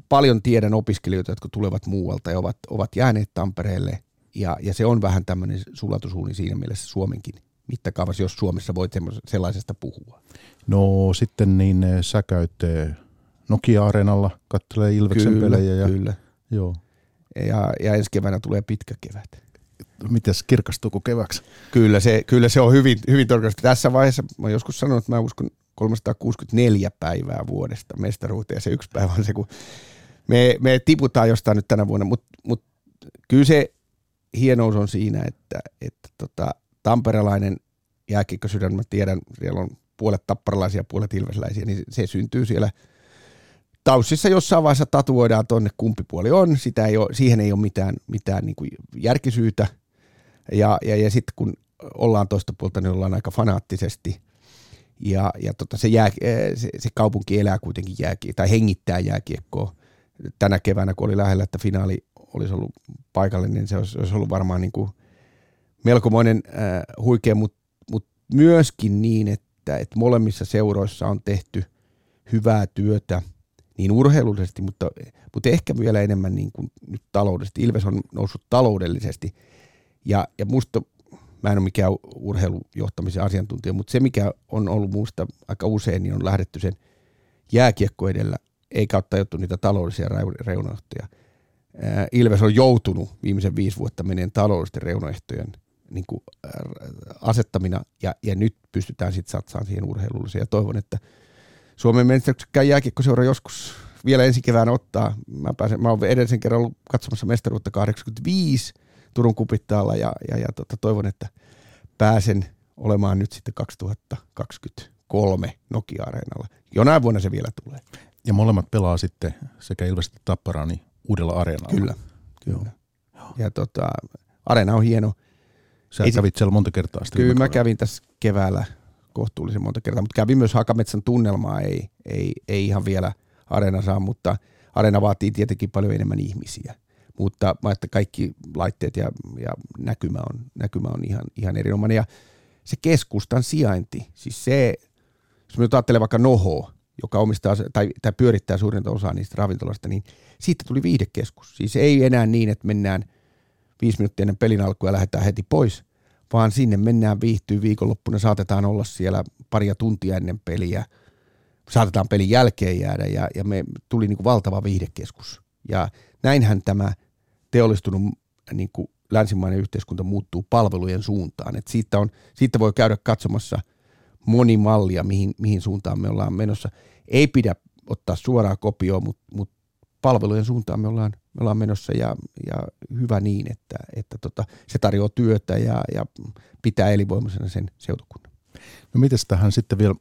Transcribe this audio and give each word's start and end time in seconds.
paljon 0.09 0.43
tiedän 0.43 0.75
opiskelijoita, 0.75 1.33
jotka 1.33 1.49
tulevat 1.53 1.87
muualta 1.87 2.31
ja 2.31 2.39
ovat, 2.39 2.57
ovat 2.71 2.97
jääneet 2.97 3.31
Tampereelle, 3.35 4.03
ja, 4.35 4.57
ja 4.63 4.75
se 4.75 4.87
on 4.87 5.03
vähän 5.03 5.25
tämmöinen 5.25 5.61
sulatusuuni 5.73 6.35
siinä 6.35 6.57
mielessä 6.57 6.87
Suomenkin 6.87 7.35
mittakaavassa, 7.69 8.23
jos 8.23 8.35
Suomessa 8.35 8.75
voit 8.75 8.93
sellaisesta 9.29 9.75
puhua. 9.75 10.23
No 10.67 11.13
sitten 11.15 11.59
niin 11.59 11.85
eh, 11.85 11.99
sä 12.01 12.23
käyt 12.23 12.63
eh, 12.63 12.91
Nokia-areenalla, 13.49 14.31
katselee 14.49 14.95
Ilveksen 14.95 15.33
kyllä, 15.33 15.51
pelejä. 15.51 15.75
Ja, 15.75 15.87
kyllä, 15.87 16.15
joo. 16.51 16.75
Ja, 17.37 17.73
ja 17.81 17.95
ensi 17.95 18.11
keväänä 18.11 18.41
tulee 18.41 18.63
pitkä 18.63 18.95
kevät. 19.01 19.43
Mites 20.11 20.43
kirkastuuko 20.43 21.01
keväksi? 21.01 21.43
Kyllä 21.71 22.01
se, 22.01 22.25
kyllä 22.27 22.49
se 22.49 22.61
on 22.61 22.73
hyvin, 22.73 22.99
hyvin 23.09 23.27
todennäköisesti. 23.27 23.63
Tässä 23.63 23.93
vaiheessa 23.93 24.25
mä 24.39 24.51
joskus 24.51 24.81
sanonut, 24.81 25.03
että 25.03 25.13
mä 25.13 25.21
uskon 25.21 25.51
364 25.74 26.90
päivää 27.01 27.44
vuodesta 27.47 27.97
mestaruuteen. 27.97 28.57
Ja 28.57 28.61
se 28.61 28.70
yksi 28.70 28.89
päivä 28.93 29.12
on 29.19 29.24
se, 29.24 29.32
kun 29.32 29.47
me, 30.28 30.57
me 30.61 30.78
tiputaan 30.85 31.28
jostain 31.28 31.57
nyt 31.57 31.69
tänä 31.69 31.89
vuonna, 31.89 32.07
mutta 32.07 32.27
mut 32.44 32.65
kyllä 33.28 33.44
se 33.44 33.74
hienous 34.36 34.77
on 34.77 34.89
siinä, 34.89 35.23
että, 35.27 35.61
että 35.81 36.09
tota, 36.19 36.51
tamperelainen 36.82 37.57
jääkiekkosydän, 38.11 38.74
mä 38.74 38.82
tiedän, 38.90 39.19
siellä 39.39 39.61
on 39.61 39.69
puolet 39.97 40.27
tapparalaisia, 40.27 40.85
puolet 40.85 41.15
ilvesläisiä, 41.15 41.65
niin 41.65 41.82
se 41.90 42.07
syntyy 42.07 42.47
siellä 42.47 42.70
Taussissa 43.85 44.28
jossain 44.28 44.62
vaiheessa 44.62 44.86
tatuoidaan 44.86 45.47
tonne 45.47 45.70
kumpi 45.77 46.03
puoli 46.09 46.31
on, 46.31 46.57
sitä 46.57 46.86
ei 46.86 46.97
ole, 46.97 47.09
siihen 47.12 47.40
ei 47.40 47.53
ole 47.53 47.61
mitään, 47.61 47.94
mitään 48.07 48.44
niin 48.47 48.57
kuin 48.57 48.70
järkisyytä. 48.97 49.66
Ja, 50.53 50.78
ja, 50.85 50.97
ja 50.97 51.11
sitten 51.11 51.32
kun 51.36 51.53
ollaan 51.94 52.28
toista 52.28 52.53
puolta, 52.59 52.81
niin 52.81 52.93
ollaan 52.93 53.15
aika 53.15 53.31
fanaattisesti– 53.31 54.20
ja, 55.03 55.31
ja 55.43 55.55
tota, 55.55 55.77
se, 55.77 55.89
jää, 55.89 56.11
eh, 56.20 56.53
se, 56.55 56.69
se, 56.79 56.89
kaupunki 56.95 57.41
elää 57.41 57.59
kuitenkin 57.59 57.97
jääkie, 57.99 58.33
tai 58.33 58.51
hengittää 58.51 58.99
jääkiekkoa. 58.99 59.74
Tänä 60.39 60.61
keväänä, 60.61 60.95
kun 60.95 61.09
oli 61.09 61.16
lähellä, 61.16 61.45
että 61.45 61.59
finaali 61.59 62.05
olisi 62.35 62.55
ollut 62.55 62.73
paikallinen, 63.12 63.55
niin 63.55 63.69
se 63.69 63.77
olisi, 63.77 63.99
olisi 63.99 64.15
ollut 64.15 64.31
varmaan 64.31 64.61
niin 64.61 64.73
kuin 64.73 64.91
melkomoinen 65.85 66.43
äh, 66.49 66.83
huikea, 67.05 67.35
mutta 67.35 67.59
mut 67.91 68.07
myöskin 68.35 69.03
niin, 69.03 69.29
että, 69.29 69.77
että 69.77 69.99
molemmissa 69.99 70.45
seuroissa 70.45 71.07
on 71.07 71.20
tehty 71.24 71.65
hyvää 72.33 72.66
työtä 72.66 73.23
niin 73.79 73.93
urheilullisesti, 73.93 74.62
mutta, 74.62 74.91
mutta 75.35 75.49
ehkä 75.49 75.74
vielä 75.79 76.01
enemmän 76.01 76.35
niin 76.35 76.51
kuin 76.53 76.73
nyt 76.87 77.03
taloudellisesti. 77.12 77.62
Ilves 77.62 77.85
on 77.85 78.01
noussut 78.12 78.43
taloudellisesti 78.51 79.35
ja, 80.05 80.29
ja 80.39 80.47
musta 80.47 80.83
mä 81.43 81.51
en 81.51 81.59
ole 81.59 81.64
mikään 81.64 81.93
urheilujohtamisen 82.16 83.23
asiantuntija, 83.23 83.73
mutta 83.73 83.90
se 83.90 84.01
mikä 84.01 84.32
on 84.48 84.69
ollut 84.69 84.90
muusta 84.90 85.27
aika 85.48 85.66
usein, 85.66 86.02
niin 86.02 86.14
on 86.14 86.24
lähdetty 86.24 86.60
sen 86.60 86.73
jääkiekko 87.52 88.09
edellä, 88.09 88.36
eikä 88.70 88.97
ole 88.97 89.05
tajuttu 89.10 89.36
niitä 89.36 89.56
taloudellisia 89.56 90.09
reunaehtoja. 90.40 91.09
Ilves 92.12 92.43
on 92.43 92.55
joutunut 92.55 93.09
viimeisen 93.23 93.56
viisi 93.56 93.77
vuotta 93.77 94.02
meneen 94.02 94.32
taloudellisten 94.32 94.82
reunaehtojen 94.82 95.52
niin 95.90 96.05
kuin, 96.06 96.20
asettamina, 97.20 97.82
ja, 98.02 98.14
ja 98.23 98.35
nyt 98.35 98.56
pystytään 98.73 99.12
sitten 99.12 99.32
satsaamaan 99.32 99.66
siihen 99.66 99.85
urheilulliseen. 99.85 100.43
Ja 100.43 100.47
toivon, 100.47 100.77
että 100.77 100.98
Suomen 101.77 102.06
menestyksekkään 102.06 102.69
jääkiekkoseura 102.69 103.24
joskus 103.24 103.74
vielä 104.05 104.24
ensi 104.24 104.43
kevään 104.43 104.69
ottaa. 104.69 105.14
Mä, 105.27 105.55
pääsen, 105.56 105.82
mä 105.82 105.90
olen 105.90 106.10
edellisen 106.10 106.40
kerran 106.40 106.60
ollut 106.60 106.77
katsomassa 106.90 107.27
mestaruutta 107.27 107.70
85, 107.70 108.74
Turun 109.14 109.34
kupittaalla 109.34 109.97
ja, 109.97 110.12
ja, 110.30 110.39
ja 110.39 110.47
tota, 110.56 110.76
toivon, 110.76 111.06
että 111.06 111.28
pääsen 111.98 112.44
olemaan 112.76 113.18
nyt 113.18 113.32
sitten 113.32 113.55
2023 113.55 115.59
Nokia-areenalla. 115.70 116.47
Jonain 116.74 117.02
vuonna 117.02 117.20
se 117.20 117.30
vielä 117.30 117.48
tulee. 117.64 117.80
Ja 118.26 118.32
molemmat 118.32 118.70
pelaa 118.70 118.97
sitten 118.97 119.34
sekä 119.60 119.84
Ilves 119.84 120.06
että 120.06 120.20
Tappara 120.24 120.66
niin 120.66 120.80
uudella 121.09 121.32
areenalla. 121.32 121.78
Kyllä, 121.78 121.94
kyllä. 122.44 122.70
Joo. 123.14 123.34
Ja 123.39 123.51
tota, 123.51 123.89
areena 124.47 124.74
on 124.74 124.82
hieno. 124.82 125.12
Sä 125.90 126.05
Ei, 126.05 126.12
kävit 126.12 126.36
siellä 126.36 126.52
monta 126.52 126.70
kertaa 126.70 127.05
sitten. 127.05 127.22
Kyllä 127.22 127.34
mä 127.34 127.48
kävin 127.48 127.76
tässä 127.76 128.02
keväällä 128.20 128.64
kohtuullisen 129.12 129.62
monta 129.62 129.80
kertaa, 129.80 130.02
mutta 130.02 130.16
kävin 130.16 130.39
myös 130.39 130.55
Hakametsän 130.55 131.02
tunnelmaa, 131.02 131.60
ei, 131.60 131.89
ei, 132.05 132.32
ei 132.48 132.66
ihan 132.66 132.84
vielä 132.84 133.12
areena 133.47 133.82
saa, 133.82 134.01
mutta 134.01 134.36
areena 134.74 135.01
vaatii 135.01 135.30
tietenkin 135.30 135.70
paljon 135.70 135.94
enemmän 135.94 136.18
ihmisiä 136.18 136.74
mutta 137.18 137.55
että 137.72 137.89
kaikki 137.89 138.32
laitteet 138.56 138.97
ja, 138.97 139.09
ja 139.39 139.51
näkymä, 139.78 140.18
on, 140.18 140.40
näkymä 140.55 140.89
on 140.89 141.05
ihan, 141.05 141.24
ihan 141.36 141.56
erinomainen. 141.56 141.97
Ja 141.97 142.05
se 142.64 142.76
keskustan 142.82 143.43
sijainti, 143.43 144.06
siis 144.14 144.44
se, 144.44 144.74
jos 145.48 145.59
me 145.59 145.68
ajattelee 145.72 146.01
vaikka 146.01 146.18
Noho, 146.18 146.70
joka 147.02 147.18
omistaa 147.18 147.56
tai, 147.72 147.89
tai 148.02 148.12
pyörittää 148.16 148.59
suurinta 148.59 148.90
osaa 148.90 149.14
niistä 149.14 149.34
ravintoloista, 149.39 149.89
niin 149.89 150.05
siitä 150.40 150.64
tuli 150.68 150.82
viidekeskus. 150.82 151.56
Siis 151.56 151.76
ei 151.76 152.05
enää 152.05 152.26
niin, 152.26 152.48
että 152.48 152.66
mennään 152.66 153.05
viisi 153.82 153.98
minuuttia 153.98 154.22
ennen 154.22 154.36
pelin 154.36 154.60
alkua 154.60 154.89
ja 154.89 154.93
lähdetään 154.93 155.24
heti 155.24 155.43
pois, 155.43 155.84
vaan 156.32 156.52
sinne 156.52 156.76
mennään 156.76 157.20
viihtyy 157.20 157.62
viikonloppuna, 157.62 158.18
saatetaan 158.18 158.64
olla 158.64 158.84
siellä 158.84 159.24
paria 159.51 159.74
tuntia 159.74 160.16
ennen 160.16 160.40
peliä, 160.44 160.84
saatetaan 161.70 162.09
pelin 162.09 162.30
jälkeen 162.30 162.80
jäädä 162.80 163.06
ja, 163.06 163.28
ja 163.34 163.44
me 163.44 163.64
tuli 163.89 164.09
niin 164.09 164.16
kuin 164.16 164.24
valtava 164.24 164.62
viihdekeskus. 164.62 165.43
Ja 165.68 165.89
näinhän 166.23 166.62
tämä 166.65 166.93
teollistunut 167.51 168.03
niin 168.53 168.70
kuin 168.73 168.89
länsimainen 169.11 169.61
yhteiskunta 169.61 170.03
muuttuu 170.03 170.47
palvelujen 170.51 171.03
suuntaan. 171.03 171.57
Et 171.57 171.69
siitä, 171.69 171.99
on, 171.99 172.11
siitä 172.35 172.59
voi 172.59 172.73
käydä 172.73 172.97
katsomassa 173.03 173.59
moni 174.27 174.57
mallia, 174.57 175.03
mihin, 175.03 175.35
mihin 175.39 175.61
suuntaan 175.61 176.01
me 176.01 176.09
ollaan 176.09 176.32
menossa. 176.32 176.69
Ei 177.09 177.27
pidä 177.27 177.55
ottaa 177.86 178.16
suoraa 178.16 178.57
kopioa, 178.57 179.01
mutta 179.01 179.23
mut 179.35 179.51
palvelujen 180.03 180.44
suuntaan 180.44 180.81
me 180.81 180.89
ollaan, 180.89 181.12
me 181.15 181.39
ollaan 181.40 181.57
menossa 181.57 181.93
ja, 181.93 182.16
ja 182.47 182.55
hyvä 183.01 183.20
niin, 183.20 183.53
että, 183.53 183.77
että 183.97 184.19
tota, 184.20 184.44
se 184.69 184.78
tarjoaa 184.78 185.09
työtä 185.09 185.59
ja, 185.59 185.81
ja 185.94 186.07
pitää 186.62 186.90
elinvoimaisena 186.90 187.49
sen 187.49 187.70
seutukunnan. 187.78 188.32
No 188.94 189.01
miten 189.01 189.19
tähän 189.28 189.53
sitten 189.53 189.78
vielä 189.78 189.94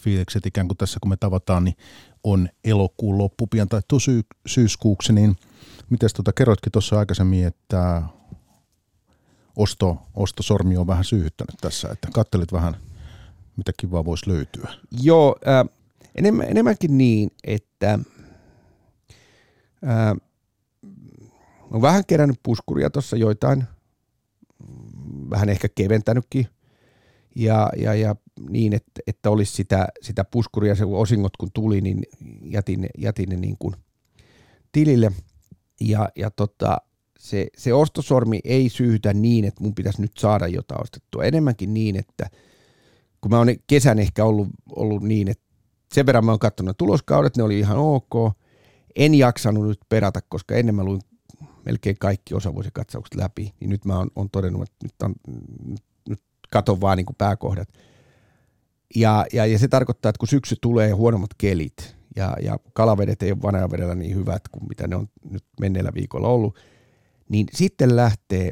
markkinafiilikset 0.00 0.46
ikään 0.46 0.68
kuin 0.68 0.78
tässä 0.78 0.98
kun 1.02 1.08
me 1.08 1.16
tavataan, 1.16 1.64
niin 1.64 1.76
on 2.24 2.48
elokuun 2.64 3.18
loppu 3.18 3.46
pian 3.46 3.68
tai 3.68 3.80
syy, 4.00 4.22
syyskuuksi, 4.46 5.12
niin– 5.12 5.36
Miten 5.90 6.08
tuota, 6.16 6.32
kerroitkin 6.32 6.72
tuossa 6.72 6.98
aikaisemmin, 6.98 7.46
että 7.46 8.02
osto, 9.56 9.98
ostosormi 10.14 10.76
on 10.76 10.86
vähän 10.86 11.04
syyhyttänyt 11.04 11.56
tässä, 11.60 11.88
että 11.88 12.08
kattelit 12.12 12.52
vähän, 12.52 12.76
mitä 13.56 13.72
kivaa 13.76 14.04
voisi 14.04 14.30
löytyä. 14.30 14.74
Joo, 15.02 15.36
äh, 15.48 15.76
enemmän, 16.14 16.46
enemmänkin 16.50 16.98
niin, 16.98 17.30
että 17.44 17.98
ää, 19.84 20.16
olen 21.70 21.82
vähän 21.82 22.06
kerännyt 22.06 22.40
puskuria 22.42 22.90
tuossa 22.90 23.16
joitain, 23.16 23.64
vähän 25.30 25.48
ehkä 25.48 25.68
keventänytkin, 25.74 26.46
ja, 27.40 27.70
ja, 27.76 27.94
ja 27.94 28.16
niin, 28.50 28.72
että, 28.72 29.00
että 29.06 29.30
olisi 29.30 29.52
sitä, 29.52 29.88
sitä 30.02 30.24
puskuria, 30.24 30.74
se 30.74 30.84
osingot 30.84 31.36
kun 31.36 31.52
tuli, 31.54 31.80
niin 31.80 32.02
jätin, 32.44 32.86
jätin 32.98 33.28
ne 33.28 33.36
niin 33.36 33.56
kuin 33.58 33.74
tilille, 34.72 35.12
ja, 35.80 36.08
ja 36.16 36.30
tota, 36.30 36.78
se, 37.18 37.46
se 37.56 37.74
ostosormi 37.74 38.40
ei 38.44 38.68
syytä 38.68 39.14
niin, 39.14 39.44
että 39.44 39.62
mun 39.62 39.74
pitäisi 39.74 40.02
nyt 40.02 40.16
saada 40.18 40.46
jotain 40.46 40.82
ostettua. 40.82 41.24
Enemmänkin 41.24 41.74
niin, 41.74 41.96
että 41.96 42.30
kun 43.20 43.30
mä 43.30 43.38
oon 43.38 43.48
kesän 43.66 43.98
ehkä 43.98 44.24
ollut, 44.24 44.48
ollut 44.76 45.02
niin, 45.02 45.28
että 45.28 45.44
sen 45.94 46.06
verran 46.06 46.24
mä 46.24 46.32
oon 46.32 46.38
katsonut 46.38 46.76
tuloskaudet, 46.76 47.36
ne 47.36 47.42
oli 47.42 47.58
ihan 47.58 47.76
ok. 47.76 48.14
En 48.96 49.14
jaksanut 49.14 49.68
nyt 49.68 49.80
perata, 49.88 50.20
koska 50.28 50.54
ennen 50.54 50.74
mä 50.74 50.84
luin 50.84 51.00
melkein 51.64 51.96
kaikki 51.98 52.34
osavuosikatsaukset 52.34 53.14
läpi, 53.14 53.54
niin 53.60 53.70
nyt 53.70 53.84
mä 53.84 53.98
oon, 53.98 54.10
oon 54.16 54.30
todennut, 54.30 54.62
että 54.62 54.76
nyt, 54.82 55.02
on, 55.02 55.14
nyt, 55.64 55.82
katon 56.50 56.80
vaan 56.80 56.96
niin 56.96 57.06
kuin 57.06 57.16
pääkohdat. 57.16 57.68
Ja, 58.96 59.26
ja, 59.32 59.46
ja, 59.46 59.58
se 59.58 59.68
tarkoittaa, 59.68 60.10
että 60.10 60.18
kun 60.18 60.28
syksy 60.28 60.56
tulee 60.60 60.90
huonommat 60.90 61.30
kelit 61.38 61.96
ja, 62.16 62.36
ja 62.42 62.58
kalavedet 62.72 63.22
ei 63.22 63.32
ole 63.32 63.42
vanajavedellä 63.42 63.94
niin 63.94 64.16
hyvät 64.16 64.48
kuin 64.48 64.68
mitä 64.68 64.88
ne 64.88 64.96
on 64.96 65.08
nyt 65.30 65.44
menneellä 65.60 65.90
viikolla 65.94 66.28
ollut, 66.28 66.58
niin 67.28 67.46
sitten 67.52 67.96
lähtee, 67.96 68.50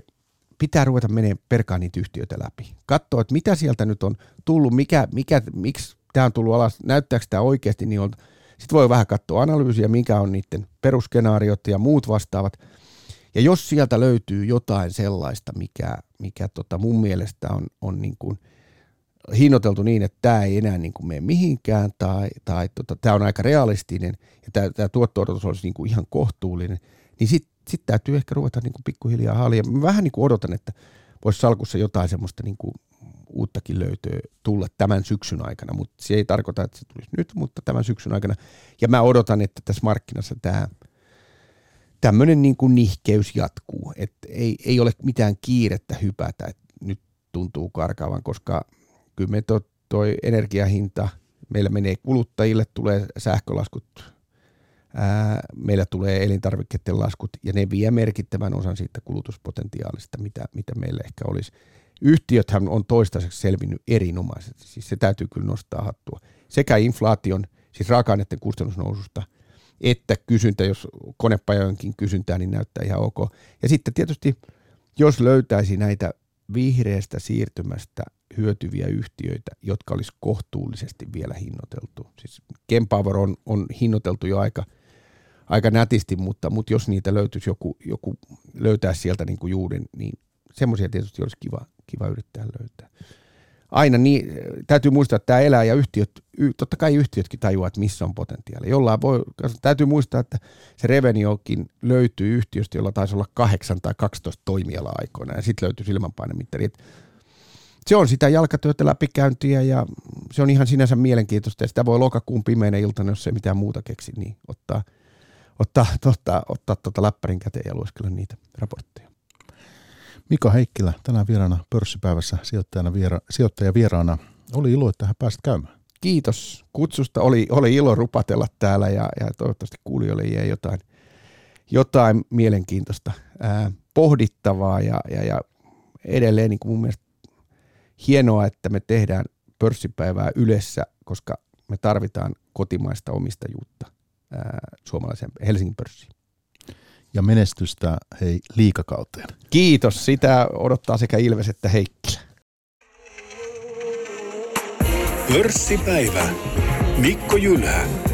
pitää 0.58 0.84
ruveta 0.84 1.08
menemään 1.08 1.38
perkaan 1.48 1.80
niitä 1.80 2.00
yhtiöitä 2.00 2.36
läpi. 2.38 2.74
Katsoa, 2.86 3.20
että 3.20 3.32
mitä 3.32 3.54
sieltä 3.54 3.86
nyt 3.86 4.02
on 4.02 4.16
tullut, 4.44 4.72
mikä, 4.72 5.08
mikä, 5.14 5.42
miksi 5.54 5.96
tämä 6.12 6.26
on 6.26 6.32
tullut 6.32 6.54
alas, 6.54 6.76
näyttääkö 6.84 7.26
tämä 7.30 7.40
oikeasti 7.40 7.86
niin 7.86 8.00
on. 8.00 8.10
Sitten 8.58 8.76
voi 8.76 8.88
vähän 8.88 9.06
katsoa 9.06 9.42
analyysiä, 9.42 9.88
mikä 9.88 10.20
on 10.20 10.32
niiden 10.32 10.66
perusskenaariot 10.80 11.66
ja 11.66 11.78
muut 11.78 12.08
vastaavat. 12.08 12.52
Ja 13.34 13.40
jos 13.40 13.68
sieltä 13.68 14.00
löytyy 14.00 14.44
jotain 14.44 14.90
sellaista, 14.90 15.52
mikä, 15.56 15.98
mikä 16.18 16.48
tota 16.48 16.78
mun 16.78 17.00
mielestä 17.00 17.48
on, 17.50 17.66
on 17.80 18.02
niin 18.02 18.14
kuin 18.18 18.38
hinnoiteltu 19.38 19.82
niin, 19.82 20.02
että 20.02 20.18
tämä 20.22 20.44
ei 20.44 20.58
enää 20.58 20.78
niin 20.78 20.92
kuin 20.92 21.06
mene 21.06 21.20
mihinkään 21.20 21.90
tai, 21.98 22.28
tai 22.44 22.68
tota, 22.74 22.96
tämä 22.96 23.14
on 23.14 23.22
aika 23.22 23.42
realistinen 23.42 24.14
ja 24.20 24.48
tämä, 24.52 24.70
tämä 24.70 24.88
tuotto-odotus 24.88 25.44
olisi 25.44 25.62
niin 25.62 25.74
kuin 25.74 25.90
ihan 25.90 26.04
kohtuullinen, 26.10 26.78
niin 27.20 27.28
sitten 27.28 27.52
sit 27.68 27.82
täytyy 27.86 28.16
ehkä 28.16 28.34
ruveta 28.34 28.60
niin 28.62 28.72
kuin 28.72 28.84
pikkuhiljaa 28.84 29.34
haalia. 29.34 29.62
Mä 29.62 29.82
vähän 29.82 30.04
niin 30.04 30.12
kuin 30.12 30.24
odotan, 30.24 30.52
että 30.52 30.72
voisi 31.24 31.40
salkussa 31.40 31.78
jotain 31.78 32.08
semmoista 32.08 32.42
niin 32.42 32.56
kuin 32.58 32.74
uuttakin 33.28 33.78
löytöä 33.78 34.20
tulla 34.42 34.66
tämän 34.78 35.04
syksyn 35.04 35.48
aikana, 35.48 35.72
mutta 35.74 35.94
se 36.00 36.14
ei 36.14 36.24
tarkoita, 36.24 36.62
että 36.62 36.78
se 36.78 36.84
tulisi 36.92 37.10
nyt, 37.16 37.32
mutta 37.34 37.62
tämän 37.64 37.84
syksyn 37.84 38.12
aikana. 38.12 38.34
Ja 38.80 38.88
mä 38.88 39.02
odotan, 39.02 39.40
että 39.40 39.62
tässä 39.64 39.80
markkinassa 39.84 40.34
tämä 40.42 40.68
tämmöinen 42.00 42.42
niin 42.42 42.56
kuin 42.56 42.74
nihkeys 42.74 43.36
jatkuu, 43.36 43.92
että 43.96 44.28
ei, 44.28 44.56
ei 44.64 44.80
ole 44.80 44.90
mitään 45.02 45.34
kiirettä 45.40 45.94
hypätä, 46.02 46.46
että 46.46 46.64
nyt 46.80 47.00
tuntuu 47.32 47.68
karkaavan, 47.68 48.22
koska 48.22 48.66
kyllä 49.16 49.30
me 49.30 49.42
to, 49.42 49.60
toi 49.88 50.14
energiahinta, 50.22 51.08
meillä 51.48 51.70
menee 51.70 51.94
kuluttajille, 52.02 52.64
tulee 52.74 53.06
sähkölaskut, 53.18 54.14
ää, 54.94 55.40
meillä 55.56 55.86
tulee 55.86 56.24
elintarvikkeiden 56.24 56.98
laskut 56.98 57.30
ja 57.42 57.52
ne 57.52 57.70
vie 57.70 57.90
merkittävän 57.90 58.54
osan 58.54 58.76
siitä 58.76 59.00
kulutuspotentiaalista, 59.04 60.18
mitä, 60.18 60.44
mitä 60.54 60.72
meillä 60.74 61.00
ehkä 61.04 61.24
olisi. 61.28 61.52
Yhtiöthän 62.02 62.68
on 62.68 62.84
toistaiseksi 62.84 63.40
selvinnyt 63.40 63.82
erinomaisesti, 63.88 64.64
siis 64.66 64.88
se 64.88 64.96
täytyy 64.96 65.26
kyllä 65.34 65.46
nostaa 65.46 65.82
hattua. 65.82 66.20
Sekä 66.48 66.76
inflaation, 66.76 67.44
siis 67.72 67.88
raaka-aineiden 67.88 68.40
kustannusnoususta– 68.40 69.22
että 69.80 70.14
kysyntä, 70.26 70.64
jos 70.64 70.88
konepajojenkin 71.16 71.94
kysyntää, 71.96 72.38
niin 72.38 72.50
näyttää 72.50 72.84
ihan 72.84 73.00
ok. 73.00 73.32
Ja 73.62 73.68
sitten 73.68 73.94
tietysti, 73.94 74.38
jos 74.98 75.20
löytäisi 75.20 75.76
näitä 75.76 76.10
vihreästä 76.54 77.18
siirtymästä 77.18 78.02
hyötyviä 78.36 78.86
yhtiöitä, 78.86 79.50
jotka 79.62 79.94
olisi 79.94 80.12
kohtuullisesti 80.20 81.06
vielä 81.12 81.34
hinnoiteltu. 81.34 82.06
Siis 82.20 82.42
Kempower 82.66 83.16
on, 83.16 83.36
on 83.46 83.66
hinnoiteltu 83.80 84.26
jo 84.26 84.38
aika, 84.38 84.64
aika 85.46 85.70
nätisti, 85.70 86.16
mutta, 86.16 86.50
mutta 86.50 86.72
jos 86.72 86.88
niitä 86.88 87.14
löytyisi 87.14 87.50
joku, 87.50 87.76
joku 87.84 88.14
löytää 88.54 88.94
sieltä 88.94 89.24
niin 89.24 89.38
kuin 89.38 89.50
juuden, 89.50 89.82
niin 89.96 90.18
semmoisia 90.54 90.88
tietysti 90.88 91.22
olisi 91.22 91.36
kiva, 91.40 91.66
kiva 91.86 92.08
yrittää 92.08 92.44
löytää 92.60 92.88
aina 93.70 93.98
niin, 93.98 94.32
täytyy 94.66 94.90
muistaa, 94.90 95.16
että 95.16 95.26
tämä 95.26 95.40
elää 95.40 95.64
ja 95.64 95.74
yhtiöt, 95.74 96.10
totta 96.56 96.76
kai 96.76 96.94
yhtiötkin 96.94 97.40
tajuaa, 97.40 97.68
että 97.68 97.80
missä 97.80 98.04
on 98.04 98.14
potentiaali. 98.14 98.70
Jollain 98.70 99.00
voi, 99.00 99.22
täytyy 99.62 99.86
muistaa, 99.86 100.20
että 100.20 100.38
se 100.76 100.86
reveniokin 100.86 101.70
löytyy 101.82 102.36
yhtiöstä, 102.36 102.78
jolla 102.78 102.92
taisi 102.92 103.14
olla 103.14 103.26
8 103.34 103.80
tai 103.80 103.94
12 103.96 104.42
toimiala 104.44 104.92
aikoina 104.98 105.34
ja 105.34 105.42
sitten 105.42 105.66
löytyy 105.66 105.86
silmänpainemittari. 105.86 106.68
Se 107.86 107.96
on 107.96 108.08
sitä 108.08 108.28
jalkatyötä 108.28 108.84
läpikäyntiä 108.84 109.62
ja 109.62 109.86
se 110.32 110.42
on 110.42 110.50
ihan 110.50 110.66
sinänsä 110.66 110.96
mielenkiintoista 110.96 111.64
ja 111.64 111.68
sitä 111.68 111.84
voi 111.84 111.98
lokakuun 111.98 112.44
pimeänä 112.44 112.78
iltana, 112.78 113.10
jos 113.10 113.26
ei 113.26 113.32
mitään 113.32 113.56
muuta 113.56 113.82
keksi, 113.82 114.12
niin 114.16 114.36
ottaa, 114.48 114.82
ottaa, 115.58 115.86
ottaa, 116.06 116.42
ottaa 116.48 116.76
tuota 116.76 117.02
läppärin 117.02 117.38
käteen 117.38 117.64
ja 117.66 117.74
lueskella 117.74 118.10
niitä 118.10 118.36
raportteja. 118.58 119.07
Mika 120.30 120.50
Heikkilä 120.50 120.92
tänään 121.02 121.26
vieraana 121.26 121.64
pörssipäivässä 121.70 122.38
sijoittajana 122.42 122.92
viera, 122.92 123.18
sijoittaja 123.30 123.74
vieraana. 123.74 124.18
Oli 124.54 124.72
ilo, 124.72 124.88
että 124.88 125.06
hän 125.06 125.14
pääsit 125.18 125.40
käymään. 125.42 125.78
Kiitos 126.00 126.64
kutsusta. 126.72 127.20
Oli, 127.20 127.46
oli 127.50 127.74
ilo 127.74 127.94
rupatella 127.94 128.46
täällä 128.58 128.88
ja, 128.88 129.08
ja 129.20 129.26
toivottavasti 129.38 129.76
kuulijoille 129.84 130.22
jäi 130.22 130.48
jotain, 130.48 130.80
jotain 131.70 132.24
mielenkiintoista 132.30 133.12
ää, 133.40 133.72
pohdittavaa 133.94 134.80
ja, 134.80 135.00
ja, 135.10 135.24
ja 135.24 135.40
edelleen 136.04 136.50
niin 136.50 136.58
kuin 136.58 136.72
mun 136.72 136.80
mielestä 136.80 137.04
hienoa, 138.08 138.46
että 138.46 138.68
me 138.68 138.80
tehdään 138.80 139.24
pörssipäivää 139.58 140.30
yleensä, 140.34 140.82
koska 141.04 141.34
me 141.68 141.76
tarvitaan 141.76 142.34
kotimaista 142.52 143.12
omistajuutta 143.12 143.86
ää, 144.32 144.58
suomalaisen 144.84 145.30
Helsingin 145.46 145.74
pörssiin 145.74 146.17
ja 147.14 147.22
menestystä 147.22 147.96
hei 148.20 148.40
liikakauteen. 148.54 149.26
Kiitos, 149.50 150.04
sitä 150.04 150.46
odottaa 150.52 150.96
sekä 150.96 151.16
Ilves 151.16 151.48
että 151.48 151.68
Heikkilä. 151.68 152.20
Pörssipäivä. 155.32 156.28
Mikko 156.96 157.36
Jylhä. 157.36 158.07